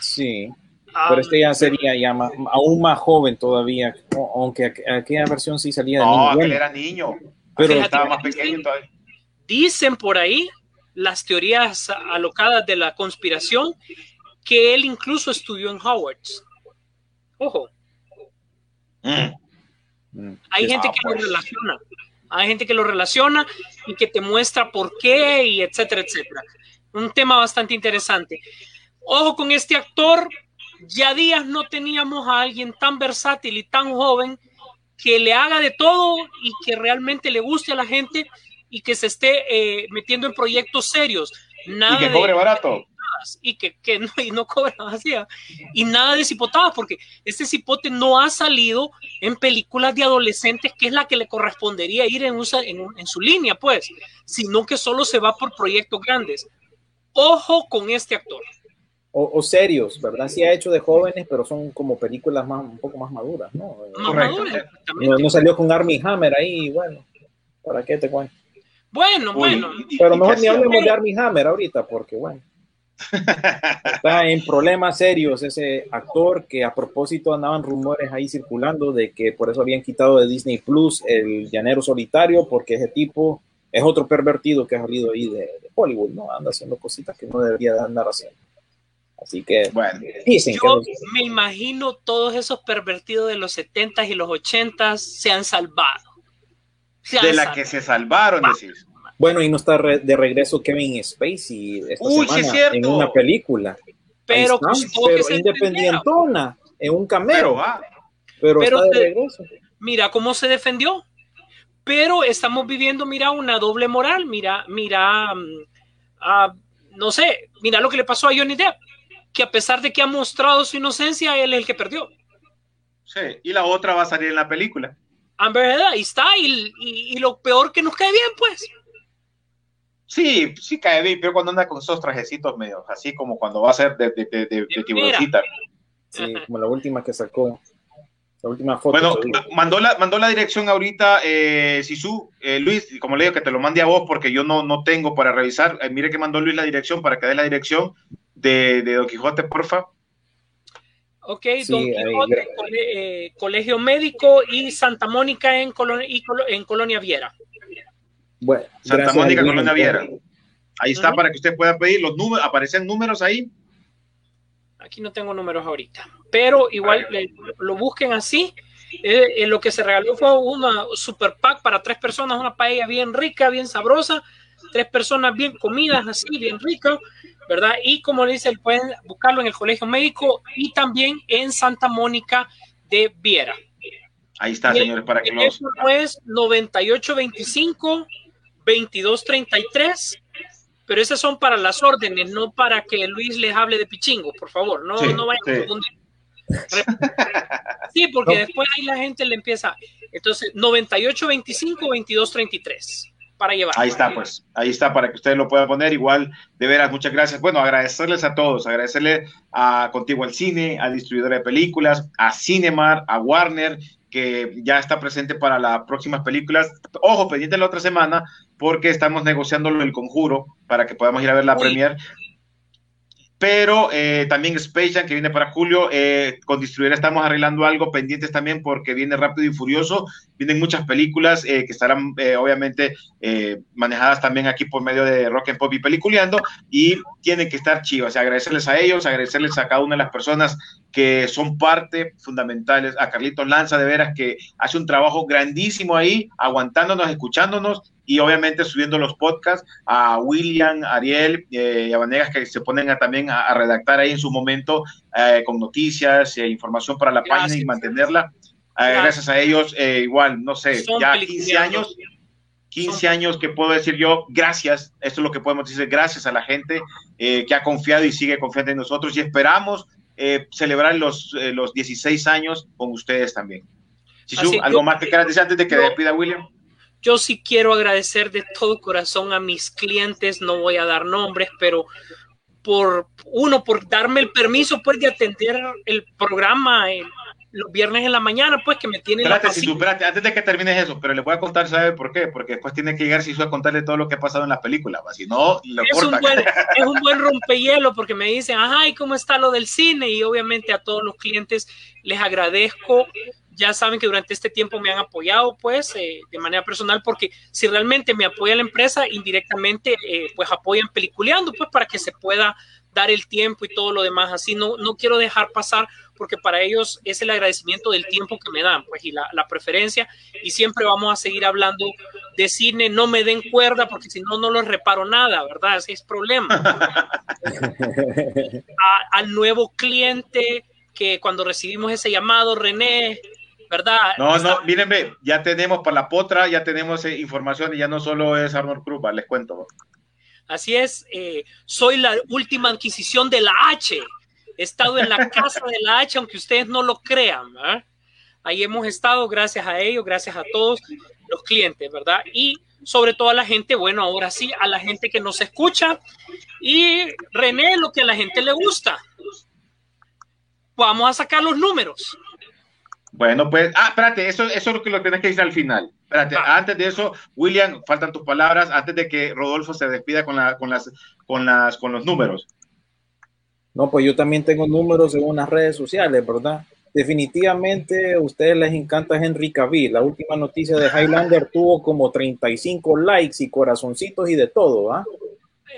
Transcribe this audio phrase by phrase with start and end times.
[0.00, 0.48] sí
[0.94, 3.94] Ah, pero este ya sería ya más- aún más joven todavía
[4.34, 7.14] aunque aqu- aquella versión sí salía de No, niño aquel bueno, era niño.
[7.56, 7.74] Pero.
[7.74, 8.90] Estaba más pequeño todavía.
[9.46, 10.48] Dicen por ahí
[10.94, 13.74] las teorías alocadas de la conspiración
[14.44, 16.18] que él incluso estudió en Howard.
[17.38, 17.68] Ojo,
[19.04, 19.32] Mm.
[20.12, 21.24] mm, hay gente Ah, que lo pues.
[21.24, 21.78] relaciona.
[22.30, 23.46] Hay gente que lo relaciona
[23.86, 26.40] y que te muestra por qué y etcétera, etcétera.
[26.92, 28.40] Un tema bastante interesante.
[29.00, 30.28] Ojo con este actor.
[30.88, 34.38] Ya días no teníamos a alguien tan versátil y tan joven
[34.96, 38.26] que le haga de todo y que realmente le guste a la gente
[38.70, 39.44] y que se esté
[39.82, 41.32] eh, metiendo en proyectos serios.
[41.66, 42.84] Nada Y que de- cobre barato.
[43.40, 44.98] y que, que no, y no cobra ¿ah?
[45.74, 48.90] y nada de cipotadas, porque este cipote no ha salido
[49.20, 53.06] en películas de adolescentes, que es la que le correspondería ir en, usa- en, en
[53.06, 53.88] su línea, pues,
[54.24, 56.48] sino que solo se va por proyectos grandes.
[57.12, 58.42] Ojo con este actor.
[59.12, 62.78] O, o serios verdad sí ha hecho de jóvenes pero son como películas más un
[62.78, 64.44] poco más maduras no Más Correcto.
[64.44, 64.64] maduro,
[65.00, 67.04] no, no salió con Armie Hammer ahí bueno
[67.62, 68.34] para qué te cuento
[68.90, 72.40] Bueno, Uy, bueno, Pero mejor ni hablemos de Armie Hammer ahorita, porque bueno.
[73.94, 79.32] Está en problemas serios ese actor que a propósito andaban rumores ahí circulando de que
[79.32, 84.06] por eso habían quitado de Disney Plus el llanero solitario, porque ese tipo es otro
[84.06, 86.30] pervertido que ha salido ahí de, de Hollywood, ¿no?
[86.30, 88.36] Anda haciendo cositas que no debería de andar haciendo.
[89.22, 90.80] Así que Bueno, dicen yo
[91.12, 96.02] me imagino todos esos pervertidos de los 70s y los 80s se han salvado.
[97.02, 97.54] Se han de la salvado.
[97.56, 98.86] que se salvaron, decís.
[99.18, 103.12] bueno, y no está re- de regreso Kevin Spacey esta Uy, sí es en una
[103.12, 103.76] película.
[104.26, 104.68] Pero está,
[105.04, 107.80] pero independientona, en un cameo, Pero va.
[108.40, 109.44] pero, Pero está de se- regreso.
[109.80, 111.04] mira cómo se defendió.
[111.84, 114.26] Pero estamos viviendo, mira, una doble moral.
[114.26, 115.64] Mira, mira, mm,
[116.20, 116.54] ah,
[116.92, 118.76] no sé, mira lo que le pasó a Johnny Depp,
[119.32, 122.08] que a pesar de que ha mostrado su inocencia, él es el que perdió.
[123.04, 124.96] Sí, y la otra va a salir en la película.
[125.38, 128.64] Amber Heard ahí está, y, y- y lo peor que nos cae bien, pues.
[130.06, 133.70] Sí, sí cae bien, pero cuando anda con esos trajecitos medios, así como cuando va
[133.70, 135.42] a ser de, de, de, de- de tiburoncita.
[136.10, 137.58] Sí, como la última que sacó.
[138.42, 138.98] La última foto.
[139.18, 143.40] Bueno, mandó la, mandó la dirección ahorita, eh, Sisu, eh, Luis, como le digo, que
[143.40, 145.78] te lo mande a vos porque yo no, no tengo para revisar.
[145.80, 147.94] Eh, mire que mandó Luis la dirección para que dé la dirección
[148.34, 149.86] de, de Don Quijote, porfa.
[151.24, 156.44] Ok, Sí, Don Quijote, cole- eh, Colegio Médico y Santa Mónica en, Colo- y Colo-
[156.48, 157.32] en Colonia Viera.
[158.40, 159.72] Bueno, Santa Mónica, Colonia.
[159.72, 160.06] Viera.
[160.80, 163.50] Ahí está para que usted pueda pedir los números, aparecen números ahí.
[164.78, 168.52] Aquí no tengo números ahorita, pero igual le- lo busquen así.
[169.04, 172.86] Eh, eh, lo que se regaló fue una super pack para tres personas, una paella
[172.88, 174.22] bien rica, bien sabrosa,
[174.72, 176.98] tres personas bien comidas así, bien rico,
[177.48, 177.74] ¿verdad?
[177.84, 182.48] Y como le dice, pueden buscarlo en el Colegio Médico y también en Santa Mónica
[182.88, 183.54] de Viera.
[184.38, 185.58] Ahí está, el señores, para que los...
[185.58, 188.06] teléfono es 9825
[188.64, 190.18] 2233
[190.84, 194.50] pero esas son para las órdenes, no para que Luis les hable de pichingo, por
[194.50, 195.50] favor, no, Sí, no vayan sí.
[195.52, 195.92] a confundir.
[197.94, 198.40] Sí, porque No.
[198.40, 199.76] después ahí la gente le empieza.
[200.10, 203.11] Entonces, 9825 2233
[203.42, 203.74] para llevar.
[203.76, 204.46] Ahí está, pues.
[204.54, 205.92] Ahí está para que ustedes lo puedan poner.
[205.92, 207.40] Igual, de veras, muchas gracias.
[207.40, 208.68] Bueno, agradecerles a todos.
[208.68, 213.80] Agradecerle a Contigo al Cine, al distribuidor de películas, a Cinemar, a Warner,
[214.12, 216.70] que ya está presente para las próximas películas.
[217.02, 218.22] Ojo, pendiente la otra semana,
[218.58, 221.62] porque estamos negociando del conjuro para que podamos ir a ver la Uy.
[221.62, 221.96] premier.
[223.42, 227.90] Pero eh, también Space Jam, que viene para julio, eh, con distribuidor estamos arreglando algo,
[227.90, 230.06] pendientes también porque viene rápido y furioso.
[230.42, 235.28] Vienen muchas películas eh, que estarán eh, obviamente eh, manejadas también aquí por medio de
[235.28, 238.16] Rock and Pop y Peliculeando y tienen que estar chivas.
[238.16, 240.58] Y agradecerles a ellos, agradecerles a cada una de las personas
[240.90, 246.28] que son parte fundamentales, a Carlitos Lanza de veras que hace un trabajo grandísimo ahí,
[246.38, 252.44] aguantándonos, escuchándonos y obviamente subiendo los podcasts a William, Ariel eh, y a Vanegas que
[252.44, 254.84] se ponen a, también a, a redactar ahí en su momento
[255.16, 258.32] eh, con noticias e información para la página y mantenerla.
[258.90, 261.78] Eh, gracias a ellos, eh, igual, no sé, Son ya 15 peliculeando.
[261.80, 261.96] años,
[262.70, 266.32] 15 años que puedo decir yo, gracias, esto es lo que podemos decir, gracias a
[266.32, 266.80] la gente
[267.18, 269.86] eh, que ha confiado y sigue confiando en nosotros y esperamos
[270.16, 273.66] eh, celebrar los, eh, los 16 años con ustedes también.
[274.26, 276.48] Chichu, ¿algo yo- más que quieras decir antes de que yo- despida William?
[277.00, 281.48] Yo sí quiero agradecer de todo corazón a mis clientes, no voy a dar nombres,
[281.58, 281.86] pero
[282.62, 287.06] por uno, por darme el permiso pues de atender el programa el-
[287.52, 289.72] los viernes en la mañana, pues que me tienen la Espérate, si paciencia.
[289.72, 292.28] tú- espérate, antes de que termines eso, pero le voy a contar, ¿sabe por qué?
[292.28, 294.60] Porque después tiene que llegar si a contarle todo lo que ha pasado en la
[294.60, 296.38] película, va, si no, lo es un, buen,
[296.76, 300.08] es un buen rompehielo porque me dicen, ajá, ¿y cómo está lo del cine?
[300.10, 301.68] Y obviamente a todos los clientes
[302.02, 303.06] les agradezco.
[303.54, 307.30] Ya saben que durante este tiempo me han apoyado, pues, eh, de manera personal, porque
[307.50, 312.12] si realmente me apoya la empresa, indirectamente, eh, pues apoyan peliculeando, pues, para que se
[312.12, 312.56] pueda
[312.94, 314.32] dar el tiempo y todo lo demás.
[314.32, 318.50] Así no, no quiero dejar pasar, porque para ellos es el agradecimiento del tiempo que
[318.50, 320.08] me dan, pues, y la, la preferencia.
[320.42, 321.86] Y siempre vamos a seguir hablando
[322.36, 322.88] de cine.
[322.88, 325.76] No me den cuerda, porque si no, no los reparo nada, ¿verdad?
[325.78, 326.48] Ese es problema.
[328.78, 330.64] A- al nuevo cliente
[330.94, 333.20] que cuando recibimos ese llamado, René,
[333.72, 334.12] ¿verdad?
[334.18, 337.88] No, no, miren, ve, ya tenemos para la potra, ya tenemos eh, información y ya
[337.88, 339.66] no solo es Arnold Cruz, les cuento.
[340.46, 343.98] Así es, eh, soy la última adquisición de la H.
[344.58, 347.54] He estado en la casa de la H, aunque ustedes no lo crean.
[347.54, 347.82] ¿verdad?
[348.42, 350.78] Ahí hemos estado, gracias a ellos, gracias a todos
[351.30, 352.22] los clientes, ¿verdad?
[352.30, 355.98] Y sobre todo a la gente, bueno, ahora sí, a la gente que nos escucha.
[356.60, 358.98] Y René, lo que a la gente le gusta.
[360.76, 362.18] Vamos a sacar los números.
[363.12, 365.92] Bueno, pues, ah, espérate, eso, eso es lo que lo tenés que decir al final.
[366.04, 370.36] Espérate, antes de eso, William, faltan tus palabras, antes de que Rodolfo se despida con,
[370.36, 370.90] la, con, las,
[371.26, 372.48] con, las, con los números.
[373.74, 376.64] No, pues yo también tengo números en unas redes sociales, ¿verdad?
[376.94, 379.92] Definitivamente a ustedes les encanta Henry Cavill.
[379.92, 385.04] La última noticia de Highlander tuvo como 35 likes y corazoncitos y de todo, ¿ah?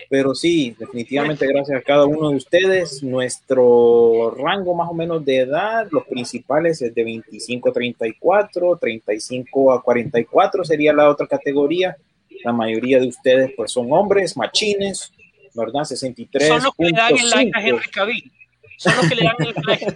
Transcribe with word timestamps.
Pero 0.08 0.34
sí, 0.34 0.74
definitivamente 0.78 1.46
gracias 1.46 1.78
a 1.78 1.82
cada 1.82 2.06
uno 2.06 2.30
de 2.30 2.36
ustedes. 2.36 3.02
Nuestro 3.02 4.34
rango 4.36 4.74
más 4.74 4.88
o 4.88 4.94
menos 4.94 5.24
de 5.24 5.38
edad, 5.38 5.88
los 5.90 6.04
principales 6.04 6.80
es 6.82 6.94
de 6.94 7.04
25 7.04 7.68
a 7.68 7.72
34, 7.72 8.78
35 8.78 9.72
a 9.72 9.82
44 9.82 10.64
sería 10.64 10.92
la 10.92 11.08
otra 11.08 11.26
categoría. 11.26 11.96
La 12.44 12.52
mayoría 12.52 13.00
de 13.00 13.08
ustedes 13.08 13.52
pues 13.56 13.72
son 13.72 13.90
hombres, 13.92 14.36
machines, 14.36 15.12
¿verdad? 15.54 15.84
63. 15.84 16.48
Son 16.48 16.62
los 16.62 16.74
que 16.74 16.84
le 16.84 16.92
dan 16.92 17.16
el 17.16 17.30
like 17.30 17.52
a 17.54 17.66
Henry 17.66 17.88
Cavill. 17.90 18.30
Son 18.76 18.94
los 18.96 19.08
que 19.08 19.14
le 19.14 19.22
dan 19.22 19.36
el 19.40 19.54
like. 19.66 19.94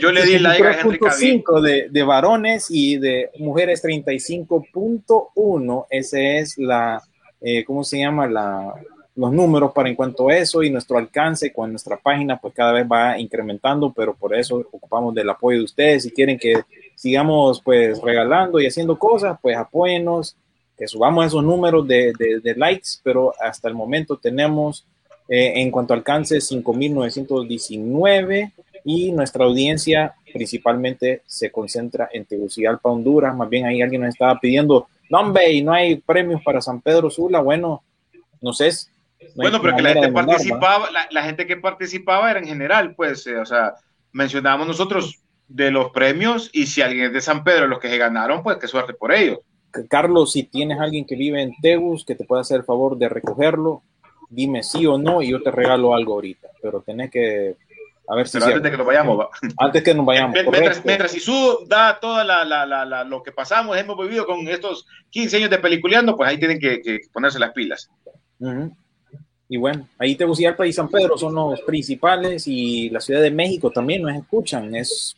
Yo 0.00 0.10
le 0.10 0.24
di 0.24 0.38
like 0.38 0.66
a 0.66 0.80
Henry 0.80 0.98
Cavill. 0.98 1.42
63.5 1.42 1.60
de, 1.60 1.88
de 1.88 2.02
varones 2.02 2.66
y 2.68 2.98
de 2.98 3.30
mujeres 3.38 3.82
35.1. 3.84 5.86
Ese 5.88 6.38
es 6.38 6.58
la, 6.58 7.00
eh, 7.42 7.64
¿cómo 7.64 7.84
se 7.84 7.98
llama? 7.98 8.26
La, 8.26 8.74
los 9.14 9.32
números 9.32 9.72
para 9.72 9.88
en 9.88 9.94
cuanto 9.94 10.28
a 10.28 10.36
eso 10.36 10.62
y 10.62 10.70
nuestro 10.70 10.96
alcance 10.96 11.52
con 11.52 11.70
nuestra 11.70 11.98
página 11.98 12.38
pues 12.38 12.54
cada 12.54 12.72
vez 12.72 12.86
va 12.90 13.18
incrementando, 13.18 13.92
pero 13.92 14.14
por 14.14 14.34
eso 14.34 14.56
ocupamos 14.72 15.14
del 15.14 15.28
apoyo 15.28 15.58
de 15.58 15.64
ustedes. 15.64 16.04
Si 16.04 16.10
quieren 16.10 16.38
que 16.38 16.62
sigamos 16.94 17.60
pues 17.60 18.00
regalando 18.00 18.60
y 18.60 18.66
haciendo 18.66 18.98
cosas, 18.98 19.38
pues 19.42 19.56
apóyennos, 19.56 20.36
que 20.76 20.88
subamos 20.88 21.26
esos 21.26 21.44
números 21.44 21.86
de, 21.86 22.12
de, 22.18 22.40
de 22.40 22.54
likes, 22.54 22.92
pero 23.02 23.34
hasta 23.38 23.68
el 23.68 23.74
momento 23.74 24.16
tenemos 24.16 24.86
eh, 25.28 25.60
en 25.60 25.70
cuanto 25.70 25.94
a 25.94 25.96
alcance 25.96 26.38
5.919 26.38 28.52
y 28.84 29.12
nuestra 29.12 29.44
audiencia 29.44 30.16
principalmente 30.32 31.22
se 31.26 31.52
concentra 31.52 32.08
en 32.12 32.24
Tegucigalpa, 32.24 32.90
Honduras. 32.90 33.36
Más 33.36 33.48
bien 33.48 33.66
ahí 33.66 33.80
alguien 33.80 34.02
nos 34.02 34.10
estaba 34.10 34.40
pidiendo, 34.40 34.88
no 35.12 35.20
hombre, 35.20 35.52
y 35.52 35.62
no 35.62 35.74
hay 35.74 35.96
premios 35.96 36.40
para 36.42 36.62
San 36.62 36.80
Pedro 36.80 37.10
Sula. 37.10 37.40
Bueno, 37.40 37.84
no 38.40 38.54
sé. 38.54 38.70
no 39.20 39.42
Bueno, 39.42 39.60
pero 39.60 39.76
que 39.76 39.82
la 39.82 39.92
gente 39.92 40.10
participaba, 40.10 40.90
la, 40.90 41.06
la 41.10 41.22
gente 41.22 41.46
que 41.46 41.58
participaba 41.58 42.30
era 42.30 42.40
en 42.40 42.46
general, 42.46 42.94
pues, 42.94 43.26
eh, 43.26 43.36
o 43.36 43.44
sea, 43.44 43.74
mencionábamos 44.12 44.66
nosotros 44.66 45.20
de 45.48 45.70
los 45.70 45.90
premios 45.90 46.48
y 46.54 46.64
si 46.64 46.80
alguien 46.80 47.06
es 47.06 47.12
de 47.12 47.20
San 47.20 47.44
Pedro, 47.44 47.66
los 47.66 47.78
que 47.78 47.90
se 47.90 47.98
ganaron, 47.98 48.42
pues 48.42 48.56
qué 48.56 48.66
suerte 48.66 48.94
por 48.94 49.12
ellos. 49.12 49.40
Carlos, 49.90 50.32
si 50.32 50.44
tienes 50.44 50.80
alguien 50.80 51.04
que 51.04 51.14
vive 51.14 51.42
en 51.42 51.52
Tegus 51.60 52.06
que 52.06 52.14
te 52.14 52.24
pueda 52.24 52.40
hacer 52.40 52.60
el 52.60 52.64
favor 52.64 52.96
de 52.96 53.10
recogerlo, 53.10 53.82
dime 54.30 54.62
sí 54.62 54.86
o 54.86 54.96
no 54.96 55.20
y 55.20 55.28
yo 55.28 55.42
te 55.42 55.50
regalo 55.50 55.94
algo 55.94 56.14
ahorita. 56.14 56.48
Pero 56.62 56.80
tenés 56.80 57.10
que 57.10 57.56
A 58.12 58.16
ver 58.16 58.28
si 58.28 58.34
Pero 58.38 58.46
antes 58.46 58.62
de 58.62 58.70
que 58.70 58.76
nos 58.76 58.86
vayamos, 58.86 59.18
va. 59.18 59.28
Antes 59.58 59.82
que 59.82 59.94
nos 59.94 60.04
vayamos. 60.04 60.34
Mientras, 60.34 60.84
mientras 60.84 61.14
Isu 61.14 61.64
da 61.66 61.98
toda 61.98 62.24
la, 62.24 62.44
la- 62.44 62.66
la- 62.66 62.84
la- 62.84 63.04
lo 63.04 63.22
que 63.22 63.32
pasamos, 63.32 63.74
hemos 63.78 63.96
vivido 63.96 64.26
con 64.26 64.46
estos 64.48 64.86
15 65.08 65.38
años 65.38 65.48
de 65.50 65.58
peliculeando, 65.58 66.14
pues 66.14 66.28
ahí 66.28 66.36
tienen 66.38 66.58
que, 66.58 66.82
que 66.82 67.00
ponerse 67.10 67.38
las 67.38 67.52
pilas. 67.52 67.88
Ujú. 68.38 68.76
Y 69.48 69.56
bueno, 69.56 69.88
ahí 69.98 70.14
Tegucigalpa 70.14 70.66
y 70.66 70.74
San 70.74 70.88
Pedro 70.88 71.16
son 71.16 71.34
los 71.34 71.62
principales 71.62 72.46
y 72.46 72.90
la 72.90 73.00
Ciudad 73.00 73.22
de 73.22 73.30
México 73.30 73.70
también 73.70 74.02
nos 74.02 74.14
escuchan. 74.14 74.74
Es, 74.74 75.16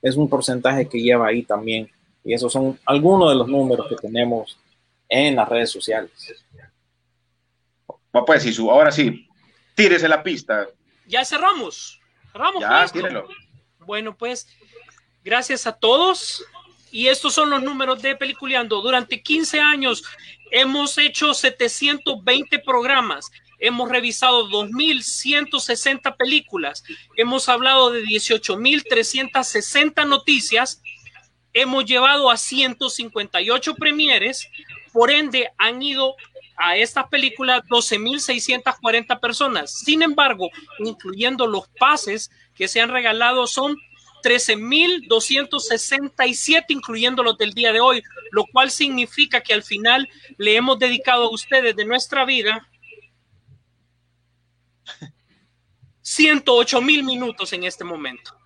es 0.00 0.16
un 0.16 0.26
porcentaje 0.30 0.88
que 0.88 0.98
lleva 1.00 1.26
ahí 1.26 1.42
también. 1.42 1.90
Y 2.24 2.32
esos 2.32 2.50
son 2.50 2.78
algunos 2.86 3.28
de 3.30 3.36
los 3.36 3.48
números 3.48 3.86
que 3.86 3.96
tenemos 3.96 4.58
en 5.10 5.36
las 5.36 5.46
redes 5.46 5.70
sociales. 5.70 6.10
Pues, 8.12 8.46
Isu, 8.46 8.70
ahora 8.70 8.90
sí, 8.90 9.28
tírese 9.74 10.08
la 10.08 10.22
pista. 10.22 10.66
Ya 11.06 11.24
cerramos. 11.24 11.99
Cerramos 12.32 12.60
Ya, 12.60 12.84
esto. 12.84 12.98
tírelo. 12.98 13.28
Bueno, 13.80 14.16
pues 14.16 14.46
gracias 15.24 15.66
a 15.66 15.72
todos. 15.72 16.44
Y 16.92 17.06
estos 17.08 17.34
son 17.34 17.50
los 17.50 17.62
números 17.62 18.02
de 18.02 18.16
Peliculeando. 18.16 18.80
Durante 18.82 19.22
15 19.22 19.60
años 19.60 20.02
hemos 20.50 20.98
hecho 20.98 21.34
720 21.34 22.58
programas. 22.60 23.30
Hemos 23.58 23.88
revisado 23.90 24.48
2.160 24.48 26.16
películas. 26.16 26.82
Hemos 27.16 27.48
hablado 27.48 27.90
de 27.90 28.02
18.360 28.04 30.06
noticias. 30.08 30.82
Hemos 31.52 31.84
llevado 31.84 32.30
a 32.30 32.36
158 32.36 33.74
premieres. 33.74 34.48
Por 34.92 35.10
ende, 35.10 35.50
han 35.58 35.82
ido 35.82 36.14
a 36.60 36.76
estas 36.76 37.08
películas 37.08 37.64
12.640 37.64 39.18
personas. 39.18 39.72
Sin 39.72 40.02
embargo, 40.02 40.50
incluyendo 40.78 41.46
los 41.46 41.66
pases 41.78 42.30
que 42.54 42.68
se 42.68 42.80
han 42.80 42.90
regalado, 42.90 43.46
son 43.46 43.76
13.267, 44.22 46.66
incluyendo 46.68 47.22
los 47.22 47.38
del 47.38 47.54
día 47.54 47.72
de 47.72 47.80
hoy, 47.80 48.02
lo 48.32 48.44
cual 48.52 48.70
significa 48.70 49.40
que 49.40 49.54
al 49.54 49.62
final 49.62 50.06
le 50.36 50.56
hemos 50.56 50.78
dedicado 50.78 51.24
a 51.24 51.30
ustedes 51.30 51.74
de 51.74 51.86
nuestra 51.86 52.26
vida 52.26 52.68
108 56.02 56.82
mil 56.82 57.04
minutos 57.04 57.52
en 57.52 57.64
este 57.64 57.84
momento. 57.84 58.36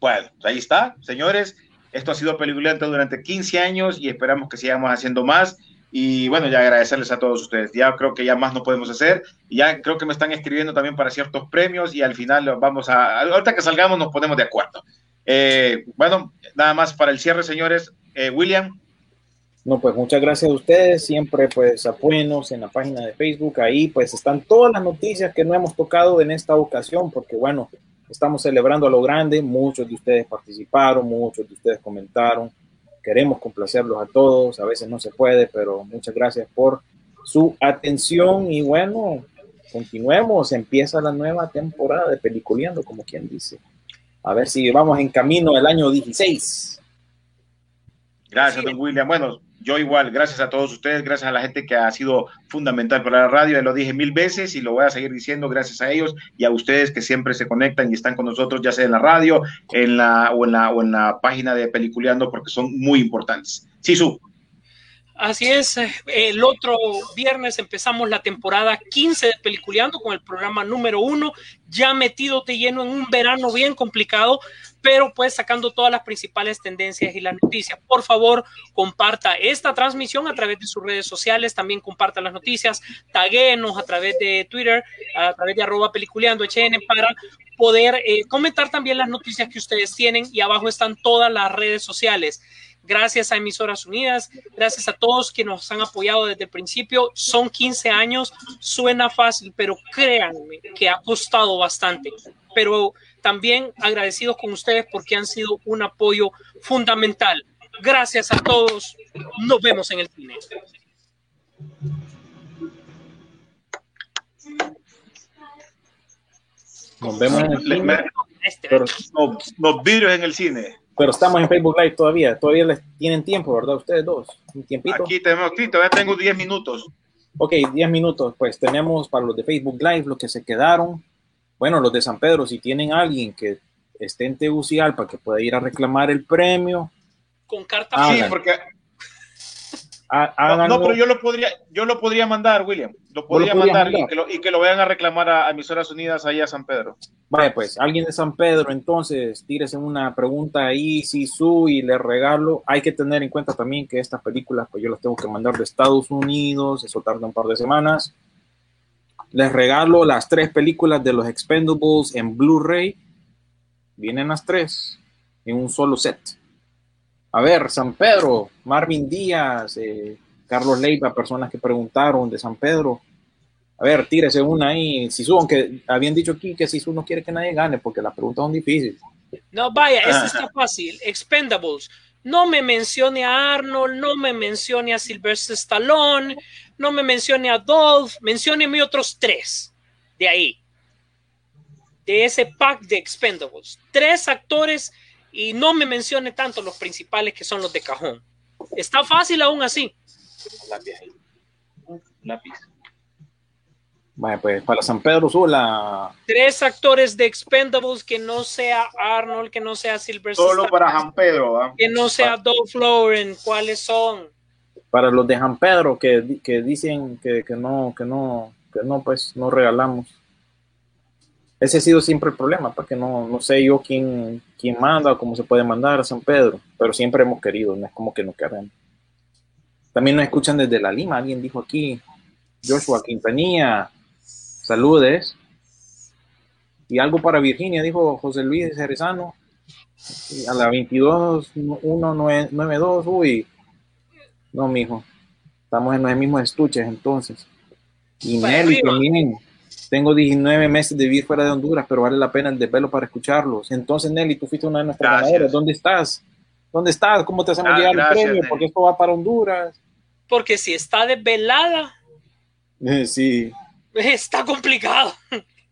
Bueno, 0.00 0.28
ahí 0.44 0.58
está, 0.58 0.96
señores. 1.00 1.56
Esto 1.92 2.12
ha 2.12 2.14
sido 2.14 2.36
Peliculante 2.36 2.84
durante 2.86 3.22
15 3.22 3.60
años 3.60 3.98
y 3.98 4.08
esperamos 4.08 4.48
que 4.48 4.56
sigamos 4.56 4.90
haciendo 4.90 5.24
más. 5.24 5.56
Y 5.96 6.26
bueno, 6.26 6.48
ya 6.48 6.58
agradecerles 6.58 7.12
a 7.12 7.20
todos 7.20 7.42
ustedes. 7.42 7.70
Ya 7.72 7.94
creo 7.94 8.14
que 8.14 8.24
ya 8.24 8.34
más 8.34 8.52
no 8.52 8.64
podemos 8.64 8.90
hacer. 8.90 9.22
Ya 9.48 9.80
creo 9.80 9.96
que 9.96 10.04
me 10.04 10.12
están 10.12 10.32
escribiendo 10.32 10.74
también 10.74 10.96
para 10.96 11.08
ciertos 11.08 11.48
premios 11.48 11.94
y 11.94 12.02
al 12.02 12.16
final 12.16 12.56
vamos 12.58 12.88
a, 12.88 13.20
ahorita 13.20 13.54
que 13.54 13.62
salgamos 13.62 13.96
nos 13.96 14.08
ponemos 14.08 14.36
de 14.36 14.42
acuerdo. 14.42 14.82
Eh, 15.24 15.84
bueno, 15.94 16.32
nada 16.56 16.74
más 16.74 16.92
para 16.94 17.12
el 17.12 17.20
cierre, 17.20 17.44
señores. 17.44 17.92
Eh, 18.16 18.28
William. 18.28 18.80
No, 19.64 19.78
pues 19.78 19.94
muchas 19.94 20.20
gracias 20.20 20.50
a 20.50 20.54
ustedes. 20.54 21.06
Siempre 21.06 21.46
pues 21.46 21.86
apóyennos 21.86 22.50
en 22.50 22.62
la 22.62 22.68
página 22.68 23.06
de 23.06 23.12
Facebook. 23.12 23.60
Ahí 23.60 23.86
pues 23.86 24.14
están 24.14 24.40
todas 24.40 24.72
las 24.72 24.82
noticias 24.82 25.32
que 25.32 25.44
no 25.44 25.54
hemos 25.54 25.76
tocado 25.76 26.20
en 26.20 26.32
esta 26.32 26.56
ocasión, 26.56 27.12
porque 27.12 27.36
bueno, 27.36 27.70
estamos 28.08 28.42
celebrando 28.42 28.88
a 28.88 28.90
lo 28.90 29.00
grande. 29.00 29.40
Muchos 29.42 29.86
de 29.86 29.94
ustedes 29.94 30.26
participaron, 30.26 31.06
muchos 31.06 31.46
de 31.46 31.54
ustedes 31.54 31.78
comentaron. 31.78 32.50
Queremos 33.04 33.38
complacerlos 33.38 34.02
a 34.02 34.06
todos. 34.06 34.58
A 34.60 34.64
veces 34.64 34.88
no 34.88 34.98
se 34.98 35.10
puede, 35.10 35.46
pero 35.46 35.84
muchas 35.84 36.14
gracias 36.14 36.48
por 36.54 36.80
su 37.24 37.56
atención 37.60 38.50
y 38.50 38.62
bueno, 38.62 39.24
continuemos. 39.70 40.52
Empieza 40.52 41.00
la 41.00 41.12
nueva 41.12 41.50
temporada 41.50 42.10
de 42.10 42.16
Peliculeando, 42.16 42.82
como 42.82 43.04
quien 43.04 43.28
dice. 43.28 43.58
A 44.22 44.32
ver 44.32 44.48
si 44.48 44.70
vamos 44.70 44.98
en 44.98 45.10
camino 45.10 45.54
al 45.54 45.66
año 45.66 45.90
16. 45.90 46.80
Gracias, 48.30 48.64
don 48.64 48.80
William. 48.80 49.06
Bueno, 49.06 49.40
yo 49.60 49.78
igual, 49.78 50.10
gracias 50.10 50.40
a 50.40 50.50
todos 50.50 50.72
ustedes, 50.72 51.02
gracias 51.02 51.28
a 51.28 51.32
la 51.32 51.40
gente 51.40 51.64
que 51.64 51.74
ha 51.74 51.90
sido 51.90 52.26
fundamental 52.48 53.02
para 53.02 53.22
la 53.22 53.28
radio, 53.28 53.54
ya 53.54 53.62
lo 53.62 53.72
dije 53.72 53.92
mil 53.92 54.12
veces 54.12 54.54
y 54.54 54.60
lo 54.60 54.72
voy 54.72 54.84
a 54.84 54.90
seguir 54.90 55.12
diciendo 55.12 55.48
gracias 55.48 55.80
a 55.80 55.90
ellos 55.90 56.14
y 56.36 56.44
a 56.44 56.50
ustedes 56.50 56.90
que 56.90 57.00
siempre 57.00 57.34
se 57.34 57.48
conectan 57.48 57.90
y 57.90 57.94
están 57.94 58.14
con 58.14 58.26
nosotros, 58.26 58.60
ya 58.62 58.72
sea 58.72 58.84
en 58.84 58.90
la 58.90 58.98
radio 58.98 59.42
en 59.72 59.96
la, 59.96 60.32
o, 60.32 60.44
en 60.44 60.52
la, 60.52 60.70
o 60.70 60.82
en 60.82 60.92
la 60.92 61.18
página 61.22 61.54
de 61.54 61.68
Peliculeando, 61.68 62.30
porque 62.30 62.50
son 62.50 62.78
muy 62.78 63.00
importantes. 63.00 63.66
Sisu. 63.80 64.20
Así 65.14 65.46
es, 65.46 65.76
eh, 65.76 65.92
el 66.06 66.42
otro 66.42 66.76
viernes 67.14 67.60
empezamos 67.60 68.08
la 68.10 68.20
temporada 68.20 68.76
15 68.90 69.26
de 69.26 69.32
Peliculeando 69.42 70.00
con 70.00 70.12
el 70.12 70.20
programa 70.20 70.64
número 70.64 71.00
uno, 71.00 71.32
ya 71.68 71.94
metido 71.94 72.42
de 72.44 72.58
lleno 72.58 72.82
en 72.82 72.88
un 72.88 73.06
verano 73.10 73.52
bien 73.52 73.74
complicado, 73.74 74.40
pero 74.84 75.14
pues 75.14 75.34
sacando 75.34 75.72
todas 75.72 75.90
las 75.90 76.02
principales 76.02 76.60
tendencias 76.60 77.16
y 77.16 77.20
las 77.22 77.34
noticias. 77.42 77.78
Por 77.88 78.02
favor, 78.02 78.44
comparta 78.74 79.32
esta 79.32 79.72
transmisión 79.72 80.28
a 80.28 80.34
través 80.34 80.58
de 80.58 80.66
sus 80.66 80.84
redes 80.84 81.06
sociales, 81.06 81.54
también 81.54 81.80
comparta 81.80 82.20
las 82.20 82.34
noticias, 82.34 82.82
taguenos 83.10 83.78
a 83.78 83.84
través 83.84 84.18
de 84.18 84.46
Twitter, 84.48 84.84
a 85.16 85.32
través 85.32 85.56
de 85.56 85.62
arroba 85.62 85.90
peliculeando 85.90 86.44
HN 86.44 86.84
para 86.86 87.08
poder 87.56 87.94
eh, 88.04 88.24
comentar 88.28 88.70
también 88.70 88.98
las 88.98 89.08
noticias 89.08 89.48
que 89.48 89.58
ustedes 89.58 89.94
tienen 89.94 90.26
y 90.30 90.42
abajo 90.42 90.68
están 90.68 90.96
todas 90.96 91.32
las 91.32 91.50
redes 91.50 91.82
sociales 91.82 92.42
gracias 92.86 93.32
a 93.32 93.36
Emisoras 93.36 93.86
Unidas, 93.86 94.28
gracias 94.54 94.86
a 94.88 94.92
todos 94.92 95.32
que 95.32 95.42
nos 95.42 95.72
han 95.72 95.80
apoyado 95.80 96.26
desde 96.26 96.44
el 96.44 96.50
principio. 96.50 97.10
Son 97.14 97.48
15 97.48 97.88
años, 97.88 98.34
suena 98.60 99.08
fácil, 99.08 99.54
pero 99.56 99.78
créanme 99.90 100.60
que 100.74 100.90
ha 100.90 101.00
costado 101.02 101.56
bastante. 101.56 102.10
Pero 102.54 102.92
también 103.24 103.72
agradecidos 103.80 104.36
con 104.36 104.52
ustedes 104.52 104.84
porque 104.92 105.16
han 105.16 105.26
sido 105.26 105.58
un 105.64 105.80
apoyo 105.80 106.30
fundamental. 106.60 107.42
Gracias 107.82 108.30
a 108.30 108.36
todos. 108.36 108.94
Nos 109.46 109.62
vemos 109.62 109.90
en 109.90 110.00
el 110.00 110.08
cine. 110.08 110.34
Nos 117.00 117.18
vemos 117.18 117.42
en 117.44 117.52
el 117.52 117.62
cine. 117.62 118.04
Pero, 118.60 118.84
no, 119.14 119.38
los 119.56 119.82
vidrios 119.82 120.12
en 120.12 120.22
el 120.22 120.34
cine. 120.34 120.76
Pero 120.94 121.10
estamos 121.10 121.40
en 121.40 121.48
Facebook 121.48 121.76
Live 121.78 121.96
todavía. 121.96 122.38
Todavía 122.38 122.66
les 122.66 122.80
tienen 122.98 123.24
tiempo, 123.24 123.54
¿verdad? 123.54 123.76
Ustedes 123.76 124.04
dos. 124.04 124.28
Un 124.54 124.64
tiempito. 124.64 125.02
Aquí 125.02 125.18
tenemos, 125.18 125.50
aquí 125.50 125.68
todavía 125.68 125.88
tengo 125.88 126.14
10 126.14 126.36
minutos. 126.36 126.86
Ok, 127.38 127.54
10 127.72 127.88
minutos. 127.88 128.34
Pues 128.36 128.58
tenemos 128.58 129.08
para 129.08 129.24
los 129.24 129.34
de 129.34 129.44
Facebook 129.44 129.78
Live, 129.80 130.04
los 130.04 130.18
que 130.18 130.28
se 130.28 130.44
quedaron. 130.44 131.02
Bueno, 131.64 131.80
los 131.80 131.94
de 131.94 132.02
San 132.02 132.18
Pedro, 132.18 132.46
si 132.46 132.58
tienen 132.58 132.92
alguien 132.92 133.32
que 133.32 133.58
esté 133.98 134.26
en 134.26 134.36
Tegucigalpa 134.36 135.06
que 135.06 135.16
pueda 135.16 135.40
ir 135.40 135.54
a 135.54 135.60
reclamar 135.60 136.10
el 136.10 136.26
premio. 136.26 136.90
Con 137.46 137.64
carta. 137.64 138.12
Sí, 138.12 138.20
porque. 138.28 138.50
No, 140.36 140.68
no, 140.68 140.82
pero 140.82 140.94
yo 140.94 141.06
lo 141.06 141.18
podría, 141.18 141.48
yo 141.70 141.86
lo 141.86 141.98
podría 141.98 142.26
mandar, 142.26 142.66
William. 142.66 142.92
Lo 143.14 143.26
podría 143.26 143.54
lo 143.54 143.60
mandar, 143.60 143.86
mandar? 143.86 144.02
Y, 144.02 144.06
que 144.06 144.14
lo, 144.14 144.30
y 144.30 144.40
que 144.42 144.50
lo 144.50 144.58
vayan 144.58 144.78
a 144.80 144.84
reclamar 144.84 145.30
a, 145.30 145.46
a 145.46 145.50
Emisoras 145.52 145.90
Unidas 145.90 146.26
ahí 146.26 146.42
a 146.42 146.46
San 146.46 146.66
Pedro. 146.66 146.98
Vaya, 147.30 147.54
pues, 147.54 147.80
alguien 147.80 148.04
de 148.04 148.12
San 148.12 148.36
Pedro, 148.36 148.70
entonces, 148.70 149.42
tírese 149.46 149.78
una 149.78 150.14
pregunta 150.14 150.66
ahí, 150.66 151.02
si 151.02 151.26
su 151.26 151.70
y 151.70 151.80
le 151.80 151.96
regalo. 151.96 152.62
Hay 152.66 152.82
que 152.82 152.92
tener 152.92 153.22
en 153.22 153.30
cuenta 153.30 153.54
también 153.54 153.88
que 153.88 154.00
estas 154.00 154.20
películas, 154.20 154.68
pues 154.70 154.82
yo 154.84 154.90
las 154.90 155.00
tengo 155.00 155.16
que 155.16 155.28
mandar 155.28 155.56
de 155.56 155.64
Estados 155.64 156.10
Unidos, 156.10 156.84
eso 156.84 157.00
tarda 157.00 157.26
un 157.26 157.32
par 157.32 157.46
de 157.46 157.56
semanas. 157.56 158.14
Les 159.34 159.52
regalo 159.52 160.04
las 160.04 160.28
tres 160.28 160.48
películas 160.50 161.02
de 161.02 161.12
los 161.12 161.26
Expendables 161.26 162.14
en 162.14 162.36
Blu-ray. 162.36 162.96
Vienen 163.96 164.28
las 164.28 164.46
tres 164.46 164.96
en 165.44 165.56
un 165.56 165.68
solo 165.68 165.96
set. 165.96 166.20
A 167.32 167.42
ver, 167.42 167.68
San 167.68 167.94
Pedro, 167.94 168.48
Marvin 168.62 169.08
Díaz, 169.08 169.76
eh, 169.76 170.16
Carlos 170.46 170.78
Leiva, 170.78 171.12
personas 171.12 171.50
que 171.50 171.58
preguntaron 171.58 172.30
de 172.30 172.38
San 172.38 172.54
Pedro. 172.54 173.00
A 173.76 173.84
ver, 173.84 174.06
tírese 174.06 174.40
una 174.40 174.68
ahí. 174.68 175.10
Sisu, 175.10 175.36
aunque 175.36 175.82
habían 175.88 176.14
dicho 176.14 176.30
aquí 176.30 176.54
que 176.54 176.68
Sisu 176.68 176.92
no 176.92 177.04
quiere 177.04 177.24
que 177.24 177.32
nadie 177.32 177.54
gane 177.54 177.78
porque 177.78 178.00
las 178.00 178.14
preguntas 178.14 178.44
son 178.44 178.52
difíciles. 178.52 179.00
No, 179.50 179.72
vaya, 179.72 179.98
eso 179.98 180.26
está 180.26 180.48
fácil. 180.54 180.96
Expendables. 181.04 181.90
No 182.22 182.46
me 182.46 182.62
mencione 182.62 183.24
a 183.24 183.54
Arnold, 183.54 183.96
no 183.96 184.16
me 184.16 184.32
mencione 184.32 184.94
a 184.94 184.98
Sylvester 185.00 185.54
Stallone, 185.54 186.36
no 186.76 186.92
me 186.92 187.02
mencione 187.02 187.50
a 187.50 187.58
Dolph, 187.58 188.14
mencióneme 188.20 188.82
otros 188.82 189.18
tres 189.18 189.74
de 190.18 190.28
ahí. 190.28 190.60
De 192.04 192.24
ese 192.24 192.46
pack 192.46 192.82
de 192.82 192.96
Expendables. 192.96 193.78
Tres 193.90 194.28
actores 194.28 194.92
y 195.32 195.52
no 195.52 195.74
me 195.74 195.86
mencione 195.86 196.32
tanto 196.32 196.62
los 196.62 196.76
principales 196.76 197.34
que 197.34 197.44
son 197.44 197.62
los 197.62 197.72
de 197.72 197.80
cajón. 197.80 198.22
Está 198.76 199.04
fácil 199.04 199.42
aún 199.42 199.62
así. 199.62 199.94
Lápiz. 202.22 202.52
Bueno, 204.16 204.40
pues 204.40 204.62
para 204.62 204.80
San 204.80 205.00
Pedro 205.00 205.28
Sula. 205.28 206.14
Tres 206.26 206.62
actores 206.62 207.16
de 207.16 207.26
Expendables 207.26 208.04
que 208.04 208.18
no 208.18 208.44
sea 208.44 208.88
Arnold, 208.96 209.50
que 209.50 209.60
no 209.60 209.74
sea 209.74 209.98
Sylvester 209.98 210.46
Solo 210.46 210.68
para 210.68 210.92
San 210.92 211.12
Pedro, 211.12 211.74
que 211.76 211.88
no 211.88 212.08
sea 212.08 212.36
Dolph 212.36 212.74
Lundgren. 212.74 213.36
¿Cuáles 213.42 213.80
son? 213.80 214.33
Para 214.94 215.10
los 215.10 215.26
de 215.26 215.36
San 215.36 215.58
Pedro 215.58 215.98
que, 215.98 216.38
que 216.40 216.62
dicen 216.62 217.18
que, 217.20 217.42
que 217.42 217.56
no, 217.56 217.92
que 217.98 218.04
no, 218.04 218.52
que 218.72 218.78
no, 218.84 219.02
pues 219.02 219.32
no 219.34 219.50
regalamos. 219.50 220.06
Ese 221.58 221.78
ha 221.78 221.80
sido 221.80 222.00
siempre 222.00 222.30
el 222.30 222.36
problema, 222.36 222.72
porque 222.72 222.94
no, 222.94 223.26
no 223.26 223.40
sé 223.40 223.64
yo 223.64 223.80
quién, 223.80 224.40
quién 224.56 224.76
manda 224.78 225.10
o 225.10 225.18
cómo 225.18 225.34
se 225.34 225.42
puede 225.42 225.64
mandar 225.64 225.98
a 225.98 226.04
San 226.04 226.20
Pedro, 226.20 226.60
pero 226.78 226.92
siempre 226.92 227.24
hemos 227.24 227.40
querido, 227.40 227.74
no 227.74 227.86
es 227.86 227.92
como 227.92 228.14
que 228.14 228.22
no 228.22 228.34
queremos. 228.34 228.70
También 229.92 230.14
nos 230.14 230.26
escuchan 230.26 230.58
desde 230.58 230.78
la 230.78 230.92
Lima, 230.92 231.16
alguien 231.16 231.42
dijo 231.42 231.58
aquí, 231.58 232.00
Joshua 232.64 233.02
Quintanilla, 233.04 233.90
saludes. 234.22 235.36
Y 236.88 237.00
algo 237.00 237.18
para 237.18 237.40
Virginia, 237.40 237.82
dijo 237.82 238.16
José 238.18 238.44
Luis 238.44 238.72
Cerezano, 238.76 239.34
a 240.48 240.54
la 240.54 240.70
22-192, 240.70 243.02
uy, 243.06 243.44
no, 244.54 244.68
mijo, 244.68 245.04
estamos 245.64 245.94
en 245.94 246.02
los 246.02 246.16
mismos 246.16 246.42
estuches 246.42 246.86
entonces. 246.88 247.46
Y 248.20 248.38
Nelly 248.38 248.80
también, 248.80 249.34
tengo 249.90 250.14
19 250.14 250.68
meses 250.68 250.96
de 250.96 251.04
vivir 251.04 251.26
fuera 251.26 251.44
de 251.44 251.50
Honduras, 251.50 251.84
pero 251.88 252.02
vale 252.02 252.16
la 252.16 252.32
pena 252.32 252.48
el 252.48 252.58
desvelo 252.58 252.90
para 252.90 253.04
escucharlos. 253.06 253.70
Entonces, 253.70 254.10
Nelly, 254.10 254.36
tú 254.36 254.46
fuiste 254.46 254.66
una 254.66 254.78
de 254.78 254.86
nuestras 254.86 255.10
Gracias. 255.10 255.28
ganadoras, 255.32 255.52
¿dónde 255.52 255.72
estás? 255.72 256.22
¿Dónde 256.72 256.90
estás? 256.90 257.22
¿Cómo 257.24 257.44
te 257.44 257.52
hacemos 257.52 257.72
Ah, 257.74 257.78
llegar 257.78 257.94
gracias, 257.94 258.16
el 258.16 258.22
premio? 258.24 258.34
Nelly. 258.42 258.48
Porque 258.48 258.64
esto 258.66 258.80
va 258.82 258.96
para 258.96 259.12
Honduras. 259.12 259.78
Porque 260.28 260.56
si 260.56 260.72
está 260.72 261.06
desvelada, 261.06 261.92
Eh, 262.80 263.06
Sí. 263.06 263.52
está 263.94 264.44
complicado. 264.44 265.12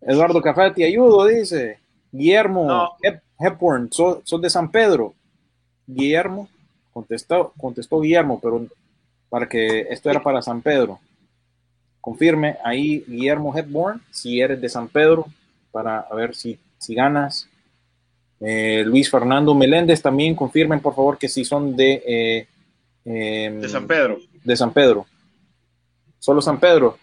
Eduardo 0.00 0.40
Café, 0.42 0.70
te 0.72 0.84
ayudo, 0.84 1.24
dice. 1.26 1.78
Guillermo 2.12 2.96
Hep- 3.02 3.22
Hepburn, 3.38 3.90
sos, 3.92 4.18
sos 4.24 4.40
de 4.42 4.50
San 4.50 4.70
Pedro. 4.70 5.14
Guillermo, 5.86 6.48
contestó, 6.92 7.52
contestó 7.56 8.00
Guillermo, 8.00 8.38
pero 8.40 8.66
para 9.28 9.48
que 9.48 9.80
esto 9.90 10.10
era 10.10 10.22
para 10.22 10.42
San 10.42 10.60
Pedro. 10.60 11.00
Confirme 12.00 12.56
ahí, 12.64 13.04
Guillermo 13.06 13.56
Hepburn, 13.56 14.02
si 14.10 14.40
eres 14.40 14.60
de 14.60 14.68
San 14.68 14.88
Pedro, 14.88 15.26
para 15.70 16.00
a 16.00 16.14
ver 16.14 16.34
si, 16.34 16.58
si 16.78 16.94
ganas. 16.94 17.48
Eh, 18.40 18.82
Luis 18.84 19.08
Fernando 19.08 19.54
Meléndez 19.54 20.02
también, 20.02 20.34
confirmen 20.34 20.80
por 20.80 20.94
favor 20.94 21.16
que 21.16 21.28
si 21.28 21.44
son 21.44 21.76
de, 21.76 22.02
eh, 22.04 22.46
em, 23.04 23.60
De 23.60 23.68
San 23.68 23.86
Pedro. 23.86 24.18
de 24.42 24.56
San 24.56 24.72
Pedro. 24.72 25.06
Solo 26.18 26.42
San 26.42 26.58
Pedro. 26.58 26.98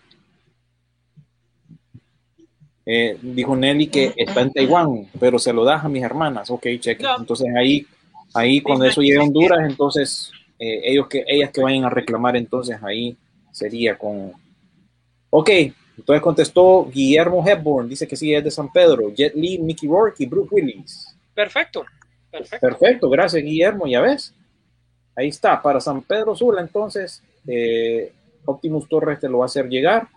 Eh, 2.86 3.18
dijo 3.22 3.56
Nelly 3.56 3.88
que 3.88 4.14
está 4.18 4.41
en 4.41 4.52
Taiwán, 4.52 5.07
pero 5.20 5.38
se 5.38 5.53
lo 5.53 5.64
das 5.64 5.86
a 5.86 5.90
mis 5.90 6.03
hermanas. 6.03 6.49
Ok, 6.49 6.66
cheque. 6.80 7.06
Entonces 7.18 7.48
ahí, 7.56 7.86
ahí 8.34 8.61
cuando 8.61 8.85
eso 8.85 9.01
llegue 9.01 9.19
a 9.19 9.23
Honduras, 9.23 9.60
entonces 9.69 10.31
eh, 10.60 10.81
ellos 10.84 11.07
que, 11.07 11.23
ellas 11.27 11.51
que 11.51 11.61
vayan 11.61 11.85
a 11.85 11.89
reclamar, 11.89 12.35
entonces 12.35 12.77
ahí 12.84 13.15
sería 13.51 13.97
con. 13.97 14.31
Ok, 15.30 15.49
entonces 15.97 16.22
contestó 16.22 16.89
Guillermo 16.91 17.45
Hepburn, 17.47 17.88
dice 17.89 18.07
que 18.07 18.15
sí 18.15 18.34
es 18.34 18.43
de 18.43 18.51
San 18.51 18.72
Pedro. 18.72 19.14
Jet 19.14 19.35
Li, 19.35 19.57
Mickey 19.60 19.88
Rourke 19.88 20.23
y 20.23 20.26
Bruce 20.26 20.49
Willis. 20.51 21.15
Perfecto. 21.34 21.85
Perfecto. 22.31 22.68
Perfecto, 22.68 23.10
gracias 23.10 23.43
Guillermo, 23.43 23.88
ya 23.88 24.01
ves. 24.01 24.34
Ahí 25.15 25.27
está, 25.30 25.61
para 25.61 25.81
San 25.81 26.01
Pedro 26.01 26.35
Sula, 26.35 26.61
entonces 26.61 27.22
eh, 27.47 28.14
Optimus 28.45 28.88
Torres 28.88 29.19
te 29.19 29.27
lo 29.27 29.39
va 29.39 29.45
a 29.45 29.47
hacer 29.47 29.68
llegar 29.68 30.07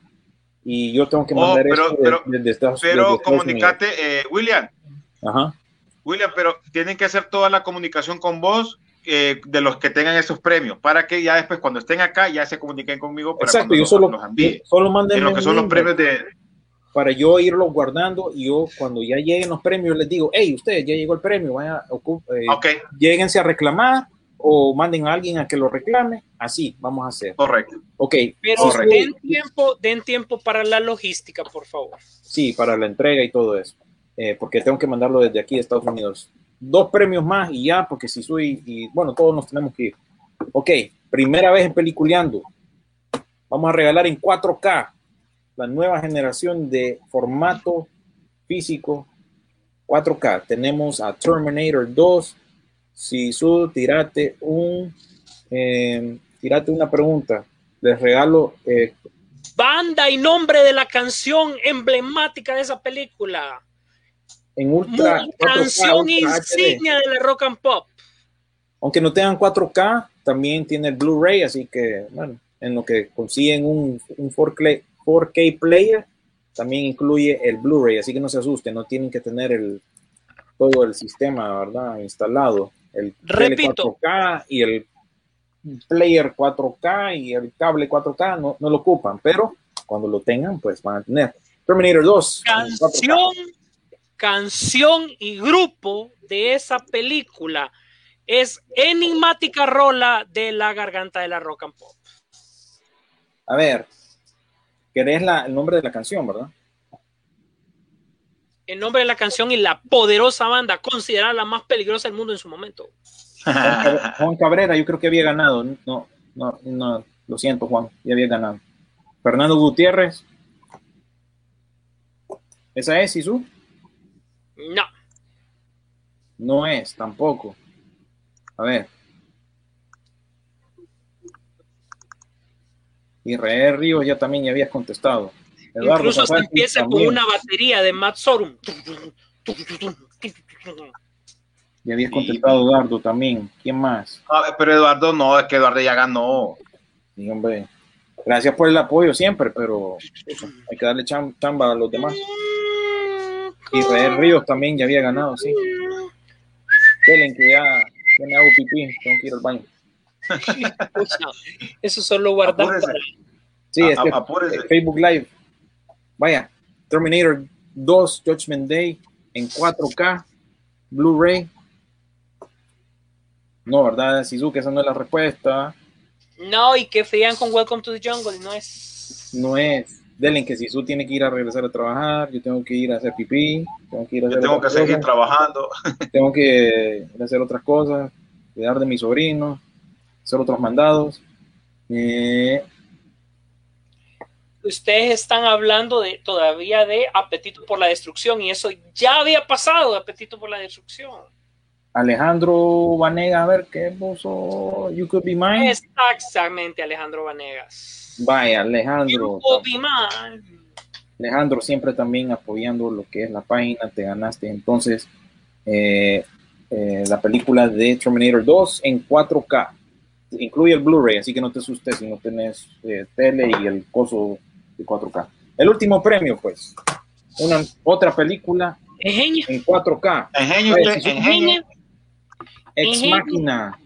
y 0.65 0.93
yo 0.93 1.09
tengo 1.09 1.27
que 1.27 1.35
Oh, 1.35 1.39
mandar 1.41 1.65
pero- 1.69 1.75
esto 1.85 1.97
de- 1.97 2.03
pero- 2.03 2.23
desde 2.27 2.51
Estados 2.51 2.81
Pero 2.83 3.19
comunicate, 3.21 3.87
eh, 3.99 4.23
William. 4.31 4.69
Ajá. 5.23 5.55
William, 6.05 6.31
pero 6.35 6.57
tienen 6.73 6.97
que 6.97 7.05
hacer 7.05 7.25
toda 7.31 7.49
la 7.51 7.63
comunicación 7.63 8.19
con 8.19 8.41
vos 8.41 8.81
eh, 9.05 9.41
de 9.47 9.61
los 9.61 9.77
que 9.79 9.91
tengan 9.91 10.17
esos 10.17 10.39
premios, 10.41 10.79
para 10.79 11.07
que 11.07 11.23
ya 11.23 11.35
después 11.37 11.59
cuando 11.61 11.79
estén 11.81 12.01
acá 12.01 12.29
ya 12.29 12.47
se 12.47 12.59
comuniquen 12.59 12.99
conmigo 12.99 13.37
para 13.39 13.51
Exacto, 13.51 13.75
yo 13.75 13.81
los- 13.81 13.89
solo, 13.89 14.09
los 14.11 14.25
envíe. 14.25 14.59
yo 14.59 14.65
solo 14.65 14.87
En 15.11 15.25
lo 15.25 15.35
que 15.35 15.43
son 15.43 15.57
los 15.57 15.67
premios 15.67 15.97
de... 15.97 16.19
para 16.95 17.11
yo 17.11 17.39
irlos 17.41 17.73
guardando 17.73 18.31
y 18.35 18.47
yo 18.47 18.67
cuando 18.79 19.03
ya 19.03 19.17
lleguen 19.17 19.49
los 19.49 19.61
premios 19.61 19.97
les 19.97 20.09
digo, 20.09 20.31
hey, 20.33 20.55
ustedes 20.55 20.85
ya 20.87 20.95
llegó 20.95 21.15
el 21.15 21.21
premio, 21.21 21.55
vayan, 21.55 21.77
eh, 21.79 22.47
Ok, 22.51 22.67
lléguense 22.99 23.39
a 23.41 23.43
reclamar 23.43 24.07
o 24.45 24.75
manden 24.75 25.07
a 25.07 25.13
alguien 25.13 25.39
a 25.39 25.47
que 25.47 25.57
lo 25.57 25.69
reclame, 25.69 26.25
así 26.39 26.77
vamos 26.81 27.05
a 27.05 27.09
hacer. 27.09 27.35
correcto. 27.37 27.77
Ok, 27.97 28.15
Pero 28.41 28.71
den 28.89 29.15
tiempo, 29.15 29.77
den 29.81 30.03
tiempo 30.03 30.39
para 30.41 30.65
la 30.65 30.81
logística, 30.81 31.45
por 31.45 31.65
favor. 31.65 31.99
Sí, 32.01 32.53
para 32.53 32.77
la 32.77 32.87
entrega 32.87 33.23
y 33.23 33.31
todo 33.31 33.57
eso. 33.57 33.77
Eh, 34.17 34.37
porque 34.39 34.61
tengo 34.61 34.79
que 34.79 34.87
mandarlo 34.87 35.21
desde 35.21 35.41
aquí 35.41 35.55
de 35.55 35.63
Estados 35.63 35.87
Unidos. 35.87 36.31
Dos 36.61 36.91
premios 36.91 37.25
más 37.25 37.51
y 37.51 37.65
ya, 37.65 37.87
porque 37.89 38.09
si 38.09 38.23
soy, 38.23 38.63
y 38.67 38.89
bueno, 38.89 39.15
todos 39.15 39.35
nos 39.35 39.47
tenemos 39.47 39.75
que 39.75 39.85
ir. 39.85 39.97
Ok, 40.53 40.71
primera 41.11 41.51
vez 41.51 41.67
en 41.67 41.75
Peliculeando. 41.75 42.43
Vamos 43.49 43.69
a 43.69 43.73
regalar 43.73 44.07
en 44.07 44.21
4K 44.21 44.91
la 45.57 45.67
nueva 45.67 46.01
generación 46.01 46.71
de 46.71 47.01
formato 47.11 47.87
físico 48.47 49.07
4K. 49.87 50.47
Tenemos 50.47 51.01
a 51.01 51.13
Terminator 51.13 51.93
2. 51.93 52.37
Si 52.95 53.33
su 53.33 53.71
tirate 53.73 54.37
un, 54.41 54.95
eh, 55.51 56.19
tirate 56.41 56.71
una 56.71 56.91
pregunta. 56.91 57.45
Les 57.81 58.01
regalo 58.01 58.55
eh, 58.65 58.95
Banda 59.57 60.09
y 60.09 60.17
nombre 60.17 60.63
de 60.63 60.73
la 60.73 60.87
canción 60.87 61.55
emblemática 61.65 62.55
de 62.55 62.63
esa 62.63 62.81
película. 62.81 63.63
En 64.57 64.73
ultra, 64.73 65.23
4K, 65.23 65.37
canción 65.39 66.09
insignia 66.09 66.97
de 66.97 67.15
la 67.15 67.21
rock 67.21 67.43
and 67.43 67.59
pop. 67.59 67.87
Aunque 68.81 69.01
no 69.01 69.13
tengan 69.13 69.39
4K, 69.39 70.09
también 70.25 70.67
tiene 70.67 70.89
el 70.89 70.97
Blu-ray, 70.97 71.43
así 71.43 71.67
que, 71.67 72.07
bueno, 72.11 72.37
en 72.61 72.75
lo 72.75 72.85
que 72.85 73.09
consiguen 73.09 73.65
un, 73.65 74.01
un 74.17 74.31
4K, 74.31 74.83
4K 75.05 75.59
player, 75.59 76.05
también 76.55 76.87
incluye 76.87 77.41
el 77.43 77.57
Blu-ray, 77.59 77.99
así 77.99 78.13
que 78.13 78.21
no 78.21 78.29
se 78.29 78.39
asusten, 78.39 78.75
no 78.75 78.85
tienen 78.85 79.11
que 79.11 79.21
tener 79.21 79.53
el, 79.53 79.81
todo 80.59 80.85
el 80.85 80.95
sistema, 80.95 81.59
¿verdad? 81.61 81.99
Instalado. 81.99 82.73
El 82.93 83.15
Repito. 83.23 83.97
4K 84.01 84.45
y 84.49 84.63
el 84.63 84.87
player 85.89 86.35
4K 86.37 87.19
y 87.19 87.35
el 87.35 87.53
cable 87.57 87.89
4K 87.89 88.41
no, 88.41 88.57
no 88.59 88.71
lo 88.71 88.77
ocupan, 88.79 89.19
pero 89.23 89.55
cuando 89.87 90.09
lo 90.09 90.21
tengan, 90.21 90.61
pues 90.61 90.83
van 90.83 90.97
a 90.99 91.03
tener. 91.03 91.35
Terminator 91.67 92.05
2. 92.05 92.43
en 92.47 92.53
4K. 92.53 92.79
Canción, 92.81 93.31
canción 94.23 95.09
y 95.19 95.37
grupo 95.41 96.13
de 96.29 96.55
esa 96.55 96.79
película 96.79 97.73
es 98.25 98.63
enigmática 98.77 99.67
rola 99.67 100.25
de 100.31 100.53
la 100.53 100.73
garganta 100.75 101.19
de 101.19 101.27
la 101.27 101.41
rock 101.41 101.65
and 101.65 101.75
pop. 101.75 101.97
A 103.49 103.57
ver, 103.57 103.85
querés 104.95 105.23
la, 105.23 105.41
el 105.47 105.53
nombre 105.53 105.75
de 105.79 105.83
la 105.83 105.91
canción, 105.91 106.25
¿verdad? 106.25 106.47
El 108.65 108.79
nombre 108.79 109.01
de 109.01 109.07
la 109.07 109.17
canción 109.17 109.51
y 109.51 109.57
la 109.57 109.83
poderosa 109.83 110.47
banda, 110.47 110.79
considerada 110.79 111.33
la 111.33 111.45
más 111.45 111.65
peligrosa 111.65 112.07
del 112.07 112.17
mundo 112.17 112.33
en 112.33 112.39
su 112.39 112.49
momento. 112.49 112.91
Juan 113.43 113.57
Cab- 113.57 114.17
Juan 114.19 114.37
Cabrera, 114.37 114.77
yo 114.77 114.85
creo 114.85 115.01
que 115.01 115.09
había 115.09 115.25
ganado. 115.25 115.65
No, 115.85 116.07
no, 116.37 116.61
no, 116.63 117.05
lo 117.27 117.39
siento, 117.39 117.67
Juan, 117.67 117.91
ya 118.05 118.15
había 118.15 118.29
ganado. 118.29 118.61
Fernando 119.21 119.57
Gutiérrez. 119.57 120.25
¿Esa 122.73 123.01
es, 123.01 123.11
Sisu? 123.11 123.45
No. 124.57 124.83
No 126.39 126.67
es, 126.67 126.95
tampoco. 126.95 127.55
A 128.57 128.63
ver. 128.65 128.89
Israel 133.25 133.79
Ríos 133.79 134.05
ya 134.05 134.19
también 134.19 134.45
ya 134.45 134.51
habías 134.51 134.69
contestado. 134.69 135.31
Eduardo 135.75 136.01
Incluso 136.05 136.23
hasta 136.23 136.35
Safari 136.35 136.47
empieza 136.47 136.85
con 136.85 137.07
una 137.07 137.25
batería 137.25 137.81
de 137.83 137.93
Matt 137.93 138.17
Sorum. 138.17 138.57
Ya 141.85 141.95
habías 141.95 142.11
contestado, 142.11 142.63
Eduardo, 142.63 143.01
también. 143.01 143.51
¿Quién 143.63 143.77
más? 143.77 144.23
Pero 144.59 144.73
Eduardo 144.73 145.13
no, 145.13 145.39
es 145.39 145.47
que 145.47 145.57
Eduardo 145.57 145.81
ya 145.81 145.95
ganó. 145.95 146.57
Sí, 147.15 147.29
hombre. 147.31 147.67
Gracias 148.25 148.55
por 148.55 148.69
el 148.69 148.77
apoyo 148.77 149.13
siempre, 149.15 149.51
pero 149.51 149.97
eso, 150.27 150.47
hay 150.71 150.77
que 150.79 150.87
darle 150.87 151.05
cham- 151.05 151.35
chamba 151.41 151.73
a 151.73 151.75
los 151.75 151.91
demás. 151.91 152.15
Israel 153.73 154.17
Ríos 154.19 154.45
también 154.47 154.77
ya 154.79 154.85
había 154.85 155.01
ganado, 155.03 155.37
sí. 155.37 155.53
Kellen, 157.05 157.35
que 157.35 157.51
ya, 157.51 157.63
ya 158.19 158.27
me 158.27 158.37
hago 158.37 158.49
pipí, 158.57 158.95
tengo 159.03 159.21
que 159.21 159.27
ir 159.27 159.33
al 159.35 159.41
baño. 159.41 159.63
Eso 161.83 162.03
solo 162.03 162.33
guardar 162.35 162.81
para. 162.81 162.95
Sí, 163.71 163.83
A- 163.83 163.91
es 163.93 163.99
que 163.99 164.09
a- 164.11 164.17
apúrese. 164.17 164.61
Facebook 164.69 164.97
Live. 164.99 165.27
Vaya, 166.19 166.51
Terminator 166.89 167.45
2, 167.75 168.23
Judgment 168.25 168.69
Day 168.69 169.01
en 169.35 169.49
4K, 169.49 170.25
Blu-ray. 170.91 171.49
No, 173.65 173.85
¿verdad? 173.85 174.25
Shizuka, 174.25 174.61
esa 174.61 174.71
no 174.71 174.81
es 174.81 174.87
la 174.87 174.95
respuesta. 174.95 175.75
No, 176.39 176.77
y 176.77 176.87
que 176.87 177.05
frían 177.05 177.35
con 177.37 177.53
Welcome 177.53 177.83
to 177.83 177.93
the 177.93 178.01
Jungle, 178.11 178.39
no 178.41 178.53
es. 178.53 179.31
No 179.33 179.57
es. 179.57 180.02
Delen 180.19 180.45
que 180.45 180.57
Sisu 180.57 180.85
tiene 180.85 181.07
que 181.07 181.15
ir 181.15 181.25
a 181.25 181.31
regresar 181.31 181.65
a 181.65 181.71
trabajar, 181.71 182.31
yo 182.31 182.41
tengo 182.41 182.63
que 182.65 182.75
ir 182.75 182.93
a 182.93 182.97
hacer 182.97 183.13
pipí, 183.17 183.65
tengo 183.91 184.07
que 184.07 184.17
ir 184.17 184.25
a 184.25 184.29
Yo 184.29 184.37
hacer 184.37 184.43
tengo 184.43 184.61
que 184.61 184.71
seguir 184.71 185.01
trabajando. 185.01 185.69
tengo 186.13 186.33
que 186.33 187.07
ir 187.15 187.23
a 187.23 187.25
hacer 187.25 187.41
otras 187.41 187.63
cosas, 187.63 188.13
cuidar 188.55 188.79
de 188.79 188.87
mi 188.87 188.99
sobrino, 188.99 189.61
hacer 190.23 190.41
otros 190.41 190.61
mandados. 190.61 191.21
Eh, 191.89 192.63
ustedes 194.63 195.11
están 195.11 195.45
hablando 195.45 196.01
de 196.01 196.21
todavía 196.25 196.87
de 196.87 197.07
apetito 197.13 197.65
por 197.65 197.79
la 197.79 197.87
destrucción 197.87 198.41
y 198.41 198.51
eso 198.51 198.71
ya 198.95 199.21
había 199.21 199.47
pasado, 199.47 199.97
apetito 199.97 200.39
por 200.39 200.51
la 200.51 200.59
destrucción. 200.59 201.21
Alejandro 201.95 202.97
Vanegas, 202.97 203.43
a 203.43 203.47
ver 203.47 203.67
qué 203.71 203.95
puso 203.99 204.91
You 204.93 205.07
Could 205.09 205.25
Be 205.25 205.35
Mine. 205.35 205.71
Exactamente, 205.71 206.83
Alejandro 206.83 207.25
Vanegas. 207.25 208.02
Vaya, 208.19 208.61
Alejandro. 208.61 209.41
Alejandro 211.19 211.61
siempre 211.61 211.93
también 211.93 212.33
apoyando 212.33 212.91
lo 212.91 213.05
que 213.11 213.25
es 213.25 213.31
la 213.31 213.41
página, 213.41 213.89
te 213.95 214.03
ganaste 214.03 214.49
entonces 214.49 215.09
eh, 215.65 216.25
eh, 216.71 217.05
la 217.07 217.21
película 217.21 217.69
de 217.69 217.97
Terminator 217.97 218.45
2 218.45 218.81
en 218.85 219.07
4K. 219.07 219.69
Incluye 220.33 220.75
el 220.75 220.81
Blu-ray, 220.81 221.19
así 221.19 221.35
que 221.35 221.41
no 221.41 221.53
te 221.53 221.59
asustes 221.59 221.97
si 221.97 222.07
no 222.07 222.17
tenés 222.17 222.67
eh, 222.83 223.07
tele 223.15 223.51
y 223.61 223.67
el 223.67 223.85
coso 223.91 224.39
de 224.77 224.85
4K. 224.85 225.27
El 225.59 225.69
último 225.69 226.03
premio, 226.03 226.39
pues, 226.41 226.75
una 227.39 227.63
otra 227.85 228.17
película 228.17 228.79
en 228.99 229.63
4K. 229.63 230.29
Pues, 230.33 231.05
Ex 232.75 233.07
Máquina. 233.07 233.79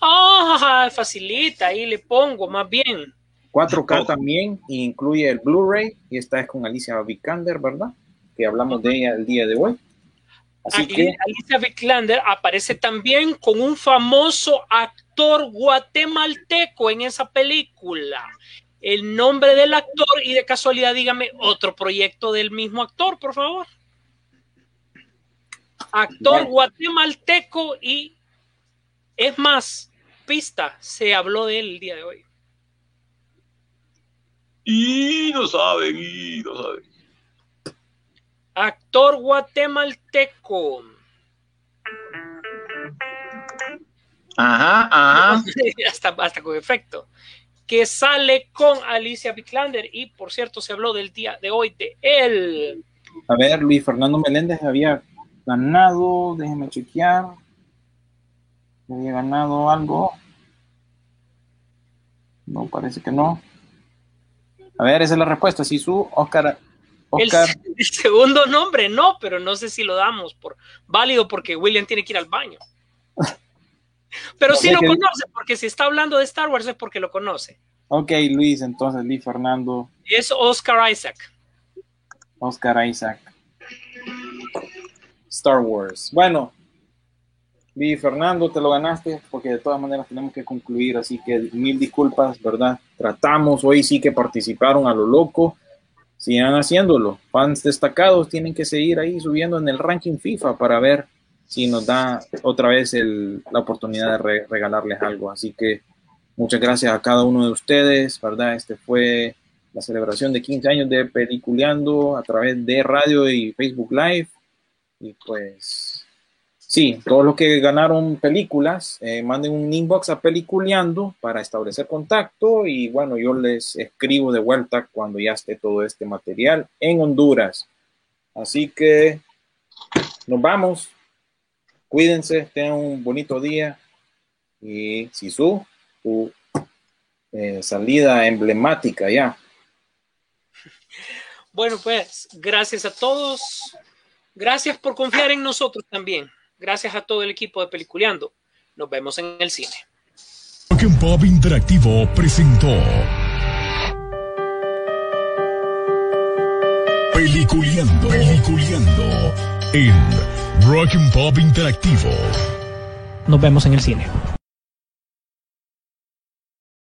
Ah, 0.00 0.88
facilita, 0.90 1.66
ahí 1.66 1.84
le 1.84 1.98
pongo 1.98 2.48
más 2.48 2.68
bien. 2.68 3.12
4K 3.52 4.06
también 4.06 4.60
incluye 4.68 5.28
el 5.28 5.40
Blu-ray 5.40 5.96
y 6.08 6.18
esta 6.18 6.40
es 6.40 6.46
con 6.46 6.64
Alicia 6.64 7.00
Vikander, 7.02 7.58
¿verdad? 7.58 7.88
Que 8.36 8.46
hablamos 8.46 8.82
de 8.82 8.96
ella 8.96 9.14
el 9.14 9.26
día 9.26 9.46
de 9.46 9.56
hoy. 9.56 9.76
Así 10.64 10.86
que 10.86 11.14
Alicia 11.26 11.58
Vikander 11.58 12.20
aparece 12.24 12.74
también 12.74 13.34
con 13.34 13.60
un 13.60 13.76
famoso 13.76 14.62
actor 14.68 15.50
guatemalteco 15.50 16.90
en 16.90 17.00
esa 17.02 17.30
película. 17.30 18.24
El 18.80 19.16
nombre 19.16 19.54
del 19.54 19.74
actor 19.74 20.22
y 20.24 20.32
de 20.32 20.44
casualidad 20.44 20.94
dígame 20.94 21.30
otro 21.38 21.74
proyecto 21.74 22.32
del 22.32 22.50
mismo 22.50 22.82
actor, 22.82 23.18
por 23.18 23.34
favor. 23.34 23.66
Actor 25.92 26.44
guatemalteco 26.44 27.76
y 27.80 28.16
es 29.16 29.36
más, 29.38 29.90
pista, 30.26 30.76
se 30.80 31.14
habló 31.14 31.46
de 31.46 31.58
él 31.58 31.68
el 31.70 31.80
día 31.80 31.96
de 31.96 32.04
hoy. 32.04 32.24
Y 34.72 35.32
no 35.34 35.48
saben, 35.48 35.96
y 35.98 36.42
no 36.44 36.54
saben. 36.54 36.84
Actor 38.54 39.16
guatemalteco. 39.20 40.84
Ajá, 44.36 44.88
ajá. 44.92 45.44
hasta, 45.88 46.08
hasta 46.10 46.40
con 46.40 46.56
efecto. 46.56 47.08
Que 47.66 47.84
sale 47.84 48.48
con 48.52 48.78
Alicia 48.86 49.32
Vikander 49.32 49.90
y 49.92 50.06
por 50.06 50.30
cierto 50.30 50.60
se 50.60 50.72
habló 50.72 50.92
del 50.92 51.12
día 51.12 51.36
de 51.42 51.50
hoy 51.50 51.74
de 51.76 51.96
él. 52.00 52.84
A 53.26 53.34
ver, 53.34 53.60
Luis 53.60 53.84
Fernando 53.84 54.18
Meléndez 54.18 54.62
había 54.62 55.02
ganado, 55.44 56.36
déjeme 56.38 56.68
chequear. 56.68 57.26
Había 58.88 59.12
ganado 59.14 59.68
algo. 59.68 60.12
No, 62.46 62.66
parece 62.66 63.00
que 63.00 63.10
no. 63.10 63.40
A 64.80 64.82
ver, 64.82 65.02
esa 65.02 65.12
es 65.12 65.18
la 65.18 65.26
respuesta. 65.26 65.62
Si 65.62 65.78
su 65.78 66.08
Oscar. 66.12 66.58
Oscar. 67.10 67.48
El, 67.76 67.84
segundo 67.84 68.46
nombre 68.46 68.88
no, 68.88 69.18
pero 69.20 69.38
no 69.38 69.54
sé 69.54 69.68
si 69.68 69.84
lo 69.84 69.94
damos 69.94 70.32
por 70.32 70.56
válido 70.86 71.28
porque 71.28 71.54
William 71.54 71.84
tiene 71.84 72.02
que 72.02 72.14
ir 72.14 72.16
al 72.16 72.24
baño. 72.24 72.58
Pero 74.38 74.56
sí 74.56 74.70
lo 74.70 74.80
conoce, 74.80 75.24
porque 75.32 75.56
si 75.56 75.66
está 75.66 75.84
hablando 75.84 76.16
de 76.16 76.24
Star 76.24 76.48
Wars 76.48 76.66
es 76.66 76.74
porque 76.74 76.98
lo 76.98 77.10
conoce. 77.10 77.60
Ok, 77.88 78.10
Luis, 78.30 78.62
entonces 78.62 79.04
Luis 79.04 79.22
Fernando. 79.22 79.88
Es 80.04 80.32
Oscar 80.32 80.90
Isaac. 80.90 81.16
Oscar 82.38 82.86
Isaac. 82.86 83.20
Star 85.28 85.60
Wars. 85.60 86.10
Bueno, 86.12 86.52
Luis 87.74 88.00
Fernando, 88.00 88.50
te 88.50 88.60
lo 88.60 88.70
ganaste 88.70 89.20
porque 89.30 89.50
de 89.50 89.58
todas 89.58 89.80
maneras 89.80 90.08
tenemos 90.08 90.32
que 90.32 90.44
concluir, 90.44 90.96
así 90.96 91.20
que 91.24 91.50
mil 91.52 91.78
disculpas, 91.78 92.40
¿verdad? 92.40 92.80
Tratamos, 93.00 93.64
hoy 93.64 93.82
sí 93.82 93.98
que 93.98 94.12
participaron 94.12 94.86
a 94.86 94.92
lo 94.92 95.06
loco, 95.06 95.56
sigan 96.18 96.52
haciéndolo. 96.52 97.18
Fans 97.30 97.62
destacados 97.62 98.28
tienen 98.28 98.52
que 98.52 98.66
seguir 98.66 98.98
ahí 98.98 99.18
subiendo 99.18 99.58
en 99.58 99.66
el 99.70 99.78
ranking 99.78 100.18
FIFA 100.18 100.58
para 100.58 100.78
ver 100.80 101.06
si 101.46 101.66
nos 101.66 101.86
da 101.86 102.20
otra 102.42 102.68
vez 102.68 102.92
la 102.92 103.58
oportunidad 103.58 104.22
de 104.22 104.44
regalarles 104.46 105.00
algo. 105.00 105.30
Así 105.30 105.54
que 105.54 105.80
muchas 106.36 106.60
gracias 106.60 106.92
a 106.92 107.00
cada 107.00 107.24
uno 107.24 107.46
de 107.46 107.52
ustedes, 107.52 108.20
¿verdad? 108.20 108.54
Este 108.54 108.76
fue 108.76 109.34
la 109.72 109.80
celebración 109.80 110.34
de 110.34 110.42
15 110.42 110.68
años 110.68 110.90
de 110.90 111.06
Peliculeando 111.06 112.18
a 112.18 112.22
través 112.22 112.66
de 112.66 112.82
radio 112.82 113.30
y 113.30 113.54
Facebook 113.54 113.92
Live. 113.92 114.28
Y 115.00 115.16
pues, 115.24 115.89
sí, 116.70 117.02
todos 117.04 117.24
los 117.24 117.34
que 117.34 117.58
ganaron 117.58 118.16
películas, 118.16 118.96
eh, 119.00 119.22
manden 119.24 119.52
un 119.52 119.72
inbox 119.72 120.08
a 120.08 120.20
Peliculeando 120.20 121.16
para 121.20 121.40
establecer 121.40 121.88
contacto. 121.88 122.64
Y 122.66 122.88
bueno, 122.88 123.18
yo 123.18 123.34
les 123.34 123.74
escribo 123.74 124.30
de 124.30 124.38
vuelta 124.38 124.88
cuando 124.92 125.18
ya 125.18 125.32
esté 125.32 125.56
todo 125.56 125.84
este 125.84 126.06
material 126.06 126.68
en 126.78 127.00
Honduras. 127.02 127.66
Así 128.34 128.68
que 128.68 129.20
nos 130.28 130.40
vamos. 130.40 130.88
Cuídense, 131.88 132.48
tengan 132.54 132.74
un 132.74 133.02
bonito 133.02 133.40
día. 133.40 133.76
Y 134.62 135.08
Sisu, 135.12 135.66
tu 136.04 136.30
eh, 137.32 137.62
salida 137.64 138.26
emblemática 138.28 139.10
ya. 139.10 139.36
Bueno, 141.52 141.78
pues 141.82 142.28
gracias 142.34 142.84
a 142.84 142.94
todos. 142.94 143.74
Gracias 144.36 144.78
por 144.78 144.94
confiar 144.94 145.32
en 145.32 145.42
nosotros 145.42 145.84
también. 145.90 146.30
Gracias 146.60 146.94
a 146.94 147.00
todo 147.00 147.22
el 147.22 147.30
equipo 147.30 147.62
de 147.62 147.68
Peliculeando. 147.68 148.34
Nos 148.76 148.90
vemos 148.90 149.18
en 149.18 149.36
el 149.40 149.50
cine. 149.50 149.74
Pop 151.00 151.24
Interactivo 151.24 152.06
presentó 152.14 152.68
Peliculeando, 157.14 158.08
Peliculeando 158.08 159.34
en 159.72 159.94
Rock 160.68 160.94
and 160.94 161.12
Pop 161.12 161.38
Interactivo. 161.38 162.10
Nos 163.26 163.40
vemos 163.40 163.64
en 163.64 163.72
el 163.74 163.80
cine. 163.80 164.06